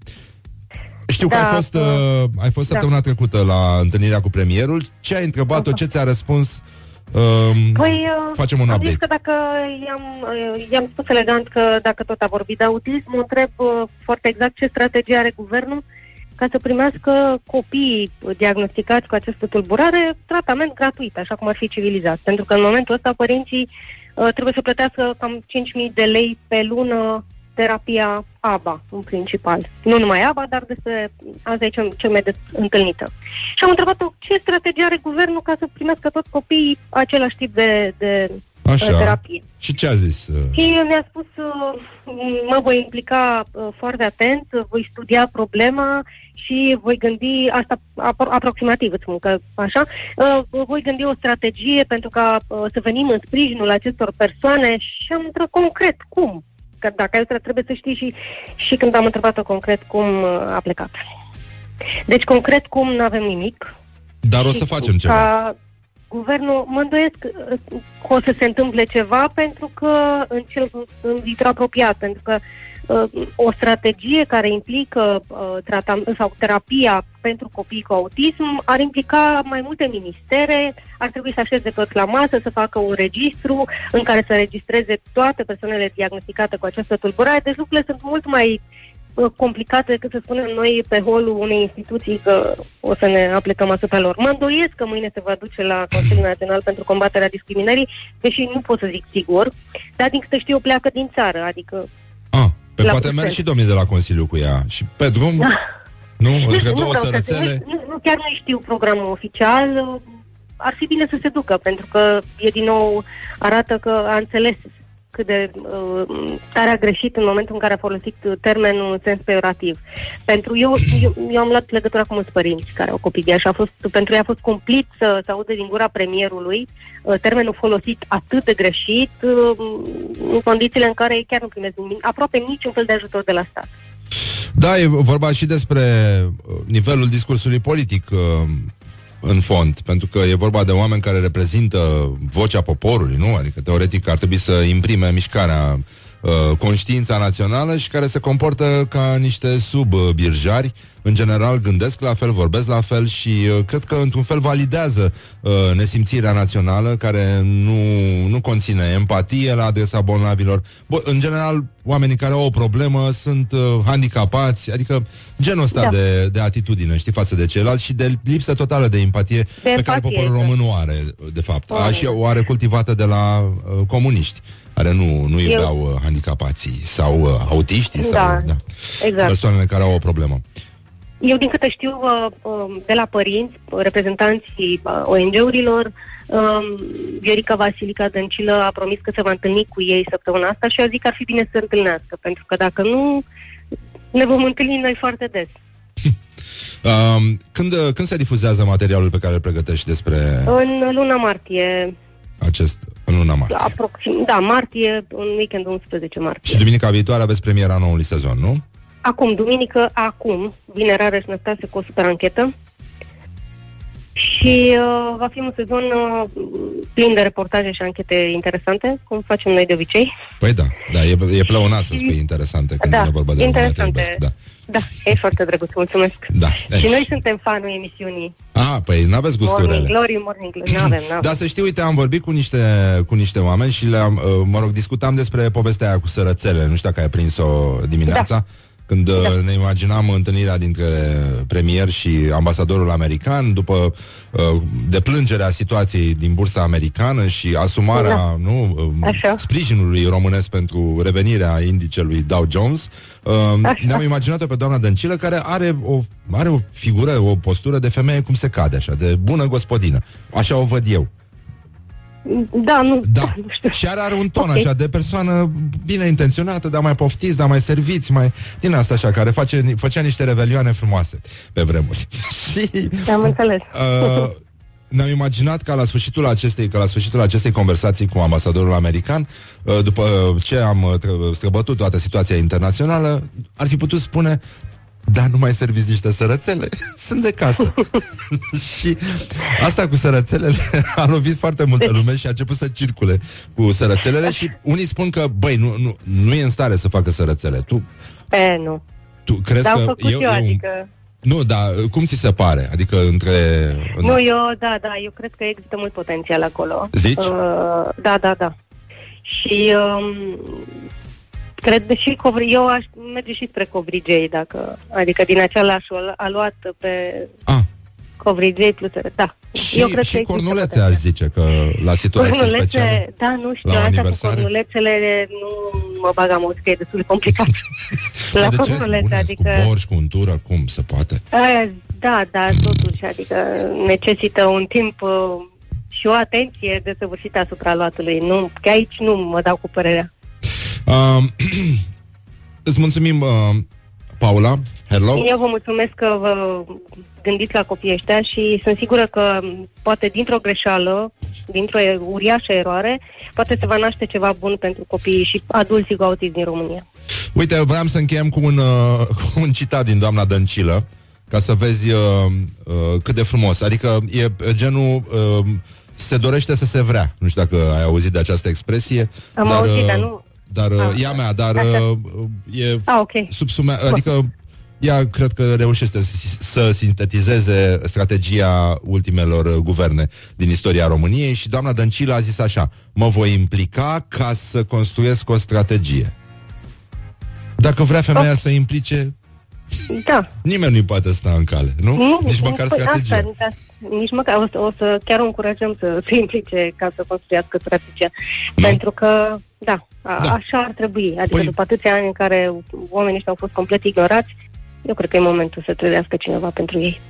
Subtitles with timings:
[1.08, 2.74] Știu că Da, ai fost, uh, ai fost da.
[2.74, 4.84] săptămâna trecută la întâlnirea cu premierul.
[5.00, 5.72] Ce ai întrebat-o?
[5.72, 6.62] Ce ți-a răspuns?
[7.12, 8.90] Um, Păi, uh, facem un am update.
[8.90, 9.32] zis că dacă
[9.86, 13.68] i-am, uh, i-am spus elegant că dacă tot a vorbit de autism, mă întreb uh,
[14.04, 15.84] foarte exact ce strategie are guvernul
[16.42, 22.18] ca să primească copiii diagnosticați cu această tulburare tratament gratuit, așa cum ar fi civilizat.
[22.24, 23.70] Pentru că în momentul ăsta părinții
[24.14, 25.44] uh, trebuie să plătească cam
[25.88, 29.68] 5.000 de lei pe lună terapia ABA, în principal.
[29.84, 31.12] Nu numai ABA, dar despre
[31.44, 33.12] asta e cel, cel mai des întâlnită.
[33.56, 37.94] Și am întrebat-o ce strategie are guvernul ca să primească toți copiii același tip de,
[37.98, 38.36] de uh,
[38.66, 38.98] Așa.
[38.98, 39.44] terapie.
[39.60, 40.28] Și ce a zis?
[40.28, 40.36] uh?
[40.52, 41.82] Și mi-a spus, uh,
[42.50, 46.04] mă voi implica uh, foarte atent, uh, voi studia problema
[46.34, 49.84] și voi gândi, asta apro- aproximativ îți spun că așa,
[50.16, 55.14] uh, voi gândi o strategie pentru ca uh, să venim în sprijinul acestor persoane și
[55.14, 56.44] am întrebat concret cum.
[56.80, 58.14] Că dacă ai trebuie să știi și,
[58.56, 60.90] și când am întrebat-o concret cum uh, a plecat.
[62.06, 63.76] Deci concret cum nu avem nimic,
[64.20, 65.56] Dar o și să facem ca ceva.
[66.12, 67.58] Guvernul, mă îndoiesc uh,
[68.08, 70.70] că o să se întâmple ceva pentru că în, cel,
[71.02, 72.40] în viitor apropiat, pentru că
[72.88, 79.42] uh, o strategie care implică uh, tratam, sau terapia pentru copii cu autism ar implica
[79.44, 84.04] mai multe ministere, ar trebui să așeze toți la masă, să facă un registru în
[84.04, 88.62] care să registreze toate persoanele diagnosticate cu această tulburare, deci lucrurile sunt mult mai
[89.14, 93.70] uh, complicate decât să spunem noi pe holul unei instituții că o să ne aplicăm
[93.70, 94.16] asupra lor.
[94.18, 97.88] Mă îndoiesc că mâine se va duce la Consiliul Național pentru combaterea discriminării,
[98.22, 99.52] deși nu pot să zic sigur,
[99.96, 101.88] dar din câte știu pleacă din țară, adică
[102.76, 103.16] Pe la poate Bruxelles.
[103.16, 104.58] merg și domnii de la Consiliu cu ea.
[104.68, 105.48] Și pe drum, Da.
[106.18, 106.30] nu?
[106.34, 107.64] Între nu, două vreau să- sărățele.
[107.68, 110.00] Nu, nu, chiar nu știu programul oficial.
[110.56, 113.04] Ar fi bine să se ducă, pentru că e din nou,
[113.38, 114.56] arată că a înțeles
[115.12, 119.20] cât de uh, tare a greșit în momentul în care a folosit termenul în sens
[119.24, 119.80] peorativ.
[120.26, 123.38] Pentru eu, eu, eu am luat legătura cu mulți părinți care au copii de ea
[123.38, 126.68] și a fost, pentru ei a fost cumplit să, să audă din gura premierului
[127.02, 129.58] uh, termenul folosit atât de greșit uh,
[130.32, 133.32] în condițiile în care ei chiar nu primesc nimic, aproape niciun fel de ajutor de
[133.32, 133.68] la stat.
[134.54, 135.82] Da, e vorba și despre
[136.46, 138.04] uh, nivelul discursului politic.
[138.12, 138.20] uh,
[139.22, 143.36] în fond, pentru că e vorba de oameni care reprezintă vocea poporului, nu?
[143.36, 145.80] Adică, teoretic, ar trebui să imprime mișcarea
[146.22, 150.74] uh, conștiința națională și care se comportă ca niște subbirjari.
[151.04, 155.14] În general gândesc la fel, vorbesc la fel și uh, cred că într-un fel validează
[155.42, 160.62] uh, nesimțirea națională care nu, nu conține empatie la adresa bolnavilor.
[160.88, 165.06] Bă, în general, oamenii care au o problemă sunt uh, handicapați, adică
[165.42, 165.90] genul ăsta Da.
[165.90, 169.78] de, de atitudine, știi, față de ceilalți și de lipsă totală de empatie pe care
[169.78, 170.50] empatie, poporul exact.
[170.50, 171.04] român o are,
[171.34, 171.70] de fapt.
[171.70, 171.94] O A, are.
[171.94, 174.40] și o are cultivată de la uh, comuniști
[174.74, 178.56] care nu, nu iubeau uh, handicapații sau uh, autiștii Da, sau da,
[179.06, 179.28] exact.
[179.28, 180.40] persoanele care au o problemă.
[181.20, 185.92] Eu, din câte știu uh, um, de la părinți, reprezentanții uh, ONG-urilor,
[186.26, 186.64] um,
[187.20, 190.88] Viorica Vasilica Dăncilă a promis că se va întâlni cu ei săptămâna asta și a
[190.88, 193.24] zis că ar fi bine să se întâlnească, pentru că dacă nu,
[194.12, 195.48] ne vom întâlni noi foarte des.
[196.84, 200.16] Um, când, uh, când se difuzează materialul pe care îl pregătești despre
[200.46, 201.96] În luna martie,
[202.48, 203.56] acest, în luna martie?
[203.60, 206.52] aproxim, da, martie, în weekendul 11 martie.
[206.52, 208.56] Și duminica viitoare aveți premiera noului sezon, nu?
[209.02, 212.54] Acum, duminică, acum, vinerea rășnăstase cu o super anchetă
[214.14, 216.30] și uh, va fi un sezon uh,
[216.94, 220.14] plin de reportaje și anchete interesante, cum facem noi de obicei.
[220.40, 223.62] Păi da, da, e, e pleonat să spui interesante când da, vine vorba de România
[223.62, 224.00] Te interesante.
[224.00, 224.51] iubesc, da.
[224.72, 226.16] Da, e foarte drăguț, mulțumesc.
[226.30, 226.48] Da.
[226.78, 228.36] Și noi suntem fanul emisiunii.
[228.52, 229.88] Ah, păi n-aveți Morning gusturele.
[229.88, 230.72] Glory, Morning Glory.
[230.72, 231.22] Nu avem, nu avem.
[231.22, 232.58] Da, să știi, uite, am vorbit cu niște,
[233.08, 236.68] cu niște oameni și le-am, uh, mă rog, discutam despre povestea aia cu sărățele.
[236.68, 238.36] Nu știu dacă ai prins-o dimineața.
[238.36, 238.46] Da.
[238.92, 239.30] Când da.
[239.46, 240.86] ne imaginam întâlnirea dintre
[241.48, 243.74] premier și ambasadorul american după
[244.32, 248.36] uh, deplângerea situației din bursa americană și asumarea Da.
[248.40, 249.36] nu, uh, Așa.
[249.38, 252.88] sprijinului românesc pentru revenirea indicelui Dow Jones.
[253.24, 253.34] Uh,
[253.64, 253.82] Așa.
[253.86, 258.22] ne-am imaginat-o pe doamna Dăncilă care are o, are o figură, o postură de femeie
[258.22, 260.00] cum se cade, așa, de bună gospodină.
[260.34, 261.08] Așa o văd eu.
[262.66, 263.34] Da, nu, Da.
[263.38, 263.70] nu știu.
[263.70, 264.56] Și are, are un ton Ok.
[264.56, 265.52] așa de persoană
[265.86, 270.02] bine intenționată, dar mai poftiți, dar mai serviți, mai din asta așa, care face, făcea
[270.02, 271.20] niște revelioane frumoase
[271.54, 272.08] pe vremuri.
[272.54, 273.60] și Am înțeles.
[274.22, 274.30] uh,
[274.88, 279.28] ne-am imaginat ca la sfârșitul acestei, ca la sfârșitul acestei conversații cu ambasadorul american,
[279.64, 280.04] uh, după
[280.44, 284.42] ce am uh, tră- străbătut toată situația internațională, ar fi putut spune
[285.06, 286.68] dar nu mai serviți niște sărățele?
[287.08, 287.74] Sunt de casă.
[288.80, 288.98] și
[289.66, 290.56] asta cu sărățelele
[290.96, 293.18] a lovit foarte multă lume și a început să circule
[293.54, 295.96] cu sărățelele și unii spun că, băi, nu, nu,
[296.26, 297.58] nu e în stare să facă sărățele.
[297.58, 297.84] Tu,
[298.32, 298.82] E, nu.
[299.24, 300.34] tu crezi Dar am că făcut e, eu, e un...
[300.34, 300.88] adică...
[301.22, 302.70] Nu, dar cum ți se pare?
[302.72, 303.32] Adică între...
[303.96, 306.90] în- Nu, eu, da, da, eu cred că există mult potențial acolo.
[306.92, 307.18] Zici?
[307.18, 308.56] Uh, da, da, da.
[309.22, 310.16] Și um,
[311.62, 315.86] cred și covri, eu aș merge și spre covrigei, dacă, adică din acela aș
[316.16, 317.60] a luat pe Ah.
[318.18, 319.36] covrigei plus, da.
[319.52, 321.44] Și, eu cred și că există cornulețe aș zice că
[321.84, 322.66] la situații speciale.
[322.90, 324.34] Cornulețe, da, nu știu, la așa cu aniversare.
[324.34, 327.48] cornulețele nu mă bag amuz, că e destul de complicat.
[328.34, 329.50] Dar la de ce cornulețe, spuneți adică...
[329.62, 331.22] cu borș, cu untură, cum se poate?
[331.32, 333.36] Aia, da, da, totuși, adică
[333.86, 335.10] necesită un timp uh,
[335.90, 338.18] și o atenție desăvârșită asupra luatului.
[338.20, 340.14] Nu, că aici nu mă dau cu părerea.
[340.86, 341.30] Um,
[342.64, 343.28] îți mulțumim, uh,
[344.18, 344.56] Paula.
[344.90, 345.24] Hello.
[345.26, 346.64] Eu vă mulțumesc că vă
[347.24, 349.40] gândiți la copiii ăștia și sunt sigură că
[349.82, 351.12] poate dintr-o greșeală,
[351.46, 353.02] dintr-o uriașă eroare,
[353.34, 356.86] poate se va naște ceva bun pentru copiii și adulții cu autism din România.
[357.34, 360.88] Uite, vreau să încheiem cu un, uh, cu un citat din doamna Dăncilă,
[361.30, 361.98] ca să vezi uh,
[362.64, 363.62] uh, cât de frumos.
[363.62, 365.04] Adică e genul...
[365.40, 365.46] Uh,
[365.96, 367.16] se dorește să se vrea.
[367.20, 369.10] Nu știu dacă ai auzit de această expresie.
[369.34, 370.24] Am dar, auzit, uh, dar nu-
[370.54, 371.02] Dar uh, Ah.
[371.02, 371.68] ea mea, dar Așa.
[371.68, 371.98] uh,
[372.52, 373.12] e Ah, ok.
[373.30, 374.32] subsume, adică
[374.80, 381.50] ea cred că reușește să- să sintetizeze strategia ultimelor uh, guverne din istoria României și
[381.50, 386.14] doamna Dăncilă a zis așa, mă voi implica ca să construiesc o strategie.
[387.58, 389.16] Dacă vrea femeia să implice,
[390.06, 390.32] Da.
[390.44, 392.20] nimeni nu-i poate sta în cale, nu?
[392.24, 393.16] Nici măcar păi strategia.
[393.16, 393.48] Asta, da,
[393.98, 397.58] nici măcar o să, o să chiar o încurajăm să se implice ca să construiască
[397.66, 398.10] strategia.
[398.56, 398.64] Nu?
[398.68, 400.30] Pentru că, da, a, Da.
[400.32, 401.16] așa ar trebui.
[401.20, 402.52] Adică Păi- după atâția ani în care
[402.90, 404.36] oamenii ăștia au fost complet ignorați,
[404.82, 407.02] eu cred că e momentul să trăiască cineva pentru ei.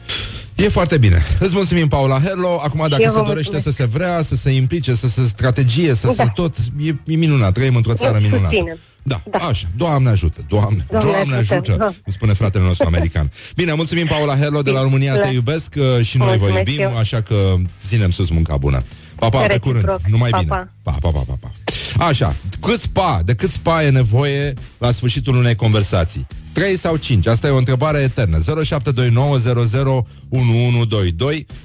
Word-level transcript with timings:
E 0.55 0.67
foarte 0.69 0.97
bine. 0.97 1.17
Îți 1.39 1.53
mulțumim, 1.55 1.87
Paula 1.87 2.19
Herlo. 2.19 2.59
Acum, 2.63 2.85
dacă 2.89 3.01
eu 3.01 3.09
se 3.09 3.15
vă 3.17 3.23
dorește 3.25 3.51
mulțumesc. 3.51 3.63
să 3.77 3.83
se 3.83 3.97
vrea, 3.97 4.21
să 4.21 4.35
se 4.35 4.51
implice, 4.51 4.95
să 4.95 5.07
se 5.07 5.21
strategie, 5.27 5.93
să 5.95 6.07
Da. 6.15 6.23
se 6.23 6.29
tot... 6.33 6.55
E, 6.79 6.87
e 7.05 7.15
minunat. 7.15 7.53
Trăim 7.53 7.75
într-o 7.75 7.93
țară 7.93 8.15
Eu 8.15 8.21
minunată. 8.21 8.43
susținem. 8.49 8.77
Da, 9.03 9.21
da, 9.29 9.37
așa. 9.37 9.67
Doamne 9.75 10.09
ajută, 10.09 10.41
Doamne, 10.47 10.85
Doamne 10.89 11.11
Doamne, 11.11 11.35
ajută, 11.35 11.53
ajută, 11.53 11.75
da. 11.77 11.85
îmi 11.85 11.95
spune 12.05 12.33
fratele 12.33 12.63
nostru 12.63 12.85
american. 12.87 13.31
Bine, 13.55 13.73
mulțumim, 13.73 14.05
Paula 14.05 14.35
Herlo 14.37 14.61
de 14.61 14.71
la 14.71 14.81
România, 14.81 15.17
te 15.19 15.27
iubesc 15.33 15.73
uh, 15.77 16.05
și 16.05 16.17
noi 16.17 16.27
vă 16.27 16.35
Mulțumesc 16.37 16.67
iubim, 16.69 16.81
eu. 16.83 16.97
așa 16.97 17.21
că 17.21 17.53
ținem 17.87 18.09
sus 18.11 18.29
munca 18.29 18.57
bună. 18.57 18.83
Pa, 19.15 19.29
pa, 19.29 19.39
pe 19.39 19.45
Reciproc. 19.45 19.73
curând, 19.81 19.99
numai 20.07 20.29
Pa, 20.29 20.37
bine. 20.37 20.49
pa. 20.49 20.67
Pa, 20.83 20.91
pa, 21.01 21.09
pa, 21.09 21.19
pa, 21.27 21.37
pa. 21.41 21.51
Așa, 21.97 22.35
cât 22.61 22.79
spa, 22.79 23.21
de 23.25 23.33
cât 23.33 23.49
spa 23.49 23.83
e 23.83 23.89
nevoie 23.89 24.53
la 24.77 24.91
sfârșitul 24.91 25.35
unei 25.35 25.55
conversații? 25.55 26.27
3 26.53 26.77
sau 26.77 26.95
5? 26.95 27.27
Asta 27.27 27.47
e 27.47 27.51
o 27.51 27.57
întrebare 27.57 27.97
eternă. 27.97 28.37
0729001122. 28.37 28.43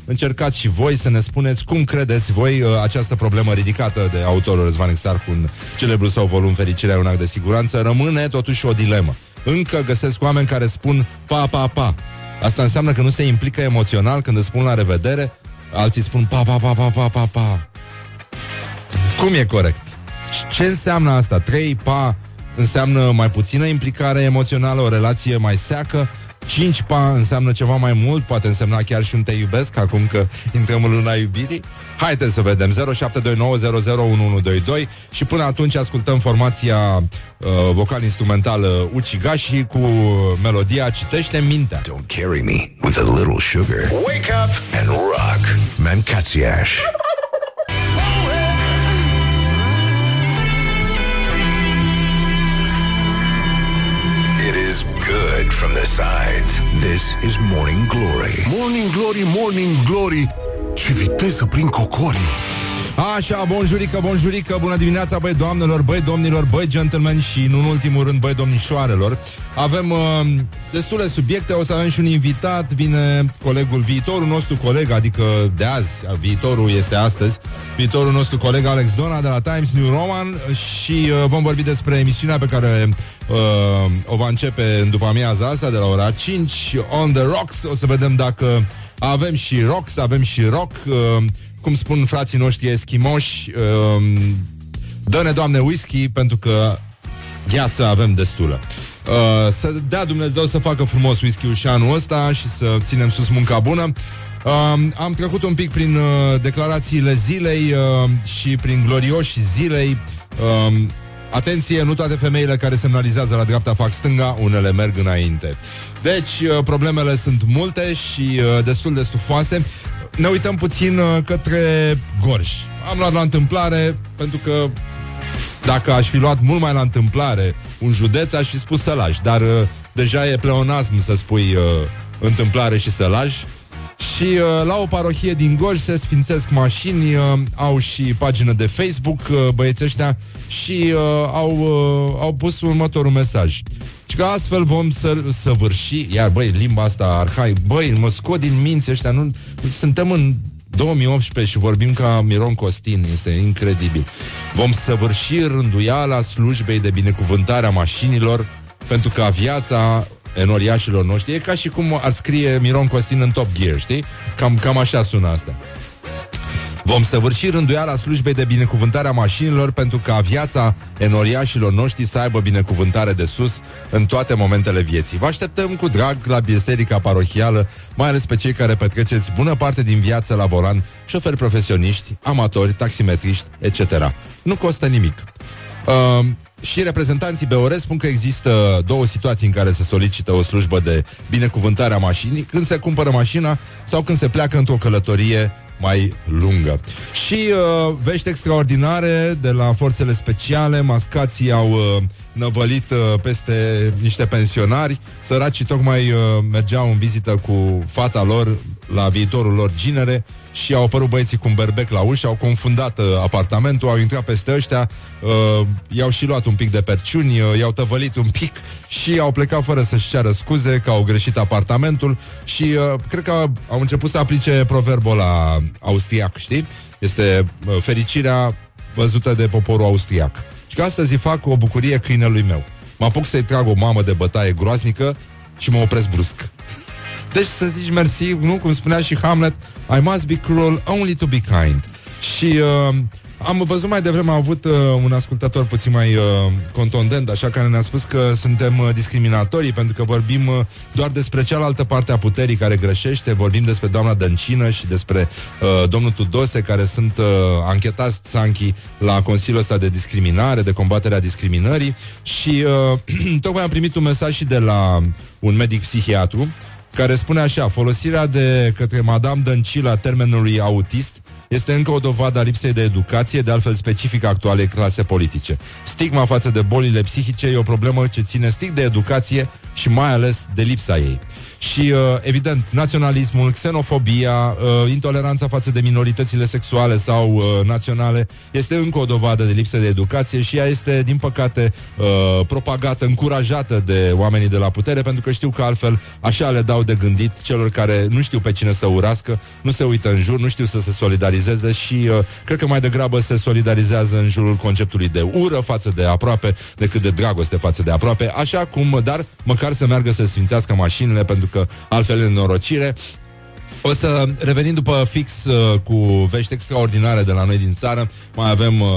Încercați 0.04 0.58
și 0.58 0.68
voi 0.68 0.96
să 0.96 1.10
ne 1.10 1.20
spuneți 1.20 1.64
cum 1.64 1.84
credeți 1.84 2.32
voi 2.32 2.62
uh, 2.62 2.68
această 2.82 3.14
problemă 3.14 3.52
ridicată 3.52 4.08
de 4.12 4.22
autorul 4.22 4.64
Răzvan 4.64 4.88
Exarhu 4.88 5.30
în 5.30 5.48
celebrul 5.78 6.08
său 6.08 6.26
volum 6.26 6.54
Fericirea 6.54 6.94
e 6.94 6.98
un 6.98 7.06
act 7.06 7.18
de 7.18 7.26
siguranță. 7.26 7.80
Rămâne 7.80 8.28
totuși 8.28 8.66
o 8.66 8.72
dilemă. 8.72 9.14
Încă 9.44 9.82
găsesc 9.86 10.22
oameni 10.22 10.46
care 10.46 10.66
spun 10.66 11.06
pa, 11.26 11.46
pa, 11.46 11.66
pa. 11.66 11.94
Asta 12.42 12.62
înseamnă 12.62 12.92
că 12.92 13.02
nu 13.02 13.10
se 13.10 13.22
implică 13.22 13.60
emoțional 13.60 14.20
când 14.20 14.36
îți 14.36 14.46
spun 14.46 14.62
la 14.62 14.74
revedere. 14.74 15.32
Alții 15.72 16.02
spun 16.02 16.26
pa, 16.30 16.42
pa, 16.42 16.56
pa, 16.56 16.72
pa, 16.72 16.90
pa, 16.90 17.08
pa, 17.08 17.26
pa. 17.26 17.68
Cum 19.18 19.34
e 19.34 19.44
corect? 19.44 19.95
Ce 20.50 20.64
înseamnă 20.64 21.10
asta? 21.10 21.38
Trei 21.38 21.74
pa 21.74 22.16
înseamnă 22.56 23.10
mai 23.14 23.30
puțină 23.30 23.64
implicare 23.64 24.20
emoțională, 24.20 24.80
o 24.80 24.88
relație 24.88 25.36
mai 25.36 25.56
seacă. 25.56 26.08
5 26.46 26.82
pa 26.82 27.08
înseamnă 27.08 27.52
ceva 27.52 27.76
mai 27.76 27.92
mult, 28.04 28.26
poate 28.26 28.46
însemna 28.46 28.76
chiar 28.76 29.04
și 29.04 29.14
un 29.14 29.22
te 29.22 29.32
iubesc, 29.32 29.76
acum 29.76 30.06
că 30.06 30.26
intrăm 30.52 30.84
în 30.84 30.90
luna 30.90 31.12
iubirii. 31.12 31.62
Haideți 31.96 32.34
să 32.34 32.40
vedem, 32.40 32.72
0729001122 32.72 32.74
și 35.10 35.24
până 35.24 35.42
atunci 35.42 35.76
ascultăm 35.76 36.18
formația 36.18 36.76
uh, 36.76 37.50
vocal-instrumentală 37.72 38.88
Ucigashi 38.92 39.64
cu 39.64 39.80
melodia 40.42 40.90
Citește 40.90 41.38
mintea. 41.38 41.82
Don't 41.82 42.06
carry 42.06 42.42
me 42.42 42.70
with 42.82 42.98
a 42.98 43.16
little 43.16 43.38
sugar. 43.38 43.90
Wake 43.92 44.32
up 44.44 44.62
and 44.80 44.88
rock. 44.88 45.58
Mancațiaș. 45.76 46.70
From 55.56 55.72
the 55.72 55.86
sides. 55.86 56.60
This 56.80 57.02
is 57.24 57.38
Morning 57.38 57.86
Glory. 57.88 58.44
Morning 58.48 58.90
Glory, 58.92 59.22
Morning 59.24 59.84
Glory 59.84 60.28
Ce 60.74 60.92
viteză 60.92 61.46
prin 61.46 61.68
cocorii 61.68 62.65
Așa, 62.96 63.44
bonjurică, 63.48 63.98
bonjurică, 64.02 64.56
bună 64.60 64.76
dimineața, 64.76 65.18
băi 65.18 65.34
doamnelor, 65.34 65.82
băi 65.82 66.00
domnilor, 66.00 66.44
băi 66.44 66.66
gentlemen 66.66 67.20
și, 67.20 67.44
în 67.44 67.52
ultimul 67.52 68.04
rând, 68.04 68.20
băi 68.20 68.34
domnișoarelor. 68.34 69.18
Avem 69.54 69.90
uh, 69.90 69.98
destule 70.72 71.08
subiecte, 71.08 71.52
o 71.52 71.64
să 71.64 71.72
avem 71.72 71.90
și 71.90 72.00
un 72.00 72.06
invitat, 72.06 72.72
vine 72.72 73.24
colegul, 73.42 73.80
viitorul 73.80 74.26
nostru 74.26 74.56
coleg, 74.56 74.90
adică 74.90 75.22
de 75.56 75.64
azi, 75.64 75.88
viitorul 76.20 76.70
este 76.70 76.94
astăzi, 76.94 77.38
viitorul 77.76 78.12
nostru 78.12 78.38
coleg 78.38 78.66
Alex 78.66 78.88
Dona 78.96 79.20
de 79.20 79.28
la 79.28 79.40
Times 79.40 79.68
New 79.72 79.88
Roman 79.88 80.40
și 80.54 80.92
uh, 80.92 81.28
vom 81.28 81.42
vorbi 81.42 81.62
despre 81.62 81.96
emisiunea 81.96 82.38
pe 82.38 82.46
care 82.46 82.88
uh, 83.28 83.36
o 84.06 84.16
va 84.16 84.28
începe 84.28 84.78
în 84.82 84.90
după 84.90 85.06
amiaza 85.06 85.48
asta, 85.48 85.70
de 85.70 85.76
la 85.76 85.86
ora 85.86 86.10
5, 86.10 86.52
On 87.02 87.12
The 87.12 87.22
Rocks, 87.22 87.62
o 87.70 87.74
să 87.74 87.86
vedem 87.86 88.14
dacă 88.14 88.66
avem 88.98 89.34
și 89.34 89.62
rocks, 89.62 89.96
avem 89.96 90.22
și 90.22 90.42
rock, 90.42 90.72
uh, 90.86 91.24
cum 91.66 91.76
spun 91.76 92.04
frații 92.04 92.38
noștri 92.38 92.68
eschimoși, 92.68 93.50
uh, 93.50 94.02
dă-ne, 95.04 95.30
Doamne, 95.30 95.58
whisky, 95.58 96.08
pentru 96.08 96.36
că 96.36 96.78
gheață 97.48 97.86
avem 97.86 98.14
destulă. 98.14 98.60
Uh, 99.06 99.52
să 99.52 99.72
dea 99.88 100.04
Dumnezeu 100.04 100.46
să 100.46 100.58
facă 100.58 100.84
frumos 100.84 101.20
whisky 101.20 101.52
și 101.52 101.66
anul 101.66 101.94
ăsta 101.94 102.32
și 102.32 102.48
să 102.48 102.66
ținem 102.84 103.10
sus 103.10 103.28
munca 103.28 103.58
bună. 103.58 103.82
Uh, 103.82 104.52
am 104.98 105.14
trecut 105.14 105.42
un 105.42 105.54
pic 105.54 105.70
prin 105.70 105.94
uh, 105.96 106.40
declarațiile 106.40 107.12
zilei 107.26 107.72
uh, 107.72 108.10
și 108.40 108.56
prin 108.56 108.82
glorioși 108.86 109.40
zilei. 109.54 109.96
Uh, 110.40 110.76
atenție, 111.30 111.82
nu 111.82 111.94
toate 111.94 112.14
femeile 112.14 112.56
care 112.56 112.76
semnalizează 112.76 113.36
la 113.36 113.44
dreapta 113.44 113.74
fac 113.74 113.92
stânga, 113.92 114.36
unele 114.40 114.72
merg 114.72 114.98
înainte. 114.98 115.56
Deci, 116.02 116.40
uh, 116.40 116.64
problemele 116.64 117.16
sunt 117.16 117.42
multe 117.46 117.94
și 117.94 118.40
uh, 118.40 118.64
destul 118.64 118.94
de 118.94 119.02
stufoase. 119.02 119.64
Ne 120.16 120.28
uităm 120.28 120.56
puțin 120.56 120.98
uh, 120.98 121.18
către 121.24 121.98
Gorj. 122.26 122.48
Am 122.90 122.98
luat 122.98 123.12
la 123.12 123.20
întâmplare 123.20 123.96
pentru 124.16 124.38
că 124.38 124.70
dacă 125.64 125.92
aș 125.92 126.08
fi 126.08 126.16
luat 126.16 126.38
mult 126.42 126.60
mai 126.60 126.72
la 126.72 126.80
întâmplare 126.80 127.54
un 127.78 127.92
județ, 127.92 128.32
aș 128.32 128.48
fi 128.48 128.58
spus 128.58 128.82
sălaj. 128.82 129.18
Dar 129.18 129.40
uh, 129.40 129.48
deja 129.92 130.28
e 130.28 130.36
pleonasm 130.36 131.00
să 131.00 131.16
spui 131.16 131.54
uh, 131.54 131.62
întâmplare 132.18 132.78
și 132.78 132.92
sălaj. 132.92 133.34
Și 134.16 134.24
uh, 134.24 134.66
la 134.66 134.76
o 134.76 134.86
parohie 134.86 135.34
din 135.34 135.56
Gorj 135.56 135.78
se 135.80 135.96
sfințesc 135.96 136.50
mașini, 136.50 137.14
uh, 137.14 137.20
au 137.54 137.78
și 137.78 138.02
pagină 138.02 138.52
de 138.52 138.66
Facebook, 138.66 139.20
uh, 139.30 139.48
băieții 139.54 139.84
ăștia, 139.84 140.18
și 140.46 140.92
uh, 140.94 141.28
au, 141.32 141.56
uh, 141.58 142.16
au 142.20 142.34
pus 142.34 142.60
următorul 142.60 143.10
mesaj. 143.10 143.60
Și 144.16 144.22
că 144.22 144.28
astfel 144.28 144.64
vom 144.64 144.90
să, 144.90 145.24
săvârși, 145.42 146.06
iar 146.14 146.28
băi, 146.28 146.48
limba 146.48 146.82
asta 146.82 147.04
arhai, 147.04 147.52
băi, 147.66 147.96
mă 148.00 148.10
scot 148.10 148.40
din 148.40 148.62
minți 148.62 148.90
ăștia, 148.90 149.10
nu, 149.10 149.30
suntem 149.70 150.10
în 150.10 150.34
2018 150.70 151.52
și 151.52 151.58
vorbim 151.58 151.92
ca 151.92 152.20
Miron 152.20 152.54
Costin, 152.54 153.06
este 153.12 153.30
incredibil. 153.30 154.06
Vom 154.54 154.72
săvârși 154.72 155.40
rânduiala 155.40 156.20
slujbei 156.20 156.80
de 156.80 156.90
binecuvântare 156.90 157.66
a 157.66 157.70
mașinilor 157.70 158.48
pentru 158.86 159.10
ca 159.10 159.28
viața 159.28 160.06
enoriașilor 160.34 161.04
noștri 161.04 161.34
e 161.34 161.38
ca 161.38 161.54
și 161.54 161.68
cum 161.68 162.00
ar 162.02 162.12
scrie 162.12 162.58
Miron 162.62 162.86
Costin 162.86 163.20
în 163.20 163.30
Top 163.30 163.48
Gear, 163.52 163.78
știi? 163.78 164.04
Cam, 164.36 164.58
cam 164.58 164.78
așa 164.78 165.02
sună 165.02 165.28
asta. 165.28 165.54
Vom 166.86 167.02
săvârși 167.02 167.50
rânduiala 167.50 167.96
slujbei 167.96 168.34
de 168.34 168.44
binecuvântare 168.44 169.08
a 169.08 169.12
mașinilor 169.12 169.72
pentru 169.72 169.98
ca 169.98 170.20
viața 170.20 170.74
enoriașilor 170.98 171.72
noștri 171.72 172.06
să 172.06 172.18
aibă 172.18 172.40
binecuvântare 172.40 173.12
de 173.12 173.24
sus 173.24 173.58
în 173.90 174.04
toate 174.04 174.34
momentele 174.34 174.80
vieții. 174.80 175.18
Vă 175.18 175.26
așteptăm 175.26 175.76
cu 175.76 175.88
drag 175.88 176.16
la 176.24 176.40
biserica 176.40 176.98
parohială, 176.98 177.68
mai 177.96 178.08
ales 178.08 178.26
pe 178.26 178.36
cei 178.36 178.52
care 178.52 178.74
petreceți 178.74 179.32
bună 179.32 179.54
parte 179.54 179.82
din 179.82 180.00
viață 180.00 180.34
la 180.34 180.46
volan, 180.46 180.84
șoferi 181.06 181.36
profesioniști, 181.36 182.16
amatori, 182.22 182.72
taximetriști, 182.72 183.46
etc. 183.58 184.12
Nu 184.42 184.56
costă 184.56 184.86
nimic. 184.86 185.14
Uh, 185.86 186.24
și 186.60 186.82
reprezentanții 186.82 187.46
BOR 187.46 187.72
spun 187.78 187.96
că 187.96 188.06
există 188.06 188.82
două 188.86 189.06
situații 189.06 189.46
în 189.46 189.52
care 189.52 189.72
se 189.72 189.82
solicită 189.82 190.32
o 190.32 190.42
slujbă 190.42 190.80
de 190.80 191.04
binecuvântare 191.30 191.94
a 191.94 191.98
mașinii, 191.98 192.42
când 192.42 192.66
se 192.66 192.76
cumpără 192.76 193.10
mașina 193.10 193.58
sau 193.84 194.02
când 194.02 194.18
se 194.18 194.28
pleacă 194.28 194.58
într-o 194.58 194.74
călătorie 194.74 195.52
mai 195.80 196.14
lungă. 196.24 196.80
Și 197.26 197.34
uh, 197.34 197.94
vești 198.02 198.28
extraordinare 198.28 199.34
de 199.40 199.50
la 199.50 199.72
forțele 199.72 200.14
speciale, 200.14 200.80
mascații 200.80 201.52
au 201.52 201.70
uh, 201.70 202.02
năvălit 202.32 202.90
uh, 202.90 203.20
peste 203.22 203.92
niște 204.00 204.26
pensionari, 204.26 205.00
săracii 205.20 205.64
tocmai 205.64 206.10
uh, 206.10 206.18
mergeau 206.50 206.90
în 206.90 206.98
vizită 206.98 207.36
cu 207.36 207.82
fata 207.86 208.22
lor 208.22 208.56
la 208.94 209.08
viitorul 209.08 209.52
lor 209.52 209.70
ginere 209.76 210.24
și 210.52 210.74
au 210.74 210.84
apărut 210.84 211.08
băieții 211.08 211.36
cu 211.36 211.48
un 211.48 211.54
berbec 211.54 211.90
la 211.90 212.00
ușă, 212.00 212.26
au 212.26 212.36
confundat 212.36 212.98
uh, 212.98 213.04
apartamentul, 213.22 213.88
au 213.88 213.96
intrat 213.96 214.24
peste 214.24 214.54
ăștia, 214.54 214.90
uh, 215.20 215.66
i-au 215.88 216.10
și 216.10 216.26
luat 216.26 216.46
un 216.46 216.54
pic 216.54 216.70
de 216.70 216.82
perciuni, 216.82 217.40
uh, 217.40 217.58
i-au 217.58 217.72
tăvălit 217.72 218.16
un 218.16 218.30
pic 218.30 218.52
și 218.88 219.18
au 219.18 219.32
plecat 219.32 219.64
fără 219.64 219.82
să-și 219.82 220.10
ceară 220.10 220.30
scuze 220.30 220.78
că 220.78 220.90
au 220.90 221.02
greșit 221.02 221.36
apartamentul 221.36 222.16
și 222.44 222.62
uh, 222.62 223.00
cred 223.08 223.22
că 223.22 223.32
au 223.68 223.80
început 223.80 224.10
să 224.10 224.18
aplice 224.18 224.64
proverbul 224.66 225.16
la 225.16 225.58
austriac, 225.80 226.36
știi? 226.36 226.66
Este 226.98 227.46
uh, 227.66 227.76
fericirea 227.80 228.56
văzută 228.94 229.34
de 229.34 229.48
poporul 229.48 229.84
austriac. 229.84 230.36
Și 230.66 230.76
că 230.76 230.82
astăzi 230.82 231.12
îi 231.12 231.18
fac 231.18 231.46
o 231.46 231.56
bucurie 231.56 231.98
câinelui 231.98 232.42
meu. 232.42 232.64
Mă 232.96 233.06
apuc 233.06 233.26
să-i 233.26 233.44
trag 233.44 233.66
o 233.66 233.72
mamă 233.76 234.02
de 234.02 234.12
bătaie 234.12 234.52
groaznică 234.52 235.16
și 235.58 235.70
mă 235.70 235.78
opresc 235.78 236.08
brusc. 236.08 236.50
Deci 237.32 237.44
să 237.44 237.66
zici 237.66 237.90
mersi, 237.90 238.32
nu? 238.32 238.58
Cum 238.58 238.74
spunea 238.74 239.00
și 239.00 239.18
Hamlet, 239.18 239.54
I 239.98 240.00
must 240.00 240.26
be 240.26 240.34
cruel 240.34 240.82
only 240.86 241.14
to 241.14 241.26
be 241.26 241.40
kind. 241.40 241.88
Și 242.36 242.44
uh, 242.44 242.94
am 243.38 243.62
văzut 243.66 243.88
mai 243.88 244.02
devreme, 244.02 244.30
am 244.30 244.36
avut 244.36 244.64
uh, 244.64 244.72
un 245.04 245.12
ascultător 245.12 245.64
puțin 245.64 245.92
mai 245.92 246.14
uh, 246.14 246.22
contondent, 246.72 247.28
așa 247.28 247.50
care 247.50 247.68
ne-a 247.68 247.82
spus 247.82 248.02
că 248.02 248.32
suntem 248.40 248.78
uh, 248.78 248.88
discriminatorii 248.94 249.72
pentru 249.72 249.94
că 249.94 250.04
vorbim 250.04 250.46
uh, 250.46 250.54
doar 250.92 251.10
despre 251.10 251.44
cealaltă 251.44 251.84
parte 251.84 252.12
a 252.12 252.18
puterii 252.18 252.56
care 252.56 252.76
greșește, 252.76 253.32
vorbim 253.32 253.64
despre 253.64 253.88
doamna 253.88 254.14
Dăncină 254.14 254.70
și 254.70 254.86
despre 254.86 255.28
uh, 255.62 255.88
domnul 255.88 256.10
Tudose 256.10 256.60
care 256.60 256.84
sunt 256.84 257.18
uh, 257.18 257.24
anchetați 257.64 258.20
Sanchi 258.22 258.74
la 258.98 259.22
Consiliul 259.22 259.60
ăsta 259.60 259.76
de 259.76 259.88
discriminare, 259.88 260.62
de 260.62 260.72
combaterea 260.72 261.20
discriminării 261.20 261.96
și 262.22 262.64
uh, 262.92 262.98
tocmai 263.40 263.62
am 263.62 263.68
primit 263.68 263.94
un 263.94 264.02
mesaj 264.02 264.34
și 264.34 264.44
de 264.44 264.58
la 264.58 265.02
un 265.38 265.56
medic 265.56 265.80
psihiatru 265.80 266.48
care 266.96 267.14
spune 267.14 267.40
așa, 267.40 267.68
folosirea 267.68 268.26
de 268.26 268.72
către 268.76 269.00
Madame 269.00 269.40
Dăncilă 269.44 269.90
a 269.90 269.96
termenului 269.96 270.60
autist 270.60 271.22
este 271.48 271.72
încă 271.74 271.90
o 271.90 271.98
dovadă 271.98 272.38
a 272.38 272.42
lipsei 272.42 272.72
de 272.72 272.82
educație, 272.82 273.40
de 273.40 273.50
altfel 273.50 273.74
specifică 273.74 274.28
actualei 274.28 274.66
clase 274.66 275.02
politice. 275.02 275.56
Stigma 275.84 276.24
față 276.24 276.50
de 276.50 276.62
bolile 276.62 277.02
psihice 277.02 277.46
e 277.46 277.56
o 277.56 277.62
problemă 277.62 278.06
ce 278.06 278.20
ține 278.20 278.48
strict 278.48 278.74
de 278.74 278.82
educație 278.82 279.50
și 279.74 279.88
mai 279.88 280.12
ales 280.12 280.46
de 280.54 280.62
lipsa 280.62 280.98
ei. 280.98 281.20
Și, 281.58 281.80
uh, 281.80 281.98
evident, 282.20 282.66
naționalismul, 282.70 283.50
xenofobia, 283.50 284.32
uh, 284.34 284.90
intoleranța 284.90 285.48
față 285.48 285.70
de 285.70 285.80
minoritățile 285.80 286.46
sexuale 286.46 286.96
sau 286.98 287.34
uh, 287.34 287.42
naționale 287.64 288.28
este 288.50 288.76
încă 288.76 288.98
o 288.98 289.04
dovadă 289.04 289.44
de 289.44 289.52
lipsă 289.52 289.76
de 289.76 289.86
educație 289.86 290.40
și 290.40 290.56
ea 290.56 290.66
este, 290.66 291.02
din 291.02 291.16
păcate, 291.16 291.72
uh, 291.96 292.46
propagată, 292.46 293.04
încurajată 293.04 293.82
de 293.86 294.12
oamenii 294.14 294.48
de 294.48 294.56
la 294.56 294.70
putere, 294.70 295.02
pentru 295.02 295.22
că 295.22 295.30
știu 295.30 295.50
că 295.50 295.62
altfel 295.62 296.00
așa 296.20 296.50
le 296.50 296.62
dau 296.62 296.82
de 296.82 296.94
gândit 296.94 297.42
celor 297.42 297.68
care 297.68 298.06
nu 298.10 298.20
știu 298.22 298.40
pe 298.40 298.52
cine 298.52 298.72
să 298.72 298.86
urască, 298.86 299.40
nu 299.62 299.70
se 299.70 299.84
uită 299.84 300.10
în 300.10 300.22
jur, 300.22 300.40
nu 300.40 300.48
știu 300.48 300.64
să 300.64 300.80
se 300.80 300.92
solidarizeze 300.92 301.72
și 301.72 301.94
uh, 301.94 302.18
cred 302.44 302.58
că 302.58 302.66
mai 302.66 302.80
degrabă 302.80 303.20
se 303.20 303.36
solidarizează 303.36 304.18
în 304.18 304.28
jurul 304.28 304.54
conceptului 304.54 305.08
de 305.08 305.30
ură 305.32 305.60
față 305.60 305.92
de 305.94 306.04
aproape 306.04 306.54
decât 306.76 307.02
de 307.02 307.10
dragoste 307.10 307.56
față 307.56 307.82
de 307.82 307.90
aproape, 307.90 308.32
așa 308.36 308.64
cum, 308.64 309.00
dar 309.04 309.26
măcar 309.44 309.72
să 309.72 309.86
meargă 309.86 310.12
să 310.12 310.26
sfințească 310.26 310.74
mașinile, 310.74 311.24
pentru 311.24 311.45
că 311.50 311.66
altfel 311.88 312.18
e 312.18 312.22
nenorocire. 312.22 312.94
O 313.88 313.94
să 313.94 314.28
revenim 314.38 314.74
după 314.74 315.06
fix 315.10 315.44
uh, 315.44 315.80
cu 315.80 315.96
vești 316.30 316.52
extraordinare 316.52 317.22
de 317.22 317.32
la 317.32 317.44
noi 317.44 317.58
din 317.58 317.74
țară. 317.74 318.10
Mai 318.34 318.50
avem 318.50 318.80
uh, 318.80 318.88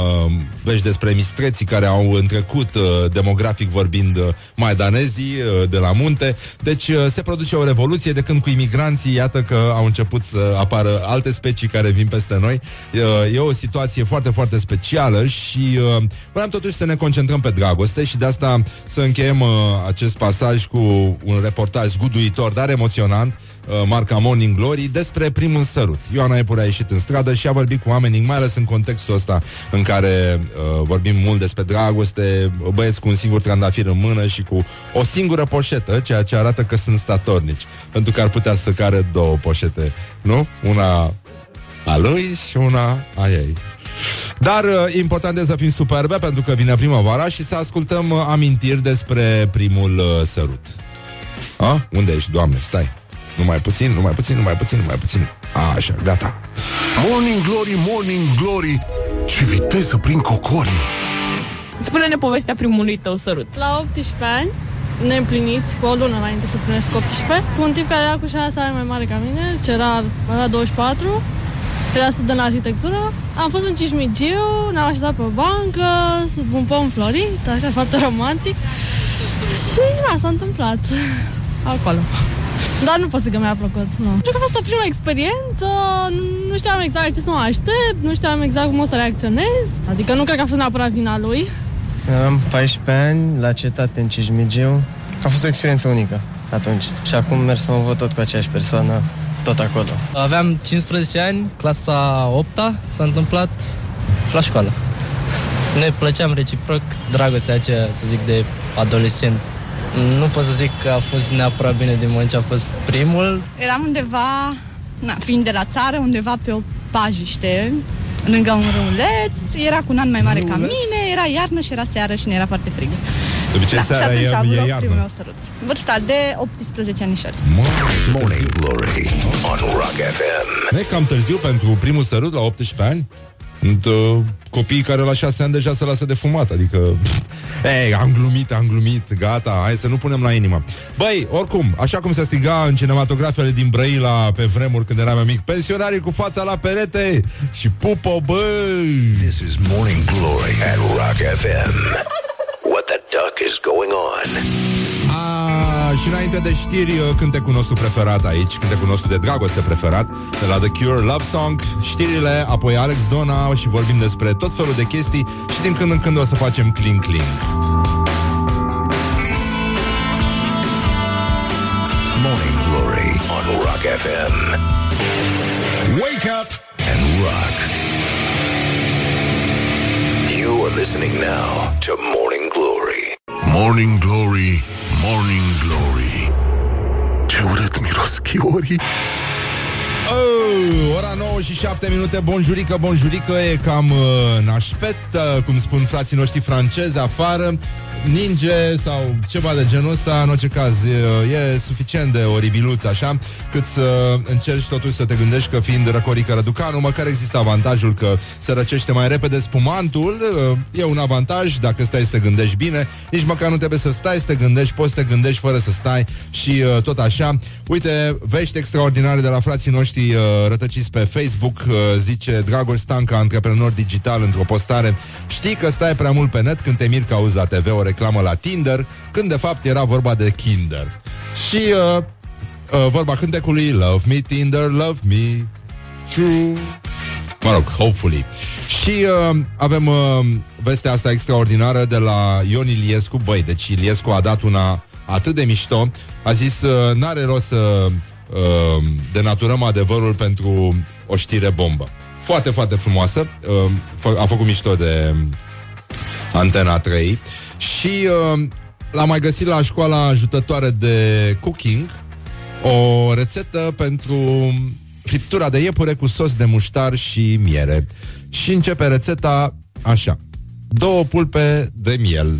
vești 0.63 0.84
despre 0.84 1.11
mistreții 1.11 1.65
care 1.65 1.86
au 1.86 2.11
întrecut, 2.11 2.76
uh, 2.76 3.11
demografic 3.11 3.70
vorbind, 3.70 4.17
uh, 4.17 4.28
maidanezii 4.55 5.34
uh, 5.61 5.70
de 5.70 5.78
la 5.78 5.91
munte. 5.91 6.36
Deci 6.61 6.88
uh, 6.88 7.05
se 7.11 7.22
produce 7.22 7.55
o 7.55 7.63
revoluție 7.63 8.11
de 8.11 8.22
când 8.22 8.41
cu 8.41 8.49
imigranții, 8.49 9.13
iată 9.13 9.41
că 9.41 9.72
au 9.76 9.86
început 9.86 10.24
să 10.24 10.55
apară 10.59 11.01
alte 11.05 11.32
specii 11.32 11.67
care 11.67 11.89
vin 11.89 12.07
peste 12.07 12.38
noi. 12.41 12.59
Uh, 12.93 13.36
e 13.36 13.39
o 13.39 13.53
situație 13.53 14.03
foarte, 14.03 14.30
foarte 14.30 14.59
specială 14.59 15.26
și 15.26 15.78
uh, 15.97 16.03
vreau 16.32 16.47
totuși 16.47 16.76
să 16.76 16.86
ne 16.86 16.95
concentrăm 16.95 17.39
pe 17.39 17.49
dragoste 17.49 18.03
și 18.03 18.17
de 18.17 18.26
asta 18.26 18.63
să 18.86 19.01
încheiem 19.01 19.41
uh, 19.41 19.47
acest 19.88 20.17
pasaj 20.17 20.65
cu 20.65 20.78
un 21.24 21.39
reportaj 21.43 21.88
zguduitor, 21.88 22.51
dar 22.53 22.70
emoționant 22.70 23.34
uh, 23.34 23.49
marca 23.86 24.17
Morning 24.17 24.55
Glory 24.55 24.82
despre 24.82 25.30
primul 25.30 25.63
sărut. 25.63 25.99
Ioana 26.13 26.38
Epure 26.38 26.61
a 26.61 26.63
ieșit 26.63 26.91
în 26.91 26.99
stradă 26.99 27.34
și 27.34 27.47
a 27.47 27.51
vorbit 27.51 27.82
cu 27.82 27.89
oamenii, 27.89 28.22
mai 28.22 28.36
ales 28.36 28.55
în 28.55 28.63
contextul 28.63 29.15
ăsta 29.15 29.41
în 29.72 29.82
care 29.82 30.41
uh, 30.41 30.82
vorbim 30.84 31.15
mult 31.15 31.39
despre 31.39 31.63
dragoste, 31.63 32.51
băieți 32.74 32.99
cu 32.99 33.07
un 33.07 33.15
singur 33.15 33.41
trandafir 33.41 33.86
în 33.86 33.99
mână 34.01 34.28
și 34.28 34.41
cu 34.43 34.65
o 34.93 35.03
singură 35.03 35.45
poșetă, 35.45 35.99
ceea 35.99 36.24
ce 36.24 36.36
arată 36.36 36.63
că 36.63 36.78
sunt 36.78 36.99
statornici, 36.99 37.65
pentru 37.91 38.11
că 38.11 38.22
ar 38.22 38.30
putea 38.30 38.55
să 38.55 38.72
care 38.72 39.07
două 39.11 39.38
poșete, 39.41 39.93
nu? 40.22 40.47
Una 40.63 41.13
a 41.86 41.97
lui 41.97 42.38
și 42.49 42.57
una 42.57 43.05
a 43.15 43.30
ei. 43.30 43.55
Dar 44.39 44.63
uh, 44.63 44.93
important 44.97 45.38
e 45.38 45.45
să 45.45 45.55
fim 45.55 45.70
superbe 45.70 46.17
pentru 46.17 46.41
că 46.41 46.53
vine 46.53 46.76
primăvara 46.76 47.30
și 47.30 47.45
să 47.45 47.55
ascultăm 47.55 48.09
uh, 48.09 48.26
amintiri 48.28 48.82
despre 48.82 49.49
primul 49.51 49.97
uh, 49.97 50.28
sărut. 50.28 50.65
A? 51.57 51.88
Unde 51.91 52.11
ești, 52.11 52.32
doamne? 52.32 52.57
Stai. 52.61 52.91
Numai 53.39 53.57
puțin, 53.57 53.91
numai 53.91 54.11
puțin, 54.11 54.35
numai 54.35 54.55
puțin, 54.55 54.77
numai 54.77 54.95
puțin. 54.95 55.27
A, 55.53 55.73
așa, 55.75 55.93
gata. 56.03 56.39
Morning 57.09 57.41
Glory, 57.47 57.75
Morning 57.87 58.25
Glory 58.41 58.85
Ce 59.25 59.43
viteză 59.43 59.97
prin 59.97 60.19
cocorii 60.19 60.81
Spune-ne 61.79 62.15
povestea 62.15 62.55
primului 62.55 62.97
tău 62.97 63.17
sărut. 63.17 63.47
La 63.55 63.77
18 63.79 64.25
ani, 64.39 64.49
neîmpliniți, 65.07 65.75
cu 65.77 65.85
o 65.85 65.93
lună 65.93 66.15
înainte 66.17 66.47
să 66.47 66.57
plinesc 66.65 66.95
18, 66.95 67.45
cu 67.55 67.61
un 67.63 67.71
tip 67.71 67.89
care 67.89 68.03
era 68.03 68.17
cu 68.17 68.27
6 68.27 68.59
ani 68.59 68.73
mai 68.73 68.83
mare 68.83 69.05
ca 69.05 69.17
mine, 69.25 69.59
ce 69.63 69.71
era, 69.71 70.03
avea 70.29 70.47
24, 70.47 71.21
era 71.95 72.09
student 72.09 72.37
la 72.37 72.43
arhitectură. 72.43 73.13
Am 73.35 73.49
fost 73.49 73.67
în 73.67 73.75
Cismigiu, 73.75 74.69
ne-am 74.71 74.87
așezat 74.87 75.13
pe 75.13 75.21
o 75.21 75.29
bancă, 75.29 75.87
sub 76.35 76.53
un 76.53 76.63
pom 76.63 76.89
florit, 76.89 77.47
așa 77.55 77.71
foarte 77.71 77.97
romantic. 77.97 78.55
Și 79.69 79.79
na, 80.03 80.17
s-a 80.17 80.27
întâmplat 80.27 80.79
acolo. 81.64 81.99
Dar 82.86 82.97
nu 82.99 83.07
pot 83.07 83.22
să 83.22 83.30
că 83.30 83.38
mi-a 83.38 83.55
plăcut, 83.60 83.88
nu. 83.97 84.10
Pentru 84.10 84.32
că 84.32 84.38
a 84.39 84.45
fost 84.47 84.57
o 84.57 84.62
primă 84.62 84.82
experiență, 84.86 85.68
nu 86.49 86.55
știam 86.57 86.80
exact 86.80 87.14
ce 87.14 87.20
să 87.20 87.30
mă 87.30 87.41
aștept, 87.49 87.97
nu 88.01 88.14
știam 88.14 88.41
exact 88.41 88.68
cum 88.68 88.80
o 88.80 88.86
să 88.86 88.95
reacționez. 88.95 89.66
Adică 89.89 90.14
nu 90.14 90.24
cred 90.24 90.36
că 90.36 90.41
a 90.41 90.45
fost 90.45 90.60
neapărat 90.60 90.89
vina 90.89 91.18
lui. 91.18 91.49
Când 92.03 92.16
aveam 92.16 92.39
14 92.49 93.05
ani, 93.07 93.39
la 93.39 93.51
cetate 93.51 93.99
în 93.99 94.07
Cismigiu, 94.07 94.82
a 95.24 95.28
fost 95.28 95.43
o 95.43 95.47
experiență 95.47 95.88
unică 95.88 96.22
atunci. 96.49 96.84
Și 97.07 97.16
acum 97.16 97.38
merg 97.39 97.60
să 97.60 97.72
mă 97.72 97.78
văd 97.86 97.97
tot 97.97 98.14
cu 98.14 98.20
aceeași 98.20 98.49
persoană, 98.49 99.01
tot 99.43 99.60
acolo. 99.60 99.89
Aveam 100.14 100.60
15 100.64 101.20
ani, 101.20 101.45
clasa 101.57 102.30
8 102.34 102.47
s-a 102.95 103.03
întâmplat 103.03 103.49
la 104.34 104.41
școală. 104.41 104.72
Ne 105.80 105.93
plăceam 105.97 106.34
reciproc 106.34 106.82
dragostea 107.12 107.53
aceea, 107.53 107.88
să 107.93 108.03
zic, 108.05 108.26
de 108.26 108.43
adolescent. 108.78 109.39
Nu 110.19 110.25
pot 110.25 110.43
să 110.43 110.51
zic 110.51 110.71
că 110.83 110.89
a 110.89 110.99
fost 110.99 111.29
neapărat 111.29 111.75
bine 111.75 111.95
din 111.95 112.09
moment 112.09 112.29
ce 112.29 112.35
a 112.37 112.41
fost 112.41 112.65
primul. 112.85 113.41
Eram 113.57 113.81
undeva, 113.85 114.49
na, 114.99 115.17
fiind 115.23 115.43
de 115.43 115.51
la 115.51 115.63
țară, 115.65 115.97
undeva 115.97 116.35
pe 116.43 116.51
o 116.51 116.59
pajiște, 116.91 117.73
lângă 118.25 118.51
un 118.51 118.63
râuleț, 118.75 119.65
era 119.65 119.77
cu 119.77 119.85
un 119.87 119.97
an 119.97 120.09
mai 120.11 120.21
mare 120.21 120.39
ca 120.39 120.55
mine, 120.55 120.99
era 121.11 121.25
iarnă 121.33 121.59
și 121.59 121.71
era 121.71 121.83
seară 121.91 122.15
și 122.15 122.27
ne 122.27 122.33
era 122.33 122.45
foarte 122.45 122.69
frig. 122.75 122.89
De 123.51 123.55
obicei 123.57 123.77
Da, 123.77 123.83
seara 123.83 124.03
și 124.03 124.25
atunci 124.25 124.31
e, 124.31 124.35
a 124.35 124.37
avut 124.37 124.51
e 124.51 124.55
loc 124.55 124.67
iarnă. 124.67 124.79
primul 124.79 124.97
meu 124.97 125.07
sărut. 125.15 125.35
Vârsta 125.65 125.97
de 126.05 126.35
18 126.37 127.03
anișori. 127.03 127.33
Morning 128.13 128.49
Glory 128.59 129.09
on 129.51 129.57
Rock 129.73 129.97
FM. 130.17 130.47
Nu 130.71 130.79
e 130.79 130.85
cam 130.91 131.05
târziu 131.05 131.37
pentru 131.37 131.77
primul 131.79 132.03
sărut 132.03 132.33
la 132.33 132.39
18 132.41 132.89
ani? 132.89 133.07
Sunt 133.62 133.86
uh, 133.86 134.18
copiii 134.49 134.82
care 134.82 135.01
la 135.01 135.14
6 135.14 135.43
ani 135.43 135.51
deja 135.51 135.74
se 135.74 135.86
lasă 135.86 136.05
de 136.05 136.14
fumat, 136.14 136.49
adică... 136.51 136.78
Ei, 137.64 137.93
am 137.93 138.12
glumit, 138.14 138.51
am 138.51 138.66
glumit, 138.70 139.18
gata, 139.18 139.60
hai 139.64 139.76
să 139.76 139.88
nu 139.88 139.97
punem 139.97 140.22
la 140.22 140.32
inimă. 140.32 140.64
Băi, 140.97 141.28
oricum, 141.30 141.76
așa 141.80 141.99
cum 141.99 142.14
se 142.14 142.24
striga 142.24 142.64
în 142.68 142.76
cinematografele 142.76 143.51
din 143.51 143.68
Brăila 143.70 144.32
pe 144.32 144.45
vremuri 144.45 144.86
când 144.86 144.99
eram 144.99 145.18
eu 145.18 145.24
mic, 145.24 145.39
pensionarii 145.39 145.99
cu 145.99 146.12
fața 146.12 146.43
la 146.43 146.57
perete 146.57 147.22
și 147.51 147.70
pupo, 147.70 148.20
băi! 148.26 149.16
This 149.20 149.39
is 149.39 149.55
Morning 149.68 150.03
Glory 150.03 150.55
at 150.72 150.78
Rock 150.78 151.20
FM. 151.41 151.74
What 152.72 152.86
the 152.86 152.99
duck 153.16 153.36
is 153.47 153.60
going 153.70 153.91
on? 154.14 154.30
A, 155.10 155.78
și 155.95 156.07
înainte 156.07 156.37
de 156.37 156.53
știri, 156.53 156.91
uh, 156.91 157.15
cântecul 157.17 157.53
nostru 157.53 157.73
preferat 157.73 158.25
aici, 158.25 158.57
cântecul 158.57 158.87
nostru 158.87 159.07
de 159.07 159.17
dragoste 159.17 159.61
preferat, 159.61 160.07
de 160.39 160.45
la 160.47 160.57
The 160.57 160.69
Cure 160.69 161.01
Love 161.01 161.23
Song, 161.31 161.61
știrile, 161.81 162.45
apoi 162.49 162.77
Alex 162.77 162.97
Dona 163.09 163.55
și 163.55 163.67
vorbim 163.67 163.99
despre 163.99 164.33
tot 164.33 164.55
felul 164.55 164.73
de 164.75 164.83
chestii 164.83 165.27
și 165.53 165.61
din 165.61 165.73
când 165.73 165.91
în 165.91 165.99
când 165.99 166.17
o 166.17 166.25
să 166.25 166.35
facem 166.35 166.71
cling 166.71 167.01
cling. 167.01 167.23
Morning 172.23 172.57
Glory 172.67 173.09
on 173.35 173.45
Rock 173.65 173.83
FM. 174.03 174.35
Wake 176.03 176.27
up 176.39 176.49
and 176.91 177.01
rock. 177.25 177.55
You 180.39 180.65
are 180.65 180.75
listening 180.75 181.13
now 181.13 181.77
to 181.85 181.91
Morning 182.15 182.45
Glory. 182.53 183.17
Morning 183.53 183.99
Glory, 183.99 184.63
Morning 185.02 185.52
Glory. 185.68 186.32
Ce 187.26 187.43
urât 187.52 187.82
miros 187.82 188.18
chiorii. 188.18 188.80
Oh, 190.12 190.95
ora 190.97 191.14
9 191.18 191.41
și 191.41 191.54
7 191.54 191.88
minute, 191.89 192.20
bonjurică, 192.20 192.78
bonjurică, 192.80 193.32
e 193.32 193.56
cam 193.64 193.91
uh, 193.91 194.45
nașpet, 194.45 194.97
uh, 195.14 195.43
cum 195.43 195.60
spun 195.60 195.80
frații 195.80 196.18
noștri 196.18 196.39
francezi 196.39 197.00
afară, 197.00 197.54
ninge 198.06 198.76
sau 198.84 199.16
ceva 199.28 199.54
de 199.54 199.66
genul 199.70 199.91
ăsta, 199.91 200.22
în 200.22 200.30
orice 200.30 200.47
caz, 200.47 200.74
e, 200.86 201.34
e 201.34 201.60
suficient 201.68 202.14
de 202.14 202.24
oribiluț 202.24 202.84
așa, 202.84 203.18
cât 203.52 203.64
să 203.74 204.18
încerci 204.24 204.68
totuși 204.68 204.95
să 204.95 205.06
te 205.06 205.16
gândești 205.16 205.50
că 205.50 205.60
fiind 205.60 205.91
răcorică 205.91 206.34
răducanu, 206.34 206.80
măcar 206.80 207.08
există 207.08 207.38
avantajul 207.38 207.93
că 207.93 208.18
se 208.39 208.54
răcește 208.54 208.91
mai 208.91 209.08
repede 209.08 209.39
spumantul, 209.39 210.18
uh, 210.52 210.58
e 210.72 210.84
un 210.84 210.97
avantaj 210.97 211.58
dacă 211.58 211.84
stai 211.84 212.02
să 212.02 212.12
te 212.12 212.20
gândești 212.20 212.56
bine, 212.56 212.88
nici 213.12 213.26
măcar 213.26 213.50
nu 213.50 213.58
trebuie 213.58 213.80
să 213.80 213.91
stai 213.91 214.18
să 214.18 214.26
te 214.26 214.36
gândești, 214.36 214.74
poți 214.74 214.93
să 214.93 215.02
te 215.02 215.08
gândești 215.10 215.39
fără 215.39 215.58
să 215.58 215.72
stai 215.72 216.06
și 216.30 216.50
uh, 216.50 216.82
tot 216.82 217.00
așa. 217.00 217.39
Uite, 217.68 218.18
vești 218.22 218.58
extraordinare 218.58 219.22
de 219.22 219.28
la 219.28 219.39
frații 219.39 219.72
noștri 219.72 220.14
uh, 220.14 220.22
rătăciți 220.47 220.89
pe 220.89 221.00
Facebook, 221.00 221.58
uh, 221.68 221.74
zice 221.97 222.41
Dragoș 222.45 222.80
Stanca, 222.80 223.18
antreprenor 223.18 223.72
digital, 223.72 224.22
într-o 224.22 224.43
postare. 224.43 224.95
Știi 225.28 225.56
că 225.56 225.70
stai 225.70 225.95
prea 225.95 226.12
mult 226.12 226.32
pe 226.32 226.41
net 226.41 226.60
când 226.60 226.78
te 226.78 226.88
miri 226.88 227.04
că 227.04 227.14
auzi 227.14 227.36
la 227.36 227.45
TV 227.45 227.72
o 227.74 227.82
reclamă 227.89 228.21
la 228.21 228.33
Tinder, 228.33 228.87
când 229.11 229.29
de 229.29 229.37
fapt 229.37 229.65
era 229.65 229.83
vorba 229.83 230.15
de 230.15 230.31
Kinder. 230.31 230.99
Și 231.47 231.61
uh, 231.95 231.97
uh, 231.97 232.87
vorba 232.91 233.15
cântecului 233.15 233.71
Love 233.71 234.03
me 234.07 234.15
Tinder, 234.15 234.69
love 234.69 234.99
me 235.07 235.45
true. 236.09 236.53
Mă 237.41 237.51
rog, 237.51 237.63
hopefully. 237.63 238.25
Și 238.81 238.89
uh, 239.29 239.37
avem 239.55 239.87
uh, 239.87 240.19
vestea 240.63 240.91
asta 240.91 241.11
extraordinară 241.11 241.85
de 241.85 241.97
la 241.97 242.41
Ion 242.49 242.67
Iliescu. 242.67 243.17
Băi, 243.17 243.43
deci 243.43 243.67
Iliescu 243.67 244.09
a 244.09 244.21
dat 244.21 244.41
una 244.41 244.83
atât 245.05 245.35
de 245.35 245.43
mișto. 245.43 245.91
A 246.23 246.33
zis, 246.33 246.61
uh, 246.61 246.95
n-are 246.95 247.23
rost 247.23 247.47
să 247.47 247.87
uh, 248.29 248.83
denaturăm 249.13 249.63
adevărul 249.63 250.13
pentru 250.13 250.75
o 251.07 251.15
știre 251.15 251.49
bombă. 251.49 251.89
Foarte, 252.21 252.49
foarte 252.49 252.75
frumoasă. 252.75 253.27
Uh, 253.47 253.71
fă- 253.99 254.19
a 254.19 254.25
făcut 254.25 254.45
mișto 254.45 254.75
de 254.75 255.15
Antena 256.33 256.79
3. 256.79 257.19
Și 257.60 257.88
uh, 257.88 258.47
l-am 258.91 259.07
mai 259.07 259.20
găsit 259.20 259.47
la 259.47 259.62
școala 259.62 260.05
ajutătoare 260.05 260.70
de 260.70 261.38
cooking 261.39 261.89
O 262.64 263.14
rețetă 263.14 263.74
pentru 263.78 264.53
friptura 265.03 265.49
de 265.49 265.60
iepure 265.60 265.93
cu 265.93 266.07
sos 266.07 266.36
de 266.36 266.45
muștar 266.45 266.95
și 266.95 267.39
miere. 267.43 267.88
Și 268.30 268.53
începe 268.53 268.88
rețeta 268.88 269.55
așa. 269.82 270.18
Două 270.68 271.03
pulpe 271.03 271.70
de 271.74 271.97
miel. 271.99 272.39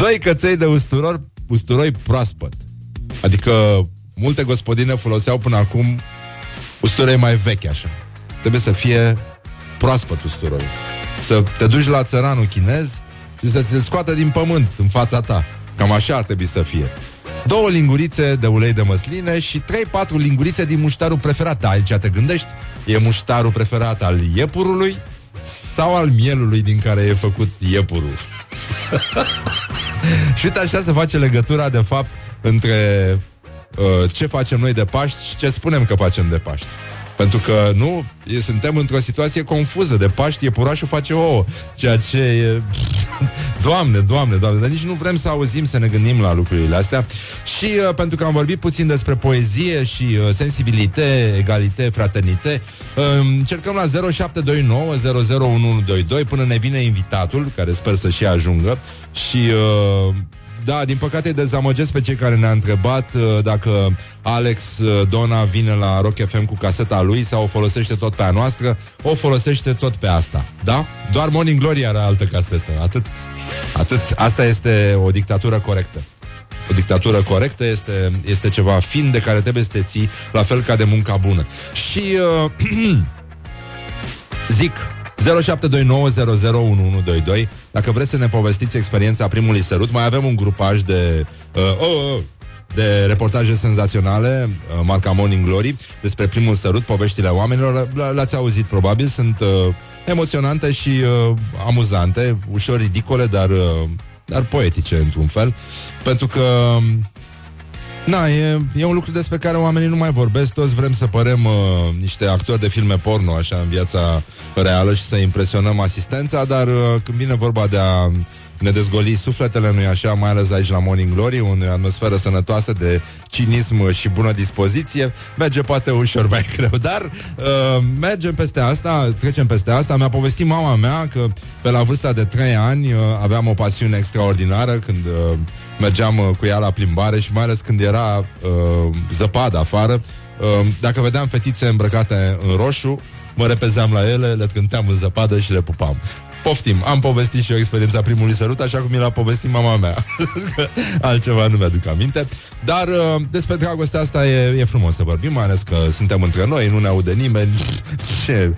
Doi 0.00 0.18
căței 0.18 0.56
de 0.56 0.64
usturor, 0.66 1.20
usturoi 1.46 1.90
proaspăt. 1.90 2.52
Adică 3.22 3.52
multe 4.14 4.44
gospodine 4.44 4.94
foloseau 4.94 5.38
până 5.38 5.56
acum 5.56 6.00
usturoi 6.80 7.16
mai 7.16 7.36
vechi 7.36 7.66
așa. 7.66 7.88
Trebuie 8.40 8.60
să 8.60 8.72
fie 8.72 9.18
proaspăt 9.78 10.22
usturoi. 10.22 10.64
Să 11.26 11.44
te 11.58 11.66
duci 11.66 11.86
la 11.86 12.02
țăranul 12.02 12.44
chinez 12.44 12.88
și 13.42 13.50
să 13.50 13.62
se 13.62 13.80
scoată 13.80 14.14
din 14.14 14.30
pământ 14.30 14.68
în 14.76 14.88
fața 14.88 15.20
ta. 15.20 15.44
Cam 15.76 15.92
așa 15.92 16.16
ar 16.16 16.22
trebui 16.22 16.46
să 16.46 16.62
fie. 16.62 16.90
Două 17.46 17.68
lingurițe 17.68 18.34
de 18.34 18.46
ulei 18.46 18.72
de 18.72 18.82
măsline 18.82 19.38
și 19.38 19.60
3-4 19.60 19.62
lingurițe 20.08 20.64
din 20.64 20.80
muștarul 20.80 21.18
preferat. 21.18 21.60
Da, 21.60 21.68
aici 21.68 21.92
te 21.92 22.08
gândești, 22.08 22.46
e 22.84 22.98
muștarul 22.98 23.52
preferat 23.52 24.02
al 24.02 24.20
iepurului 24.34 24.96
sau 25.74 25.96
al 25.96 26.08
mielului 26.08 26.62
din 26.62 26.78
care 26.78 27.02
e 27.02 27.12
făcut 27.12 27.52
iepurul. 27.58 28.14
și 30.36 30.44
uite 30.44 30.58
așa 30.58 30.82
se 30.84 30.92
face 30.92 31.18
legătura, 31.18 31.68
de 31.68 31.78
fapt, 31.78 32.10
între 32.40 33.18
uh, 33.76 34.10
ce 34.12 34.26
facem 34.26 34.60
noi 34.60 34.72
de 34.72 34.84
Paști 34.84 35.28
și 35.28 35.36
ce 35.36 35.50
spunem 35.50 35.84
că 35.84 35.94
facem 35.94 36.28
de 36.28 36.38
Paști. 36.38 36.66
Pentru 37.20 37.38
că 37.38 37.72
nu, 37.76 38.04
e, 38.26 38.40
suntem 38.40 38.76
într-o 38.76 38.98
situație 38.98 39.42
confuză. 39.42 39.96
De 39.96 40.06
Paști, 40.06 40.44
iepurașul 40.44 40.88
face 40.88 41.12
ouă 41.12 41.44
Ceea 41.76 41.96
ce 41.96 42.18
e... 42.18 42.62
doamne, 43.68 43.98
doamne, 43.98 44.36
doamne. 44.36 44.60
Dar 44.60 44.68
nici 44.68 44.84
nu 44.84 44.92
vrem 44.92 45.16
să 45.16 45.28
auzim, 45.28 45.66
să 45.66 45.78
ne 45.78 45.86
gândim 45.86 46.20
la 46.20 46.34
lucrurile 46.34 46.76
astea. 46.76 47.06
Și 47.58 47.64
uh, 47.64 47.94
pentru 47.94 48.16
că 48.16 48.24
am 48.24 48.32
vorbit 48.32 48.60
puțin 48.60 48.86
despre 48.86 49.16
poezie 49.16 49.84
Și 49.84 50.02
uh, 50.02 50.34
sensibilitate, 50.34 51.34
egalitate, 51.38 51.90
fraternite 51.90 52.62
uh, 52.96 53.04
Încercăm 53.38 53.74
la 53.74 54.10
0729 54.10 54.82
001122 54.82 56.24
Până 56.24 56.44
ne 56.44 56.56
vine 56.56 56.78
invitatul 56.78 57.52
Care 57.56 57.72
sper 57.72 57.94
să 57.94 58.10
și 58.10 58.26
ajungă. 58.26 58.78
Și... 59.12 59.38
Uh, 60.08 60.14
da, 60.70 60.84
din 60.84 60.96
păcate 60.96 61.32
dezamăgesc 61.32 61.92
pe 61.92 62.00
cei 62.00 62.14
care 62.14 62.36
ne-a 62.36 62.50
întrebat 62.50 63.14
uh, 63.14 63.22
dacă 63.42 63.96
Alex 64.22 64.78
uh, 64.78 65.08
Dona 65.08 65.44
vine 65.44 65.74
la 65.74 66.00
Rock 66.00 66.26
FM 66.26 66.44
cu 66.44 66.56
caseta 66.56 67.02
lui 67.02 67.24
sau 67.24 67.42
o 67.42 67.46
folosește 67.46 67.94
tot 67.94 68.14
pe 68.14 68.22
a 68.22 68.30
noastră, 68.30 68.78
o 69.02 69.14
folosește 69.14 69.72
tot 69.72 69.96
pe 69.96 70.06
asta. 70.06 70.46
Da? 70.64 70.86
Doar 71.12 71.28
Morning 71.28 71.60
Glory 71.60 71.86
are 71.86 71.98
altă 71.98 72.24
casetă. 72.24 72.70
Atât. 72.82 73.06
Atât. 73.76 74.00
Asta 74.16 74.44
este 74.44 74.98
o 75.02 75.10
dictatură 75.10 75.60
corectă. 75.60 76.02
O 76.70 76.72
dictatură 76.74 77.22
corectă 77.22 77.64
este, 77.64 78.20
este 78.24 78.48
ceva 78.48 78.72
fin 78.72 79.10
de 79.10 79.18
care 79.18 79.40
trebuie 79.40 79.62
să 79.62 79.70
te 79.72 79.82
ții, 79.82 80.10
la 80.32 80.42
fel 80.42 80.62
ca 80.62 80.76
de 80.76 80.84
munca 80.84 81.16
bună. 81.16 81.46
Și 81.90 82.02
uh, 82.44 82.50
zic, 84.58 84.72
0729001122 85.20 85.24
Dacă 87.70 87.90
vreți 87.92 88.10
să 88.10 88.16
ne 88.16 88.28
povestiți 88.28 88.76
experiența 88.76 89.28
primului 89.28 89.62
sărut 89.62 89.92
Mai 89.92 90.04
avem 90.04 90.24
un 90.24 90.36
grupaj 90.36 90.80
de 90.80 91.26
uh, 91.54 91.62
oh, 91.62 92.14
oh, 92.14 92.20
de 92.74 93.04
reportaje 93.06 93.54
senzaționale, 93.54 94.48
uh, 94.50 94.80
marca 94.84 95.10
Morning 95.10 95.44
Glory, 95.44 95.76
despre 96.02 96.26
primul 96.26 96.54
sărut, 96.54 96.82
poveștile 96.82 97.28
oamenilor. 97.28 97.88
L-ați 98.14 98.34
auzit 98.34 98.64
probabil, 98.64 99.06
sunt 99.06 99.40
uh, 99.40 99.74
emoționante 100.06 100.72
și 100.72 100.88
uh, 100.88 101.36
amuzante, 101.66 102.38
ușor 102.52 102.78
ridicole, 102.78 103.26
dar, 103.26 103.48
uh, 103.50 103.88
dar 104.24 104.42
poetice 104.42 104.96
într-un 104.96 105.26
fel, 105.26 105.54
pentru 106.04 106.26
că 106.26 106.76
Na, 108.04 108.28
e, 108.28 108.60
e 108.76 108.84
un 108.84 108.94
lucru 108.94 109.10
despre 109.10 109.38
care 109.38 109.56
oamenii 109.56 109.88
nu 109.88 109.96
mai 109.96 110.10
vorbesc. 110.10 110.52
Toți 110.52 110.74
vrem 110.74 110.92
să 110.92 111.06
părem 111.06 111.44
uh, 111.44 111.52
niște 112.00 112.26
actori 112.26 112.60
de 112.60 112.68
filme 112.68 112.96
porno 112.96 113.34
Așa 113.34 113.56
în 113.56 113.68
viața 113.68 114.22
reală 114.54 114.94
Și 114.94 115.02
să 115.02 115.16
impresionăm 115.16 115.80
asistența 115.80 116.44
Dar 116.44 116.66
uh, 116.66 116.74
când 117.02 117.18
vine 117.18 117.34
vorba 117.34 117.66
de 117.66 117.78
a 117.78 118.10
ne 118.60 118.70
dezgoli 118.70 119.14
sufletele, 119.14 119.72
nu-i 119.72 119.86
așa, 119.86 120.12
mai 120.12 120.30
ales 120.30 120.50
aici 120.50 120.70
la 120.70 120.78
Morning 120.78 121.14
Glory, 121.14 121.40
unde 121.40 121.64
e 121.64 121.70
atmosferă 121.70 122.16
sănătoasă 122.16 122.72
de 122.72 123.02
cinism 123.28 123.90
și 123.90 124.08
bună 124.08 124.32
dispoziție, 124.32 125.12
merge 125.36 125.60
poate 125.60 125.90
ușor 125.90 126.28
mai 126.28 126.46
greu, 126.56 126.70
dar 126.80 127.02
uh, 127.02 127.82
mergem 128.00 128.34
peste 128.34 128.60
asta, 128.60 129.14
trecem 129.18 129.46
peste 129.46 129.70
asta. 129.70 129.96
Mi-a 129.96 130.08
povestit 130.08 130.46
mama 130.46 130.76
mea 130.76 131.08
că 131.08 131.26
pe 131.62 131.70
la 131.70 131.82
vârsta 131.82 132.12
de 132.12 132.24
3 132.24 132.54
ani 132.54 132.92
uh, 132.92 132.98
aveam 133.22 133.46
o 133.46 133.54
pasiune 133.54 133.96
extraordinară 133.96 134.72
când 134.72 135.06
uh, 135.06 135.38
mergeam 135.80 136.18
uh, 136.18 136.28
cu 136.38 136.46
ea 136.46 136.58
la 136.58 136.70
plimbare 136.70 137.20
și 137.20 137.32
mai 137.32 137.42
ales 137.42 137.60
când 137.60 137.80
era 137.80 138.18
uh, 138.18 138.96
zăpadă 139.12 139.58
afară, 139.58 139.92
uh, 139.92 140.66
dacă 140.80 141.00
vedeam 141.00 141.26
fetițe 141.26 141.66
îmbrăcate 141.66 142.38
în 142.48 142.56
roșu, 142.56 143.00
mă 143.34 143.46
repezeam 143.46 143.92
la 143.92 144.08
ele, 144.08 144.32
le 144.32 144.46
cânteam 144.54 144.88
în 144.88 144.96
zăpadă 144.96 145.38
și 145.38 145.52
le 145.52 145.60
pupam. 145.60 145.96
Poftim, 146.42 146.82
am 146.86 147.00
povestit 147.00 147.42
și 147.42 147.52
eu 147.52 147.58
experiența 147.58 148.02
primului 148.02 148.34
sărut 148.34 148.60
Așa 148.60 148.78
cum 148.78 148.88
mi 148.90 148.98
l-a 148.98 149.10
povestit 149.10 149.50
mama 149.50 149.76
mea. 149.76 150.04
Altceva 151.00 151.46
nu 151.46 151.56
mi-aduc 151.56 151.86
aminte. 151.86 152.28
Dar 152.64 152.88
uh, 152.88 153.22
despre 153.30 153.56
dragostea 153.56 154.00
asta 154.00 154.26
e, 154.26 154.58
e 154.58 154.64
frumos 154.64 154.94
să 154.94 155.02
vorbim 155.02 155.32
Mai 155.32 155.44
ales 155.44 155.62
că 155.62 155.76
suntem 155.90 156.22
între 156.22 156.46
noi, 156.46 156.68
nu 156.68 156.78
ne 156.78 156.86
aude 156.86 157.12
nimeni. 157.12 157.52
Ce? 158.24 158.54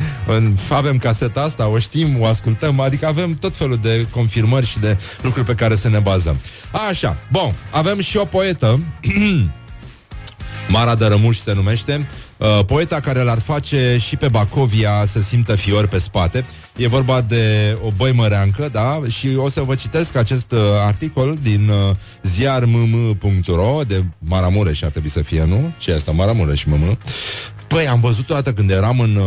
Avem 0.71 0.99
caseta 0.99 1.41
asta, 1.41 1.69
o 1.69 1.79
știm, 1.79 2.21
o 2.21 2.27
ascultăm 2.27 2.81
Adică 2.81 3.07
avem 3.07 3.35
tot 3.35 3.55
felul 3.55 3.77
de 3.77 4.07
confirmări 4.11 4.67
și 4.67 4.79
de 4.79 4.99
lucruri 5.23 5.47
pe 5.47 5.55
care 5.55 5.77
să 5.77 5.89
ne 5.89 5.99
bazăm. 5.99 6.41
Așa, 6.89 7.19
bun, 7.31 7.55
avem 7.71 8.01
și 8.01 8.17
o 8.17 8.25
poetă. 8.25 8.81
Mara 10.69 10.95
de 10.95 11.07
Rămuș 11.07 11.37
se 11.37 11.53
numește 11.53 12.07
Uh, 12.43 12.65
poeta 12.65 13.01
care 13.01 13.23
l-ar 13.23 13.39
face 13.39 13.97
și 14.01 14.17
pe 14.17 14.29
Bacovia 14.29 15.05
să 15.07 15.21
simtă 15.21 15.55
fior 15.55 15.87
pe 15.87 15.99
spate. 15.99 16.45
E 16.77 16.89
vorba 16.89 17.21
de 17.21 17.77
o 17.83 17.91
băimăreancă, 17.97 18.69
da? 18.73 19.01
Și 19.09 19.29
o 19.37 19.49
să 19.49 19.61
vă 19.61 19.75
citesc 19.75 20.17
acest 20.17 20.53
uh, 20.53 20.59
articol 20.87 21.39
din 21.43 21.69
uh, 21.69 21.97
ziarmm.ro 22.23 23.81
de 23.87 24.05
Maramureș 24.19 24.83
ar 24.83 24.91
trebui 24.91 25.09
să 25.11 25.23
fie, 25.23 25.45
nu? 25.45 25.73
Ce 25.79 25.91
e 25.91 25.95
asta? 25.95 26.13
Maramureș, 26.13 26.65
MM. 26.65 26.99
Păi, 27.67 27.89
am 27.89 28.01
văzut 28.01 28.31
o 28.31 28.35
dată 28.35 28.53
când 28.53 28.71
eram 28.71 29.01
în, 29.01 29.17
uh, 29.17 29.25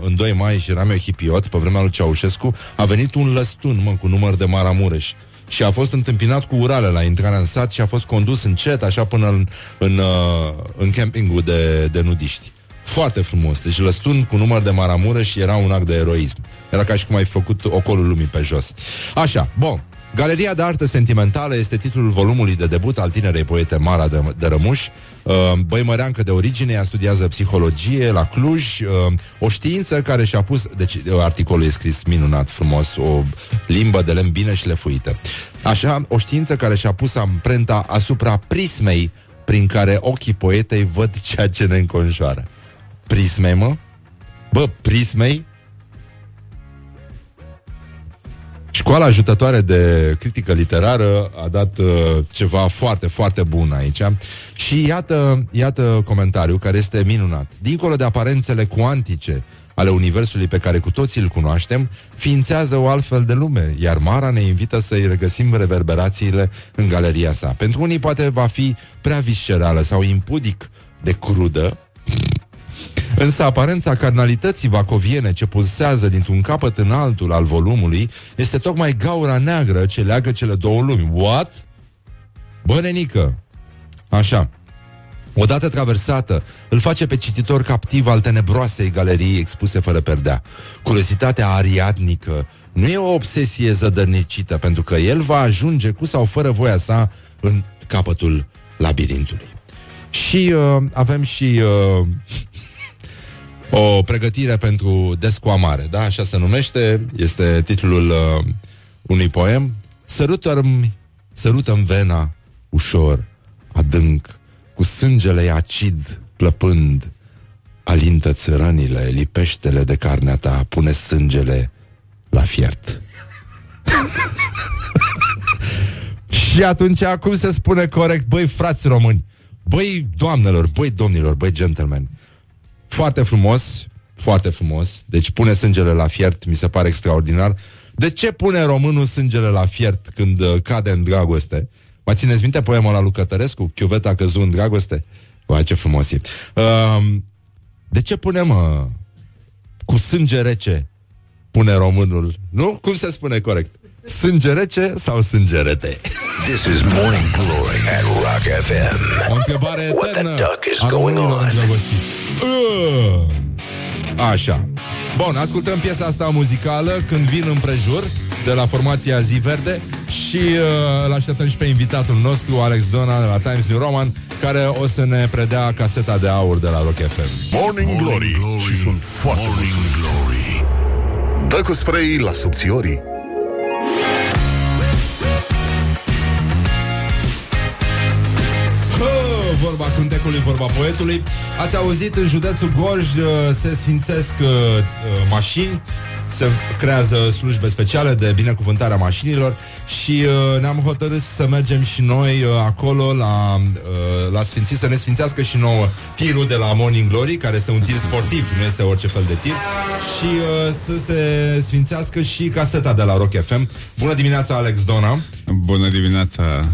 în 0.00 0.16
2 0.16 0.32
mai 0.32 0.58
și 0.58 0.70
eram 0.70 0.90
eu 0.90 0.96
hipiot, 0.96 1.46
pe 1.46 1.58
vremea 1.58 1.80
lui 1.80 1.90
Ceaușescu, 1.90 2.54
a 2.76 2.84
venit 2.84 3.14
un 3.14 3.32
lăstun, 3.32 3.80
mă, 3.84 3.96
cu 4.00 4.06
număr 4.06 4.34
de 4.34 4.44
Maramureș 4.44 5.12
și 5.48 5.62
a 5.62 5.70
fost 5.70 5.92
întâmpinat 5.92 6.44
cu 6.44 6.56
urale 6.56 6.86
la 6.86 7.02
intrarea 7.02 7.38
în 7.38 7.46
sat 7.46 7.70
și 7.70 7.80
a 7.80 7.86
fost 7.86 8.04
condus 8.04 8.42
încet, 8.42 8.82
așa 8.82 9.04
până 9.04 9.28
în, 9.28 9.46
în, 9.78 9.98
uh, 9.98 10.64
în 10.76 10.90
campingul 10.90 11.40
de, 11.40 11.86
de 11.86 12.00
nudiști. 12.00 12.54
Foarte 12.86 13.20
frumos. 13.20 13.60
Deci 13.60 13.78
lăstun 13.78 14.24
cu 14.24 14.36
număr 14.36 14.62
de 14.62 14.70
maramură 14.70 15.22
și 15.22 15.40
era 15.40 15.56
un 15.56 15.70
act 15.70 15.86
de 15.86 15.94
eroism. 15.94 16.36
Era 16.70 16.84
ca 16.84 16.96
și 16.96 17.06
cum 17.06 17.16
ai 17.16 17.24
făcut 17.24 17.64
ocolul 17.64 18.08
lumii 18.08 18.26
pe 18.26 18.42
jos. 18.42 18.72
Așa, 19.14 19.48
bun. 19.58 19.82
Galeria 20.14 20.54
de 20.54 20.62
artă 20.62 20.86
sentimentală 20.86 21.56
este 21.56 21.76
titlul 21.76 22.08
volumului 22.08 22.56
de 22.56 22.66
debut 22.66 22.98
al 22.98 23.10
tinerei 23.10 23.44
poete 23.44 23.76
Mara 23.76 24.08
de, 24.08 24.22
de 24.38 24.46
Rămuș. 24.46 24.86
Uh, 25.22 25.34
băimăreancă 25.66 26.22
de 26.22 26.30
origine, 26.30 26.72
ea 26.72 26.82
studiază 26.82 27.28
psihologie 27.28 28.10
la 28.10 28.24
Cluj, 28.24 28.80
uh, 28.80 28.86
o 29.38 29.48
știință 29.48 30.02
care 30.02 30.24
și-a 30.24 30.42
pus, 30.42 30.66
deci 30.76 30.94
uh, 30.94 31.02
articolul 31.18 31.64
e 31.64 31.70
scris 31.70 32.02
minunat, 32.04 32.50
frumos, 32.50 32.96
o 32.96 33.22
limbă 33.66 34.02
de 34.02 34.12
lemn 34.12 34.30
bine 34.30 34.54
și 34.54 34.66
lefuită. 34.66 35.18
Așa, 35.62 36.04
o 36.08 36.18
știință 36.18 36.56
care 36.56 36.74
și-a 36.74 36.92
pus 36.92 37.14
amprenta 37.14 37.82
asupra 37.88 38.36
prismei 38.46 39.10
prin 39.44 39.66
care 39.66 39.96
ochii 40.00 40.34
poetei 40.34 40.88
văd 40.92 41.20
ceea 41.20 41.48
ce 41.48 41.64
ne 41.64 41.76
înconjoară. 41.76 42.48
Prismei, 43.06 43.54
mă? 43.54 43.76
Bă, 44.52 44.68
prismei? 44.82 45.46
Școala 48.70 49.04
ajutătoare 49.04 49.60
de 49.60 50.14
critică 50.18 50.52
literară 50.52 51.30
a 51.44 51.48
dat 51.48 51.78
uh, 51.78 51.86
ceva 52.32 52.66
foarte, 52.68 53.08
foarte 53.08 53.42
bun 53.42 53.72
aici 53.72 54.02
și 54.54 54.86
iată, 54.86 55.46
iată 55.50 56.02
comentariul 56.04 56.58
care 56.58 56.76
este 56.76 57.02
minunat. 57.06 57.52
Dincolo 57.60 57.96
de 57.96 58.04
aparențele 58.04 58.64
cuantice 58.64 59.44
ale 59.74 59.90
universului 59.90 60.48
pe 60.48 60.58
care 60.58 60.78
cu 60.78 60.90
toții 60.90 61.20
îl 61.20 61.28
cunoaștem, 61.28 61.90
ființează 62.14 62.76
o 62.76 62.88
altfel 62.88 63.24
de 63.24 63.32
lume, 63.32 63.74
iar 63.78 63.98
Mara 63.98 64.30
ne 64.30 64.40
invită 64.40 64.80
să-i 64.80 65.06
regăsim 65.06 65.56
reverberațiile 65.56 66.50
în 66.74 66.88
galeria 66.88 67.32
sa. 67.32 67.54
Pentru 67.58 67.82
unii 67.82 67.98
poate 67.98 68.28
va 68.28 68.46
fi 68.46 68.76
prea 69.00 69.18
viscerală 69.18 69.82
sau 69.82 70.02
impudic 70.02 70.70
de 71.02 71.12
crudă, 71.12 71.78
Însă 73.18 73.44
aparența 73.44 73.94
carnalității 73.94 74.68
vacoviene 74.68 75.32
ce 75.32 75.46
pulsează 75.46 76.08
dintr-un 76.08 76.40
capăt 76.40 76.78
în 76.78 76.90
altul 76.90 77.32
al 77.32 77.44
volumului 77.44 78.10
este 78.36 78.58
tocmai 78.58 78.96
gaura 78.96 79.38
neagră 79.38 79.86
ce 79.86 80.02
leagă 80.02 80.32
cele 80.32 80.54
două 80.54 80.80
lumi. 80.80 81.10
What? 81.12 81.64
Bă, 82.64 82.80
nenică! 82.80 83.38
Așa. 84.08 84.50
Odată 85.34 85.68
traversată, 85.68 86.42
îl 86.68 86.80
face 86.80 87.06
pe 87.06 87.16
cititor 87.16 87.62
captiv 87.62 88.06
al 88.06 88.20
tenebroasei 88.20 88.90
galerii 88.90 89.38
expuse 89.38 89.80
fără 89.80 90.00
perdea. 90.00 90.42
Curiozitatea 90.82 91.48
ariadnică 91.48 92.46
nu 92.72 92.86
e 92.86 92.96
o 92.96 93.12
obsesie 93.12 93.72
zădărnicită, 93.72 94.58
pentru 94.58 94.82
că 94.82 94.94
el 94.94 95.20
va 95.20 95.38
ajunge 95.38 95.90
cu 95.90 96.04
sau 96.04 96.24
fără 96.24 96.50
voia 96.50 96.76
sa 96.76 97.10
în 97.40 97.64
capătul 97.86 98.46
labirintului. 98.76 99.46
Și 100.10 100.52
uh, 100.54 100.82
avem 100.92 101.22
și 101.22 101.60
uh, 101.98 102.06
o 103.70 104.02
pregătire 104.02 104.56
pentru 104.56 105.14
descoamare, 105.18 105.86
da? 105.90 106.00
Așa 106.00 106.24
se 106.24 106.38
numește, 106.38 107.06
este 107.16 107.62
titlul 107.64 108.10
uh, 108.10 108.44
unui 109.02 109.28
poem. 109.28 109.74
Sărută-mi, 110.04 110.96
sărută-mi 111.32 111.84
vena 111.84 112.34
ușor, 112.68 113.24
adânc, 113.72 114.38
cu 114.74 114.82
sângele 114.82 115.50
acid 115.50 116.20
plăpând, 116.36 117.12
alintă-ți 117.84 118.50
rănile, 118.50 119.08
lipește-le 119.12 119.84
de 119.84 119.96
carnea 119.96 120.36
ta, 120.36 120.64
pune 120.68 120.92
sângele 120.92 121.70
la 122.28 122.40
fiert. 122.40 123.00
Și 126.28 126.64
atunci, 126.64 127.04
cum 127.04 127.36
se 127.36 127.52
spune 127.52 127.86
corect, 127.86 128.26
băi, 128.26 128.46
frați 128.46 128.88
români, 128.88 129.24
băi, 129.62 130.06
doamnelor, 130.16 130.66
băi, 130.66 130.90
domnilor, 130.90 131.34
băi, 131.34 131.52
gentlemen, 131.52 132.08
foarte 132.96 133.22
frumos, 133.22 133.86
foarte 134.14 134.50
frumos, 134.50 135.02
deci 135.06 135.30
pune 135.30 135.54
sângele 135.54 135.92
la 135.92 136.06
fiert, 136.06 136.44
mi 136.44 136.54
se 136.54 136.68
pare 136.68 136.88
extraordinar. 136.88 137.56
De 137.94 138.10
ce 138.10 138.32
pune 138.32 138.62
românul 138.62 139.06
sângele 139.06 139.46
la 139.46 139.66
fiert 139.66 140.08
când 140.08 140.40
uh, 140.40 140.62
cade 140.62 140.90
în 140.90 141.02
dragoste? 141.02 141.68
Mai 142.04 142.14
țineți 142.14 142.42
minte 142.42 142.62
poemul 142.62 142.92
la 142.92 143.00
lui 143.00 143.10
Cătărescu? 143.10 143.70
Chiuveta 143.74 144.14
căzut 144.14 144.42
în 144.42 144.50
dragoste? 144.50 145.04
Vai, 145.46 145.62
ce 145.62 145.74
frumos 145.74 146.10
e. 146.10 146.20
Uh, 146.54 147.14
de 147.88 148.02
ce 148.02 148.16
punem 148.16 148.48
uh, 148.48 148.84
cu 149.84 149.96
sânge 149.96 150.42
rece 150.42 150.88
pune 151.50 151.74
românul? 151.74 152.34
Nu? 152.50 152.78
Cum 152.82 152.94
se 152.94 153.10
spune 153.10 153.40
corect? 153.40 153.70
Sânge 154.06 154.52
rece 154.52 154.92
sau 154.96 155.20
sângerete? 155.22 156.00
This 156.48 156.64
is 156.64 156.82
Morning 156.82 157.30
Glory 157.32 157.80
at 157.96 158.02
Rock 158.02 158.42
FM. 158.64 158.98
O 159.30 159.34
întrebare 159.34 159.90
What 159.94 160.10
the 160.10 160.10
eternă 160.10 160.28
duck 160.30 160.64
is 160.72 160.80
a 160.80 160.88
going 160.88 161.16
românilor 161.16 161.40
on? 161.40 161.48
îndrăgostiți. 161.50 162.10
Uh! 162.42 163.34
Așa. 164.32 164.68
Bun, 165.16 165.36
ascultăm 165.36 165.78
piesa 165.78 166.04
asta 166.04 166.28
muzicală 166.32 166.90
Când 167.08 167.20
vin 167.20 167.44
împrejur 167.48 168.02
De 168.44 168.52
la 168.52 168.66
formația 168.66 169.20
Zi 169.20 169.34
Verde 169.34 169.80
Și 170.26 170.36
uh, 170.36 171.06
îl 171.06 171.12
așteptăm 171.12 171.48
și 171.48 171.56
pe 171.56 171.64
invitatul 171.64 172.16
nostru 172.22 172.54
Alex 172.60 172.90
Dona 172.90 173.20
de 173.20 173.26
la 173.26 173.38
Times 173.50 173.66
New 173.68 173.78
Roman 173.78 174.12
Care 174.40 174.58
o 174.82 174.86
să 174.86 175.04
ne 175.04 175.28
predea 175.30 175.72
caseta 175.72 176.18
de 176.18 176.28
aur 176.28 176.58
De 176.58 176.68
la 176.68 176.82
Rock 176.82 176.96
FM 176.96 177.28
Morning 177.52 178.02
Glory, 178.02 178.36
Și 178.58 178.82
sunt 178.82 179.02
foarte 179.02 179.44
Morning 179.46 179.70
Glory 180.00 180.64
Dă 181.48 181.62
cu 181.64 181.72
spray 181.74 182.16
la 182.18 182.32
subțiorii 182.32 183.00
Vorba 190.26 190.40
cântecului, 190.40 190.56
vorba 190.58 190.66
poetului 190.78 191.22
Ați 191.58 191.76
auzit, 191.76 192.16
în 192.16 192.28
județul 192.28 192.72
Gorj 192.80 193.14
uh, 193.16 193.24
Se 193.62 193.76
sfințesc 193.80 194.32
uh, 194.40 194.46
uh, 194.46 195.30
mașini 195.30 195.80
se 196.28 196.50
creează 196.78 197.30
slujbe 197.30 197.68
speciale 197.68 198.14
de 198.14 198.32
binecuvântare 198.34 198.94
a 198.94 198.96
mașinilor 198.96 199.56
și 199.86 200.24
uh, 200.24 200.60
ne-am 200.60 200.76
hotărât 200.84 201.22
să 201.22 201.46
mergem 201.50 201.82
și 201.82 202.02
noi 202.02 202.42
uh, 202.42 202.48
acolo 202.66 203.12
la, 203.12 203.54
uh, 203.54 204.32
la 204.32 204.42
Sfinții, 204.42 204.76
să 204.76 204.88
ne 204.88 204.96
sfințească 204.96 205.42
și 205.42 205.56
nouă 205.56 205.88
tirul 206.14 206.46
de 206.46 206.54
la 206.54 206.72
Morning 206.72 207.10
Glory, 207.10 207.36
care 207.36 207.56
este 207.56 207.70
un 207.70 207.80
tir 207.80 207.96
sportiv, 207.96 208.52
nu 208.58 208.64
este 208.64 208.82
orice 208.82 209.06
fel 209.06 209.24
de 209.28 209.34
tir, 209.34 209.52
și 210.16 210.24
uh, 210.24 210.74
să 210.86 210.92
se 211.06 211.62
sfințească 211.66 212.20
și 212.20 212.48
caseta 212.48 212.92
de 212.92 213.02
la 213.02 213.16
Rock 213.16 213.44
FM. 213.44 213.68
Bună 213.98 214.14
dimineața, 214.14 214.54
Alex 214.54 214.84
Dona! 214.84 215.18
Bună 215.64 215.88
dimineața! 215.88 216.64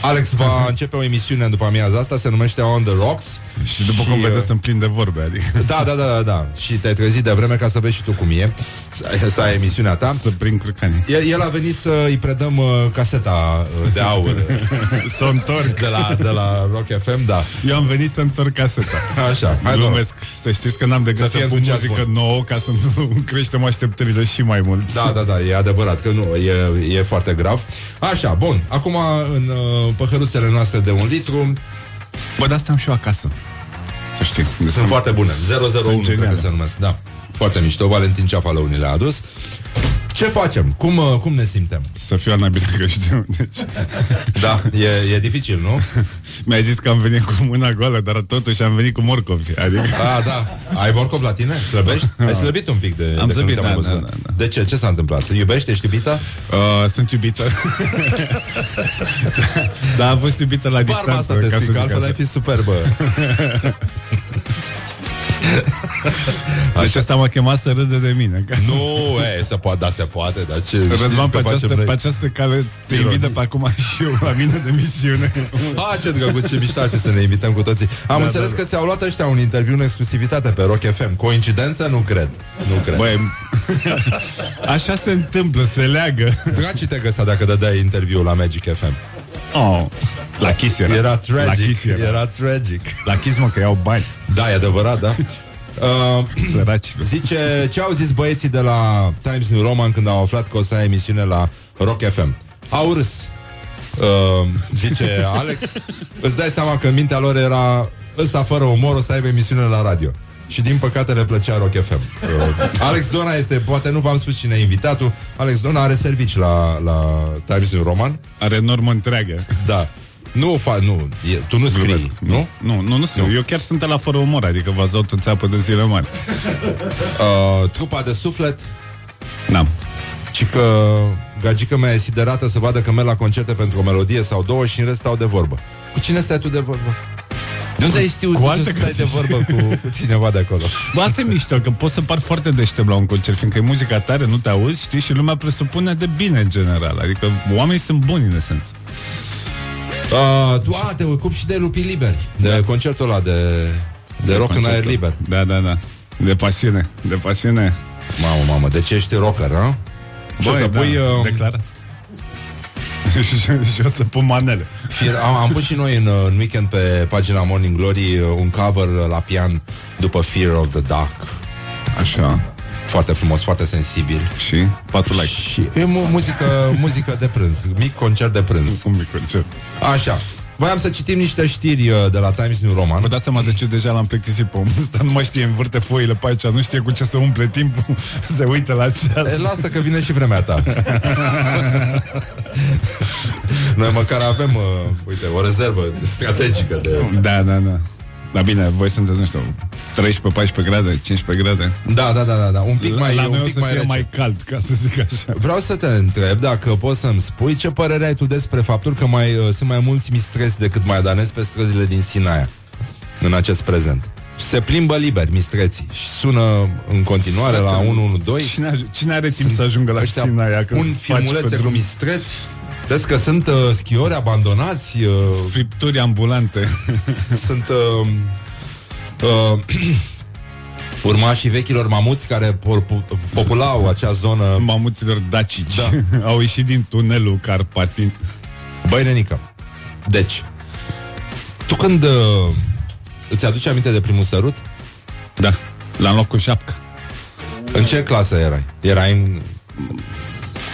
Alex 0.00 0.32
va 0.32 0.64
începe 0.68 0.96
o 0.96 1.02
emisiune 1.02 1.48
după 1.48 1.64
amiaza 1.64 1.98
asta, 1.98 2.18
se 2.18 2.30
numește 2.30 2.60
On 2.60 2.82
The 2.82 2.94
Rocks. 2.94 3.24
Și 3.64 3.84
după 3.84 4.02
cum 4.10 4.20
vedeți, 4.20 4.46
sunt 4.46 4.60
plin 4.60 4.78
de 4.78 4.86
vorbe, 4.86 5.22
adică... 5.22 5.44
Da, 5.66 5.82
da, 5.86 5.94
da, 5.94 6.06
da, 6.06 6.22
da. 6.22 6.46
Și 6.56 6.72
te-ai 6.72 6.94
trezit 6.94 7.24
de 7.24 7.32
vreme 7.32 7.54
ca 7.54 7.68
să 7.68 7.78
vezi 7.78 7.94
și 7.94 8.02
tu 8.02 8.12
cum 8.12 8.28
e 8.30 8.54
Să, 8.90 9.30
să 9.30 9.40
ai 9.40 9.54
emisiunea 9.54 9.96
ta. 9.96 10.16
Să 10.22 10.30
prind 10.38 10.60
curcanii 10.60 11.04
el, 11.06 11.26
el 11.26 11.40
a 11.40 11.48
venit 11.48 11.78
să 11.78 12.04
îi 12.06 12.18
predăm 12.18 12.56
uh, 12.56 12.64
caseta 12.92 13.66
uh, 13.82 13.92
de 13.92 14.00
aur. 14.00 14.34
Să 15.16 15.24
o 15.24 15.28
întorc. 15.28 15.80
De 15.80 15.86
la, 15.86 16.16
de 16.18 16.28
la 16.28 16.68
Rock 16.72 16.86
FM, 17.02 17.24
da. 17.26 17.42
Eu 17.68 17.76
am 17.76 17.86
venit 17.86 18.12
să 18.12 18.20
întorc 18.20 18.52
caseta. 18.52 18.96
Așa, 19.30 19.58
hai 19.62 19.76
Glumesc, 19.76 20.14
să 20.42 20.52
știți 20.52 20.78
că 20.78 20.86
n-am 20.86 21.02
de 21.02 21.12
gând 21.12 21.30
Să 21.30 21.30
să, 21.30 21.36
fie 21.36 21.46
pun 21.46 21.56
entuziasm 21.56 21.86
muzică 21.86 22.02
bun. 22.04 22.12
nouă 22.12 22.42
Ca 22.42 22.54
să 22.54 22.70
nu 22.70 23.08
creștem 23.30 23.64
așteptările 23.64 24.24
și 24.24 24.42
mai 24.42 24.60
mult. 24.60 24.92
Da, 24.92 25.12
da, 25.14 25.22
da, 25.22 25.40
e 25.40 25.56
adevărat 25.56 26.02
că 26.02 26.10
nu, 26.10 26.34
e, 26.34 26.96
e 26.96 27.02
foarte 27.02 27.34
grav. 27.34 27.64
Așa, 27.98 28.34
bun, 28.34 28.62
acum 28.68 28.94
în 29.34 29.48
uh, 29.48 29.94
păhăruțele 29.96 30.50
noastre 30.50 30.78
de 30.78 30.90
un 30.90 31.06
litru 31.06 31.52
Bă, 32.38 32.46
de 32.46 32.54
asta 32.54 32.72
am 32.72 32.78
și 32.78 32.88
eu 32.88 32.94
acasă. 32.94 33.30
Să 34.16 34.24
știi. 34.24 34.46
Sunt, 34.58 34.70
sunt 34.70 34.86
foarte 34.86 35.10
bune, 35.10 35.30
001 35.48 35.98
cred 35.98 35.98
că 35.98 36.02
geniale. 36.02 36.40
se 36.40 36.48
numesc. 36.50 36.76
Da, 36.76 36.98
foarte 37.32 37.60
mișto, 37.60 37.88
Valentin 37.88 38.26
Ceafalău 38.26 38.66
ni 38.66 38.76
le-a 38.76 38.90
adus 38.90 39.20
Ce 40.16 40.24
facem? 40.24 40.72
Cum, 40.78 40.96
uh, 40.96 41.18
cum 41.22 41.34
ne 41.34 41.44
simtem? 41.52 41.82
Să 42.06 42.16
fiu 42.16 42.32
anabil 42.32 42.62
că 42.78 42.86
știu 42.86 43.24
deci... 43.36 43.56
Da, 44.40 44.62
e, 44.78 45.14
e 45.14 45.18
dificil, 45.18 45.58
nu? 45.62 45.80
Mi-ai 46.46 46.62
zis 46.62 46.78
că 46.78 46.88
am 46.88 46.98
venit 46.98 47.22
cu 47.22 47.32
mâna 47.40 47.72
goală 47.72 48.00
Dar 48.00 48.16
totuși 48.16 48.62
am 48.62 48.74
venit 48.74 48.94
cu 48.94 49.00
morcovi 49.00 49.58
Adică 49.58 49.80
A, 50.16 50.20
da. 50.24 50.58
Ai 50.80 50.90
morcov 50.94 51.22
la 51.22 51.32
tine? 51.32 51.54
Slăbești? 51.70 52.06
Ai 52.26 52.34
slăbit 52.34 52.68
un 52.68 52.76
pic 52.80 52.96
de, 52.96 53.04
Am 53.04 53.10
de 53.12 53.18
când 53.18 53.32
slăbit, 53.32 53.54
te-am 53.54 53.66
da, 53.66 53.74
văzut. 53.74 54.00
da, 54.00 54.06
da, 54.06 54.16
da. 54.22 54.32
De 54.36 54.48
ce? 54.48 54.64
Ce 54.64 54.76
s-a 54.76 54.88
întâmplat? 54.88 55.30
Iubești? 55.32 55.70
Ești 55.70 55.84
iubită? 55.84 56.18
uh, 56.50 56.90
Sunt 56.90 57.10
iubită 57.10 57.42
Da, 59.96 60.10
am 60.10 60.18
fost 60.18 60.38
iubită 60.38 60.68
la 60.68 60.82
Barba 60.82 60.92
distanță 60.92 61.20
asta 61.20 61.34
te 61.34 61.40
ca 61.40 61.48
să 61.48 61.62
strică, 61.62 61.72
zic 61.72 61.80
altfel 61.80 61.96
așa. 61.98 62.06
ai 62.06 62.12
fi 62.12 62.26
superbă. 62.26 62.72
Deci 66.80 66.96
asta 66.96 67.14
m-a 67.14 67.28
chemat 67.28 67.60
să 67.60 67.72
râde 67.72 67.96
de 67.96 68.12
mine 68.16 68.44
că... 68.48 68.54
nu, 68.68 69.18
e, 69.38 69.42
se 69.42 69.56
poate, 69.56 69.78
da, 69.78 69.90
se 69.90 70.02
poate, 70.02 70.40
dar 70.48 70.62
ce... 70.62 70.76
Răzvan, 70.88 71.08
știți 71.08 71.28
pe 71.30 71.42
că 71.42 71.48
această, 71.48 71.66
facem 71.66 71.76
noi? 71.76 71.84
pe 71.84 71.92
această 71.92 72.26
cale 72.26 72.66
te 72.86 72.94
invită 72.94 73.28
pe 73.28 73.40
acum 73.40 73.68
și 73.76 74.02
eu 74.02 74.18
la 74.20 74.32
mine 74.36 74.62
de 74.64 74.70
misiune. 74.70 75.32
A, 75.92 75.96
ce 76.02 76.10
drăguț, 76.10 76.48
ce 76.48 76.56
miștace 76.56 76.96
să 76.96 77.10
ne 77.10 77.20
invităm 77.20 77.52
cu 77.52 77.62
toții. 77.62 77.88
Am 78.06 78.18
Da, 78.18 78.24
înțeles 78.24 78.48
da, 78.48 78.54
că 78.54 78.62
ți-au 78.62 78.84
luat 78.84 79.02
ăștia 79.02 79.26
un 79.26 79.38
interviu 79.38 79.74
în 79.74 79.80
exclusivitate 79.80 80.48
pe 80.48 80.62
Rock 80.62 80.82
FM. 80.94 81.16
Coincidență? 81.16 81.86
Nu 81.86 81.98
cred. 81.98 82.30
Nu 82.68 82.74
cred. 82.84 82.96
Băi, 82.96 83.18
așa 84.66 84.96
se 85.04 85.10
întâmplă, 85.10 85.68
se 85.74 85.80
leagă. 85.80 86.42
Dragi 86.54 86.86
te 86.86 86.98
găsa 86.98 87.24
dacă 87.24 87.44
dădeai 87.44 87.78
interviu 87.78 88.22
la 88.22 88.34
Magic 88.34 88.74
FM. 88.74 88.94
Oh, 89.54 89.86
la 90.38 90.52
Kiss 90.52 90.78
era. 90.78 90.94
Era 90.94 91.08
La 91.08 91.16
tragic, 91.16 91.66
Kiss 91.66 91.84
era. 91.84 92.08
era 92.08 92.26
tragic. 92.26 92.80
La 93.04 93.16
Kiss, 93.18 93.38
mă, 93.38 93.48
că 93.48 93.60
iau 93.60 93.78
bani. 93.82 94.04
Da, 94.34 94.50
e 94.50 94.54
adevărat, 94.54 95.00
da. 95.00 95.14
Uh, 95.80 96.24
Săracilor. 96.52 97.06
zice, 97.06 97.68
ce 97.72 97.80
au 97.80 97.92
zis 97.92 98.10
băieții 98.10 98.48
de 98.48 98.60
la 98.60 99.12
Times 99.22 99.46
New 99.48 99.62
Roman 99.62 99.92
când 99.92 100.08
au 100.08 100.22
aflat 100.22 100.48
că 100.48 100.56
o 100.56 100.62
să 100.62 100.74
ai 100.74 100.84
emisiune 100.84 101.22
la 101.24 101.48
Rock 101.78 102.02
FM? 102.02 102.36
Au 102.68 102.92
râs. 102.92 103.08
Uh, 103.98 104.48
zice 104.74 105.24
Alex, 105.36 105.60
îți 106.20 106.36
dai 106.36 106.48
seama 106.48 106.78
că 106.78 106.86
în 106.88 106.94
mintea 106.94 107.18
lor 107.18 107.36
era 107.36 107.90
ăsta 108.18 108.42
fără 108.42 108.64
umor 108.64 108.94
o 108.96 109.00
să 109.00 109.12
aibă 109.12 109.26
emisiune 109.26 109.62
la 109.62 109.82
radio. 109.82 110.10
Și 110.46 110.62
din 110.62 110.76
păcate 110.78 111.12
le 111.12 111.24
plăcea 111.24 111.58
Rock 111.58 111.84
FM. 111.84 112.00
Uh, 112.36 112.80
Alex 112.80 113.10
Dona 113.10 113.34
este, 113.34 113.54
poate 113.54 113.90
nu 113.90 113.98
v-am 113.98 114.18
spus 114.18 114.36
cine 114.36 114.54
e 114.54 114.60
invitatul, 114.60 115.12
Alex 115.36 115.60
Dona 115.60 115.82
are 115.82 115.98
servici 116.02 116.36
la, 116.36 116.78
la 116.78 117.28
Times 117.44 117.70
New 117.72 117.82
Roman. 117.82 118.20
Are 118.38 118.58
normă 118.58 118.90
întreagă. 118.90 119.46
Da. 119.66 119.88
Nu, 120.32 120.56
fa, 120.56 120.78
nu, 120.82 121.08
e, 121.32 121.36
tu 121.36 121.58
nu 121.58 121.68
scrii, 121.68 122.12
nu? 122.20 122.48
Nu, 122.58 122.80
nu, 122.80 122.96
nu 122.96 123.06
scriu. 123.06 123.32
Eu 123.32 123.42
chiar 123.42 123.60
sunt 123.60 123.86
la 123.86 123.98
fără 123.98 124.16
umor, 124.16 124.44
adică 124.44 124.72
vă 124.76 124.84
zăut 124.84 125.10
în 125.10 125.18
țeapă 125.18 125.46
de 125.46 125.58
zile 125.58 125.82
mari. 125.82 126.08
Uh, 127.16 127.70
trupa 127.70 128.02
de 128.02 128.12
suflet 128.12 128.58
N-am. 129.48 129.68
Și 130.32 130.44
că 130.44 130.92
gagica 131.40 131.76
mea 131.76 131.92
e 131.92 131.98
siderată 131.98 132.48
să 132.48 132.58
vadă 132.58 132.80
că 132.80 132.92
merg 132.92 133.06
la 133.06 133.16
concerte 133.16 133.52
pentru 133.52 133.78
o 133.78 133.82
melodie 133.82 134.22
sau 134.22 134.42
două 134.42 134.66
și 134.66 134.80
în 134.80 134.86
rest 134.86 134.98
stau 134.98 135.16
de 135.16 135.24
vorbă. 135.24 135.58
Cu 135.92 136.00
cine 136.00 136.20
stai 136.20 136.38
tu 136.38 136.48
de 136.48 136.60
vorbă? 136.60 136.96
De 137.78 137.84
unde 137.84 137.98
ai 137.98 138.08
știut 138.08 138.34
cu 138.34 138.42
că 138.42 138.48
alte 138.48 138.64
să 138.64 138.70
stai 138.70 138.92
de 138.92 138.96
gagici. 138.96 139.14
vorbă 139.14 139.36
cu, 139.36 139.78
cu 139.82 139.92
cineva 139.96 140.30
de 140.30 140.38
acolo? 140.38 140.62
Bă, 140.94 141.00
asta 141.00 141.20
e 141.20 141.24
mișto, 141.24 141.60
că 141.60 141.70
poți 141.70 141.94
să 141.94 142.00
par 142.00 142.18
foarte 142.18 142.50
deștept 142.50 142.88
la 142.88 142.94
un 142.94 143.06
concert, 143.06 143.36
fiindcă 143.38 143.58
e 143.58 143.62
muzica 143.62 144.00
tare, 144.00 144.26
nu 144.26 144.38
te 144.38 144.48
auzi, 144.48 144.82
știi, 144.82 145.00
și 145.00 145.12
lumea 145.12 145.36
presupune 145.36 145.94
de 145.94 146.06
bine 146.16 146.40
în 146.40 146.50
general. 146.50 146.98
Adică 147.02 147.30
oamenii 147.54 147.80
sunt 147.80 148.04
buni 148.04 148.24
în 148.24 148.36
esență. 148.36 148.70
Uh, 150.12 150.60
tu, 150.60 150.74
a, 150.74 150.94
te 150.96 151.04
ocupi 151.04 151.34
și 151.34 151.46
de 151.46 151.56
lupii 151.56 151.82
liberi, 151.82 152.18
de 152.36 152.48
da. 152.48 152.62
concertul 152.62 153.10
ăla 153.10 153.20
de, 153.20 153.32
de, 154.24 154.36
rock 154.36 154.50
în 154.50 154.64
aer 154.64 154.64
concertul. 154.64 154.90
liber. 154.90 155.14
Da, 155.28 155.44
da, 155.44 155.60
da. 155.60 155.78
De 156.16 156.34
pasiune, 156.34 156.88
de 157.00 157.14
pasiune. 157.14 157.74
Mamă, 158.20 158.42
mamă, 158.48 158.68
deci 158.68 158.90
ești 158.90 159.14
rocker, 159.14 159.50
nu? 159.50 159.74
Și 160.40 160.48
o 160.48 160.50
Băi, 160.50 160.60
să 160.60 160.66
da, 160.66 160.78
pui, 160.78 160.96
uh, 160.96 161.22
declarat. 161.22 161.60
și, 163.28 163.38
și 163.74 163.80
o 163.84 163.88
să 163.88 164.04
pun 164.04 164.24
manele. 164.24 164.66
Fir, 164.88 165.14
am, 165.24 165.34
am 165.36 165.48
pus 165.48 165.62
și 165.64 165.74
noi 165.74 165.96
în, 165.96 166.06
uh, 166.06 166.12
în 166.26 166.36
weekend 166.38 166.68
pe 166.68 167.06
pagina 167.08 167.42
Morning 167.42 167.76
Glory 167.76 168.18
uh, 168.18 168.28
un 168.36 168.50
cover 168.50 168.88
la 169.08 169.20
pian 169.20 169.62
după 170.00 170.20
Fear 170.20 170.54
of 170.54 170.70
the 170.70 170.80
Dark. 170.80 171.14
Așa. 172.00 172.40
Foarte 172.86 173.12
frumos, 173.12 173.42
foarte 173.42 173.64
sensibil. 173.66 174.20
Și? 174.46 174.56
Patru 174.90 175.12
like. 175.12 175.26
Și 175.26 175.68
e 175.74 175.84
mu- 175.84 176.08
muzică, 176.10 176.44
muzică 176.78 177.16
de 177.20 177.26
prânz, 177.26 177.56
mic 177.78 177.94
concert 177.94 178.32
de 178.32 178.42
prânz. 178.42 178.82
Un 178.84 178.92
mic 178.92 179.10
concert. 179.10 179.44
Așa. 179.92 180.18
Voiam 180.56 180.78
să 180.78 180.88
citim 180.88 181.18
niște 181.18 181.46
știri 181.46 181.88
uh, 181.88 181.96
de 182.10 182.18
la 182.18 182.30
Times 182.30 182.58
New 182.60 182.74
Roman. 182.74 183.00
Vă 183.00 183.08
dați 183.08 183.22
seama 183.22 183.42
de 183.42 183.52
ce 183.52 183.66
deja 183.66 183.92
l-am 183.92 184.06
plictisit 184.06 184.44
pe 184.44 184.56
omul 184.56 184.72
ăsta 184.80 184.98
Nu 185.02 185.12
mai 185.12 185.24
știe 185.24 185.44
învârte 185.44 185.78
foile 185.78 186.14
pe 186.14 186.26
aici 186.26 186.46
Nu 186.46 186.60
știe 186.60 186.78
cu 186.78 186.90
ce 186.90 187.04
să 187.04 187.16
umple 187.16 187.46
timpul 187.46 187.94
Se 188.36 188.44
uită 188.44 188.72
la 188.72 188.90
ceas 188.90 189.32
E, 189.32 189.38
lasă 189.38 189.68
că 189.68 189.78
vine 189.78 190.02
și 190.02 190.12
vremea 190.12 190.42
ta. 190.42 190.62
Noi 193.76 193.90
măcar 193.94 194.20
avem, 194.20 194.54
uh, 194.54 194.62
uite, 195.06 195.26
o 195.34 195.42
rezervă 195.42 195.82
strategică 196.16 196.80
de... 196.82 197.18
Da, 197.20 197.42
da, 197.42 197.56
da 197.56 197.80
Dar 198.32 198.42
bine, 198.44 198.68
voi 198.68 198.90
sunteți, 198.90 199.18
nu 199.18 199.26
știu 199.26 199.40
13-14 200.62 200.64
grade, 200.64 200.98
15 201.02 201.44
grade 201.44 201.72
Da, 201.94 202.12
da, 202.14 202.22
da, 202.24 202.34
da, 202.36 202.50
da. 202.50 202.60
un 202.60 202.76
pic 202.76 202.98
mai, 202.98 203.14
La 203.14 203.22
noi 203.22 203.30
un 203.30 203.40
o 203.40 203.44
pic 203.44 203.52
să 203.52 203.58
mai 203.60 203.68
fie 203.68 203.76
rece. 203.78 203.88
mai 203.88 204.08
cald, 204.10 204.42
ca 204.42 204.58
să 204.58 204.74
zic 204.82 204.98
așa 204.98 205.32
Vreau 205.38 205.58
să 205.58 205.76
te 205.76 205.86
întreb 205.86 206.40
dacă 206.40 206.70
poți 206.74 207.00
să-mi 207.00 207.20
spui 207.20 207.54
ce 207.54 207.70
părere 207.70 208.06
ai 208.06 208.14
tu 208.14 208.26
despre 208.26 208.60
faptul 208.60 208.94
că 208.94 209.06
mai 209.06 209.34
uh, 209.34 209.54
sunt 209.56 209.68
mai 209.68 209.80
mulți 209.84 210.12
mistreți 210.12 210.58
decât 210.58 210.86
maidanezi 210.86 211.32
pe 211.32 211.42
străzile 211.50 211.84
din 211.84 212.02
Sinaia 212.02 212.48
în 213.20 213.34
acest 213.34 213.60
prezent. 213.60 214.08
Și 214.38 214.44
se 214.44 214.60
plimbă 214.60 214.96
liber 214.96 215.28
mistreții 215.30 215.86
și 215.92 216.08
sună 216.20 216.40
în 216.92 217.02
continuare 217.02 217.56
la 217.56 217.78
112. 217.78 218.48
Cine, 218.52 218.70
aj- 218.70 218.90
cine 218.90 219.12
are 219.14 219.28
timp 219.30 219.56
să 219.56 219.62
ajungă 219.62 219.92
la 219.92 220.00
ăștia 220.00 220.22
Sinaia? 220.22 220.64
Când 220.64 220.80
Un 220.80 220.86
faci 220.86 221.16
filmulețe 221.16 221.46
pe 221.48 221.54
cu 221.54 221.60
drum? 221.60 221.72
mistreți. 221.72 222.24
Vezi 222.88 223.06
că 223.06 223.16
sunt 223.16 223.46
uh, 223.46 223.54
schiori 223.74 224.14
abandonați, 224.14 225.02
uh, 225.02 225.12
Fripturi 225.50 225.98
ambulante 225.98 226.68
sunt 227.46 227.68
uh, 227.68 228.06
uh, 229.22 229.60
urmașii 231.10 231.50
vechilor 231.50 231.88
mamuți 231.88 232.26
care 232.26 232.52
por- 232.52 233.18
populau 233.34 233.88
acea 233.88 234.12
zonă. 234.12 234.58
Mamuților 234.60 235.18
dacici 235.18 235.74
Da. 235.74 235.90
Au 236.30 236.40
ieșit 236.40 236.66
din 236.66 236.86
tunelul 236.88 237.38
Carpatin 237.42 238.12
Băi, 238.88 239.04
nenică, 239.04 239.40
deci, 240.08 240.42
tu 241.66 241.74
când 241.74 242.02
uh, 242.02 242.10
îți 243.30 243.46
aduci 243.46 243.66
aminte 243.66 243.92
de 243.92 244.00
primul 244.00 244.24
sărut? 244.24 244.54
Da, 245.34 245.52
la 245.96 246.14
loc 246.14 246.26
cu 246.26 246.36
șapca 246.36 246.74
În 247.72 247.84
ce 247.84 248.02
clasă 248.02 248.36
erai? 248.36 248.64
Erai 248.80 249.12
în... 249.12 249.40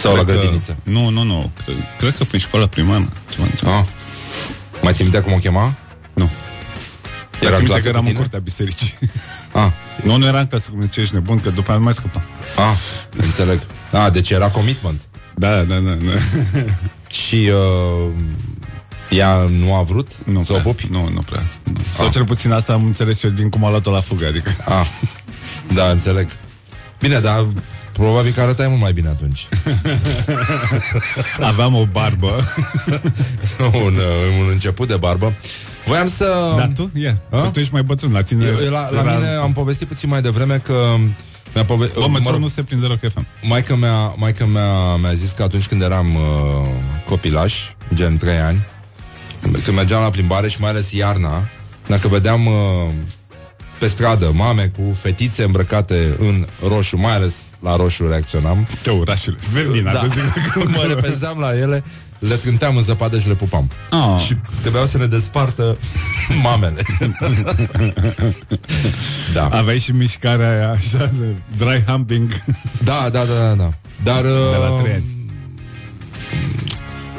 Sau 0.03 0.15
la 0.15 0.23
Cred 0.23 0.35
că- 0.35 0.41
grădiniță? 0.41 0.77
Nu, 0.83 1.09
nu, 1.09 1.23
nu 1.23 1.51
Cred, 1.63 1.75
cred 1.97 2.17
că 2.17 2.23
prin 2.23 2.39
școala 2.39 2.67
primară 2.67 3.09
ceva 3.29 3.43
în 3.45 3.51
genul 3.55 3.75
Ah. 3.75 3.85
Mai 4.81 4.93
ții 4.93 5.03
minte 5.03 5.19
cum 5.19 5.33
o 5.33 5.37
chema? 5.37 5.75
Nu 6.13 6.29
Era 7.41 7.47
Era 7.47 7.55
în 7.55 7.61
minte 7.61 7.65
clasă 7.65 7.81
că 7.81 7.87
eram 7.87 8.01
cu 8.01 8.07
în 8.07 8.11
tine? 8.13 8.19
curtea 8.19 8.39
bisericii 8.39 8.93
Ah, 9.63 9.71
Nu, 10.03 10.17
nu 10.17 10.25
eram 10.25 10.39
în 10.39 10.47
clasă 10.47 10.69
cu 10.69 10.75
mine, 10.75 10.87
ce 10.89 11.01
ești 11.01 11.13
nebun 11.13 11.39
Că 11.39 11.49
după 11.49 11.69
aia 11.69 11.77
nu 11.77 11.83
mai 11.83 11.93
scăpa 11.93 12.23
ah, 12.57 12.77
înțeleg. 13.15 13.59
Ah, 13.91 14.11
deci 14.11 14.29
era 14.29 14.47
commitment. 14.47 15.01
Da, 15.35 15.63
da, 15.63 15.75
da, 15.75 15.91
da. 15.91 16.11
Și 17.23 17.49
uh, 17.53 18.11
ea 19.09 19.35
nu 19.59 19.75
a 19.75 19.81
vrut 19.83 20.11
Nu 20.25 20.43
să 20.43 20.51
o 20.51 20.55
prea, 20.55 20.61
pupi? 20.65 20.87
Nu, 20.91 21.09
nu 21.09 21.21
prea 21.21 21.41
nu. 21.63 21.73
Sau 21.93 22.09
cel 22.09 22.25
puțin 22.25 22.51
asta 22.51 22.73
am 22.73 22.85
înțeles 22.85 23.23
eu 23.23 23.29
din 23.31 23.49
cum 23.49 23.63
a 23.65 23.69
luat-o 23.69 23.91
la 23.91 23.99
fugă 24.01 24.25
Adică 24.27 24.55
Ah, 24.65 24.87
da, 25.73 25.89
înțeleg. 25.89 26.27
Bine, 26.99 27.19
dar 27.19 27.45
probabil 27.93 28.31
că 28.31 28.41
arătai 28.41 28.67
mult 28.67 28.81
mai 28.81 28.93
bine 28.93 29.07
atunci. 29.09 29.47
aveam 31.39 31.75
o 31.75 31.85
barbă 31.85 32.27
un, 33.85 33.93
uh, 33.93 34.39
un 34.41 34.47
început 34.51 34.87
de 34.87 34.95
barbă. 34.97 35.33
Voiam 35.85 36.07
să... 36.07 36.53
Dar 36.57 36.71
tu? 36.75 36.91
Ia, 36.95 37.21
A? 37.29 37.37
tu 37.37 37.59
ești 37.59 37.73
mai 37.73 37.83
bătrân 37.83 38.11
La 38.11 38.21
tine 38.23 38.45
Eu, 38.63 38.71
la, 38.71 38.89
la 38.91 38.99
era- 38.99 39.15
mine 39.15 39.27
am 39.27 39.51
povestit 39.53 39.87
puțin 39.87 40.09
mai 40.09 40.21
devreme 40.21 40.57
că 40.57 40.95
mi-a 41.53 41.65
pove- 41.65 41.91
Bă, 41.95 42.07
mă 42.07 42.19
mă 42.21 42.29
rog, 42.31 42.39
nu 42.39 42.47
se 42.47 42.63
prinde 42.63 42.87
Rock 42.87 43.11
FM 43.11 43.25
Maica 43.41 43.75
mea, 43.75 44.13
maica 44.17 44.45
mea 44.45 44.95
mi-a 44.95 45.13
zis 45.13 45.31
că 45.31 45.43
atunci 45.43 45.65
când 45.67 45.81
eram 45.81 46.15
uh, 46.15 46.21
copilaș, 47.05 47.53
gen 47.93 48.17
3 48.17 48.37
ani, 48.37 48.65
când 49.63 49.75
mergeam 49.75 50.01
la 50.01 50.09
plimbare 50.09 50.49
și 50.49 50.57
mai 50.59 50.69
ales 50.69 50.91
iarna, 50.91 51.49
dacă 51.87 52.07
vedeam 52.07 52.45
uh, 52.45 52.53
pe 53.83 53.89
stradă 53.89 54.31
mame 54.33 54.71
cu 54.77 54.93
fetițe 55.01 55.43
îmbrăcate 55.43 56.15
în 56.19 56.47
roșu, 56.67 56.97
mai 56.97 57.13
ales 57.13 57.35
la 57.59 57.75
roșu 57.75 58.07
reacționam. 58.07 58.67
Te 58.81 58.89
orașele 58.89 59.37
Verdina, 59.53 59.91
Da. 59.91 59.99
te 59.99 60.07
zic. 60.07 60.55
mă 60.75 60.83
repezeam 60.87 61.39
la 61.39 61.57
ele, 61.57 61.83
le 62.19 62.35
trânteam 62.35 62.77
în 62.77 62.83
zăpadă 62.83 63.19
și 63.19 63.27
le 63.27 63.33
pupam. 63.35 63.69
Ah. 63.89 64.21
Și 64.25 64.37
trebuiau 64.61 64.85
să 64.85 64.97
ne 64.97 65.05
despartă 65.05 65.77
mamele. 66.43 66.81
da. 69.33 69.47
Aveai 69.47 69.79
și 69.79 69.91
mișcarea 69.91 70.49
aia 70.49 70.71
Așa 70.71 71.11
de 71.19 71.35
dry 71.57 71.83
humping 71.87 72.31
da, 72.83 73.09
da, 73.11 73.23
da, 73.23 73.33
da, 73.47 73.53
da. 73.53 73.73
Dar... 74.03 74.21
De 74.21 74.57
la 74.59 74.71
uh, 74.71 74.81
trei 74.81 74.93
ani 74.93 75.05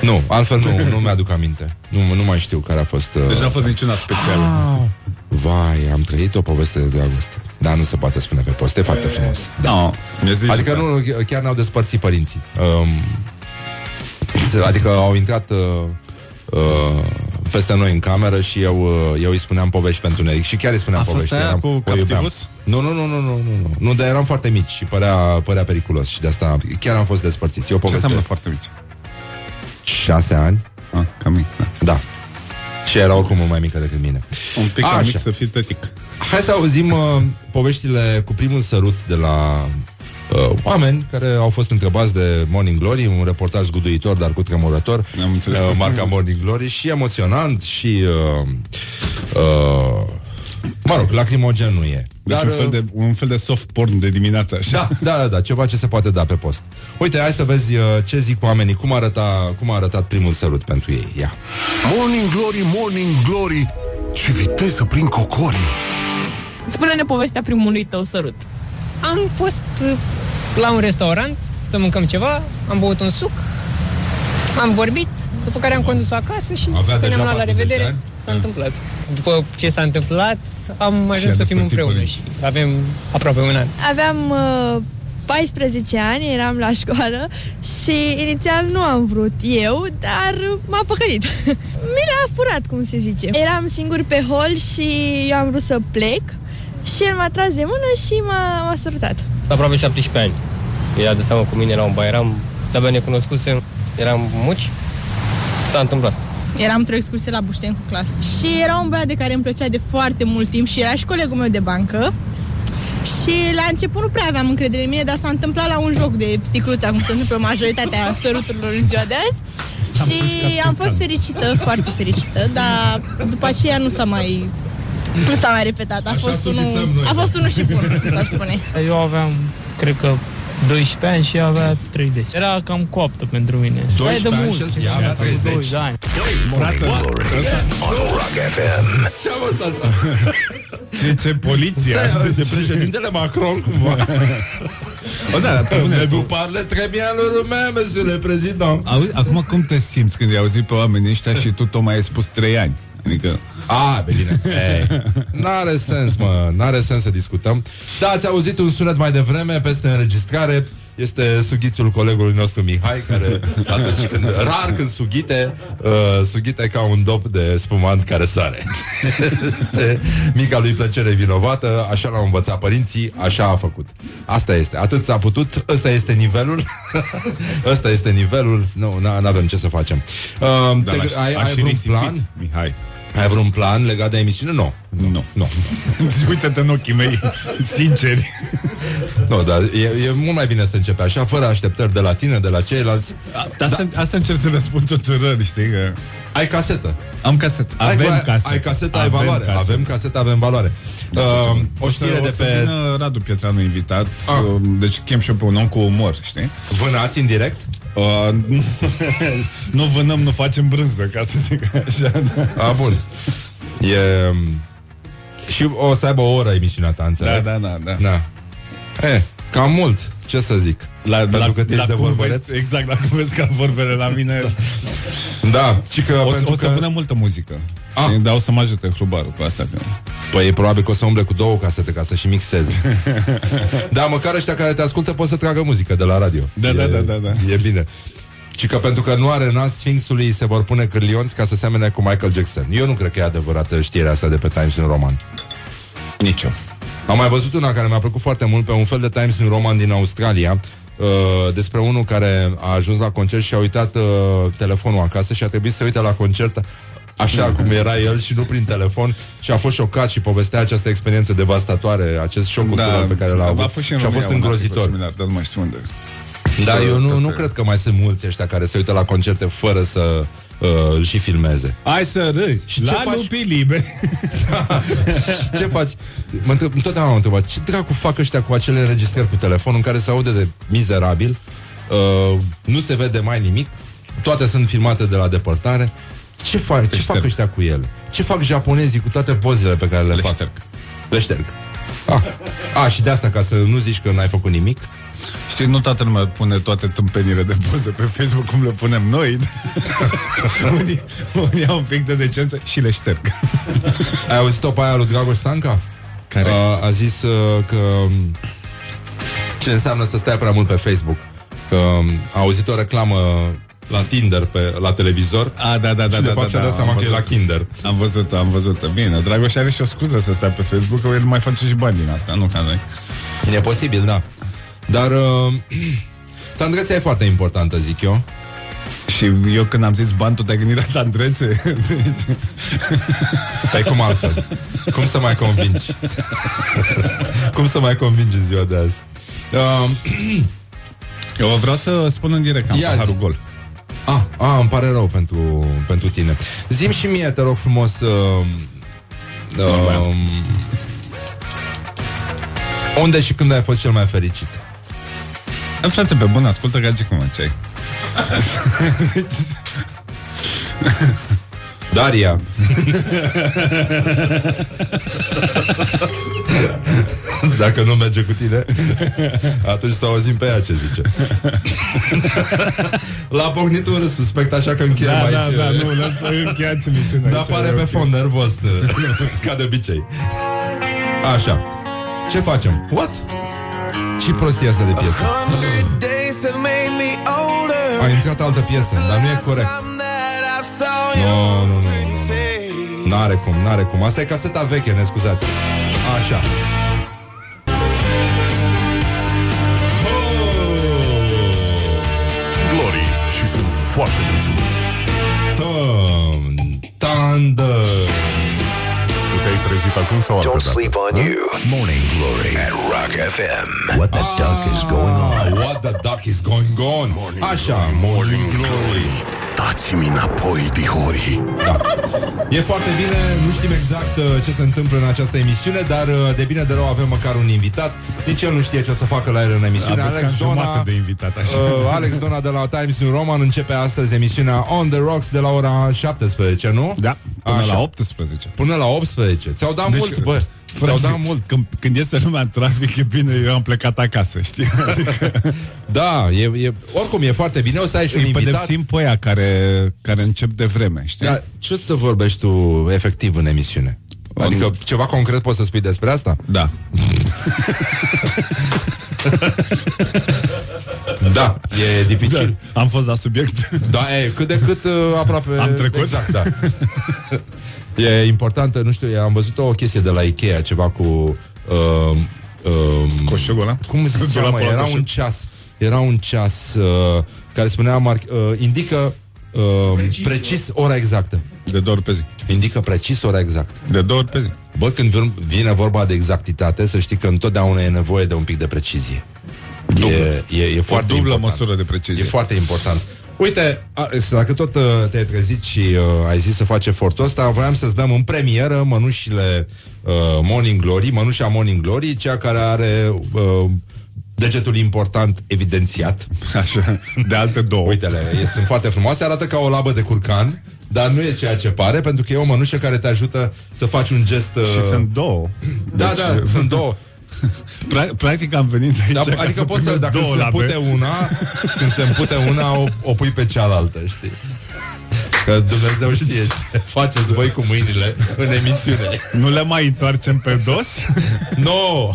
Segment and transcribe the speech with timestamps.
[0.01, 1.65] Nu, altfel nu, nu mi-aduc aminte.
[1.89, 3.15] Nu, nu mai știu care a fost...
[3.15, 3.27] Uh...
[3.29, 4.81] Deci n-a fost niciuna specială Ah,
[5.35, 7.37] vai, am trăit o poveste de dragoste.
[7.59, 9.39] Dar nu se poate spune pe post, e foarte frumos.
[9.63, 9.91] Da, no,
[10.23, 12.43] mi-a zis Adică nu, chiar ne-au despărțit părinții.
[12.81, 12.89] Um,
[14.67, 15.57] adică au intrat uh,
[16.51, 17.05] uh,
[17.51, 18.81] peste noi în cameră și eu,
[19.13, 21.35] uh, eu îi spuneam povești pentru Neric și chiar îi spuneam A fost povești.
[21.35, 21.99] aia eram, cu o iubeam.
[21.99, 22.49] Captivus?
[22.65, 25.65] Nu, nu, nu, nu, nu, nu, nu, nu, dar eram foarte mici și părea, părea
[25.65, 27.73] periculos și de asta chiar am fost despărțiți.
[27.73, 28.71] E o Ce poveste înseamnă foarte mici?
[29.85, 30.63] șase ani,
[30.93, 31.67] Ah, cam mic, da.
[31.93, 32.01] da.
[32.91, 34.21] Și era oricum mult mai mică decât mine.
[34.59, 34.95] Un pic Așa.
[34.95, 35.93] cam mic să fii tătic
[36.31, 39.69] Hai să auzim uh, poveștile cu primul sărut de la
[40.33, 45.05] uh, oameni care au fost întrebați de Morning Glory, un reportaj zguduitor, dar cu tremurător,
[45.23, 45.59] Am înțeles.
[45.61, 48.49] uh, marca Morning Glory, și emoționant și, uh,
[49.35, 50.07] uh,
[50.85, 52.07] mă rog, lacrimogen nu e.
[52.23, 55.11] Deci Dar, un, fel uh, de, un fel de soft porn de dimineață așa da,
[55.11, 56.63] da, da, da, ceva ce se poate da pe post.
[56.99, 60.65] Uite, hai să vezi uh, ce zic oamenii, cum, arăta, cum a arătat primul sărut
[60.65, 61.07] pentru ei.
[61.19, 61.33] Ia.
[61.97, 63.75] Morning Glory, Morning Glory
[64.13, 65.59] Ce viteză prin cocorii
[66.67, 68.35] Spune-ne povestea primului tău sărut.
[69.03, 69.99] Am fost uh,
[70.61, 71.37] la un restaurant
[71.71, 73.31] să mâncăm ceva, am băut un suc,
[74.61, 75.09] am vorbit,
[75.45, 77.89] după care am condus acasă și Avea când deja am luat la 40 de revedere,
[77.89, 77.97] ani?
[78.17, 78.73] s-a întâmplat.
[79.15, 80.37] După ce s-a întâmplat,
[80.77, 82.23] am a ajuns să fim despărțit împreună părinții.
[82.39, 82.69] și avem
[83.13, 83.67] aproape un an.
[83.91, 84.83] Aveam uh,
[85.25, 87.29] 14 ani, eram la școală
[87.83, 90.35] și inițial nu am vrut eu, dar
[90.67, 91.23] m-a păcălit.
[91.95, 93.29] Mi l-a furat, cum se zice.
[93.33, 94.89] Eram singur pe hol și
[95.29, 96.23] eu am vrut să plec
[96.97, 99.25] și el m-a tras de mână și m-a, m-a sărutat.
[99.47, 100.33] Aproape 17 ani.
[101.03, 102.35] Era de seamă cu mine la un bairam,
[102.71, 103.63] de-abia ne cunoscusem,
[103.97, 104.69] eram muci,
[105.69, 106.13] s-a întâmplat.
[106.57, 109.69] Eram într-o excursie la Bușteni cu clasă și era un băiat de care îmi plăcea
[109.69, 112.15] de foarte mult timp și era și colegul meu de bancă
[113.05, 116.13] și la început nu prea aveam încredere în mine, dar s-a întâmplat la un joc
[116.13, 119.41] de sticluța, cum se întâmplă majoritatea săruturilor în ziua de azi
[120.11, 120.21] și
[120.67, 124.49] am fost fericită, foarte fericită, dar după aceea nu s-a mai
[125.29, 126.07] nu s-a mai repetat.
[126.07, 127.05] A Așa fost, unul, sutițăm noi.
[127.11, 128.59] a fost unul și bun, s-ar spune.
[128.87, 129.33] Eu aveam,
[129.79, 130.15] cred că
[130.69, 132.27] 12 ani și ea avea 30.
[132.33, 133.85] Era cam coaptă pentru mine.
[133.97, 134.73] 12 Aia de ani mult.
[134.73, 135.43] și ea avea 30.
[135.43, 135.99] 20 de ani.
[136.51, 137.25] Morning Glory
[137.81, 138.85] on Rock FM.
[139.23, 139.89] Ce a fost asta?
[141.01, 141.99] Ce, ce poliția?
[142.37, 143.97] Ce președintele Macron cumva
[145.35, 148.81] O, da, dar pe bune, Mais vous parlez très bien le roumain, monsieur le président
[148.85, 152.03] Auzi, acum cum te simți când i-ai auzit pe oamenii ăștia și tu tocmai ai
[152.03, 152.75] spus 3 ani?
[153.07, 153.39] Adică...
[153.67, 154.41] A, pe bine.
[154.79, 157.65] Ei, N-are sens, mă, n-are sens să discutăm.
[158.01, 163.41] Da, ați auzit un sunet mai devreme Peste înregistrare este sughițul colegului nostru Mihai Care
[163.67, 165.91] atunci când, rar când sughite uh,
[166.33, 168.59] Sughite ca un dop de spumant care sare.
[169.61, 170.01] Este
[170.35, 173.89] mica lui plăcere vinovată Așa l-au învățat părinții Așa a făcut.
[174.25, 176.63] Asta este, atât s-a putut Ăsta este nivelul.
[177.73, 178.67] Ăsta este nivelul.
[178.73, 180.03] Nu, nu avem ce să facem.
[180.41, 182.29] Uh, Dar te, l-aș- ai, aș ai fi vreun risipit, plan?
[182.39, 182.75] Mihai.
[183.15, 184.53] Ai vreun plan legat de emisiune?
[184.53, 184.73] Nu.
[184.89, 185.25] Nu.
[185.33, 185.49] Nu.
[186.29, 187.21] Uite-te în ochii mei,
[187.77, 188.33] sinceri.
[189.29, 192.39] nu, dar e, e mult mai bine să începe așa, fără așteptări de la tine,
[192.39, 193.15] de la ceilalți.
[193.33, 195.93] A, asta, asta încerc să răspund tuturor, știi că...
[196.35, 196.95] Ai casetă.
[197.23, 197.75] Am casetă.
[197.77, 198.49] Ai, Avem ai, casetă.
[198.49, 199.45] Ai casetă, ai Avem valoare.
[199.45, 199.61] casetă.
[199.61, 200.73] Avem casetă, avem valoare.
[201.15, 202.59] Uh, o știre o de să pe...
[202.61, 204.43] vină Radu Pietranu invitat Ah.
[204.55, 206.51] uh, Deci chem și eu pe un om cu umor, știi?
[206.83, 207.57] Vânați în direct?
[207.95, 208.63] Uh, nu,
[209.79, 212.65] nu vânăm, nu facem brânză Ca să zic așa da.
[212.65, 212.97] A, bun.
[213.81, 214.35] E...
[215.53, 217.43] Și o să aibă o oră emisiunea ta, da, înțeleg?
[217.43, 217.97] da, da, da.
[218.01, 218.23] da.
[219.09, 220.81] E, cam mult, ce să zic.
[221.05, 222.47] La, Pentru la, că tu ești la de cum vorbăreț.
[222.47, 224.43] vezi, exact, la cum vezi ca vorbele la mine
[225.51, 226.69] Da, și că o, pentru o să că...
[226.73, 227.55] punem multă muzică
[227.95, 228.05] Ah.
[228.05, 228.21] ah.
[228.23, 229.79] Dar o să mă ajute Hrubaru cu asta că...
[230.33, 233.01] Păi probabil că o să umble cu două casete ca să și mixeze.
[233.91, 236.43] da, măcar ăștia care te ascultă pot să tragă muzică de la radio.
[236.55, 237.31] Da, e, da, da, da, da.
[237.53, 237.85] E bine.
[238.57, 241.89] Și că pentru că nu are nas Sfinxului se vor pune cârlionți ca să semene
[241.89, 242.67] cu Michael Jackson.
[242.71, 245.21] Eu nu cred că e adevărată știrea asta de pe Times New Roman.
[246.19, 246.53] Nici eu.
[247.09, 249.49] Am mai văzut una care mi-a plăcut foarte mult pe un fel de Times New
[249.49, 250.61] Roman din Australia
[250.97, 251.07] uh,
[251.55, 254.03] despre unul care a ajuns la concert și a uitat uh,
[254.57, 256.61] telefonul acasă și a trebuit să uite la concert
[257.17, 260.89] așa cum era el și nu prin telefon și a fost șocat și povestea această
[260.89, 264.09] experiență devastatoare, acest șoc cultural pe care l-a avut a fost și, în și a
[264.09, 264.77] fost România un îngrozitor.
[264.79, 265.77] articol Similar, dar nu mai știu unde.
[266.65, 268.77] Da, Că- eu nu, că nu pe- cred că mai sunt mulți ăștia care se
[268.77, 270.25] uită la concerte fără să
[270.59, 271.75] uh, îl și filmeze.
[271.85, 273.15] Hai să râzi Și La ce faci?
[273.15, 273.85] lupii liberi
[275.59, 275.91] Ce faci?
[276.43, 279.81] Mă întreb, întotdeauna mă întreb, ce dracu fac ăștia cu acele înregistrări cu telefon în
[279.81, 281.37] care se aude de mizerabil,
[282.33, 283.69] uh, nu se vede mai nimic,
[284.23, 285.93] toate sunt filmate de la depărtare.
[286.43, 287.91] Ce, fac, ce fac ăștia cu ele?
[288.11, 290.33] Ce fac japonezii cu toate pozele pe care le, Le fac?
[290.33, 290.51] șterg.
[291.11, 291.45] Le șterg.
[292.07, 292.21] Ah.
[292.85, 294.79] ah, și de asta, ca să nu zici că n-ai făcut nimic,
[295.49, 299.39] Știi, nu toată lumea pune toate tâmpenile de poze pe Facebook cum le punem noi
[300.81, 301.03] unii,
[301.53, 303.21] unii au un pic de decență și le șterg
[304.29, 305.79] Ai auzit-o pe aia lui Dragoș Stanca?
[306.29, 306.51] Care?
[306.51, 308.37] A, a zis uh, că um,
[309.59, 311.17] ce înseamnă să stai prea mult pe Facebook.
[311.69, 313.17] Că um, a auzit o reclamă
[313.87, 316.61] la Tinder pe, la televizor A, da, da, da, și de da, fapt da, și-a
[316.61, 317.29] dat da, seama am că e la văzut.
[317.29, 317.67] Kinder.
[317.83, 321.07] Am văzut am văzut Bine, Dragoș are și o scuză să stea pe Facebook Că
[321.07, 322.81] el mai face și bani din asta, nu ca noi
[323.55, 324.23] E posibil, da.
[324.87, 325.53] Dar uh,
[326.57, 328.23] tandrețea e foarte importantă, zic eu.
[329.17, 331.63] Și eu când am zis bani, tu te-ai gândit la tandrețe?
[333.73, 334.47] Păi cum altfel?
[334.93, 335.87] Cum să mai convingi?
[337.55, 338.95] cum să mai convingi în ziua de azi?
[339.53, 339.91] Uh,
[341.41, 343.19] eu vreau să spun în direct că am Ia paharul zi.
[343.19, 343.37] gol
[344.05, 346.37] Ah, ah, îmi pare rău pentru, pentru tine.
[346.69, 348.47] Zim și mie, te rog frumos, uh,
[349.59, 350.15] uh,
[353.03, 354.49] unde și când ai fost cel mai fericit?
[355.85, 357.51] Da, frate, pe bun, ascultă ca ce cum ce ai
[361.93, 362.41] Daria.
[367.59, 368.65] Dacă nu merge cu tine,
[369.67, 371.01] atunci să auzim pe ea ce zice.
[373.29, 375.57] L-a pocnit un râs suspect, așa că încheiem Da, da, aici.
[375.57, 377.89] da, nu, lasă, încheiați emisiunea Dar aici, pare e pe ok.
[377.89, 378.51] fond nervos,
[379.41, 380.07] ca de obicei.
[381.35, 381.63] Așa.
[382.31, 382.89] Ce facem?
[382.91, 383.11] What?
[384.25, 385.23] Ce prostie asta de piesă?
[388.01, 389.69] A intrat altă piesă, dar nu e corect.
[391.15, 391.89] Nu, nu, nu, nu,
[393.03, 393.09] nu.
[393.09, 394.03] N-are cum, n-are cum.
[394.03, 395.45] Asta e caseta veche, ne scuzați.
[396.19, 396.41] Așa.
[402.75, 403.05] Glory
[403.39, 404.63] și sunt foarte mulțumit.
[405.57, 407.73] Tum, tandă.
[408.09, 408.24] Tu
[409.55, 410.75] te-ai trezit acum sau altă Don't dată?
[410.77, 411.43] sleep on you.
[411.77, 413.69] Morning Glory at Rock FM.
[414.01, 415.47] What the duck is going on?
[415.65, 417.33] What the duck is going on.
[417.53, 419.09] Așa, Morning Glory.
[419.61, 421.43] Dați-mi înapoi, dihori.
[421.65, 421.77] Da.
[422.57, 426.15] E foarte bine, nu știm exact uh, ce se întâmplă în această emisiune, dar uh,
[426.37, 427.93] de bine de rău avem măcar un invitat.
[428.27, 430.01] Nici el nu știe ce o să facă la el în emisiune.
[430.03, 431.57] Aveți cam jumătate de invitat, așa.
[431.59, 435.39] Uh, Alex Dona de la Times New Roman începe astăzi emisiunea On The Rocks de
[435.39, 436.95] la ora 17, nu?
[436.99, 437.73] Da, până Așa.
[437.73, 438.49] la 18.
[438.49, 439.44] Până la 18.
[439.53, 440.43] Ți-au dat Deci, mult, bă.
[440.77, 441.43] Ți-au Frate, dat mult.
[441.47, 444.67] Când, când este lumea în trafic, e bine, eu am plecat acasă, știi?
[444.89, 445.33] Adică
[445.93, 448.53] Da, e, e, oricum e foarte bine, o să ai și un îi invitat.
[448.53, 449.49] pedepsim pe aia care,
[450.01, 451.27] care încep de vreme, știi?
[451.27, 453.99] Da, ce să vorbești tu efectiv în emisiune?
[454.35, 456.37] Adică ceva concret poți să spui despre asta?
[456.45, 456.71] Da.
[461.33, 461.61] Da,
[462.01, 462.57] e dificil.
[462.73, 463.69] Da, am fost la subiect.
[463.91, 465.59] Da, e, cât de cât uh, aproape...
[465.59, 466.01] Am trecut?
[466.01, 466.43] Exact, da.
[467.97, 471.37] e importantă, nu știu, am văzut o chestie de la Ikea, ceva cu...
[471.69, 472.17] Uh,
[472.63, 473.79] uh, Coșugul ăla?
[473.89, 474.47] Cum se zicea, mă?
[474.47, 474.97] Dulapul la Era coșug.
[474.97, 475.49] un ceas.
[475.79, 477.23] Era un ceas uh,
[477.55, 479.15] care spunea, mar- uh, indică
[479.53, 479.63] uh,
[479.97, 480.25] precis.
[480.25, 481.41] precis ora exactă.
[481.65, 482.21] De două ori pe zi.
[482.47, 483.73] Indică precis ora exactă.
[483.91, 484.49] De două ori pe zi.
[484.79, 488.43] Bă, când vin- vine vorba de exactitate, să știi că întotdeauna e nevoie de un
[488.43, 489.25] pic de precizie.
[490.01, 491.43] E, e, e foarte o dublă important.
[491.43, 492.25] măsură de precizie.
[492.25, 493.01] E foarte important.
[493.37, 497.51] Uite, a, dacă tot uh, te-ai trezit și uh, ai zis să faci efortul ăsta,
[497.51, 499.69] voiam să-ți dăm în premieră mănușile
[500.03, 500.13] uh,
[500.43, 503.71] Morning Glory, mănușa Morning Glory, cea care are uh,
[504.35, 506.27] degetul important evidențiat.
[506.61, 507.89] Așa, de alte două.
[507.89, 511.57] Uite-le, e- sunt foarte frumoase, arată ca o labă de curcan, dar nu e ceea
[511.57, 514.57] ce pare, pentru că e o mănușă care te ajută să faci un gest...
[514.57, 514.63] Uh...
[514.65, 515.49] Și sunt două.
[515.97, 516.95] Da, Deci- da, sunt două.
[517.95, 520.41] Pra- practic am venit aici Da, ca adică să poți să, primesc dacă două se
[520.41, 520.57] labe.
[520.57, 521.29] împute una,
[521.79, 524.33] când se împute una, o, o pui pe cealaltă, știi?
[525.45, 529.21] Că Dumnezeu știe ce faceți voi cu mâinile în emisiune.
[529.33, 530.87] Nu le mai întoarcem pe dos?
[531.65, 532.15] No!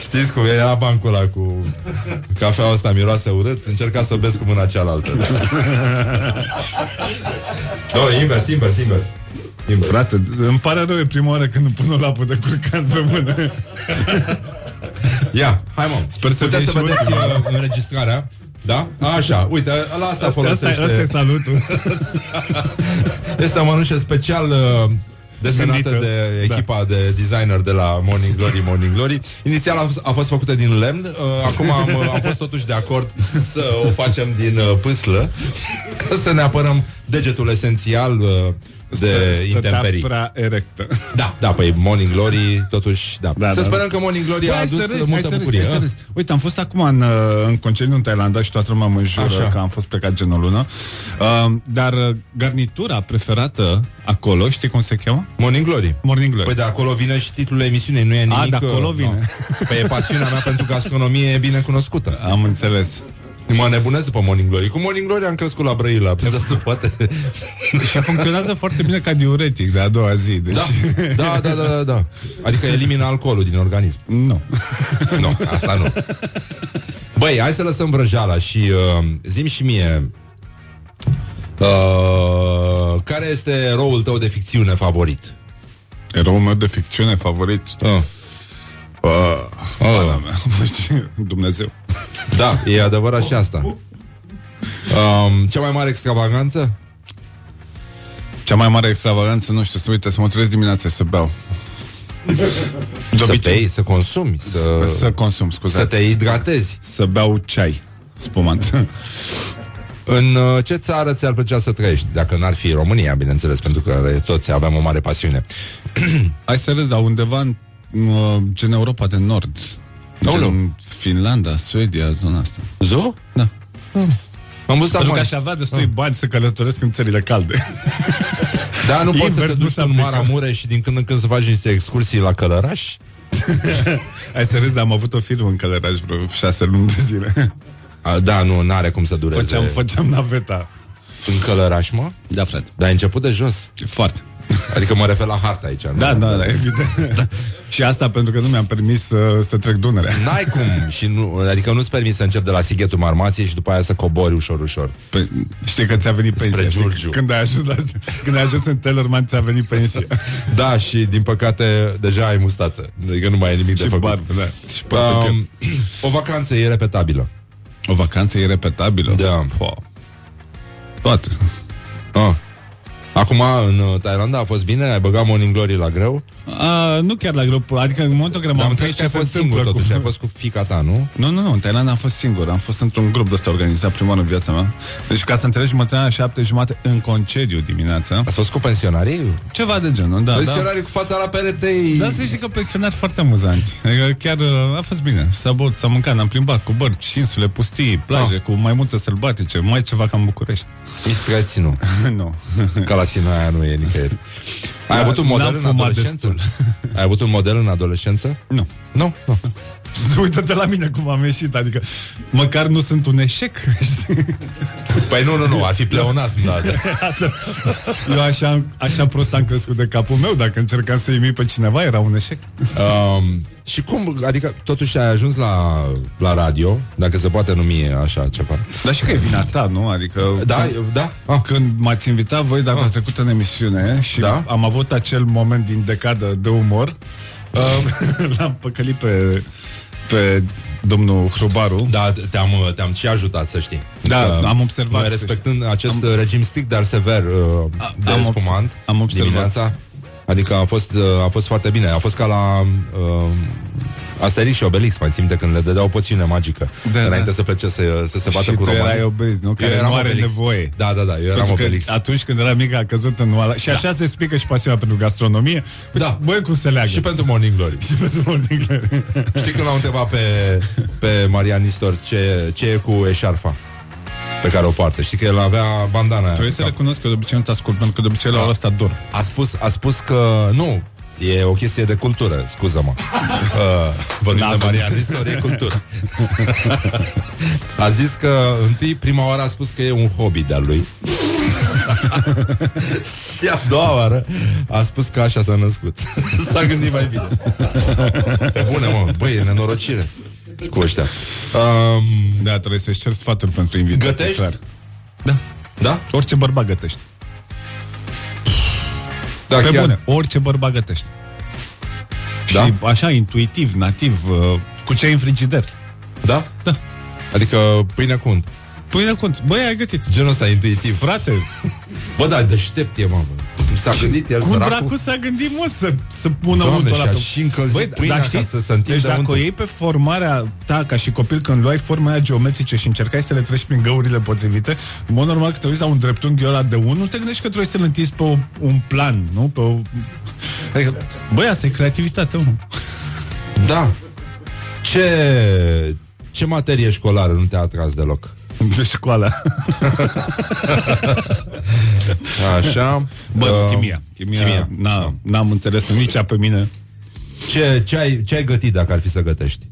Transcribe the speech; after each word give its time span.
Știți 0.00 0.32
cum 0.32 0.42
era 0.46 0.74
bancul 0.74 1.14
ăla 1.14 1.26
cu 1.26 1.56
cafeaua 2.38 2.72
asta 2.72 2.92
miroase 2.92 3.30
urât? 3.30 3.66
Încerca 3.66 4.02
să 4.02 4.14
o 4.14 4.16
bezi 4.16 4.38
cu 4.38 4.44
mâna 4.46 4.64
cealaltă. 4.66 5.10
no, 7.94 8.00
invers, 8.20 8.46
invers, 8.48 8.78
invers. 8.78 9.04
Invers. 9.68 9.90
Frate, 9.90 10.22
îmi 10.38 10.58
pare 10.58 10.84
rău, 10.88 10.98
e 10.98 11.06
prima 11.06 11.30
oară 11.30 11.46
când 11.48 11.64
îmi 11.64 11.74
pun 11.74 11.90
o 11.90 12.00
lapă 12.00 12.24
de 12.24 12.34
curcan 12.34 12.84
pe 12.84 13.04
mână. 13.10 13.34
Ia, 15.32 15.62
hai 15.74 15.86
mă. 15.88 16.00
Sper 16.08 16.32
să 16.32 16.44
Puteți 16.44 16.62
fie 16.62 16.72
să 16.72 16.78
și 16.78 16.84
vedeți 16.84 17.02
ultima. 17.02 17.24
uh, 17.24 17.40
înregistrarea. 17.54 18.28
Da? 18.62 18.88
Așa, 19.16 19.46
uite, 19.50 19.70
la 19.98 20.06
asta 20.06 20.30
folosește. 20.30 20.66
Asta, 20.66 20.82
asta 20.82 21.00
e 21.00 21.06
salutul. 21.10 21.62
Este 23.44 23.58
o 23.58 23.64
mănușă 23.64 23.98
special 23.98 24.48
uh, 24.50 24.90
desenată 25.38 25.80
Gândită. 25.90 26.04
de 26.04 26.42
echipa 26.52 26.84
de 26.88 27.14
designer 27.16 27.60
de 27.60 27.70
la 27.70 28.00
Morning 28.04 28.36
Glory, 28.36 28.62
Morning 28.66 28.94
Glory. 28.94 29.20
Inițial 29.42 29.76
a 29.76 29.80
fost, 29.80 30.00
a 30.02 30.10
fost 30.12 30.28
făcută 30.28 30.54
din 30.54 30.78
lemn, 30.78 31.04
uh, 31.04 31.12
acum 31.46 31.70
am, 31.70 31.84
uh, 31.86 32.10
am 32.14 32.20
fost 32.20 32.36
totuși 32.38 32.66
de 32.66 32.72
acord 32.72 33.12
să 33.52 33.62
o 33.86 33.90
facem 33.90 34.28
din 34.36 34.58
uh, 34.58 34.78
pâslă, 34.80 35.30
ca 36.08 36.16
să 36.22 36.32
ne 36.32 36.40
apărăm 36.40 36.84
degetul 37.04 37.48
esențial 37.50 38.18
uh, 38.20 38.28
de 38.90 38.96
Stătea 39.50 39.70
intemperii. 39.70 40.00
prea 40.00 40.30
erectă. 40.34 40.86
Da, 41.16 41.36
da, 41.40 41.52
păi 41.52 41.72
Morning 41.76 42.12
Glory, 42.12 42.66
totuși, 42.70 43.18
da. 43.20 43.32
Da, 43.36 43.48
să 43.52 43.60
da. 43.60 43.66
sperăm 43.66 43.88
că 43.88 43.98
Morning 43.98 44.24
Glory 44.26 44.46
Băi, 44.46 44.50
a 44.50 44.54
hai 44.54 44.62
adus 44.64 44.78
să 44.78 44.86
râzi, 44.90 44.98
multă 45.08 45.12
hai 45.12 45.22
să 45.22 45.28
râzi, 45.28 45.38
bucurie. 45.38 45.60
hai 45.60 45.68
să 45.70 45.76
a? 45.76 45.78
râzi. 45.78 45.94
Uite, 46.12 46.32
am 46.32 46.38
fost 46.38 46.58
acum 46.58 46.80
în, 46.80 47.00
uh, 47.00 47.06
în 47.46 47.56
concediu 47.56 47.94
în 47.94 48.00
Thailanda 48.02 48.42
și 48.42 48.50
toată 48.50 48.72
lumea 48.72 48.86
mă 48.86 48.98
înjură 48.98 49.26
Așa. 49.26 49.48
că 49.48 49.58
am 49.58 49.68
fost 49.68 49.86
plecat 49.86 50.12
gen 50.12 50.30
o 50.30 50.36
lună. 50.36 50.66
Uh, 51.20 51.52
dar 51.64 51.92
uh, 51.92 52.16
garnitura 52.36 53.00
preferată 53.00 53.84
acolo, 54.04 54.48
știi 54.48 54.68
cum 54.68 54.80
se 54.80 54.94
cheamă? 54.94 55.26
Morning 55.36 55.64
Glory. 55.64 55.96
Morning 56.02 56.30
Glory. 56.32 56.46
Păi 56.46 56.54
de 56.56 56.62
acolo 56.62 56.92
vine 56.92 57.18
și 57.18 57.32
titlul 57.32 57.60
emisiunii, 57.60 58.02
nu 58.02 58.14
e 58.14 58.24
nimic... 58.24 58.54
A, 58.54 58.58
de 58.58 58.66
acolo 58.66 58.88
uh, 58.88 58.94
vine. 58.94 59.08
nu. 59.08 59.66
Păi 59.68 59.78
e 59.78 59.86
pasiunea 59.86 60.28
mea 60.30 60.40
pentru 60.40 60.66
gastronomie 60.68 61.30
e 61.30 61.38
bine 61.38 61.60
cunoscută. 61.60 62.18
Am 62.22 62.42
înțeles. 62.42 62.88
Mă 63.56 63.68
nebunesc 63.70 64.04
după 64.04 64.20
Morning 64.24 64.48
Glory. 64.48 64.68
Cu 64.68 64.78
Morning 64.78 65.06
Glory 65.06 65.24
am 65.24 65.34
crescut 65.34 65.64
la 65.64 65.74
Brăila. 65.74 66.14
Pe 66.14 66.28
de 66.28 66.40
se 66.48 66.54
poate. 66.54 66.92
Și 67.90 67.98
funcționează 67.98 68.54
foarte 68.54 68.82
bine 68.82 68.98
ca 68.98 69.12
diuretic 69.14 69.72
de 69.72 69.80
a 69.80 69.88
doua 69.88 70.14
zi. 70.14 70.40
Deci... 70.40 70.54
Da, 71.16 71.38
da, 71.42 71.48
da, 71.48 71.54
da, 71.54 71.68
da, 71.68 71.82
da. 71.82 72.06
Adică 72.42 72.66
elimină 72.66 73.04
alcoolul 73.04 73.44
din 73.44 73.58
organism. 73.58 73.98
Nu. 74.06 74.40
Nu, 75.20 75.36
asta 75.52 75.74
nu. 75.74 75.92
Băi, 77.18 77.38
hai 77.40 77.52
să 77.52 77.62
lăsăm 77.62 77.90
vrăjala 77.90 78.38
și 78.38 78.58
uh, 78.58 79.04
zim 79.22 79.46
și 79.46 79.62
mie 79.62 80.10
uh, 81.58 83.00
care 83.04 83.26
este 83.26 83.50
eroul 83.50 84.02
tău 84.02 84.18
de 84.18 84.28
ficțiune 84.28 84.74
favorit? 84.74 85.34
Eroul 86.12 86.40
meu 86.40 86.54
de 86.54 86.66
ficțiune 86.66 87.14
favorit? 87.14 87.62
Uh. 87.80 88.02
Uh, 89.02 89.10
uh. 89.80 90.20
mea. 90.24 90.38
Dumnezeu. 91.32 91.72
Da, 92.36 92.52
e 92.66 92.82
adevărat 92.82 93.24
și 93.24 93.32
asta. 93.32 93.76
Um, 94.96 95.46
cea 95.46 95.60
mai 95.60 95.70
mare 95.72 95.88
extravaganță? 95.88 96.72
Cea 98.44 98.54
mai 98.54 98.68
mare 98.68 98.88
extravaganță, 98.88 99.52
nu 99.52 99.62
știu, 99.62 99.78
să 99.78 99.90
uite, 99.90 100.10
să 100.10 100.20
mă 100.20 100.28
trezesc 100.28 100.50
dimineața 100.50 100.88
și 100.88 100.94
să 100.94 101.04
beau. 101.04 101.30
De 102.26 103.16
Să 103.16 103.24
obicei. 103.28 103.54
bei, 103.54 103.68
să 103.68 103.82
consumi, 103.82 104.40
să, 104.52 104.92
Să 104.98 105.12
consum, 105.12 105.50
scuzați. 105.50 105.90
să 105.90 105.96
te 105.96 106.04
hidratezi. 106.08 106.78
Să 106.80 107.06
beau 107.06 107.36
ceai 107.44 107.80
spumant. 108.14 108.86
În 110.04 110.34
uh, 110.34 110.64
ce 110.64 110.76
țară 110.76 111.12
ți-ar 111.12 111.32
plăcea 111.32 111.58
să 111.58 111.72
trăiești? 111.72 112.06
Dacă 112.12 112.36
n-ar 112.36 112.54
fi 112.54 112.72
România, 112.72 113.14
bineînțeles, 113.14 113.60
pentru 113.60 113.80
că 113.80 114.20
toți 114.24 114.52
avem 114.52 114.74
o 114.74 114.80
mare 114.80 115.00
pasiune. 115.00 115.42
Hai 116.44 116.58
să 116.58 116.72
râzi, 116.72 116.88
dar 116.88 117.00
undeva 117.00 117.40
în 117.40 117.48
uh, 117.48 117.54
gen 118.52 118.72
Europa 118.72 119.06
de 119.06 119.16
Nord. 119.16 119.56
Aoleu. 120.26 120.48
Gen 120.50 120.76
Finlanda, 120.98 121.56
Suedia, 121.56 122.10
zona 122.10 122.38
asta. 122.38 122.58
Zo? 122.78 123.14
Da. 123.34 123.48
Am 124.66 124.78
văzut 124.78 124.92
Pentru 124.92 124.98
acum. 124.98 125.12
că 125.12 125.20
aș 125.20 125.32
avea 125.32 125.54
destui 125.54 125.86
bani 125.86 126.14
să 126.14 126.26
călătoresc 126.26 126.82
în 126.82 126.90
țările 126.90 127.20
calde. 127.20 127.54
Da, 128.88 129.02
nu 129.02 129.10
poți 129.10 129.22
să 129.22 129.26
Invers 129.28 129.52
te 129.52 129.58
nu 129.58 129.64
duci 129.64 129.72
se 129.72 129.80
în 129.80 129.86
aplică. 129.90 130.02
Maramureș 130.02 130.58
și 130.58 130.66
din 130.66 130.80
când 130.80 130.96
în 130.96 131.04
când 131.04 131.20
să 131.20 131.26
faci 131.26 131.44
niște 131.44 131.68
excursii 131.68 132.18
la 132.20 132.32
Călăraș? 132.32 132.96
Hai 134.34 134.44
să 134.44 134.58
râzi, 134.58 134.74
dar 134.74 134.84
am 134.84 134.92
avut 134.92 135.14
o 135.14 135.18
firmă 135.20 135.48
în 135.48 135.56
Călăraș 135.56 135.98
vreo 135.98 136.18
șase 136.36 136.64
luni 136.64 136.86
de 136.86 137.02
zile. 137.06 137.54
A, 138.02 138.18
da, 138.18 138.42
nu, 138.42 138.62
n-are 138.62 138.90
cum 138.90 139.04
să 139.04 139.16
dureze. 139.16 139.40
Făceam, 139.40 139.64
făceam 139.66 140.06
naveta. 140.06 140.68
În 141.26 141.38
Călăraș, 141.44 141.90
mă? 141.90 142.10
Da, 142.26 142.44
frate. 142.44 142.70
Dar 142.76 142.86
ai 142.86 142.92
început 142.92 143.22
de 143.22 143.30
jos. 143.30 143.68
Foarte. 143.86 144.20
Adică 144.76 144.94
mă 144.94 145.06
refer 145.06 145.26
la 145.26 145.38
harta 145.42 145.66
aici, 145.66 145.86
nu? 145.86 145.98
Da, 145.98 146.14
da, 146.14 146.36
da, 146.36 146.44
evident. 146.46 147.16
da. 147.16 147.26
Și 147.68 147.82
asta 147.82 148.10
pentru 148.10 148.32
că 148.32 148.40
nu 148.40 148.48
mi-am 148.48 148.66
permis 148.66 149.06
să, 149.06 149.44
să 149.48 149.56
trec 149.56 149.74
Dunărea. 149.74 150.14
N-ai 150.24 150.44
cum 150.50 150.88
și 150.90 151.06
nu, 151.06 151.36
Adică 151.50 151.72
nu-ți 151.72 151.90
permis 151.90 152.16
să 152.16 152.22
încep 152.22 152.44
de 152.44 152.50
la 152.50 152.60
Sighetul 152.60 152.98
Marmației 152.98 153.46
Și 153.46 153.54
după 153.54 153.70
aia 153.70 153.82
să 153.82 153.94
cobori 153.94 154.34
ușor, 154.34 154.60
ușor 154.60 154.90
Păi, 155.10 155.30
știi 155.64 155.86
că 155.86 155.96
ți-a 155.96 156.12
venit 156.12 156.36
Spre 156.36 156.48
pensia. 156.48 156.68
știi? 156.70 156.80
Giurgiu. 156.82 157.10
Când 157.10 157.30
ai 157.30 157.40
ajuns, 157.40 157.66
la, 157.66 157.74
când 158.24 158.36
ai 158.36 158.42
ajuns 158.42 158.64
în 158.64 158.76
Tellerman, 158.78 159.26
ți-a 159.26 159.40
venit 159.40 159.66
pensia. 159.66 160.00
Da, 160.54 160.78
și 160.78 160.98
din 160.98 161.22
păcate 161.22 161.92
Deja 162.00 162.26
ai 162.26 162.36
mustață 162.36 162.90
Adică 163.08 163.28
nu 163.28 163.36
mai 163.36 163.52
e 163.52 163.56
nimic 163.56 163.76
de 163.76 163.82
și 163.82 163.88
făcut 163.88 164.00
barbă, 164.00 164.32
da. 164.36 164.44
Și 164.74 164.84
păr 164.84 164.98
pe 164.98 165.30
um, 165.30 165.48
O 166.00 166.08
vacanță 166.08 166.54
e 166.54 166.68
repetabilă 166.68 167.28
O 167.86 167.94
vacanță 167.94 168.38
irepetabilă? 168.38 169.14
Da. 169.16 169.44
Po. 169.58 169.74
Toate. 171.02 171.28
ah. 172.12 172.34
Acum, 173.18 173.40
în 173.66 173.78
uh, 173.78 174.00
Thailanda 174.00 174.38
a 174.38 174.44
fost 174.44 174.64
bine? 174.64 174.84
Ai 174.84 175.00
băgat 175.00 175.26
Morning 175.26 175.52
Glory 175.52 175.76
la 175.76 175.88
greu? 175.88 176.22
A, 176.58 177.00
nu 177.00 177.14
chiar 177.14 177.34
la 177.34 177.44
grup, 177.44 177.72
adică 177.72 178.02
în 178.02 178.10
momentul 178.10 178.40
în 178.40 178.46
care 178.46 178.52
Dar 178.52 178.54
m-am 178.56 178.64
am 178.64 178.70
întâlnit 178.70 178.98
înțeles 178.98 179.10
că 179.10 179.16
ai 179.16 179.22
fost 179.22 179.32
singur 179.40 179.60
totuși, 179.64 179.92
ai 179.92 180.00
fost 180.00 180.16
cu 180.18 180.30
fica 180.36 180.62
ta, 180.62 180.80
nu? 180.84 181.08
Nu, 181.12 181.30
nu, 181.30 181.40
nu, 181.42 181.52
în 181.52 181.58
Thailanda 181.58 181.90
am 181.90 181.96
fost 181.96 182.14
singur, 182.14 182.48
am 182.48 182.56
fost 182.58 182.80
într-un 182.80 183.12
grup 183.12 183.28
de 183.28 183.34
ăsta 183.34 183.50
organizat 183.50 183.92
prima 183.92 184.08
oară 184.08 184.20
în 184.20 184.26
viața 184.26 184.52
mea. 184.52 184.74
Deci 185.08 185.24
ca 185.24 185.36
să 185.36 185.44
înțelegi, 185.44 185.74
mă 185.74 185.84
trăiam 185.84 186.04
la 186.04 186.10
șapte 186.10 186.42
jumate 186.42 186.78
în 186.82 187.00
concediu 187.00 187.60
dimineața. 187.60 188.22
Ați 188.26 188.34
fost 188.34 188.50
cu 188.50 188.58
pensionarii? 188.58 189.20
Ceva 189.52 189.78
de 189.78 189.92
genul, 189.92 190.24
da. 190.24 190.32
Pensionarii 190.32 190.82
cu 190.82 190.88
fața 190.88 191.16
la 191.22 191.28
perete 191.28 191.72
Da, 191.98 192.10
să 192.16 192.22
știi 192.24 192.38
că 192.38 192.48
pensionari 192.48 192.94
foarte 192.94 193.20
amuzanți. 193.20 193.80
Adică 193.84 194.16
chiar 194.18 194.38
uh, 194.38 194.76
a 194.78 194.80
fost 194.80 195.02
bine. 195.02 195.28
S-a 195.30 195.52
băut, 195.52 195.74
s-a 195.74 195.86
mâncat, 195.86 196.14
ne-am 196.14 196.28
plimbat 196.28 196.64
cu 196.64 196.72
bărci, 196.76 197.14
insule, 197.14 197.48
pustii, 197.48 197.96
plaje, 198.06 198.34
Ah. 198.34 198.40
cu 198.40 198.52
maimuțe 198.52 198.98
sălbatice, 198.98 199.58
mai 199.58 199.82
ceva 199.82 200.06
ca 200.06 200.16
în 200.18 200.24
București. 200.24 200.66
Mistreți, 201.06 201.60
nu. 201.60 201.78
nu. 202.16 202.34
Ca 202.84 202.94
la 202.94 203.04
Sinaia 203.08 203.50
nu 203.50 203.64
e 203.64 203.74
nicăieri. 203.76 204.18
Ai 204.88 204.96
Da, 204.96 205.02
avut 205.02 205.16
un 205.16 205.26
model 205.26 205.44
n-am 205.44 205.54
în 205.54 205.60
fumat 205.60 205.90
adolescență? 205.90 206.34
Ai 206.96 207.02
avut 207.02 207.20
un 207.20 207.30
model 207.30 207.56
în 207.56 207.68
adolescență? 207.68 208.36
Nu. 208.48 208.66
Nu? 208.92 209.14
Nu. 209.26 209.38
Uită-te 210.22 210.54
la 210.54 210.64
mine 210.64 210.86
cum 210.86 211.08
am 211.08 211.24
ieșit, 211.24 211.54
adică 211.54 211.80
măcar 212.30 212.66
nu 212.66 212.80
sunt 212.80 213.06
un 213.06 213.18
eșec, 213.18 213.56
știi? 213.90 214.36
Păi 215.08 215.22
nu, 215.24 215.36
nu, 215.36 215.46
nu, 215.46 215.64
ar 215.64 215.74
fi 215.74 215.86
pleonasm, 215.86 216.44
da. 216.44 216.52
Asta, 217.08 217.32
eu 218.10 218.22
așa, 218.22 218.64
așa 218.76 219.06
prost 219.06 219.34
am 219.34 219.44
crescut 219.44 219.76
de 219.76 219.86
capul 219.86 220.16
meu, 220.16 220.34
dacă 220.34 220.58
încercam 220.58 220.98
să 220.98 221.10
imit 221.10 221.34
pe 221.34 221.44
cineva, 221.44 221.82
era 221.82 221.98
un 221.98 222.14
eșec. 222.14 222.38
Um, 222.58 223.46
și 223.64 223.82
cum, 223.82 224.18
adică 224.26 224.54
totuși 224.64 224.98
ai 224.98 225.10
ajuns 225.10 225.36
la, 225.36 225.86
la 226.18 226.34
radio, 226.34 226.78
dacă 226.94 227.18
se 227.18 227.28
poate 227.28 227.54
numi 227.54 227.92
așa 228.02 228.28
ceva. 228.28 228.58
Dar 228.84 228.94
și 228.94 229.04
că 229.04 229.10
e 229.10 229.16
vina 229.16 229.42
ta, 229.42 229.68
nu? 229.70 229.88
Adică 229.88 230.20
Da, 230.46 230.54
când, 230.54 230.84
da. 230.92 231.12
Ah. 231.26 231.40
Când 231.42 231.72
m-ați 231.76 232.08
invitat 232.08 232.42
voi 232.42 232.62
data 232.62 232.84
ah. 232.84 232.90
trecută 232.90 233.22
în 233.22 233.28
emisiune 233.28 234.00
și 234.00 234.20
Da. 234.20 234.44
am 234.48 234.64
avut 234.64 234.92
acel 234.92 235.24
moment 235.24 235.66
din 235.66 235.82
decadă 235.86 236.38
de 236.40 236.48
umor, 236.48 236.96
uh, 237.52 238.36
l-am 238.38 238.56
păcălit 238.60 238.94
pe, 238.94 239.42
pe 240.08 240.42
domnul 240.80 241.28
Hrubaru. 241.28 241.86
Da, 241.90 242.12
te-am, 242.30 242.48
te-am 242.74 242.92
și 242.92 243.06
ajutat, 243.06 243.48
să 243.48 243.58
știi. 243.60 243.82
Da, 244.02 244.38
Că 244.40 244.46
am 244.46 244.60
observat, 244.60 245.00
Noi 245.00 245.10
să 245.10 245.16
respectând 245.16 245.66
acest 245.66 245.94
am... 246.04 246.14
regim 246.16 246.42
strict, 246.44 246.68
dar 246.68 246.84
sever 246.84 247.22
uh, 247.24 247.70
de 248.04 248.10
am 248.10 248.26
obs- 248.26 248.38
spumant 248.38 248.72
am 248.86 249.00
observat. 249.00 249.26
dimineața. 249.28 249.72
Adică 250.26 250.54
a 250.54 250.64
fost, 250.64 250.92
uh, 250.92 251.24
a 251.24 251.28
fost 251.28 251.46
foarte 251.46 251.70
bine. 251.70 251.88
A 251.88 251.98
fost 251.98 252.14
ca 252.16 252.26
la 252.26 252.60
uh, 252.60 253.28
Asterix 254.20 254.56
și 254.56 254.62
Obelix, 254.64 254.98
mai 254.98 255.08
țin 255.12 255.24
minte 255.24 255.36
când 255.36 255.54
le 255.54 255.60
dădeau 255.60 255.88
poțiune 255.88 256.24
magică. 256.24 256.70
Da, 256.92 257.00
înainte 257.00 257.26
da. 257.30 257.32
să 257.32 257.42
plece 257.42 257.68
să, 257.68 257.82
să 258.10 258.18
se 258.18 258.30
bată 258.32 258.44
și 258.44 258.50
cu 258.56 258.64
tu 258.64 258.70
romanii. 258.70 258.86
erai 258.90 259.02
obelisk, 259.02 259.40
nu? 259.40 259.48
Eu 259.48 259.54
Care 259.54 259.72
eram 259.72 259.86
nu 259.90 259.94
are 259.94 260.08
Obelix. 260.08 260.26
nevoie. 260.26 260.70
Da, 260.76 260.92
da, 260.96 261.02
da, 261.02 261.12
eu 261.18 261.24
eram 261.24 261.36
Pentru 261.36 261.54
că 261.54 261.62
Obelix. 261.62 261.88
atunci 261.88 262.24
când 262.24 262.38
era 262.38 262.54
mic 262.54 262.74
a 262.74 262.84
căzut 262.86 263.18
în 263.18 263.32
oală. 263.36 263.56
Și 263.56 263.70
așa 263.70 263.92
se 263.92 264.02
explică 264.04 264.36
și 264.36 264.46
pasiunea 264.46 264.78
pentru 264.78 264.96
gastronomie. 264.96 265.62
Da. 265.92 266.18
Băi, 266.22 266.40
cum 266.40 266.56
se 266.56 266.70
leagă. 266.70 266.88
Și 266.88 267.00
pentru 267.00 267.24
Morning 267.24 267.56
Glory. 267.56 267.76
și 267.86 267.92
pentru 267.92 268.22
Morning 268.26 268.66
Glory. 268.66 268.88
Știi 269.36 269.52
când 269.52 269.64
l-au 269.64 269.74
întrebat 269.74 270.10
pe, 270.10 270.18
pe 270.98 271.26
Marian 271.30 271.62
Nistor 271.62 271.94
ce, 272.08 272.50
ce 272.54 272.66
e 272.70 272.76
cu 272.76 273.06
eșarfa 273.10 273.54
pe 274.42 274.48
care 274.48 274.66
o 274.66 274.70
poartă. 274.70 275.02
Știi 275.02 275.18
că 275.18 275.24
el 275.24 275.38
avea 275.38 275.64
bandana 275.90 276.20
aia 276.24 276.28
Trebuie 276.32 276.48
pe 276.48 276.54
să 276.54 276.60
cap. 276.62 276.70
recunosc 276.70 277.00
că 277.00 277.08
de 277.08 277.14
obicei 277.14 277.38
nu 277.38 277.44
te 277.44 277.50
ascult, 277.50 277.76
pentru 277.76 277.94
că 277.94 278.00
de 278.00 278.06
obicei 278.06 278.30
la 278.30 278.40
ora 278.40 278.50
asta 278.50 278.68
dorm. 278.68 278.92
A 279.12 279.22
spus, 279.22 279.50
a 279.60 279.68
spus 279.68 279.98
că 279.98 280.50
nu, 280.52 280.82
E 281.18 281.42
o 281.42 281.52
chestie 281.52 281.84
de 281.84 281.94
cultură, 281.94 282.44
scuză-mă. 282.48 282.92
Uh, 283.48 283.94
vorbim 284.20 284.46
Da, 284.50 284.56
de 284.56 284.64
Marian 284.64 284.92
Ristor, 284.94 285.26
e 285.26 285.38
cultură. 285.40 285.82
a 287.84 287.88
zis 287.88 288.10
că 288.20 288.54
întâi, 288.66 288.94
prima 288.94 289.26
oară 289.26 289.42
a 289.42 289.46
spus 289.46 289.70
că 289.70 289.82
e 289.82 289.90
un 289.90 290.08
hobby 290.08 290.42
de-al 290.42 290.64
lui. 290.66 290.86
și 293.40 293.48
a 293.48 293.60
doua 293.68 293.94
oară 293.94 294.26
a 294.68 294.82
spus 294.82 295.06
că 295.06 295.20
așa 295.20 295.42
s-a 295.42 295.54
născut. 295.54 295.98
s-a 296.52 296.64
gândit 296.64 296.92
mai 296.92 297.08
bine. 297.10 297.28
Pe 298.52 298.66
bune, 298.72 298.86
mă, 298.86 299.12
băi, 299.18 299.36
e 299.36 299.42
nenorocire 299.42 300.08
cu 300.70 300.80
ăștia. 300.80 301.02
Um, 301.02 302.04
Da, 302.42 302.58
trebuie 302.58 302.80
să-și 302.80 303.00
cer 303.00 303.12
sfaturi 303.12 303.50
pentru 303.50 303.78
invitații. 303.78 304.10
Gătești? 304.16 304.36
Clar. 304.36 304.52
Da. 305.24 305.36
Da? 305.80 306.00
Orice 306.12 306.34
bărbat 306.34 306.66
gătește. 306.66 307.00
Da, 309.48 309.56
Pe 309.56 309.62
chiar. 309.62 309.80
bune, 309.80 310.00
orice 310.04 310.38
bărbat 310.38 310.72
gătește. 310.72 311.06
Da? 312.52 312.64
Și 312.64 312.72
așa, 312.84 313.10
intuitiv, 313.10 313.72
nativ, 313.72 314.30
uh, 314.30 314.60
cu 314.84 314.94
ce 314.94 315.06
ai 315.06 315.12
în 315.12 315.18
frigider. 315.18 315.64
Da? 316.24 316.46
Da. 316.62 316.76
Adică 317.34 317.86
pâine 317.94 318.14
cu 318.14 318.28
unt. 318.28 318.48
Pâine 318.88 319.12
cu 319.12 319.26
unt. 319.26 319.42
Băi, 319.46 319.64
ai 319.66 319.76
gătit. 319.76 320.08
Genul 320.10 320.30
ăsta 320.30 320.46
intuitiv. 320.48 320.98
Frate, 320.98 321.32
Bă, 322.16 322.26
da, 322.26 322.42
deștept 322.42 322.98
e, 322.98 323.06
mă. 323.06 323.22
Bă. 323.84 323.90
S-a 323.90 324.00
gândit 324.00 324.30
el, 324.30 324.40
cum 324.40 324.52
săracul. 324.52 324.76
dracu 324.76 324.96
s-a 325.04 325.16
gândit, 325.16 325.50
mă, 325.58 325.66
să, 325.78 325.94
să 326.20 326.28
pună 326.28 326.62
Doamne, 326.62 326.76
untul 326.76 326.92
și 326.94 327.00
ăla 327.00 327.10
a 327.10 327.12
pe... 327.12 327.18
și 327.18 327.40
încălzit 327.40 327.94
pâinea 327.94 328.16
dar 328.16 328.28
ca 328.28 328.38
știi? 328.38 328.48
să 328.50 328.60
se 328.60 328.72
întindă 328.72 328.92
Deci 328.92 329.02
dacă 329.02 329.18
untul. 329.18 329.34
o 329.34 329.36
iei 329.36 329.52
pe 329.52 329.64
formarea 329.64 330.52
ta 330.66 330.84
ca 330.84 330.96
și 330.96 331.10
copil 331.10 331.40
când 331.40 331.62
luai 331.62 331.78
forma 331.78 332.10
aia 332.10 332.20
geometrice 332.20 332.76
și 332.76 332.86
încercai 332.86 333.22
să 333.22 333.34
le 333.34 333.40
treci 333.40 333.64
prin 333.64 333.82
găurile 333.82 334.20
potrivite, 334.20 334.76
în 335.06 335.14
mod 335.14 335.26
normal 335.26 335.52
că 335.52 335.58
te 335.58 335.66
uiți 335.66 335.80
la 335.80 335.86
un 335.86 335.98
dreptunghi 335.98 336.44
ăla 336.44 336.62
de 336.62 336.76
1, 336.76 336.92
nu 336.92 337.06
te 337.06 337.16
gândești 337.16 337.42
că 337.42 337.48
trebuie 337.48 337.70
să-l 337.70 337.82
întinzi 337.82 338.12
pe 338.12 338.22
o, 338.22 338.36
un 338.60 338.80
plan, 338.86 339.28
nu? 339.32 339.50
Pe 339.54 339.60
o... 339.60 339.78
Adică, 340.74 340.94
băi, 341.34 341.46
asta 341.46 341.66
e 341.66 341.70
creativitate, 341.70 342.36
mă. 342.36 342.52
Da. 343.66 343.90
Ce, 344.82 345.94
ce 346.30 346.44
materie 346.44 346.90
școlară 346.90 347.32
nu 347.32 347.44
te-a 347.44 347.60
atras 347.60 347.94
deloc? 347.94 348.36
De 348.76 348.82
școală. 348.82 349.42
Așa. 352.58 353.02
Bă, 353.36 353.46
Uh, 353.46 353.70
chimia. 353.70 354.02
Chimia, 354.14 354.38
chimia. 354.44 354.68
N-a, 354.76 355.14
n-am 355.22 355.50
înțeles 355.50 355.88
nici 355.88 356.14
ea 356.14 356.24
pe 356.24 356.36
mine. 356.36 356.68
Ce, 357.50 357.82
ce, 357.86 357.98
ai, 357.98 358.22
ce 358.22 358.34
ai 358.34 358.44
gătit 358.44 358.72
dacă 358.72 358.92
ar 358.92 359.00
fi 359.00 359.10
să 359.10 359.22
gătești? 359.22 359.66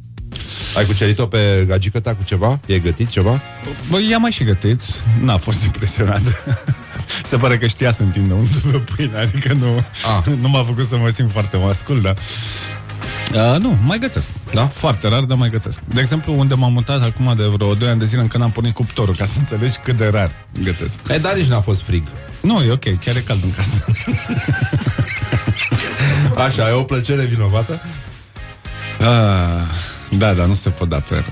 Ai 0.77 0.85
cucerit-o 0.85 1.27
pe 1.27 1.65
gagică 1.67 2.01
ta 2.01 2.15
cu 2.15 2.23
ceva? 2.23 2.61
E 2.67 2.79
gătit 2.79 3.09
ceva? 3.09 3.43
Bă, 3.91 3.99
i-am 4.11 4.21
mai 4.21 4.31
și 4.31 4.45
gătit. 4.45 4.81
N-a 5.21 5.37
fost 5.37 5.63
impresionat. 5.65 6.21
Se 7.29 7.37
pare 7.37 7.59
că 7.59 7.67
știa 7.67 7.93
să 7.93 8.03
întindă 8.03 8.35
un 8.35 8.47
pe 8.71 8.79
pâine, 8.79 9.19
adică 9.19 9.53
nu, 9.53 9.85
Ah. 10.19 10.33
nu 10.41 10.49
m-a 10.49 10.63
făcut 10.65 10.89
să 10.89 10.97
mă 10.97 11.09
simt 11.11 11.31
foarte 11.31 11.57
mascul, 11.57 12.01
dar... 12.01 12.17
Uh, 13.35 13.57
nu, 13.61 13.79
mai 13.83 13.99
gătesc. 13.99 14.31
Da? 14.53 14.67
Foarte 14.67 15.09
rar, 15.09 15.21
dar 15.21 15.37
mai 15.37 15.51
gătesc. 15.51 15.81
De 15.81 16.01
exemplu, 16.01 16.39
unde 16.39 16.55
m-am 16.55 16.73
mutat 16.73 17.03
acum 17.03 17.35
de 17.37 17.45
vreo 17.45 17.75
2 17.75 17.89
ani 17.89 17.99
de 17.99 18.05
zile 18.05 18.21
încă 18.21 18.39
n-am 18.39 18.51
pornit 18.51 18.75
cuptorul, 18.75 19.15
ca 19.17 19.25
să 19.25 19.33
înțelegi 19.39 19.77
cât 19.83 19.97
de 19.97 20.09
rar 20.09 20.31
gătesc. 20.63 20.95
E, 21.11 21.19
dar 21.19 21.35
nici 21.35 21.47
n-a 21.49 21.61
fost 21.61 21.83
frig. 21.83 22.03
Nu, 22.41 22.63
e 22.63 22.73
ok, 22.73 22.99
chiar 23.05 23.17
e 23.17 23.21
cald 23.21 23.43
în 23.43 23.51
casă. 23.51 23.85
Așa, 26.47 26.69
e 26.69 26.73
o 26.73 26.83
plăcere 26.83 27.25
vinovată? 27.25 27.81
Ah, 29.01 30.17
da, 30.19 30.33
dar 30.33 30.47
nu 30.47 30.55
se 30.55 30.71
pot 30.71 30.89
da 30.89 31.01
pe 31.01 31.25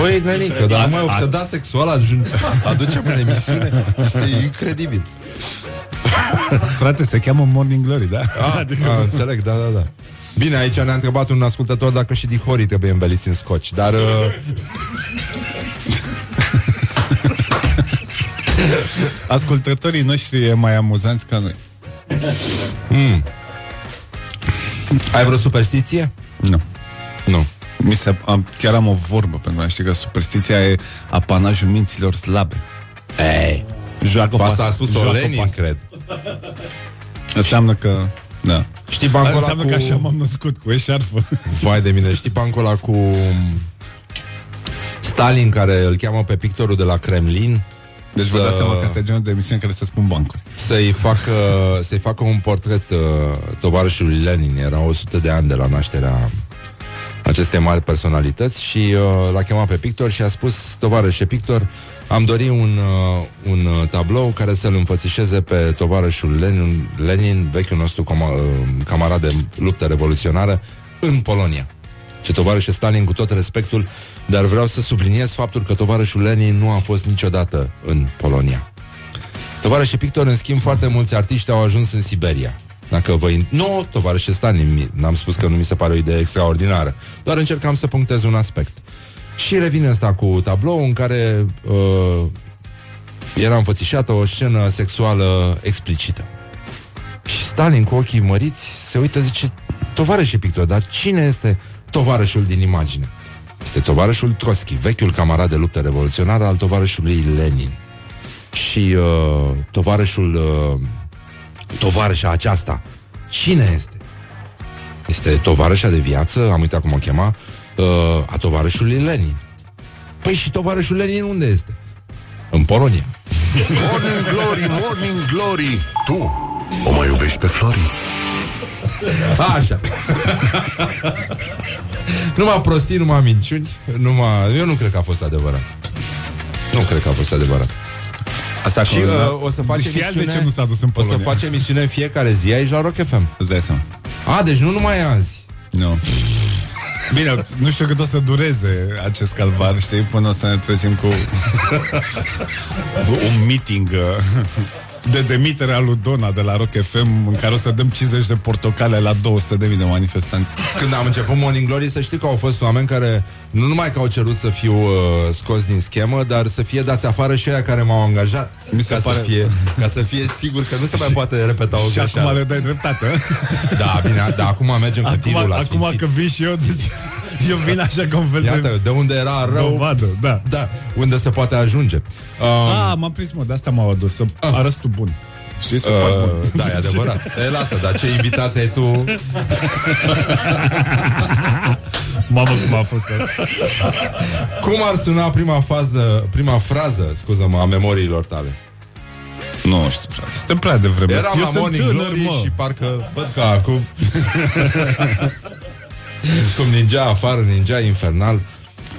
Băi, 0.00 0.20
Nenică, 0.24 0.66
dar 0.66 0.80
A- 0.80 0.84
numai 0.84 1.00
a- 1.00 1.04
obsedat 1.04 1.48
sexual 1.48 1.88
ajunge, 1.88 2.30
aducem 2.68 3.02
în 3.04 3.12
emisiune. 3.28 3.84
Este 4.04 4.28
incredibil. 4.42 5.02
Frate, 6.78 7.04
se 7.04 7.18
cheamă 7.18 7.48
Morning 7.52 7.84
Glory, 7.84 8.08
da? 8.10 8.20
A, 8.40 8.58
adică... 8.58 8.88
a, 8.90 9.00
înțeleg, 9.00 9.42
da, 9.42 9.52
da, 9.52 9.68
da. 9.74 9.86
Bine, 10.38 10.56
aici 10.56 10.80
ne-a 10.80 10.94
întrebat 10.94 11.30
un 11.30 11.42
ascultător 11.42 11.92
dacă 11.92 12.14
și 12.14 12.26
dihorii 12.26 12.66
trebuie 12.66 12.90
înveliți 12.90 13.28
în 13.28 13.34
scoci, 13.34 13.72
dar... 13.72 13.92
Uh, 13.92 13.98
Ascultătorii 19.28 20.02
noștri 20.02 20.44
e 20.44 20.54
mai 20.54 20.74
amuzanți 20.74 21.26
ca 21.26 21.38
noi. 21.38 21.54
mm. 22.88 23.24
Ai 25.14 25.24
vreo 25.24 25.38
superstiție? 25.38 26.10
Nu. 26.36 26.60
Nu. 27.26 27.46
Mi 27.78 27.94
se, 27.94 28.16
am, 28.24 28.46
chiar 28.58 28.74
am 28.74 28.86
o 28.86 28.92
vorbă 28.92 29.40
pentru 29.42 29.62
a 29.62 29.68
ști 29.68 29.82
că 29.82 29.92
superstiția 29.92 30.62
e 30.62 30.76
apanajul 31.10 31.68
minților 31.68 32.14
slabe. 32.14 32.62
Ei, 33.18 33.64
Joacă 34.04 34.42
asta 34.42 34.64
a 34.64 34.70
spus-o 34.70 34.98
joacă 35.00 35.18
Lenin, 35.18 35.38
pas. 35.38 35.50
cred. 35.50 35.76
Înseamnă 37.34 37.74
că... 37.74 38.06
Da. 38.40 38.64
Știi 38.88 39.08
bancul 39.08 39.30
ăla 39.30 39.38
Înseamnă 39.38 39.62
cu... 39.62 39.68
că 39.68 39.74
așa 39.74 39.96
m-am 39.96 40.16
născut, 40.16 40.58
cu 40.58 40.72
eșarfă. 40.72 41.28
Vai 41.60 41.80
de 41.80 41.90
mine, 41.90 42.14
știi 42.14 42.30
bancul 42.30 42.66
ăla 42.66 42.74
cu 42.74 42.96
Stalin 45.00 45.50
care 45.50 45.84
îl 45.84 45.96
cheamă 45.96 46.24
pe 46.24 46.36
pictorul 46.36 46.76
de 46.76 46.82
la 46.82 46.96
Kremlin 46.96 47.62
Deci 48.14 48.26
vă 48.26 48.38
dați 48.38 48.56
seama 48.56 48.78
că 48.78 48.84
asta 48.84 48.98
e 48.98 49.02
genul 49.02 49.22
de 49.22 49.30
emisiune 49.30 49.54
în 49.54 49.60
care 49.60 49.72
se 49.78 49.84
spun 49.84 50.06
bancuri. 50.06 50.42
să-i 50.54 50.92
facă, 50.92 51.32
să-i 51.82 51.98
facă 51.98 52.24
un 52.24 52.38
portret 52.38 52.90
uh, 52.90 52.98
tovarășului 53.60 54.16
Lenin. 54.16 54.56
Era 54.56 54.80
100 54.80 55.18
de 55.18 55.30
ani 55.30 55.48
de 55.48 55.54
la 55.54 55.66
nașterea 55.66 56.30
acestei 57.24 57.60
mari 57.60 57.82
personalități 57.82 58.62
și 58.62 58.78
uh, 58.78 59.32
l-a 59.32 59.42
chemat 59.42 59.66
pe 59.66 59.76
pictor 59.76 60.10
și 60.10 60.22
a 60.22 60.28
spus, 60.28 60.76
tovarășe 60.78 61.24
pictor, 61.24 61.68
am 62.08 62.24
dorit 62.24 62.48
un, 62.48 62.58
uh, 62.58 63.26
un 63.50 63.58
uh, 63.64 63.88
tablou 63.88 64.32
care 64.32 64.54
să-l 64.54 64.74
înfățișeze 64.74 65.40
pe 65.40 65.56
tovarășul 65.76 66.38
Lenin, 66.38 66.88
Lenin 66.96 67.48
vechiul 67.52 67.76
nostru 67.76 68.02
coma, 68.02 68.28
uh, 68.28 68.40
camarad 68.84 69.20
de 69.20 69.34
luptă 69.56 69.84
revoluționară, 69.84 70.62
în 71.00 71.20
Polonia. 71.20 71.66
Și 72.22 72.32
tovarășe 72.32 72.72
Stalin, 72.72 73.04
cu 73.04 73.12
tot 73.12 73.30
respectul, 73.30 73.88
dar 74.26 74.44
vreau 74.44 74.66
să 74.66 74.80
subliniez 74.80 75.32
faptul 75.32 75.62
că 75.62 75.74
tovarășul 75.74 76.22
Lenin 76.22 76.58
nu 76.58 76.70
a 76.70 76.78
fost 76.78 77.04
niciodată 77.04 77.70
în 77.86 78.06
Polonia. 78.16 78.72
Tovarășe 79.62 79.96
pictor, 79.96 80.26
în 80.26 80.36
schimb, 80.36 80.60
foarte 80.60 80.86
mulți 80.86 81.14
artiști 81.14 81.50
au 81.50 81.64
ajuns 81.64 81.92
în 81.92 82.02
Siberia. 82.02 82.60
Dacă 82.88 83.12
vă... 83.16 83.28
In... 83.28 83.46
Nu, 83.48 83.86
tovarășe 83.90 84.32
Stalin, 84.32 84.90
n-am 84.92 85.14
spus 85.14 85.34
că 85.34 85.46
nu 85.46 85.56
mi 85.56 85.64
se 85.64 85.74
pare 85.74 85.92
o 85.92 85.96
idee 85.96 86.18
extraordinară. 86.18 86.94
Doar 87.24 87.36
încercam 87.36 87.74
să 87.74 87.86
punctez 87.86 88.22
un 88.22 88.34
aspect. 88.34 88.72
Și 89.36 89.58
revine 89.58 89.88
asta 89.88 90.14
cu 90.14 90.40
tablou 90.44 90.84
în 90.84 90.92
care 90.92 91.46
uh, 91.68 92.26
era 93.34 93.56
înfățișată 93.56 94.12
o 94.12 94.26
scenă 94.26 94.68
sexuală 94.68 95.58
explicită. 95.62 96.24
Și 97.24 97.44
Stalin, 97.44 97.84
cu 97.84 97.94
ochii 97.94 98.20
măriți, 98.20 98.90
se 98.90 98.98
uită, 98.98 99.20
zice, 99.20 99.52
tovarășe 99.94 100.38
pictor, 100.38 100.64
dar 100.64 100.86
cine 100.86 101.22
este 101.22 101.58
tovarășul 101.90 102.44
din 102.44 102.60
imagine? 102.60 103.08
Este 103.62 103.80
tovarășul 103.80 104.32
Trotsky, 104.32 104.74
vechiul 104.74 105.12
camarad 105.12 105.50
de 105.50 105.56
luptă 105.56 105.80
revoluționară 105.80 106.44
al 106.44 106.56
tovarășului 106.56 107.24
Lenin. 107.36 107.70
Și 108.52 108.96
uh, 108.96 109.56
tovarășul, 109.70 110.34
uh, 110.34 110.80
tovarășa 111.78 112.30
aceasta, 112.30 112.82
cine 113.30 113.70
este? 113.74 113.96
Este 115.06 115.30
tovarășa 115.30 115.88
de 115.88 115.98
viață, 115.98 116.50
am 116.52 116.60
uitat 116.60 116.80
cum 116.80 116.92
o 116.92 116.96
chema, 116.96 117.34
uh, 117.76 117.84
a 118.26 118.36
tovarășului 118.36 118.98
Lenin. 119.02 119.36
Păi 120.22 120.34
și 120.34 120.50
tovarășul 120.50 120.96
Lenin 120.96 121.22
unde 121.22 121.46
este? 121.46 121.76
În 122.50 122.64
Polonia. 122.64 123.04
Morning 123.68 124.28
Glory, 124.32 124.66
Morning 124.82 125.24
Glory 125.32 125.84
Tu 126.04 126.32
o 126.84 126.92
mai 126.92 127.06
iubești 127.08 127.38
pe 127.38 127.46
Flori? 127.46 127.90
Așa. 129.56 129.80
numai 132.36 132.60
prostii, 132.60 132.96
numai 132.96 133.20
minciuni, 133.20 133.68
numai... 133.98 134.56
Eu 134.56 134.66
nu 134.66 134.74
cred 134.74 134.90
că 134.90 134.98
a 134.98 135.02
fost 135.02 135.22
adevărat. 135.22 135.62
Nu 136.72 136.80
cred 136.80 137.02
că 137.02 137.08
a 137.08 137.12
fost 137.12 137.32
adevărat. 137.32 137.68
Asta 138.64 138.82
și 138.84 138.94
cu- 138.94 139.00
uh, 139.04 139.42
o 139.42 139.50
să 139.50 139.62
facem 139.62 139.90
Știați 139.90 140.14
de 140.14 140.20
emisiune, 140.20 140.38
ce 140.38 140.44
nu 140.44 140.50
s-a 140.50 140.64
dus 140.64 140.82
în 140.82 140.88
O 140.94 141.00
să 141.00 141.06
Polonia? 141.06 141.30
facem 141.32 141.48
emisiune 141.48 141.80
în 141.80 141.86
fiecare 141.88 142.32
zi 142.32 142.52
aici 142.52 142.70
la 142.70 142.80
Rock 142.80 142.94
FM. 142.94 143.28
Îți 143.38 143.48
dai 143.50 143.60
seama. 143.62 143.80
A, 144.38 144.42
deci 144.42 144.58
nu 144.58 144.70
numai 144.70 145.00
azi. 145.02 145.28
Nu. 145.70 145.98
Bine, 147.12 147.44
nu 147.58 147.70
știu 147.70 147.86
cât 147.86 148.00
o 148.00 148.04
să 148.04 148.18
dureze 148.18 149.00
acest 149.04 149.32
calvar, 149.32 149.80
știi, 149.80 150.02
până 150.02 150.28
o 150.28 150.32
să 150.32 150.46
ne 150.46 150.56
trezim 150.56 150.94
cu 151.04 151.06
un 153.10 153.46
meeting 153.46 153.88
uh, 153.92 153.98
de 155.10 155.20
demitere 155.22 155.72
a 155.72 155.78
lui 155.78 155.98
Dona 156.02 156.30
de 156.30 156.40
la 156.40 156.56
Rock 156.56 156.70
FM 156.82 157.26
în 157.28 157.36
care 157.40 157.54
o 157.54 157.56
să 157.56 157.70
dăm 157.70 157.86
50 157.88 158.26
de 158.26 158.34
portocale 158.34 158.98
la 158.98 159.12
200 159.12 159.56
de 159.56 159.66
mii 159.66 159.76
de 159.76 159.84
manifestanți. 159.84 160.50
Când 160.80 160.94
am 160.94 161.06
început 161.06 161.36
Morning 161.36 161.66
Glory, 161.66 161.90
să 161.90 162.00
știi 162.00 162.18
că 162.18 162.26
au 162.26 162.36
fost 162.36 162.62
oameni 162.62 162.86
care 162.86 163.24
nu 163.50 163.66
numai 163.66 163.92
că 163.92 163.98
au 163.98 164.06
cerut 164.06 164.36
să 164.36 164.48
fiu 164.48 164.74
uh, 164.76 164.88
scos 165.32 165.64
din 165.64 165.80
schemă, 165.80 166.22
dar 166.26 166.46
să 166.46 166.62
fie 166.62 166.82
dați 166.82 167.06
afară 167.06 167.34
și 167.36 167.48
aia 167.48 167.62
care 167.62 167.82
m-au 167.82 168.02
angajat. 168.02 168.52
Mi 168.70 168.82
se 168.82 168.94
ca, 168.94 169.00
pare- 169.00 169.16
să 169.18 169.24
fie, 169.24 169.46
ca 169.78 169.88
să 169.88 170.02
fie 170.02 170.26
sigur 170.38 170.62
că 170.70 170.74
nu 170.80 170.86
se 170.86 170.96
mai 170.98 171.08
poate 171.12 171.44
repeta 171.44 171.76
o 171.76 171.88
Și 171.88 171.94
greșeală. 171.94 172.28
acum 172.28 172.38
le 172.38 172.44
dai 172.44 172.60
dreptate. 172.60 173.06
Da, 173.78 174.00
bine, 174.04 174.34
da, 174.36 174.46
acum 174.46 174.66
mergem 174.80 175.02
cu 175.02 175.08
Acum, 175.08 175.20
tirul 175.20 175.48
la 175.48 175.56
acum 175.56 175.78
sfințit. 175.78 176.00
că 176.00 176.06
vin 176.06 176.28
și 176.28 176.42
eu, 176.42 176.54
deci 176.66 176.84
eu 177.50 177.56
vin 177.56 177.80
așa 177.80 178.06
ca 178.08 178.16
un 178.18 178.26
fel 178.32 178.42
de... 178.42 178.46
Iată, 178.48 178.80
de 178.82 178.90
unde 178.90 179.14
era 179.14 179.44
rău, 179.54 179.68
Dovadă, 179.70 180.06
da. 180.20 180.42
da, 180.48 180.68
unde 180.96 181.18
se 181.18 181.30
poate 181.30 181.54
ajunge. 181.54 181.98
Um, 182.40 182.46
Ah, 182.46 182.92
m-am 182.98 183.12
prins, 183.12 183.32
mă, 183.32 183.44
de 183.44 183.52
asta 183.52 183.70
m-au 183.70 183.90
adus, 183.90 184.14
să 184.14 184.24
arăți 184.40 184.78
tu 184.80 184.88
bun. 184.88 185.14
Știi, 185.60 185.80
să 185.80 185.88
fac 185.88 186.10
bun. 186.20 186.38
Uh, 186.42 186.48
da, 186.60 186.64
e 186.68 186.74
adevărat. 186.76 187.20
E, 187.46 187.50
lasă, 187.50 187.78
dar 187.82 187.98
ce 187.98 188.06
invitație 188.10 188.60
ai 188.60 188.68
tu? 188.68 189.04
Mamă, 192.28 192.48
cum 192.68 192.78
a 192.78 192.82
fost 192.82 193.04
asta. 193.04 193.44
Cum 194.60 194.74
ar 194.92 194.96
suna 195.02 195.30
prima 195.30 195.60
fază, 195.60 196.28
prima 196.30 196.58
frază, 196.58 197.12
scuză-mă, 197.16 197.58
a 197.58 197.64
memoriilor 197.64 198.24
tale? 198.24 198.56
Nu 199.62 199.88
știu, 199.90 200.08
frate. 200.10 200.30
Suntem 200.36 200.58
prea 200.58 200.76
devreme. 200.78 201.12
Eram 201.12 201.32
Eu 201.34 201.40
la 201.40 201.46
sunt 201.46 201.58
Morning 201.58 201.82
tânăr, 201.86 202.04
Glory 202.04 202.20
mă. 202.20 202.40
și 202.44 202.50
parcă 202.50 203.10
văd 203.14 203.28
că 203.34 203.40
acum 203.40 203.84
Cum 206.56 206.66
ningea 206.72 207.04
afară, 207.04 207.40
ningea 207.40 207.78
infernal 207.80 208.40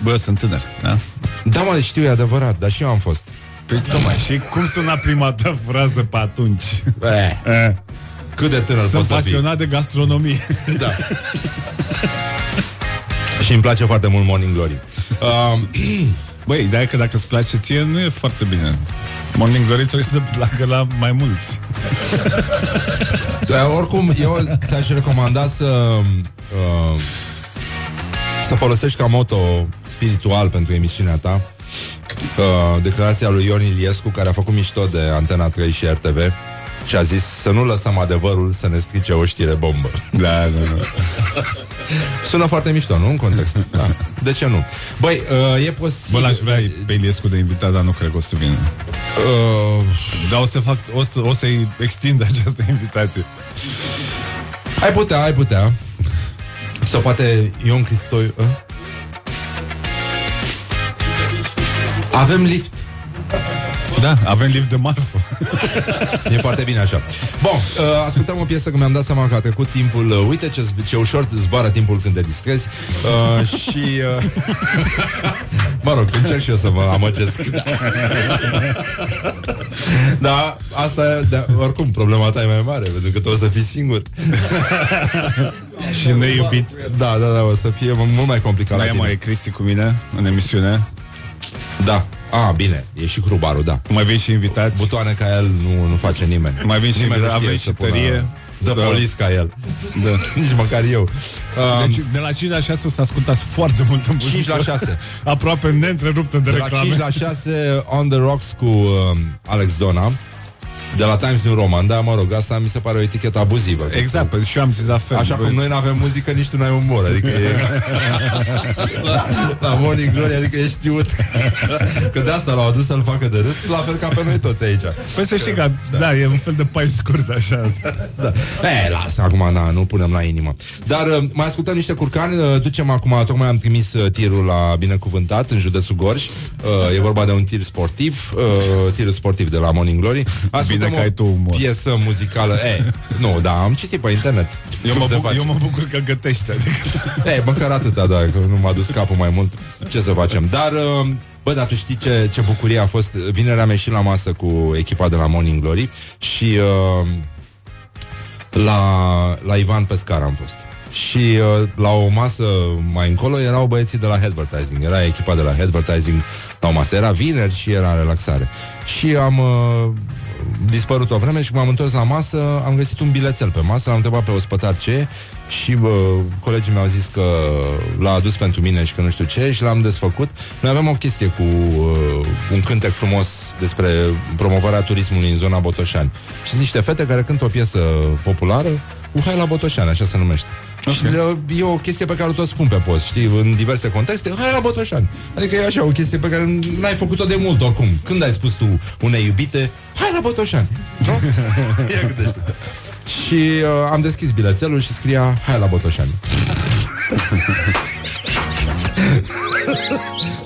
Bă, 0.04 0.16
sunt 0.18 0.40
tânăr, 0.40 0.62
da? 0.82 0.98
Da, 1.44 1.62
mă, 1.62 1.80
știu, 1.80 2.04
e 2.04 2.10
adevărat, 2.10 2.60
dar 2.60 2.72
și 2.72 2.84
eu 2.84 2.90
am 2.90 2.98
fost 2.98 3.28
Păi, 3.66 3.82
tocmai, 3.90 4.16
și 4.16 4.38
cum 4.52 4.68
suna 4.68 4.96
prima 4.98 5.34
ta 5.34 5.58
frază 5.68 6.04
pe 6.04 6.18
atunci? 6.18 6.64
eh, 7.04 7.32
Eh. 7.68 7.72
Cât 8.36 8.50
de 8.50 8.60
tânăr 8.60 8.82
Sunt 8.82 8.92
poți 8.92 9.08
să 9.08 9.14
fii 9.14 9.24
pasionat 9.24 9.58
de 9.58 9.66
gastronomie. 9.66 10.38
Da 10.78 10.88
Și 13.46 13.54
îmi 13.54 13.62
place 13.62 13.86
foarte 13.86 14.08
mult 14.08 14.26
Morning 14.26 14.54
Glory 14.54 14.80
uh, 15.22 15.60
Băi, 16.48 16.64
ideea 16.64 16.82
e 16.82 16.86
că 16.86 16.98
dacă 16.98 17.16
îți 17.16 17.28
place 17.28 17.58
ție, 17.58 17.82
nu 17.84 18.00
e 18.00 18.10
foarte 18.10 18.44
bine. 18.44 18.78
Morning 19.36 19.66
Glory 19.66 19.86
trebuie 19.86 20.08
să 20.12 20.22
placă 20.38 20.66
la 20.66 20.88
mai 21.00 21.12
mulți. 21.12 21.60
Dar 23.48 23.66
oricum, 23.78 24.14
eu 24.20 24.58
ți-aș 24.68 24.88
recomanda 24.90 25.48
să 25.58 25.66
uh, 25.66 27.00
să 28.48 28.56
folosești 28.56 28.98
ca 28.98 29.06
moto 29.06 29.68
spiritual 29.88 30.50
pentru 30.50 30.74
emisiunea 30.74 31.18
ta 31.18 31.42
uh, 32.38 32.82
declarația 32.82 33.30
lui 33.30 33.46
Ion 33.46 33.64
Iliescu, 33.64 34.10
care 34.10 34.30
a 34.30 34.32
făcut 34.32 34.54
mișto 34.54 34.86
de 34.92 35.00
Antena 35.14 35.50
3 35.50 35.72
și 35.72 35.86
RTV 35.86 36.18
și 36.86 36.96
a 36.96 37.04
zis 37.04 37.24
să 37.24 37.52
nu 37.52 37.64
lăsăm 37.64 37.98
adevărul 37.98 38.52
să 38.52 38.68
ne 38.68 38.80
strice 38.80 39.12
o 39.12 39.26
știre 39.26 39.54
bombă. 39.54 39.90
Da, 40.12 40.48
da, 40.48 40.76
da. 40.76 41.42
Sună 42.24 42.46
foarte 42.46 42.72
mișto, 42.72 42.98
nu? 42.98 43.10
În 43.10 43.18
context. 43.18 43.58
Da. 43.72 43.96
De 44.24 44.32
ce 44.32 44.48
nu? 44.48 44.66
Băi, 45.00 45.22
uh, 45.58 45.66
e 45.66 45.72
posibil... 45.72 46.20
Bă, 46.20 46.28
l-aș 46.28 46.38
vrea 46.38 46.60
pe 46.86 46.94
Iliescu 46.94 47.28
de 47.28 47.38
invitat, 47.38 47.72
dar 47.72 47.82
nu 47.82 47.92
cred 47.92 48.12
că 48.12 48.18
o 48.18 48.20
să 48.20 48.36
vină. 48.40 48.58
Uh, 49.18 49.86
Dar 50.30 50.42
o 50.42 50.46
să 50.46 50.60
fac, 50.60 50.78
o, 50.94 51.04
să, 51.04 51.20
o 51.24 51.34
să-i 51.34 51.68
extind 51.80 52.22
această 52.22 52.66
invitație. 52.70 53.26
ai 54.82 54.92
putea, 54.92 55.24
ai 55.24 55.34
putea. 55.34 55.74
Sau 56.96 57.04
poate 57.04 57.52
Ion 57.64 57.84
Cristoi... 57.84 58.32
Uh? 58.38 58.56
Avem 62.12 62.46
lift. 62.46 62.75
Da, 64.02 64.18
avem 64.24 64.48
lift 64.48 64.70
de 64.70 64.76
marfă. 64.76 65.20
E 66.34 66.38
foarte 66.38 66.64
bine 66.64 66.80
așa. 66.80 67.02
Bun, 67.42 67.52
uh, 67.52 68.06
ascultăm 68.08 68.40
o 68.40 68.46
piesă 68.46 68.70
că 68.70 68.78
mi-am 68.78 68.92
dat 68.92 69.06
seama 69.06 69.28
că 69.28 69.36
a 69.36 69.40
trecut 69.40 69.70
timpul. 69.70 70.12
Uh, 70.12 70.26
uite 70.30 70.50
ce, 70.50 70.66
ce 70.88 70.96
ușor 70.96 71.28
zboară 71.36 71.70
timpul 71.70 72.00
când 72.00 72.14
te 72.14 72.22
distrezi. 72.22 72.68
Uh, 73.04 73.48
și... 73.62 73.84
Uh, 74.18 74.24
mă 75.86 75.94
rog, 75.94 76.10
încerc 76.14 76.42
și 76.42 76.50
eu 76.50 76.56
să 76.56 76.72
mă 76.72 76.90
amăgesc. 76.94 77.46
Da. 77.46 77.64
da, 80.20 80.58
asta, 80.86 81.20
da, 81.30 81.46
oricum, 81.60 81.92
problema 81.92 82.30
ta 82.30 82.42
e 82.42 82.46
mai 82.46 82.64
mare, 82.66 82.88
pentru 82.90 83.12
că 83.12 83.20
tu 83.20 83.30
o 83.30 83.36
să 83.36 83.46
fii 83.46 83.62
singur. 83.62 84.02
și 86.02 86.08
neiubit. 86.08 86.68
Da, 86.98 87.18
da, 87.20 87.34
da, 87.34 87.44
o 87.44 87.56
să 87.56 87.70
fie 87.70 87.92
mult 87.94 88.28
mai 88.28 88.42
complicat. 88.42 88.78
Mai 88.78 88.86
la 88.86 88.86
e 88.86 88.92
tine. 88.92 89.04
mai 89.04 89.18
Cristi 89.18 89.50
cu 89.50 89.64
mine 89.64 89.96
în 90.18 90.26
emisiune. 90.26 90.84
Da. 91.86 92.06
A, 92.36 92.52
bine, 92.52 92.86
e 92.94 93.06
și 93.06 93.22
Hrubaru, 93.22 93.62
da. 93.62 93.82
Mai 93.90 94.04
vin 94.04 94.18
și 94.18 94.32
invitați. 94.32 94.78
Butoane 94.78 95.16
ca 95.20 95.36
el 95.38 95.50
nu, 95.64 95.88
nu 95.88 95.96
face 95.96 96.26
nimeni. 96.26 96.56
Mai 96.64 96.80
vin 96.80 96.92
și 96.92 97.02
nimeni 97.02 97.22
nu 97.22 97.28
avem 97.28 97.42
știe 97.42 97.56
și 97.58 97.64
să 97.64 97.72
pună 97.74 97.90
tărie. 97.90 98.26
The 98.64 98.74
Da. 98.74 98.82
police 98.84 99.12
ca 99.18 99.32
el. 99.32 99.54
Da. 100.04 100.10
Nici 100.42 100.54
măcar 100.58 100.84
eu. 100.92 101.02
Um, 101.02 101.88
Deci, 101.88 102.02
de 102.12 102.20
la 102.20 102.32
5 102.32 102.52
la 102.52 102.60
6 102.60 102.88
o 102.88 102.90
să 102.90 103.02
ascultați 103.02 103.42
foarte 103.42 103.86
multă 103.90 104.12
muzică. 104.14 104.32
5 104.36 104.48
la 104.48 104.58
6. 104.58 104.98
Aproape 105.24 105.72
neîntreruptă 105.72 106.38
de, 106.38 106.52
de 106.52 106.58
la 106.58 106.64
reclame. 106.64 106.88
5 106.88 107.00
la 107.00 107.10
6 107.10 107.84
On 107.86 108.10
The 108.10 108.18
Rocks 108.18 108.54
cu 108.58 108.66
um, 108.66 109.18
Alex 109.46 109.78
Dona 109.78 110.12
de 110.98 111.04
la 111.04 111.18
Times 111.18 111.42
New 111.42 111.56
Roman, 111.56 111.88
da, 111.88 112.00
mă 112.00 112.16
rog, 112.16 112.34
asta 112.34 112.60
mi 112.60 112.70
se 112.70 112.80
pare 112.80 112.98
o 112.98 113.02
etichetă 113.02 113.40
abuzivă. 113.40 113.84
Exact, 113.98 114.30
pentru 114.30 114.48
și 114.48 114.58
eu 114.58 114.64
am 114.64 114.74
zis 114.74 114.88
la 114.88 114.98
fel. 114.98 115.18
Așa 115.18 115.36
cum 115.36 115.54
noi 115.54 115.68
nu 115.68 115.76
avem 115.76 115.98
muzică, 116.00 116.32
nici 116.32 116.48
tu 116.48 116.58
n-ai 116.58 116.70
umor 116.72 117.06
Adică 117.06 117.28
e 117.28 117.56
la, 119.04 119.28
la 119.68 119.74
Morning 119.80 120.14
Glory, 120.14 120.36
adică 120.36 120.58
e 120.58 120.68
știut 120.68 121.08
Că 122.14 122.20
de 122.20 122.32
asta 122.32 122.54
l-au 122.54 122.68
adus 122.68 122.86
să-l 122.86 123.04
facă 123.04 123.28
de 123.28 123.38
râs 123.38 123.72
La 123.72 123.78
fel 123.78 123.96
ca 123.96 124.08
pe 124.08 124.22
noi 124.26 124.40
toți 124.40 124.64
aici 124.64 124.82
Păi 125.16 125.26
să 125.26 125.36
știi 125.36 125.54
că, 125.54 125.72
da. 125.92 125.98
da, 125.98 126.18
e 126.18 126.28
un 126.28 126.38
fel 126.38 126.54
de 126.58 126.64
pai 126.64 126.94
scurt, 126.98 127.30
așa. 127.30 127.72
da. 128.16 128.32
E, 128.86 128.90
lasă, 128.90 129.22
acum 129.22 129.54
na, 129.54 129.72
nu 129.72 129.86
punem 129.86 130.12
la 130.12 130.22
inimă 130.22 130.56
Dar 130.88 131.08
uh, 131.08 131.24
mai 131.34 131.46
ascultăm 131.46 131.76
niște 131.76 131.94
curcani 131.94 132.36
uh, 132.36 132.62
Ducem 132.62 132.90
acum, 132.90 133.24
tocmai 133.26 133.48
am 133.48 133.58
trimis 133.58 133.94
uh, 133.94 134.12
tirul 134.12 134.46
la 134.46 134.76
Binecuvântat 134.80 135.50
În 135.50 135.60
județul 135.60 135.96
Gorj 135.96 136.26
uh, 136.26 136.96
E 136.96 137.02
vorba 137.02 137.26
de 137.26 137.32
un 137.32 137.44
tir 137.44 137.62
sportiv 137.62 138.34
uh, 138.36 138.42
Tirul 138.96 139.12
sportiv 139.12 139.50
de 139.50 139.58
la 139.58 139.72
Morning 139.72 140.00
Glory 140.00 140.24
Ascultăm 140.52 140.75
Bine 140.78 140.90
că 140.90 141.00
ai 141.00 141.12
tu 141.12 141.24
o 141.24 141.28
umor. 141.28 141.56
piesă 141.56 141.98
muzicală 142.06 142.54
e, 142.78 142.84
Nu, 143.20 143.40
da, 143.42 143.64
am 143.64 143.74
citit 143.74 144.00
pe 144.02 144.12
internet 144.12 144.48
Eu 144.86 144.92
Cum 144.92 145.00
mă, 145.02 145.08
se 145.08 145.16
bucur, 145.16 145.30
face. 145.30 145.40
eu 145.40 145.46
mă 145.54 145.58
bucur 145.62 145.84
că 145.84 145.98
gătești. 145.98 146.44
Adică. 146.52 146.72
E, 147.36 147.42
măcar 147.46 147.72
atâta, 147.72 148.06
da, 148.08 148.18
că 148.18 148.38
nu 148.50 148.58
m-a 148.62 148.72
dus 148.72 148.86
capul 148.88 149.16
mai 149.16 149.30
mult 149.30 149.54
Ce 149.88 150.02
să 150.02 150.12
facem 150.12 150.48
Dar, 150.52 150.72
uh, 150.72 151.08
bă, 151.44 151.54
dar 151.54 151.66
tu 151.66 151.76
știi 151.76 151.96
ce, 151.98 152.30
ce 152.34 152.42
bucurie 152.42 152.80
a 152.80 152.86
fost 152.88 153.10
Vinerea 153.12 153.64
am 153.64 153.70
ieșit 153.70 153.92
la 153.92 154.02
masă 154.02 154.34
cu 154.34 154.74
echipa 154.78 155.10
de 155.10 155.16
la 155.16 155.28
Morning 155.28 155.62
Glory 155.62 155.90
Și 156.18 156.58
uh, 157.04 157.08
la, 158.50 158.80
la 159.46 159.56
Ivan 159.56 159.84
Pescar 159.84 160.22
am 160.22 160.38
fost 160.42 160.56
și 160.92 161.18
uh, 161.18 161.70
la 161.76 161.90
o 161.90 162.08
masă 162.08 162.44
mai 162.94 163.10
încolo 163.10 163.40
erau 163.40 163.66
băieții 163.68 163.98
de 163.98 164.06
la 164.06 164.14
Advertising 164.14 164.84
Era 164.84 165.04
echipa 165.06 165.36
de 165.36 165.42
la 165.42 165.50
Advertising 165.50 166.22
la 166.60 166.68
o 166.68 166.72
masă 166.72 166.96
Era 166.96 167.12
vineri 167.12 167.56
și 167.56 167.72
era 167.72 167.96
relaxare 167.96 168.50
Și 169.00 169.16
am 169.16 169.40
uh, 169.40 169.90
dispărut 170.70 171.12
o 171.12 171.18
vreme 171.18 171.42
și 171.42 171.54
m-am 171.54 171.68
întors 171.68 171.94
la 171.94 172.04
masă, 172.04 172.62
am 172.66 172.76
găsit 172.76 173.00
un 173.00 173.12
bilețel 173.12 173.52
pe 173.52 173.62
masă, 173.62 173.84
l-am 173.86 173.96
întrebat 173.96 174.24
pe 174.24 174.32
ospătar 174.32 174.78
ce 174.78 174.92
e 174.92 175.08
și 175.48 175.74
bă, 175.74 175.90
colegii 176.40 176.72
mi-au 176.74 176.86
zis 176.86 177.10
că 177.14 177.22
l-a 178.00 178.12
adus 178.12 178.36
pentru 178.36 178.62
mine 178.62 178.84
și 178.84 178.94
că 178.94 179.02
nu 179.02 179.10
știu 179.10 179.26
ce 179.26 179.52
și 179.52 179.64
l-am 179.64 179.82
desfăcut. 179.82 180.30
Noi 180.62 180.72
avem 180.72 180.88
o 180.88 180.94
chestie 180.94 181.28
cu 181.28 181.44
uh, 181.44 182.26
un 182.52 182.62
cântec 182.62 182.92
frumos 182.92 183.28
despre 183.60 183.90
promovarea 184.36 184.82
turismului 184.82 185.32
în 185.32 185.38
zona 185.38 185.60
Botoșani. 185.60 186.12
Și 186.44 186.50
sunt 186.50 186.60
niște 186.60 186.80
fete 186.80 187.06
care 187.06 187.22
cântă 187.22 187.46
o 187.46 187.48
piesă 187.48 187.80
populară 188.24 188.70
cu 189.12 189.22
Hai 189.26 189.38
la 189.38 189.46
Botoșani, 189.46 189.90
așa 189.90 190.06
se 190.06 190.18
numește. 190.18 190.48
Okay. 190.88 190.94
Și 190.94 191.06
uh, 191.06 191.60
e 191.60 191.64
o 191.64 191.76
chestie 191.76 192.06
pe 192.06 192.16
care 192.16 192.30
o 192.30 192.34
tot 192.34 192.48
spun 192.48 192.68
pe 192.68 192.76
post, 192.76 193.06
știi, 193.06 193.26
în 193.26 193.56
diverse 193.56 193.90
contexte, 193.90 194.34
hai 194.38 194.52
la 194.52 194.60
Botoșani. 194.60 195.10
Adică 195.36 195.56
e 195.56 195.66
așa 195.66 195.84
o 195.84 195.88
chestie 195.88 196.18
pe 196.18 196.30
care 196.30 196.60
n-ai 196.80 196.96
făcut-o 196.96 197.26
de 197.26 197.36
mult 197.40 197.62
oricum. 197.62 197.88
Când 198.04 198.24
ai 198.24 198.32
spus 198.32 198.54
tu 198.54 198.80
unei 199.02 199.26
iubite, 199.26 199.70
hai 199.96 200.10
la 200.14 200.20
Botoșani. 200.20 200.68
Nu? 201.06 201.12
Ia 201.94 202.02
gândește 202.08 202.40
Și 203.06 203.34
uh, 203.34 203.68
am 203.92 204.02
deschis 204.02 204.32
bilețelul 204.32 204.80
și 204.80 204.94
scria 204.94 205.40
Hai 205.46 205.60
la 205.60 205.66
Botoșani 205.66 206.14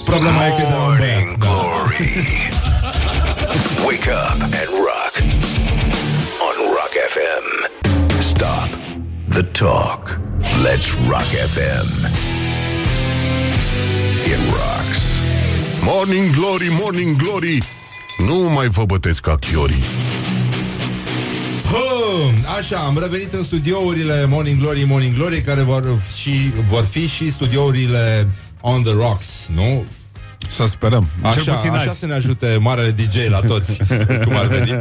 Problema 0.05 0.45
e 0.45 0.49
că 0.49 0.61
e 0.61 0.65
de 0.65 0.71
la 0.71 0.83
un 0.83 0.97
băiat 0.97 1.37
da. 1.39 1.47
Wake 3.85 4.09
up 4.09 4.41
and 4.41 4.69
rock 4.87 5.13
on 6.47 6.55
Rock 6.77 6.93
FM. 7.13 7.45
Stop 8.21 8.69
the 9.29 9.43
talk. 9.43 10.28
Let's 10.39 10.95
Rock 11.07 11.27
FM. 11.53 11.87
It 14.25 14.39
rocks. 14.51 15.01
Morning 15.83 16.35
Glory, 16.35 16.67
Morning 16.81 17.15
Glory 17.15 17.57
Nu 18.27 18.35
mai 18.35 18.67
vă 18.67 18.85
bătesc 18.85 19.21
ca 19.21 19.35
chiorii 19.35 19.83
Hă, 21.63 21.77
Așa, 22.57 22.77
am 22.77 22.97
revenit 22.99 23.33
în 23.33 23.43
studiourile 23.43 24.25
Morning 24.27 24.59
Glory, 24.59 24.83
Morning 24.87 25.15
Glory 25.15 25.41
Care 25.41 25.61
vor, 25.61 26.01
și, 26.15 26.51
vor 26.69 26.83
fi 26.83 27.07
și 27.07 27.31
studiourile 27.31 28.27
On 28.61 28.83
The 28.83 28.93
Rocks, 28.93 29.25
nu? 29.47 29.85
Să 30.49 30.65
sperăm. 30.67 31.07
Cel 31.21 31.29
Așa, 31.29 31.53
puțin 31.53 31.71
așa 31.71 31.89
azi. 31.89 31.99
să 31.99 32.05
ne 32.05 32.13
ajute 32.13 32.57
marele 32.59 32.89
DJ 32.91 33.29
la 33.29 33.39
toți 33.39 33.77
Cum 34.25 34.35
ar 34.35 34.45
veni 34.45 34.71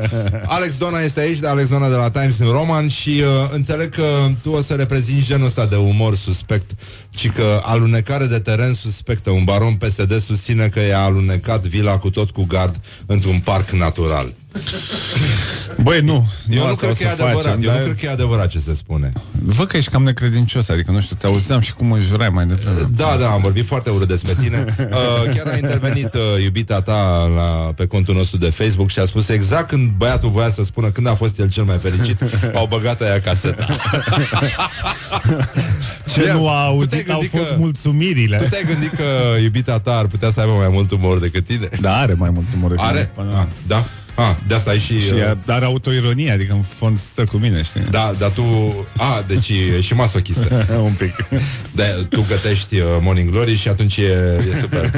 Alex 0.47 0.77
Dona 0.77 1.01
este 1.01 1.21
aici, 1.21 1.39
de 1.39 1.47
Alex 1.47 1.69
Dona 1.69 1.89
de 1.89 1.95
la 1.95 2.11
Times 2.11 2.37
New 2.37 2.51
Roman 2.51 2.89
Și 2.89 3.11
uh, 3.11 3.51
înțeleg 3.53 3.95
că 3.95 4.29
tu 4.43 4.51
o 4.51 4.61
să 4.61 4.75
reprezinți 4.75 5.27
genul 5.27 5.47
ăsta 5.47 5.67
de 5.67 5.77
umor 5.77 6.17
suspect 6.17 6.71
Și 7.17 7.29
că 7.29 7.61
alunecare 7.65 8.27
de 8.27 8.39
teren 8.39 8.75
suspectă 8.75 9.31
Un 9.31 9.45
baron 9.45 9.75
PSD 9.75 10.21
susține 10.21 10.69
că 10.69 10.81
i-a 10.81 11.01
alunecat 11.03 11.67
vila 11.67 11.97
cu 11.99 12.11
tot 12.11 12.31
cu 12.31 12.45
gard 12.45 12.81
Într-un 13.07 13.39
parc 13.39 13.71
natural 13.71 14.35
Băi, 15.83 16.01
nu. 16.01 16.29
Eu 16.51 16.59
nu 16.63 16.65
asta 16.65 16.77
cred 16.77 16.91
o 16.91 16.95
că 16.95 17.03
e 17.03 17.07
să 17.07 17.13
adevărat 17.13 17.43
facem, 17.43 17.63
Eu 17.63 17.71
nu 17.71 17.75
dar- 17.77 17.83
cred 17.85 17.97
că 18.01 18.07
e 18.07 18.11
adevărat 18.11 18.49
ce 18.49 18.59
se 18.59 18.75
spune 18.75 19.13
Văd 19.45 19.67
că 19.67 19.77
ești 19.77 19.91
cam 19.91 20.03
necredincios, 20.03 20.69
adică 20.69 20.91
nu 20.91 21.01
știu, 21.01 21.17
te 21.17 21.27
auzeam 21.27 21.61
și 21.61 21.73
cum 21.73 21.93
înjurai 21.93 22.29
mai 22.29 22.47
devreme. 22.47 22.77
Da, 22.97 23.17
da, 23.21 23.29
am 23.31 23.41
vorbit 23.41 23.67
foarte 23.67 23.91
urât 23.91 24.09
despre 24.09 24.35
tine. 24.43 24.65
Uh, 24.89 25.35
chiar 25.35 25.47
a 25.47 25.57
intervenit 25.57 26.15
uh, 26.15 26.43
iubita 26.45 26.81
ta 26.81 27.27
la, 27.35 27.73
pe 27.77 27.87
contul 27.87 28.15
nostru 28.15 28.37
de 28.37 28.51
Facebook 28.51 28.91
și 28.91 28.99
a 28.99 29.05
spus 29.05 29.29
exact 29.29 29.69
când 29.69 29.91
băiatul 29.97 30.31
voia 30.31 30.51
să 30.51 30.65
spună 30.65 30.91
când 30.91 31.07
a 31.07 31.15
fost 31.15 31.39
el 31.39 31.49
cel 31.49 31.65
mai 31.65 31.77
fericit, 31.77 32.19
au 32.55 32.67
băgat 32.67 33.01
aia 33.01 33.21
caseta. 33.21 33.67
Ce 36.13 36.25
Ia, 36.25 36.33
nu 36.35 36.49
a 36.49 36.53
tu 36.65 36.69
auzit 36.71 36.91
te-ai 36.91 37.05
au 37.09 37.19
gândit 37.21 37.39
fost 37.39 37.49
că- 37.51 37.57
mulțumirile. 37.59 38.37
Tu 38.37 38.49
te-ai 38.49 38.65
gândit 38.67 38.91
că 38.91 39.05
iubita 39.43 39.79
ta 39.81 39.97
ar 39.97 40.07
putea 40.07 40.31
să 40.31 40.41
aibă 40.41 40.53
mai 40.53 40.69
mult 40.73 40.91
umor 40.91 41.19
decât 41.19 41.45
tine? 41.45 41.69
Da, 41.81 41.97
are 41.97 42.15
mai 42.15 42.31
mult 42.31 42.47
umor 42.57 42.71
decât 42.71 42.85
Are? 42.85 43.11
mine. 43.17 43.35
Ah, 43.35 43.47
da? 43.67 43.85
Ah, 44.19 44.35
de 44.47 44.55
asta 44.55 44.71
ai 44.71 44.79
și... 44.79 45.01
Și 45.01 45.13
uh, 45.13 45.19
ea- 45.21 45.39
are 45.47 45.65
autoironie, 45.65 46.31
adică 46.31 46.53
în 46.53 46.63
fond 46.63 46.99
stă 46.99 47.25
cu 47.25 47.37
mine, 47.37 47.63
știi? 47.63 47.81
Da, 47.91 48.13
dar 48.19 48.31
tu... 48.31 48.43
A, 48.97 49.25
deci 49.27 49.49
e 49.49 49.81
și 49.81 49.95
masochistă. 49.95 50.67
Un 50.83 50.93
pic. 50.99 51.29
De, 51.73 52.07
tu 52.09 52.25
gătești 52.29 52.77
uh, 52.77 52.87
Morning 53.01 53.31
Glory 53.31 53.57
și 53.57 53.69
atunci 53.69 53.97
e, 53.97 54.03
e 54.57 54.61
super. 54.61 54.91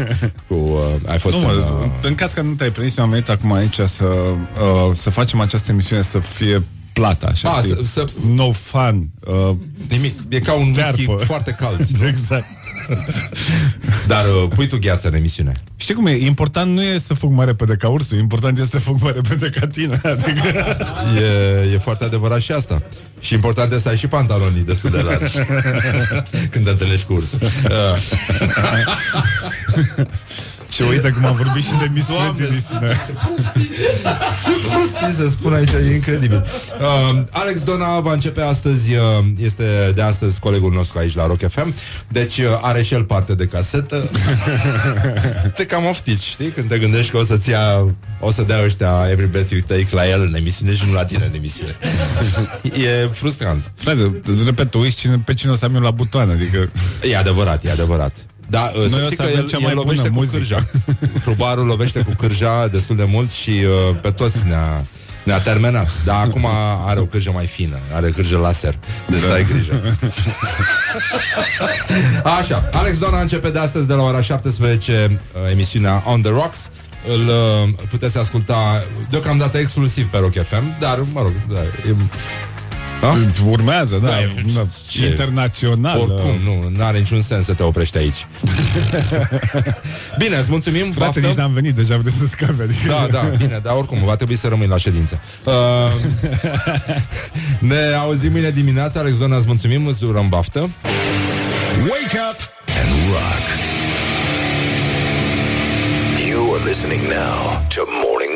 Cu, 0.48 0.54
uh, 0.54 0.80
ai 1.06 1.18
fost 1.18 1.36
Nu, 1.36 1.48
în, 1.48 1.54
mă, 1.54 1.80
uh, 1.84 1.90
în 2.02 2.14
caz 2.14 2.32
că 2.32 2.40
nu 2.40 2.52
te-ai 2.52 2.70
prins, 2.70 2.96
eu 2.96 3.04
am 3.04 3.10
venit 3.10 3.28
acum 3.28 3.52
aici 3.52 3.78
să, 3.86 4.04
uh, 4.04 4.90
să 4.92 5.10
facem 5.10 5.40
această 5.40 5.72
emisiune 5.72 6.02
să 6.02 6.18
fie 6.18 6.62
plată, 7.00 7.26
așa, 7.30 7.48
A, 7.50 7.58
știi? 7.62 7.74
să- 7.92 8.04
să- 8.06 8.16
No 8.34 8.52
fun. 8.52 9.08
Uh, 9.26 9.50
Nimic. 9.88 10.12
E 10.28 10.38
ca 10.40 10.52
un 10.52 10.62
whisky 10.74 11.04
Tearpă. 11.04 11.24
foarte 11.24 11.50
cald. 11.58 11.86
exact. 12.12 12.44
Dar 14.06 14.24
uh, 14.24 14.48
pui 14.54 14.66
tu 14.66 14.78
gheață 14.78 15.08
în 15.08 15.14
emisiune. 15.14 15.52
Știi 15.76 15.94
cum 15.94 16.06
e? 16.06 16.10
Important 16.16 16.72
nu 16.74 16.82
e 16.82 16.98
să 16.98 17.14
fug 17.14 17.32
mai 17.32 17.46
repede 17.46 17.74
ca 17.76 17.88
ursul, 17.88 18.18
important 18.18 18.58
e 18.58 18.66
să 18.70 18.78
fug 18.78 19.00
mai 19.02 19.12
repede 19.12 19.50
ca 19.60 19.66
tine. 19.66 20.00
Adică... 20.04 20.76
E, 21.66 21.72
e 21.74 21.78
foarte 21.78 22.04
adevărat 22.04 22.40
și 22.40 22.52
asta. 22.52 22.82
Și 23.20 23.34
important 23.34 23.70
este 23.70 23.82
să 23.82 23.88
ai 23.88 23.96
și 23.96 24.06
pantalonii 24.06 24.62
destul 24.62 24.90
de 24.90 25.00
largi 25.00 25.36
Când 26.50 26.64
te 26.64 26.70
întâlnești 26.70 27.06
cu 27.06 27.12
ursul 27.12 27.38
uh, 27.42 27.48
și 30.70 30.82
uite 30.82 31.10
cum 31.10 31.24
am 31.24 31.36
vorbit 31.36 31.64
și 31.64 31.70
de 31.80 31.90
mistreții 31.92 32.48
din 32.48 32.62
sine. 32.68 33.00
Ce 34.44 34.68
prostii 34.68 35.14
să 35.16 35.28
spun 35.30 35.52
aici, 35.52 35.70
e 35.70 35.94
incredibil 35.94 36.44
uh, 36.80 37.22
Alex 37.30 37.62
Dona 37.62 38.00
va 38.00 38.12
începe 38.12 38.40
astăzi 38.40 38.94
uh, 38.94 39.24
Este 39.38 39.92
de 39.94 40.02
astăzi 40.02 40.38
colegul 40.38 40.72
nostru 40.72 40.98
aici 40.98 41.14
la 41.14 41.26
Rock 41.26 41.48
FM 41.48 41.74
Deci 42.08 42.38
uh, 42.38 42.44
are 42.60 42.82
și 42.82 42.94
el 42.94 43.04
parte 43.04 43.34
de 43.34 43.46
casetă 43.46 44.10
Te 45.56 45.66
cam 45.66 45.86
oftici, 45.86 46.22
știi? 46.22 46.48
Când 46.48 46.68
te 46.68 46.78
gândești 46.78 47.10
că 47.10 47.16
o 47.16 47.24
să-ți 47.24 47.50
ia 47.50 47.94
O 48.20 48.32
să 48.32 48.42
dea 48.42 48.64
ăștia 48.64 49.06
Every 49.10 49.28
Breath 49.28 49.50
You 49.50 49.60
Take 49.66 49.88
la 49.90 50.08
el 50.08 50.20
în 50.22 50.34
emisiune 50.34 50.74
Și 50.74 50.84
nu 50.86 50.92
la 50.92 51.04
tine 51.04 51.24
în 51.24 51.34
emisiune 51.34 51.76
E 53.02 53.08
frustrant 53.12 53.72
Frate, 53.74 54.20
repet, 54.44 54.70
tu 54.70 54.78
uiți 54.78 54.96
cine, 54.96 55.22
pe 55.24 55.34
cine 55.34 55.52
o 55.52 55.56
să 55.56 55.64
am 55.64 55.74
eu 55.74 55.80
la 55.80 55.90
butoane, 55.90 56.32
adică... 56.32 56.70
E 57.02 57.16
adevărat, 57.16 57.64
e 57.64 57.70
adevărat. 57.70 58.12
Da, 58.50 58.70
uh, 58.74 58.80
Noi 58.80 58.88
să 58.88 58.96
o 58.96 59.02
știi 59.02 59.16
să 59.16 59.22
că 59.22 59.22
avem 59.22 59.36
el, 59.36 59.48
cea 59.48 59.56
el 59.56 59.62
mai 59.62 59.74
bună 59.74 59.84
lovește 59.84 60.08
cu 60.08 60.14
muzică. 60.14 60.36
cârja. 60.36 60.64
Probarul 61.24 61.66
lovește 61.66 62.00
cu 62.00 62.12
cârja 62.18 62.66
destul 62.66 62.96
de 62.96 63.04
mult 63.04 63.30
și 63.30 63.50
uh, 63.50 63.96
pe 64.02 64.10
toți 64.10 64.36
ne-a, 64.46 64.84
ne-a 65.24 65.38
terminat. 65.38 65.90
Dar 66.04 66.24
acum 66.26 66.46
are 66.86 67.00
o 67.00 67.04
cârjă 67.04 67.30
mai 67.34 67.46
fină, 67.46 67.78
are 67.92 68.10
cârjă 68.10 68.38
laser. 68.38 68.74
Deci 69.08 69.20
da. 69.20 69.32
ai 69.32 69.46
grijă. 69.52 69.80
Așa, 72.38 72.68
Alex 72.72 72.98
Dona 72.98 73.20
începe 73.20 73.50
de 73.50 73.58
astăzi 73.58 73.86
de 73.86 73.92
la 73.92 74.02
ora 74.02 74.20
17 74.20 75.20
uh, 75.32 75.50
emisiunea 75.50 76.02
On 76.06 76.22
The 76.22 76.30
Rocks. 76.30 76.58
Îl 77.08 77.20
uh, 77.20 77.68
puteți 77.88 78.18
asculta 78.18 78.84
deocamdată 79.10 79.58
exclusiv 79.58 80.06
pe 80.06 80.18
Rock 80.18 80.32
FM, 80.32 80.78
dar, 80.78 80.98
mă 81.12 81.20
rog, 81.22 81.32
da, 81.48 81.58
e, 81.60 81.94
da? 83.00 83.16
Urmează, 83.46 83.96
da, 83.96 84.06
Da, 84.08 84.20
e- 84.20 84.34
da 84.54 84.66
ce- 84.88 85.06
internațional. 85.06 85.98
Oricum, 85.98 86.34
nu, 86.44 86.84
are 86.84 86.98
niciun 86.98 87.22
sens 87.22 87.44
să 87.44 87.52
te 87.54 87.62
oprești 87.62 87.96
aici. 87.96 88.26
Bine, 90.18 90.36
îți 90.36 90.50
mulțumim, 90.50 90.84
Frate, 90.92 91.04
baftă. 91.04 91.20
nici 91.20 91.36
n-am 91.36 91.52
venit, 91.52 91.74
deja 91.74 91.96
vreți 91.96 92.16
să 92.16 92.26
scapi, 92.26 92.62
adică... 92.62 92.88
Da, 92.88 93.06
da, 93.10 93.20
bine, 93.36 93.60
dar 93.62 93.74
oricum 93.76 93.98
va 94.04 94.16
trebui 94.16 94.36
să 94.36 94.48
rămâi 94.48 94.66
la 94.66 94.76
ședință. 94.76 95.20
Uh, 95.44 95.54
ne 97.58 97.94
auzim 98.00 98.32
mâine 98.32 98.50
dimineața, 98.50 99.00
Alex 99.00 99.18
Dona, 99.18 99.36
îți 99.36 99.46
mulțumim, 99.46 99.86
îți 99.86 100.04
urăm 100.04 100.28
baftă. 100.28 100.58
Wake 101.80 102.18
up 102.30 102.38
and 102.80 102.90
rock. 103.12 103.46
You 106.28 106.54
are 106.54 106.62
listening 106.70 107.02
now 107.02 107.38
to 107.74 107.80
Morning 108.04 108.29